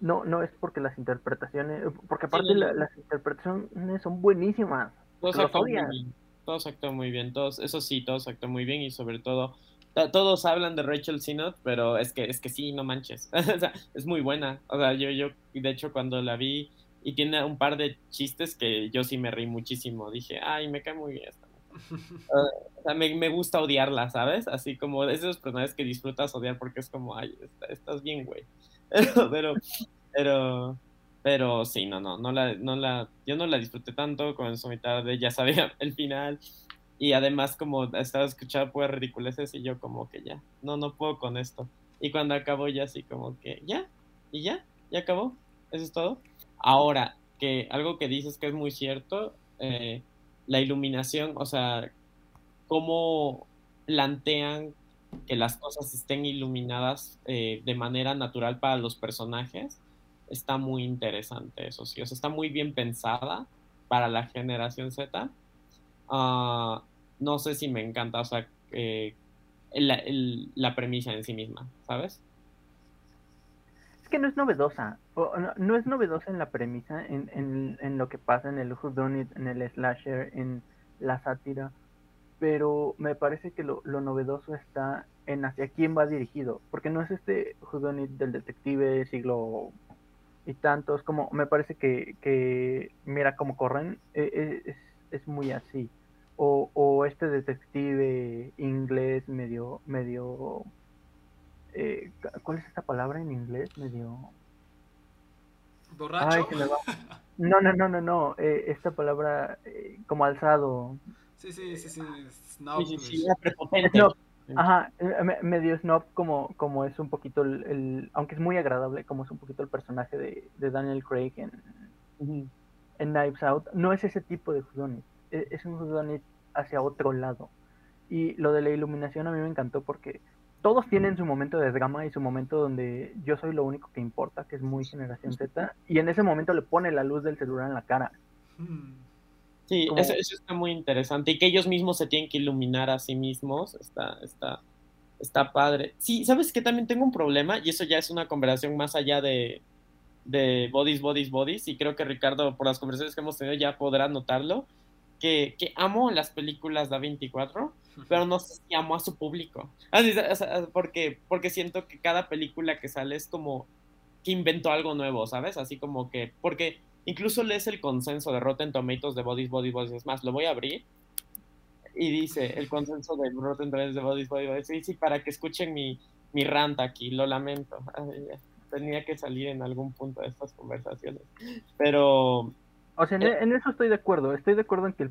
No, 0.00 0.24
no 0.24 0.42
es 0.42 0.50
porque 0.60 0.80
las 0.80 0.98
interpretaciones, 0.98 1.84
porque 2.06 2.26
aparte 2.26 2.54
las 2.54 2.94
interpretaciones 2.96 4.02
son 4.02 4.20
buenísimas. 4.20 4.92
Todos 5.20 5.38
actúan 5.38 5.62
muy 5.62 5.72
bien, 5.72 6.14
todos 6.44 6.66
actúan 6.66 6.94
muy 6.94 7.10
bien, 7.10 7.32
todos, 7.32 7.58
eso 7.58 7.80
sí, 7.80 8.04
todos 8.04 8.28
actúan 8.28 8.52
muy 8.52 8.66
bien 8.66 8.82
y 8.82 8.90
sobre 8.90 9.18
todo 9.18 9.56
todos 10.12 10.44
hablan 10.44 10.76
de 10.76 10.82
Rachel 10.82 11.20
Sinot, 11.20 11.56
pero 11.62 11.96
es 11.96 12.12
que 12.12 12.24
es 12.24 12.40
que 12.40 12.50
sí, 12.50 12.72
no 12.72 12.84
manches. 12.84 13.30
o 13.32 13.58
sea, 13.58 13.72
es 13.94 14.04
muy 14.04 14.20
buena. 14.20 14.60
O 14.66 14.76
sea, 14.76 14.92
yo 14.92 15.10
yo 15.10 15.28
de 15.54 15.70
hecho 15.70 15.92
cuando 15.92 16.20
la 16.20 16.36
vi 16.36 16.70
y 17.06 17.12
tiene 17.12 17.44
un 17.44 17.56
par 17.56 17.76
de 17.76 17.96
chistes 18.10 18.56
que 18.56 18.90
yo 18.90 19.04
sí 19.04 19.16
me 19.16 19.30
reí 19.30 19.46
muchísimo. 19.46 20.10
Dije, 20.10 20.40
ay, 20.42 20.66
me 20.66 20.82
cae 20.82 20.94
muy 20.94 21.12
bien 21.12 21.28
esta. 21.28 21.46
o 22.78 22.82
sea, 22.82 22.94
me, 22.94 23.28
gusta 23.28 23.60
odiarla, 23.60 24.10
¿sabes? 24.10 24.48
Así 24.48 24.76
como 24.76 25.06
de 25.06 25.14
esos 25.14 25.36
personajes 25.36 25.72
que 25.72 25.84
disfrutas 25.84 26.34
odiar 26.34 26.58
porque 26.58 26.80
es 26.80 26.90
como, 26.90 27.16
ay, 27.16 27.32
estás 27.68 28.02
bien, 28.02 28.24
güey. 28.24 28.42
Pero, 29.30 29.54
pero, 30.12 30.78
pero, 31.22 31.64
sí, 31.64 31.86
no, 31.86 32.00
no, 32.00 32.18
no 32.18 32.32
la, 32.32 32.54
no 32.54 32.76
la, 32.76 33.08
yo 33.26 33.36
no 33.36 33.46
la 33.46 33.58
disfruté 33.58 33.92
tanto 33.92 34.34
con 34.34 34.56
su 34.56 34.68
mitad 34.68 35.04
de 35.04 35.18
ya 35.18 35.30
sabía 35.30 35.74
el 35.78 35.92
final. 35.92 36.40
Y 36.98 37.12
además, 37.12 37.56
como 37.56 37.84
estaba 37.96 38.24
escuchando 38.24 38.72
pues 38.72 38.90
ridiculeces 38.90 39.54
y 39.54 39.62
yo 39.62 39.78
como 39.78 40.08
que 40.08 40.22
ya, 40.22 40.42
no, 40.62 40.76
no 40.76 40.94
puedo 40.94 41.18
con 41.18 41.36
esto. 41.36 41.68
Y 42.00 42.10
cuando 42.10 42.34
acabó 42.34 42.66
ya 42.66 42.84
así 42.84 43.04
como 43.04 43.38
que, 43.38 43.62
ya, 43.64 43.86
y 44.32 44.42
ya, 44.42 44.64
ya 44.90 45.00
acabó, 45.00 45.36
eso 45.70 45.84
es 45.84 45.92
todo. 45.92 46.20
Ahora, 46.58 47.16
que 47.38 47.68
algo 47.70 47.98
que 47.98 48.08
dices 48.08 48.38
que 48.38 48.48
es 48.48 48.54
muy 48.54 48.70
cierto, 48.70 49.34
eh, 49.58 50.02
la 50.46 50.60
iluminación, 50.60 51.32
o 51.36 51.46
sea, 51.46 51.90
cómo 52.68 53.46
plantean 53.86 54.74
que 55.26 55.36
las 55.36 55.56
cosas 55.56 55.94
estén 55.94 56.26
iluminadas 56.26 57.18
eh, 57.26 57.62
de 57.64 57.74
manera 57.74 58.14
natural 58.14 58.58
para 58.58 58.76
los 58.76 58.96
personajes, 58.96 59.78
está 60.28 60.58
muy 60.58 60.84
interesante, 60.84 61.68
eso 61.68 61.86
sí, 61.86 62.00
o 62.02 62.06
sea, 62.06 62.14
está 62.14 62.28
muy 62.28 62.48
bien 62.48 62.74
pensada 62.74 63.46
para 63.88 64.08
la 64.08 64.26
generación 64.26 64.90
Z. 64.92 65.30
Ah, 66.08 66.82
no 67.20 67.38
sé 67.38 67.54
si 67.54 67.68
me 67.68 67.82
encanta, 67.82 68.20
o 68.20 68.24
sea, 68.24 68.48
eh, 68.72 69.14
la 69.72 70.74
premisa 70.74 71.12
en 71.12 71.24
sí 71.24 71.34
misma, 71.34 71.68
¿sabes? 71.86 72.20
No 74.18 74.28
es 74.28 74.36
novedosa. 74.36 74.98
no, 75.56 75.76
es 75.76 75.86
novedosa 75.86 76.30
en 76.30 76.38
la 76.38 76.50
premisa, 76.50 77.04
en, 77.04 77.78
en, 77.80 77.98
lo 77.98 78.08
que 78.08 78.18
pasa 78.18 78.48
en 78.48 78.58
el 78.58 78.72
Whodunit, 78.72 79.36
en 79.36 79.46
el 79.46 79.68
slasher, 79.70 80.30
en 80.34 80.62
la 81.00 81.18
sátira. 81.22 81.70
Pero 82.38 82.94
me 82.98 83.14
parece 83.14 83.50
que 83.50 83.62
lo, 83.62 83.82
lo 83.84 84.00
novedoso 84.00 84.54
está 84.54 85.06
en 85.26 85.44
hacia 85.44 85.68
quién 85.68 85.96
va 85.96 86.06
dirigido. 86.06 86.60
Porque 86.70 86.90
no 86.90 87.02
es 87.02 87.10
este 87.10 87.56
Whodunit 87.72 88.10
del 88.10 88.32
detective 88.32 89.04
siglo 89.06 89.70
y 90.46 90.54
tantos. 90.54 91.02
Como 91.02 91.28
me 91.32 91.46
parece 91.46 91.74
que, 91.74 92.16
que 92.20 92.92
mira 93.04 93.36
cómo 93.36 93.56
corren, 93.56 93.98
e, 94.14 94.22
e, 94.22 94.70
es, 94.70 94.76
es 95.10 95.28
muy 95.28 95.50
así. 95.52 95.90
O 96.36 96.70
o 96.74 97.06
este 97.06 97.28
detective 97.28 98.52
inglés 98.58 99.28
medio, 99.28 99.80
medio, 99.86 100.64
eh, 101.76 102.12
¿cuál 102.42 102.58
es 102.58 102.66
esta 102.66 102.82
palabra 102.82 103.20
en 103.20 103.30
inglés? 103.30 103.76
Medio... 103.76 104.18
¿Borracho? 105.96 106.48
No, 107.38 107.60
no, 107.60 107.72
no, 107.72 107.88
no, 107.88 108.00
no, 108.00 108.34
eh, 108.38 108.64
esta 108.68 108.90
palabra 108.90 109.58
eh, 109.64 109.98
como 110.06 110.24
alzado. 110.24 110.96
Sí, 111.36 111.52
sí, 111.52 111.76
sí, 111.76 111.88
sí, 111.88 112.02
snob. 112.56 112.86
Sí, 112.86 112.98
sí, 112.98 113.26
Ajá, 114.54 114.92
medio 115.42 115.76
snob 115.78 116.04
como, 116.14 116.54
como 116.56 116.84
es 116.84 116.98
un 117.00 117.10
poquito 117.10 117.42
el, 117.42 118.10
aunque 118.12 118.36
es 118.36 118.40
muy 118.40 118.56
agradable, 118.56 119.04
como 119.04 119.24
es 119.24 119.30
un 119.30 119.38
poquito 119.38 119.62
el 119.62 119.68
personaje 119.68 120.16
de, 120.16 120.48
de 120.58 120.70
Daniel 120.70 121.02
Craig 121.02 121.32
en, 121.36 121.50
en 122.20 123.12
Knives 123.12 123.42
Out, 123.42 123.72
no 123.72 123.92
es 123.92 124.04
ese 124.04 124.20
tipo 124.20 124.52
de 124.52 124.62
judones, 124.62 125.02
e, 125.32 125.48
es 125.50 125.64
un 125.64 125.78
judones 125.78 126.22
hacia 126.54 126.80
otro 126.80 127.12
lado. 127.12 127.50
Y 128.08 128.34
lo 128.34 128.52
de 128.52 128.62
la 128.62 128.70
iluminación 128.70 129.26
a 129.26 129.32
mí 129.32 129.40
me 129.40 129.48
encantó 129.48 129.80
porque 129.80 130.20
todos 130.66 130.88
tienen 130.88 131.16
su 131.16 131.24
momento 131.24 131.60
de 131.60 131.70
drama 131.70 132.06
y 132.06 132.10
su 132.10 132.20
momento 132.20 132.56
donde 132.56 133.14
yo 133.24 133.36
soy 133.36 133.54
lo 133.54 133.62
único 133.62 133.88
que 133.94 134.00
importa, 134.00 134.48
que 134.48 134.56
es 134.56 134.62
muy 134.62 134.84
generación 134.84 135.32
Z, 135.32 135.76
y 135.86 136.00
en 136.00 136.08
ese 136.08 136.24
momento 136.24 136.52
le 136.54 136.62
pone 136.62 136.90
la 136.90 137.04
luz 137.04 137.22
del 137.22 137.38
celular 137.38 137.68
en 137.68 137.74
la 137.74 137.82
cara. 137.82 138.10
Sí, 139.66 139.86
eso, 139.96 140.14
está 140.18 140.54
muy 140.54 140.72
interesante. 140.72 141.30
Y 141.30 141.38
que 141.38 141.46
ellos 141.46 141.68
mismos 141.68 141.98
se 141.98 142.08
tienen 142.08 142.28
que 142.28 142.38
iluminar 142.38 142.90
a 142.90 142.98
sí 142.98 143.14
mismos, 143.14 143.76
está, 143.76 144.18
está, 144.24 144.60
está 145.20 145.52
padre. 145.52 145.94
Sí, 145.98 146.24
¿sabes 146.24 146.52
que 146.52 146.62
También 146.62 146.88
tengo 146.88 147.04
un 147.04 147.12
problema, 147.12 147.60
y 147.62 147.68
eso 147.68 147.84
ya 147.84 147.98
es 147.98 148.10
una 148.10 148.26
conversación 148.26 148.76
más 148.76 148.96
allá 148.96 149.20
de, 149.20 149.62
de 150.24 150.68
bodies, 150.72 151.00
bodies, 151.00 151.30
bodies, 151.30 151.68
y 151.68 151.76
creo 151.76 151.94
que 151.94 152.04
Ricardo, 152.04 152.56
por 152.56 152.66
las 152.66 152.80
conversaciones 152.80 153.14
que 153.14 153.20
hemos 153.20 153.38
tenido, 153.38 153.54
ya 153.54 153.78
podrá 153.78 154.08
notarlo, 154.08 154.66
que, 155.20 155.54
que 155.60 155.72
amo 155.76 156.10
las 156.10 156.30
películas 156.30 156.90
de 156.90 156.96
A24, 156.96 157.70
pero 158.08 158.26
no 158.26 158.38
sé 158.38 158.54
si 158.56 158.74
amo 158.74 158.94
a 158.94 159.00
su 159.00 159.16
público. 159.16 159.70
Así, 159.90 160.14
porque, 160.72 161.18
porque 161.28 161.50
siento 161.50 161.86
que 161.86 161.98
cada 161.98 162.28
película 162.28 162.80
que 162.80 162.88
sale 162.88 163.16
es 163.16 163.26
como 163.26 163.66
que 164.24 164.32
inventó 164.32 164.70
algo 164.70 164.94
nuevo, 164.94 165.26
¿sabes? 165.26 165.56
Así 165.56 165.78
como 165.78 166.10
que, 166.10 166.32
porque 166.40 166.78
incluso 167.04 167.42
lees 167.42 167.66
el 167.66 167.80
consenso 167.80 168.32
de 168.32 168.40
Rotten 168.40 168.72
Tomatoes 168.72 169.14
de 169.14 169.22
Bodies, 169.22 169.50
Bodies, 169.50 169.72
Bodies, 169.72 169.92
es 169.92 170.06
más, 170.06 170.24
lo 170.24 170.32
voy 170.32 170.46
a 170.46 170.50
abrir 170.50 170.84
y 171.94 172.10
dice 172.10 172.58
el 172.58 172.68
consenso 172.68 173.16
de 173.16 173.30
Rotten 173.30 173.70
Tomatoes 173.70 173.94
de 173.94 174.00
Bodies, 174.00 174.28
Bodies, 174.28 174.48
Bodies, 174.48 174.66
sí, 174.66 174.82
sí, 174.82 174.94
para 174.94 175.22
que 175.22 175.30
escuchen 175.30 175.72
mi, 175.72 175.98
mi 176.32 176.44
rant 176.44 176.80
aquí, 176.80 177.10
lo 177.10 177.26
lamento 177.26 177.78
tenía 178.70 179.04
que 179.04 179.16
salir 179.16 179.48
en 179.48 179.62
algún 179.62 179.92
punto 179.92 180.20
de 180.20 180.28
estas 180.28 180.52
conversaciones. 180.52 181.22
Pero... 181.76 182.52
O 182.98 183.06
sea, 183.06 183.18
en, 183.18 183.52
eso 183.52 183.70
estoy 183.70 183.88
de 183.88 183.94
acuerdo. 183.94 184.32
Estoy 184.32 184.54
de 184.54 184.62
acuerdo 184.62 184.86
en 184.86 184.92
que 184.94 185.08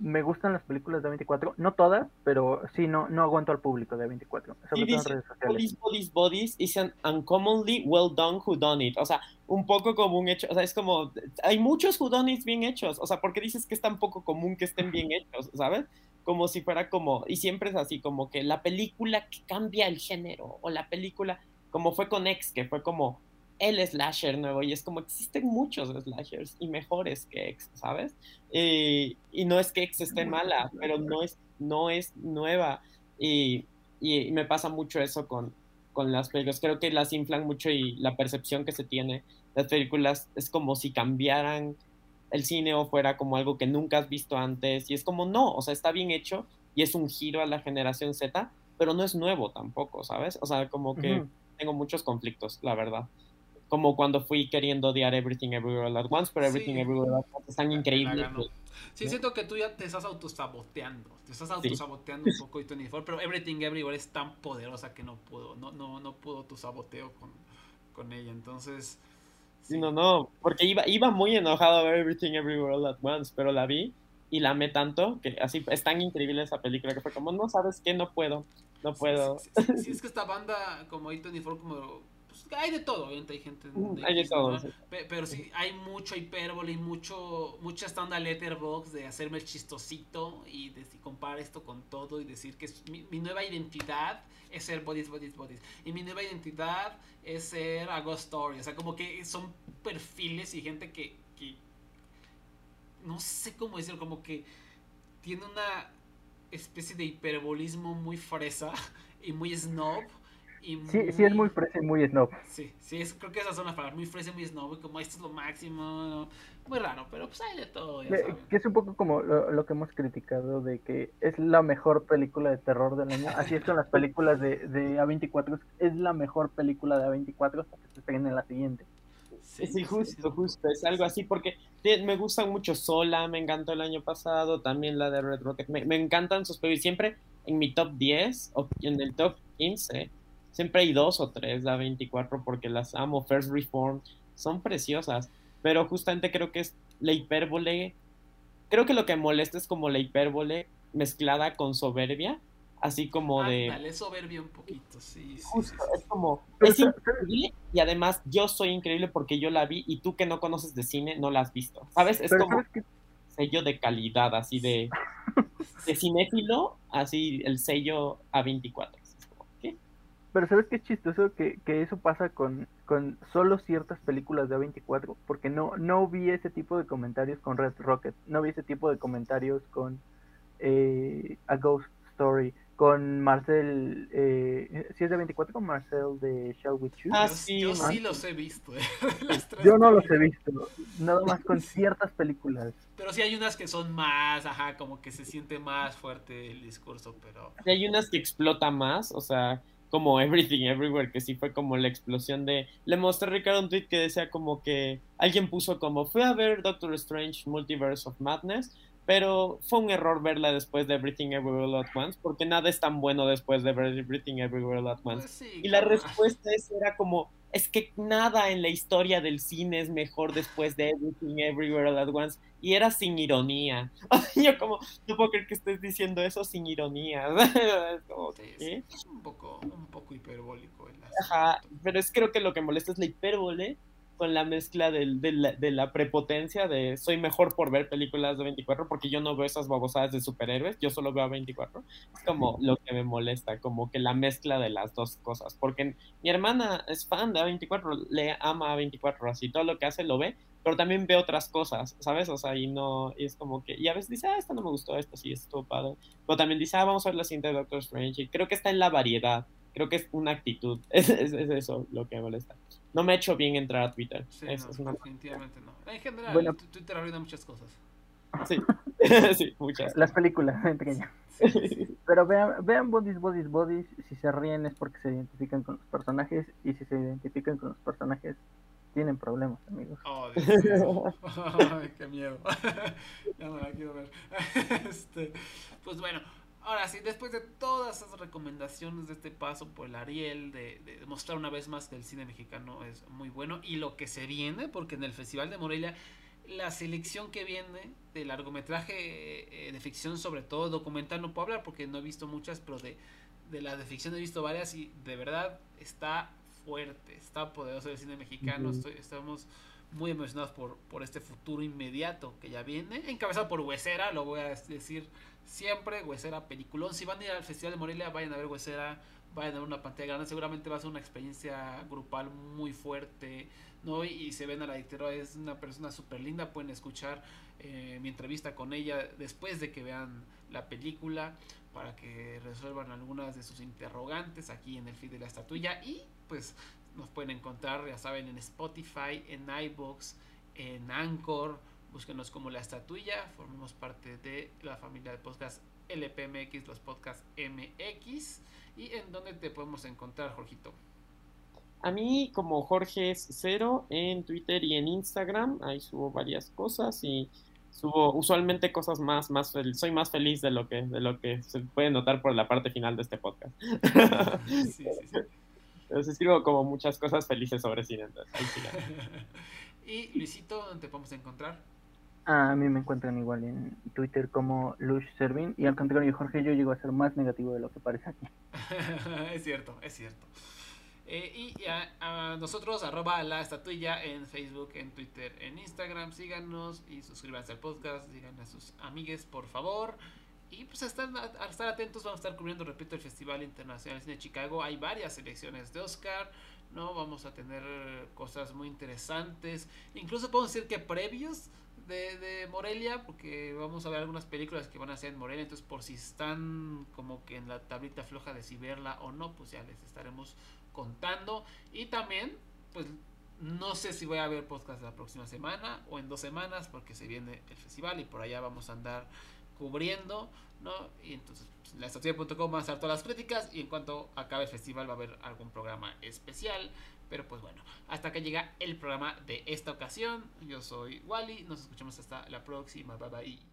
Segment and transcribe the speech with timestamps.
[0.00, 3.96] me gustan las películas de 24, no todas, pero sí, no, no aguanto al público
[3.96, 5.48] de 24, sobre todo en redes sociales.
[5.48, 8.96] Bodies, bodies, bodies is an uncommonly well done who done it.
[8.98, 11.12] O sea, un poco como un hecho, o sea, es como,
[11.42, 14.24] hay muchos who done it bien hechos, o sea, porque dices que es tan poco
[14.24, 15.84] común que estén bien hechos, ¿sabes?
[16.24, 19.98] Como si fuera como, y siempre es así, como que la película que cambia el
[19.98, 21.40] género, o la película,
[21.70, 23.20] como fue con X, que fue como
[23.60, 28.14] el slasher nuevo, y es como existen muchos slashers y mejores que X, ¿sabes?
[28.52, 32.82] y no es que X esté mala, pero no es, no es nueva,
[33.18, 33.66] y,
[34.00, 35.52] y, me pasa mucho eso con,
[35.92, 39.22] con las películas, creo que las inflan mucho y la percepción que se tiene,
[39.54, 41.76] las películas es como si cambiaran
[42.30, 45.52] el cine o fuera como algo que nunca has visto antes, y es como no,
[45.52, 49.04] o sea, está bien hecho y es un giro a la generación Z, pero no
[49.04, 50.38] es nuevo tampoco, ¿sabes?
[50.40, 51.24] O sea, como que
[51.58, 53.06] tengo muchos conflictos, la verdad.
[53.70, 57.26] Como cuando fui queriendo odiar Everything Everywhere All At Once, pero Everything Everywhere All At
[57.32, 58.28] Once es tan increíble.
[58.94, 61.08] Sí, siento que tú ya te estás autosaboteando.
[61.24, 65.16] Te estás autosaboteando un poco y 24, pero Everything Everywhere es tan poderosa que no
[65.16, 65.56] puedo.
[65.56, 67.30] No, no, no puedo tu saboteo con,
[67.94, 68.30] con ella.
[68.30, 68.98] Entonces.
[69.62, 69.78] Sí.
[69.78, 70.28] no, no.
[70.42, 73.94] Porque iba, iba muy enojado a ver Everything Everywhere All At Once, pero la vi
[74.30, 77.48] y la amé tanto que así es tan increíble esa película que fue como, no
[77.48, 78.44] sabes qué, no puedo.
[78.82, 79.38] No puedo.
[79.38, 82.02] Sí, es que esta banda, como A24, como.
[82.56, 83.68] Hay de todo, obviamente hay gente.
[84.04, 84.58] Hay de todo.
[84.88, 90.70] Pero, sí, hay mucho hipérbole y mucho, mucha esta letterbox de hacerme el chistosito y
[90.70, 95.36] de comparar esto con todo y decir que mi, nueva identidad es ser bodies, bodies,
[95.36, 95.60] bodies.
[95.84, 98.58] Y mi nueva identidad es ser a ghost story.
[98.58, 99.52] O sea, como que son
[99.82, 101.54] perfiles y gente que, que
[103.04, 104.44] no sé cómo decirlo, como que
[105.20, 105.90] tiene una
[106.50, 108.72] especie de hiperbolismo muy fresa
[109.22, 110.04] y muy snob.
[110.62, 112.30] Y Sí, sí, es muy fresa y muy snob.
[112.46, 114.80] Sí, sí, es, creo que esas son las palabras, muy fresa y muy snob, y
[114.80, 116.28] como esto es lo máximo,
[116.66, 118.02] muy raro, pero pues hay de todo.
[118.02, 122.50] que es un poco como lo, que hemos criticado de que es la mejor película
[122.50, 123.30] de terror del año.
[123.36, 127.76] Así es con las películas de, de A24, es la mejor película de A24 hasta
[127.76, 128.84] que se estrene en la siguiente.
[129.66, 134.00] Sí, justo, justo, es algo así, porque me gustan mucho Sola, me encantó el año
[134.02, 137.16] pasado, también la de Red Rocket, me, encantan sus películas, siempre
[137.46, 140.10] en mi top 10 o en el top 15,
[140.52, 144.00] siempre hay dos o tres de 24 porque las amo, First Reform,
[144.34, 145.30] son preciosas,
[145.62, 147.94] pero justamente creo que es la hipérbole,
[148.68, 152.38] creo que lo que molesta es como la hipérbole mezclada con soberbia,
[152.80, 153.68] así como de...
[153.68, 155.36] Dale, soberbia un poquito, sí.
[155.42, 156.42] Justo, es como...
[156.60, 160.40] Es increíble y además yo soy increíble porque yo la vi y tú que no
[160.40, 162.20] conoces de cine no la has visto, ¿sabes?
[162.20, 162.64] Es como
[163.28, 164.90] sello de calidad, así de...
[165.86, 168.99] de cinéfilo, así el sello A24.
[170.32, 171.34] Pero ¿sabes qué chistoso?
[171.34, 176.30] Que, que eso pasa con, con solo ciertas películas de A24, porque no, no vi
[176.30, 180.00] ese tipo de comentarios con Red Rocket, no vi ese tipo de comentarios con
[180.60, 186.76] eh, A Ghost Story, con Marcel, eh, si es de 24 con Marcel de Shall
[186.80, 187.10] We Choose.
[187.12, 188.74] Ah, sí, yo sí los he visto.
[188.74, 188.80] Eh,
[189.64, 190.50] yo no los he visto,
[190.98, 192.72] nada más con ciertas películas.
[192.96, 196.62] Pero sí hay unas que son más, ajá, como que se siente más fuerte el
[196.62, 197.52] discurso, pero...
[197.66, 199.60] hay unas que explota más, o sea,
[199.90, 202.68] como Everything Everywhere, que sí fue como la explosión de...
[202.86, 206.32] Le mostré a Ricardo un tweet que decía como que alguien puso como, fue a
[206.32, 211.64] ver Doctor Strange Multiverse of Madness, pero fue un error verla después de Everything Everywhere
[211.64, 215.00] All At Once, porque nada es tan bueno después de ver Everything Everywhere All At
[215.02, 215.26] Once.
[215.26, 219.40] Pues sí, y la respuesta es, era como, es que nada en la historia del
[219.40, 223.90] cine es mejor después de Everything Everywhere All At Once, y era sin ironía.
[224.36, 227.28] Yo como, no puedo creer que estés diciendo eso sin ironía.
[227.94, 228.82] Es como, Sí, ¿qué?
[228.88, 232.92] sí, un poco, un poco hiperbólico el Ajá, pero es creo que lo que molesta
[232.92, 233.76] es la hipérbole
[234.20, 238.38] con la mezcla del- de, la, de la prepotencia de soy mejor por ver películas
[238.38, 241.82] de 24 porque yo no veo esas babosadas de superhéroes, yo solo veo a 24.
[242.14, 245.96] Es como lo que me molesta, como que la mezcla de las dos cosas, porque
[246.22, 250.04] mi hermana es fan de A24, le ama a 24, así todo lo que hace
[250.04, 252.28] lo ve, pero también ve otras cosas, ¿sabes?
[252.28, 254.62] O sea, y no, y es como que, y a veces dice, ah, esto no
[254.62, 255.94] me gustó, esto sí, esto padre,
[256.26, 258.54] pero también dice, ah, vamos a ver la siguiente de Doctor Strange, y creo que
[258.54, 260.80] está en la variedad creo que es una actitud.
[260.90, 262.54] Es, es, es eso lo que me molesta.
[262.92, 264.26] No me ha hecho bien entrar a Twitter.
[264.30, 264.92] Sí, es, no, es una...
[264.92, 265.72] definitivamente no.
[265.92, 266.54] En general, Bueno.
[266.54, 267.68] tu- Twitter arruina muchas cosas.
[268.46, 268.60] Sí,
[269.36, 269.96] sí, muchas.
[269.96, 271.08] Las películas, entre ellas.
[271.30, 271.96] Sí, sí, sí.
[272.06, 273.86] Pero vean, vean Bodies, Bodies, Bodies.
[274.08, 276.46] Si se ríen es porque se identifican con los personajes.
[276.64, 278.36] Y si se identifican con los personajes,
[278.94, 279.98] tienen problemas, amigos.
[280.04, 281.14] Oh, Dios mío.
[281.80, 282.38] Ay, qué miedo.
[283.38, 284.10] ya no la quiero ver.
[284.88, 285.32] Este,
[285.84, 286.20] pues bueno,
[286.62, 291.04] ahora sí, después de todas esas recomendaciones de este paso por el Ariel, de, de
[291.06, 294.26] mostrar una vez más que el cine mexicano es muy bueno y lo que se
[294.26, 295.96] viene, porque en el Festival de Morelia
[296.46, 301.62] la selección que viene de largometraje eh, de ficción, sobre todo documental, no puedo hablar
[301.62, 302.96] porque no he visto muchas, pero de,
[303.50, 306.30] de la de ficción he visto varias y de verdad está
[306.64, 308.70] fuerte, está poderoso el cine mexicano.
[308.70, 309.46] Estoy- estamos
[309.92, 314.40] muy emocionados por, por este futuro inmediato que ya viene, encabezado por Huesera, lo voy
[314.40, 315.08] a decir
[315.44, 316.94] siempre, Huesera peliculón.
[316.94, 319.00] Si van a ir al Festival de Morelia, vayan a ver Huesera,
[319.34, 323.48] vayan a ver una pantalla grande, seguramente va a ser una experiencia grupal muy fuerte,
[323.82, 324.04] ¿no?
[324.04, 327.22] Y, se ven a la directora, es una persona súper linda, pueden escuchar
[327.58, 331.36] eh, mi entrevista con ella después de que vean la película
[331.72, 336.02] para que resuelvan algunas de sus interrogantes aquí en el feed de la estatuilla y
[336.28, 336.56] pues
[336.96, 340.16] nos pueden encontrar, ya saben, en Spotify, en iBox,
[340.54, 341.58] en Anchor,
[341.92, 348.40] búsquenos como la estatuilla, formamos parte de la familia de podcast LPMX, los podcasts MX
[348.76, 350.72] y en dónde te podemos encontrar, Jorgito.
[351.82, 357.02] A mí, como Jorge es cero en Twitter y en Instagram, ahí subo varias cosas
[357.02, 357.28] y
[357.70, 361.60] subo usualmente cosas más, más soy más feliz de lo que, de lo que se
[361.60, 363.54] puede notar por la parte final de este podcast.
[364.46, 365.18] Sí, sí, sí.
[365.90, 368.72] Entonces escribo como muchas cosas felices sobre cine, entonces ahí sigan.
[369.84, 371.58] y Luisito, ¿dónde te podemos encontrar?
[372.26, 375.52] A mí me encuentran igual en Twitter como Lush Servin.
[375.56, 378.24] Y al contrario, Jorge, yo llego a ser más negativo de lo que parece aquí.
[379.34, 380.28] es cierto, es cierto.
[381.06, 386.12] Eh, y a, a nosotros, arroba la estatuilla en Facebook, en Twitter, en Instagram.
[386.12, 388.08] Síganos y suscríbanse al podcast.
[388.10, 389.96] Digan a sus amigues, por favor.
[390.50, 391.08] Y pues a estar,
[391.48, 394.62] estar atentos, vamos a estar cubriendo, repito, el Festival Internacional de Cine de Chicago.
[394.62, 396.32] Hay varias selecciones de Oscar,
[396.72, 396.92] ¿no?
[396.94, 397.62] Vamos a tener
[398.14, 399.68] cosas muy interesantes.
[399.94, 401.50] Incluso podemos decir que previos
[401.86, 405.42] de, de Morelia, porque vamos a ver algunas películas que van a ser en Morelia.
[405.42, 409.32] Entonces, por si están como que en la tablita floja de si verla o no,
[409.34, 410.34] pues ya les estaremos
[410.72, 411.44] contando.
[411.72, 412.36] Y también,
[412.72, 412.86] pues
[413.40, 416.94] no sé si voy a ver podcast la próxima semana o en dos semanas, porque
[416.94, 419.06] se viene el festival y por allá vamos a andar
[419.60, 420.30] cubriendo,
[420.62, 420.72] ¿no?
[421.04, 424.44] Y entonces, pues, la estatua.com van a estar todas las críticas y en cuanto acabe
[424.44, 426.70] el festival va a haber algún programa especial.
[427.10, 430.24] Pero pues bueno, hasta que llega el programa de esta ocasión.
[430.46, 432.96] Yo soy Wally, nos escuchamos hasta la próxima.
[432.96, 433.49] Bye bye.